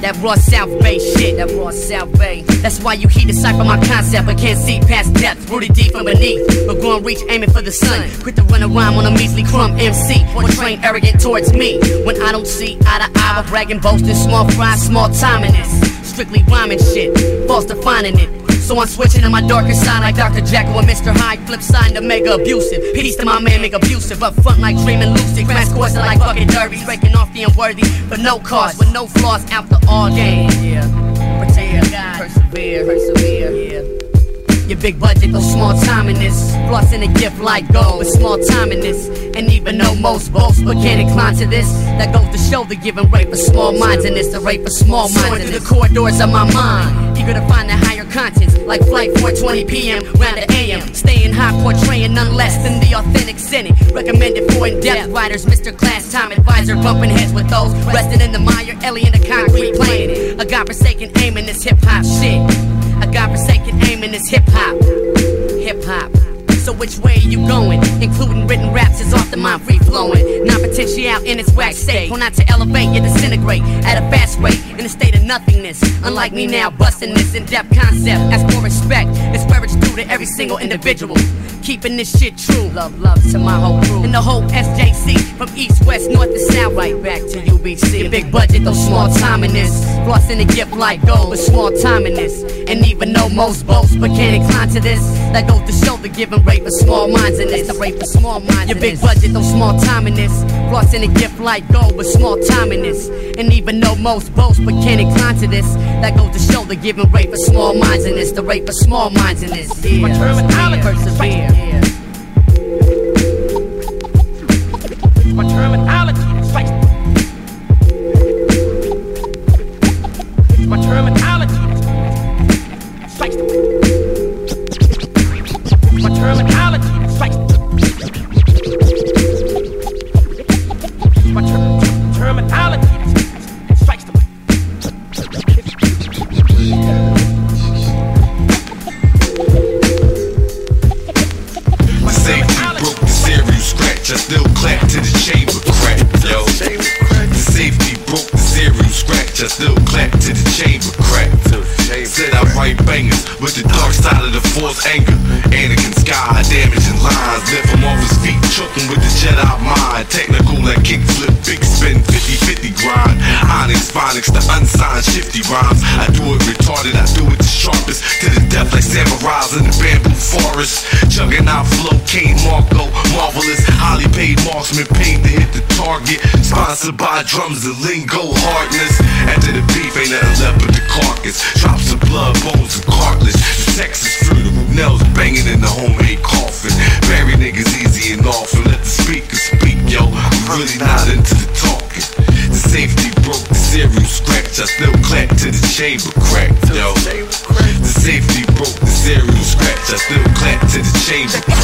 [0.00, 1.38] That raw South Bay shit.
[1.38, 2.42] That raw South Bay.
[2.62, 5.50] That's why you heat decipher my concept, but can't see past depth.
[5.50, 6.46] Rooted deep from beneath.
[6.68, 8.08] But going reach, aiming for the sun.
[8.22, 10.24] Quit to run a rhyme on a measly crumb MC.
[10.36, 11.80] Or train arrogant towards me.
[12.04, 15.52] When I don't see eye to eye, but bragging, boasting, small fry, small time in
[15.52, 15.95] this.
[16.16, 17.12] Strictly rhyming shit,
[17.46, 18.62] false defining it.
[18.62, 20.40] So I'm switching to my darker side like Dr.
[20.40, 21.14] Jekyll and Mr.
[21.14, 21.46] Hyde.
[21.46, 22.82] Flip side to mega abusive.
[22.94, 24.22] Peace to my man, make abusive.
[24.22, 25.44] Up front like dreaming lucid.
[25.44, 26.86] Crash coursing like fucking derbies.
[26.86, 27.82] Breaking off the unworthy.
[28.08, 30.48] But no cause, with no flaws after all game.
[30.64, 30.88] Yeah.
[31.44, 32.18] Protect God.
[32.22, 32.86] Persevere.
[32.86, 33.50] Persevere.
[33.52, 34.05] Yeah.
[34.68, 36.50] Your big budget, no small time in this.
[36.66, 39.06] Flossing a gift like gold, with small time in this.
[39.36, 42.74] And even though most boast but can't incline to this, that goes to show the
[42.74, 45.64] giving rate for small minds in this, the rate for small minds in through the
[45.64, 47.16] corridors of my mind.
[47.16, 50.02] Eager to find the higher contents, like flight 420 p.m.
[50.14, 50.92] round the a.m.
[50.92, 53.74] Staying high, portraying none less than the authentic Senate.
[53.92, 55.76] Recommended for in-depth writers, Mr.
[55.76, 60.40] Class Time Advisor, bumping heads with those resting in the mire, alien the concrete planet.
[60.40, 62.75] A godforsaken aim in this hip hop shit.
[63.02, 64.76] A godforsaken aim in this hip hop.
[65.58, 66.10] Hip hop.
[66.66, 67.80] So which way are you going?
[68.02, 70.44] Including written raps is off the mind free flowing.
[70.44, 72.10] Non potential in its wax state.
[72.10, 75.80] Will not to elevate, you disintegrate at a fast rate in a state of nothingness.
[76.02, 78.20] Unlike me now, busting this in depth concept.
[78.32, 79.62] As for respect, it's where
[79.96, 81.16] to every single individual.
[81.62, 82.68] Keeping this shit true.
[82.68, 84.04] Love, love to my whole crew.
[84.04, 86.74] And the whole SJC from east, west, north to south.
[86.74, 88.00] Right back to UBC.
[88.02, 89.72] Your big budget, though small time in this.
[90.06, 92.42] Flossing a gift like gold, but small time in this.
[92.68, 95.00] And even though most boast, but can't incline to this.
[95.32, 97.66] That goes to show the giving rate for small minds in this.
[97.66, 98.70] The rate for small minds.
[98.70, 98.82] In this.
[98.82, 100.32] Your big budget, though small time in this.
[100.70, 103.08] Flossing a gift like gold, but small time in this.
[103.38, 105.66] And even though most boast, but can't incline to this.
[106.02, 108.30] That goes to show the giving rate for small minds in this.
[108.32, 109.85] The rate for small minds in this.
[109.86, 110.00] Yeah.
[110.00, 110.82] My terminology.
[110.82, 112.05] Persevere.
[176.92, 178.94] By drums and lingo hardness.
[179.26, 181.42] After the beef, ain't nothing left but the carcass.
[181.58, 183.34] Drops of blood, bones, and cartilage.
[183.34, 186.70] The Texas funeral, nails banging in the homemade coffin.
[187.10, 188.62] Bury niggas easy and often.
[188.70, 190.06] Let the speakers speak, yo.
[190.06, 192.06] I'm really not into the talking.
[192.54, 194.62] The safety broke the serial scratch.
[194.62, 196.94] I still clap to the chamber crack, yo.
[196.94, 199.90] The safety broke the serial scratch.
[199.90, 201.55] I still clap to the chamber crack.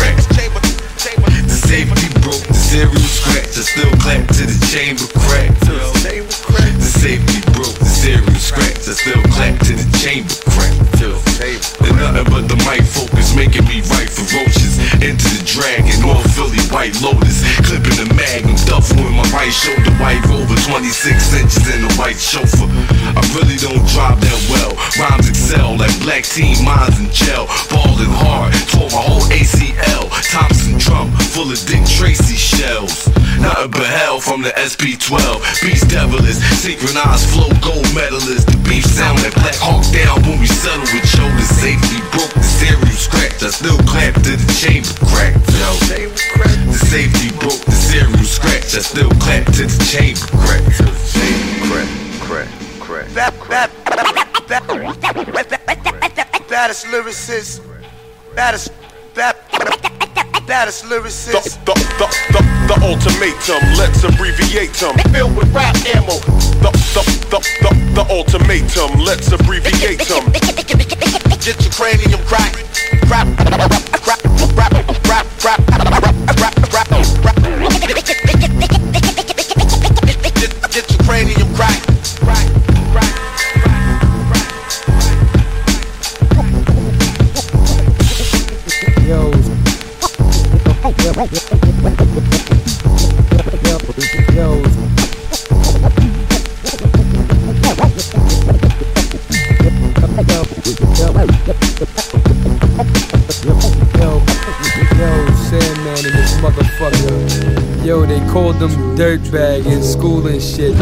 [4.43, 5.55] To the chamber crack.
[5.63, 8.91] The safety broke the serial scratch.
[8.91, 10.75] I still clap to the chamber crack.
[11.83, 14.83] And nothing but the mic focus making me write ferocious.
[14.99, 17.47] Into the dragon, North Philly, White Lotus.
[17.67, 20.91] Clipping the magnum, duffel in my right shoulder, white rover, 26
[21.39, 22.67] inches in the white chauffeur.
[23.15, 24.75] I really don't drive that well.
[24.99, 27.47] Rhymes excel like black team minds in jail.
[27.71, 30.11] Ballin' hard, tore my whole ACL.
[30.35, 33.12] Thompson drum, full of Dick Tracy shells.
[33.63, 35.39] Nothing but from the SP12.
[35.63, 38.51] Beast devilish, synchronized flow, gold medalist.
[38.51, 42.03] The beef sound like Black Hawk down when we settle with shoulder safety.
[42.11, 43.39] Broke the serial scratch.
[43.39, 45.79] I still clap to the chamber crack, yo.
[46.75, 48.75] The safety broke the serial scratch.
[48.75, 50.67] I still clap to the chamber crack.
[51.63, 51.87] Crack,
[52.19, 52.51] crack,
[52.83, 53.07] crack.
[53.15, 57.63] That, that, that, that, baddest lyricist,
[58.35, 58.73] baddest,
[59.15, 59.39] that,
[60.47, 61.33] baddest lyricist.
[61.65, 64.97] The, the, the, the ultimatum, let's abbreviate them.
[65.13, 66.19] Filled with rap ammo.
[66.63, 70.33] The, the, the, the, the ultimatum, let's abbreviate them.
[71.43, 72.55] Get your cranium crack,
[73.11, 73.71] rap, rap,
[74.07, 74.23] rap,
[74.57, 74.75] rap,
[75.07, 75.59] rap, rap,
[76.39, 76.89] rap, rap,
[77.23, 77.37] rap.
[80.43, 81.52] Get, get your cranium
[91.23, 91.29] Yo,
[108.05, 110.75] they called them dirtbag in school and shit.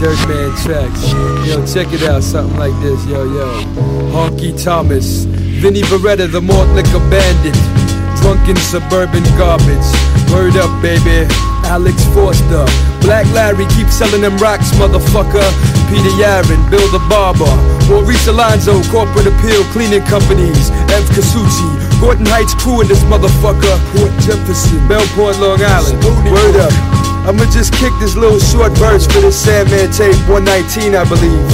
[0.00, 1.12] Dirtman tracks.
[1.46, 3.06] Yo, check it out, something like this.
[3.06, 3.46] Yo, yo.
[4.10, 5.26] Honky Thomas.
[5.26, 7.85] Vinny Beretta, the malt liquor bandit.
[8.26, 9.86] Drunken suburban garbage.
[10.34, 11.30] Word up, baby.
[11.70, 12.66] Alex Forster.
[12.98, 15.46] Black Larry, keep selling them rocks, motherfucker.
[15.86, 17.46] Peter Yarin, Bill the Barber.
[17.86, 20.74] Maurice Alonzo, Corporate Appeal, Cleaning Companies.
[20.90, 23.78] Ev Kasuchi, Gordon Heights crew in this motherfucker.
[23.94, 26.02] Port Jefferson, Bellport, Long Island.
[26.26, 26.74] Word up.
[27.30, 31.46] I'ma just kick this little short verse for this Sandman tape 119, I believe.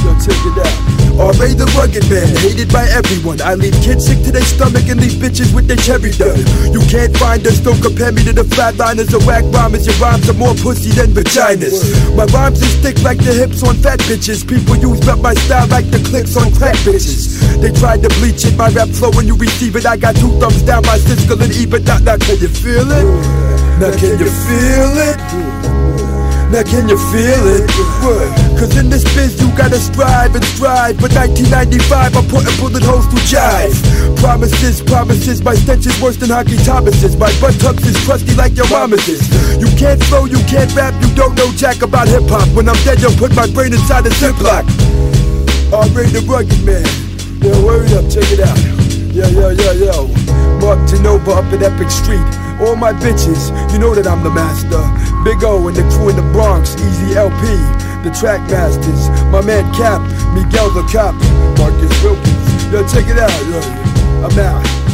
[0.00, 0.95] Yo, check it out.
[1.16, 1.56] R.A.
[1.56, 3.40] the rugged man, hated by everyone.
[3.40, 6.36] I leave kids sick to their stomach and leave bitches with their cherry done.
[6.68, 9.88] You can't find us, don't compare me to the flatliners or whack rhymers.
[9.88, 11.80] Your rhymes are more pussy than vaginas.
[12.12, 14.44] My rhymes is thick like the hips on fat bitches.
[14.44, 17.40] People use up my style like the clicks on crack bitches.
[17.64, 19.86] They tried to bleach it, my rap flow when you receive it.
[19.86, 21.88] I got two thumbs down my Siskel and Ebert.
[21.88, 23.08] Now, now can you feel it?
[23.80, 25.75] Now can you feel it?
[26.46, 27.66] Now can you feel it?
[28.54, 33.06] Cause in this biz you gotta strive and strive But 1995 I'm putting bullet holes
[33.10, 33.74] through jive.
[34.22, 37.16] Promises, promises, my stench is worse than Hockey Thomas's.
[37.16, 39.02] My butt tucks is crusty like your mama's.
[39.58, 42.78] You can't flow, you can't rap, you don't know jack about hip hop When I'm
[42.86, 44.64] dead you'll put my brain inside a ziplock
[45.74, 46.06] R.A.
[46.14, 46.86] the rugged man.
[47.42, 48.56] Yo, word up, check it out.
[49.10, 50.06] Yo, yo, yo, yo.
[50.62, 54.82] Mark Genova up in Epic Street all my bitches, you know that I'm the master.
[55.24, 57.40] Big O and the crew in the Bronx, Easy LP,
[58.02, 59.08] the track masters.
[59.30, 60.00] My man Cap,
[60.34, 61.14] Miguel the Cop,
[61.58, 62.72] Marcus Wilkins.
[62.72, 63.60] Yo, check it out, yo.
[64.24, 64.85] I'm out.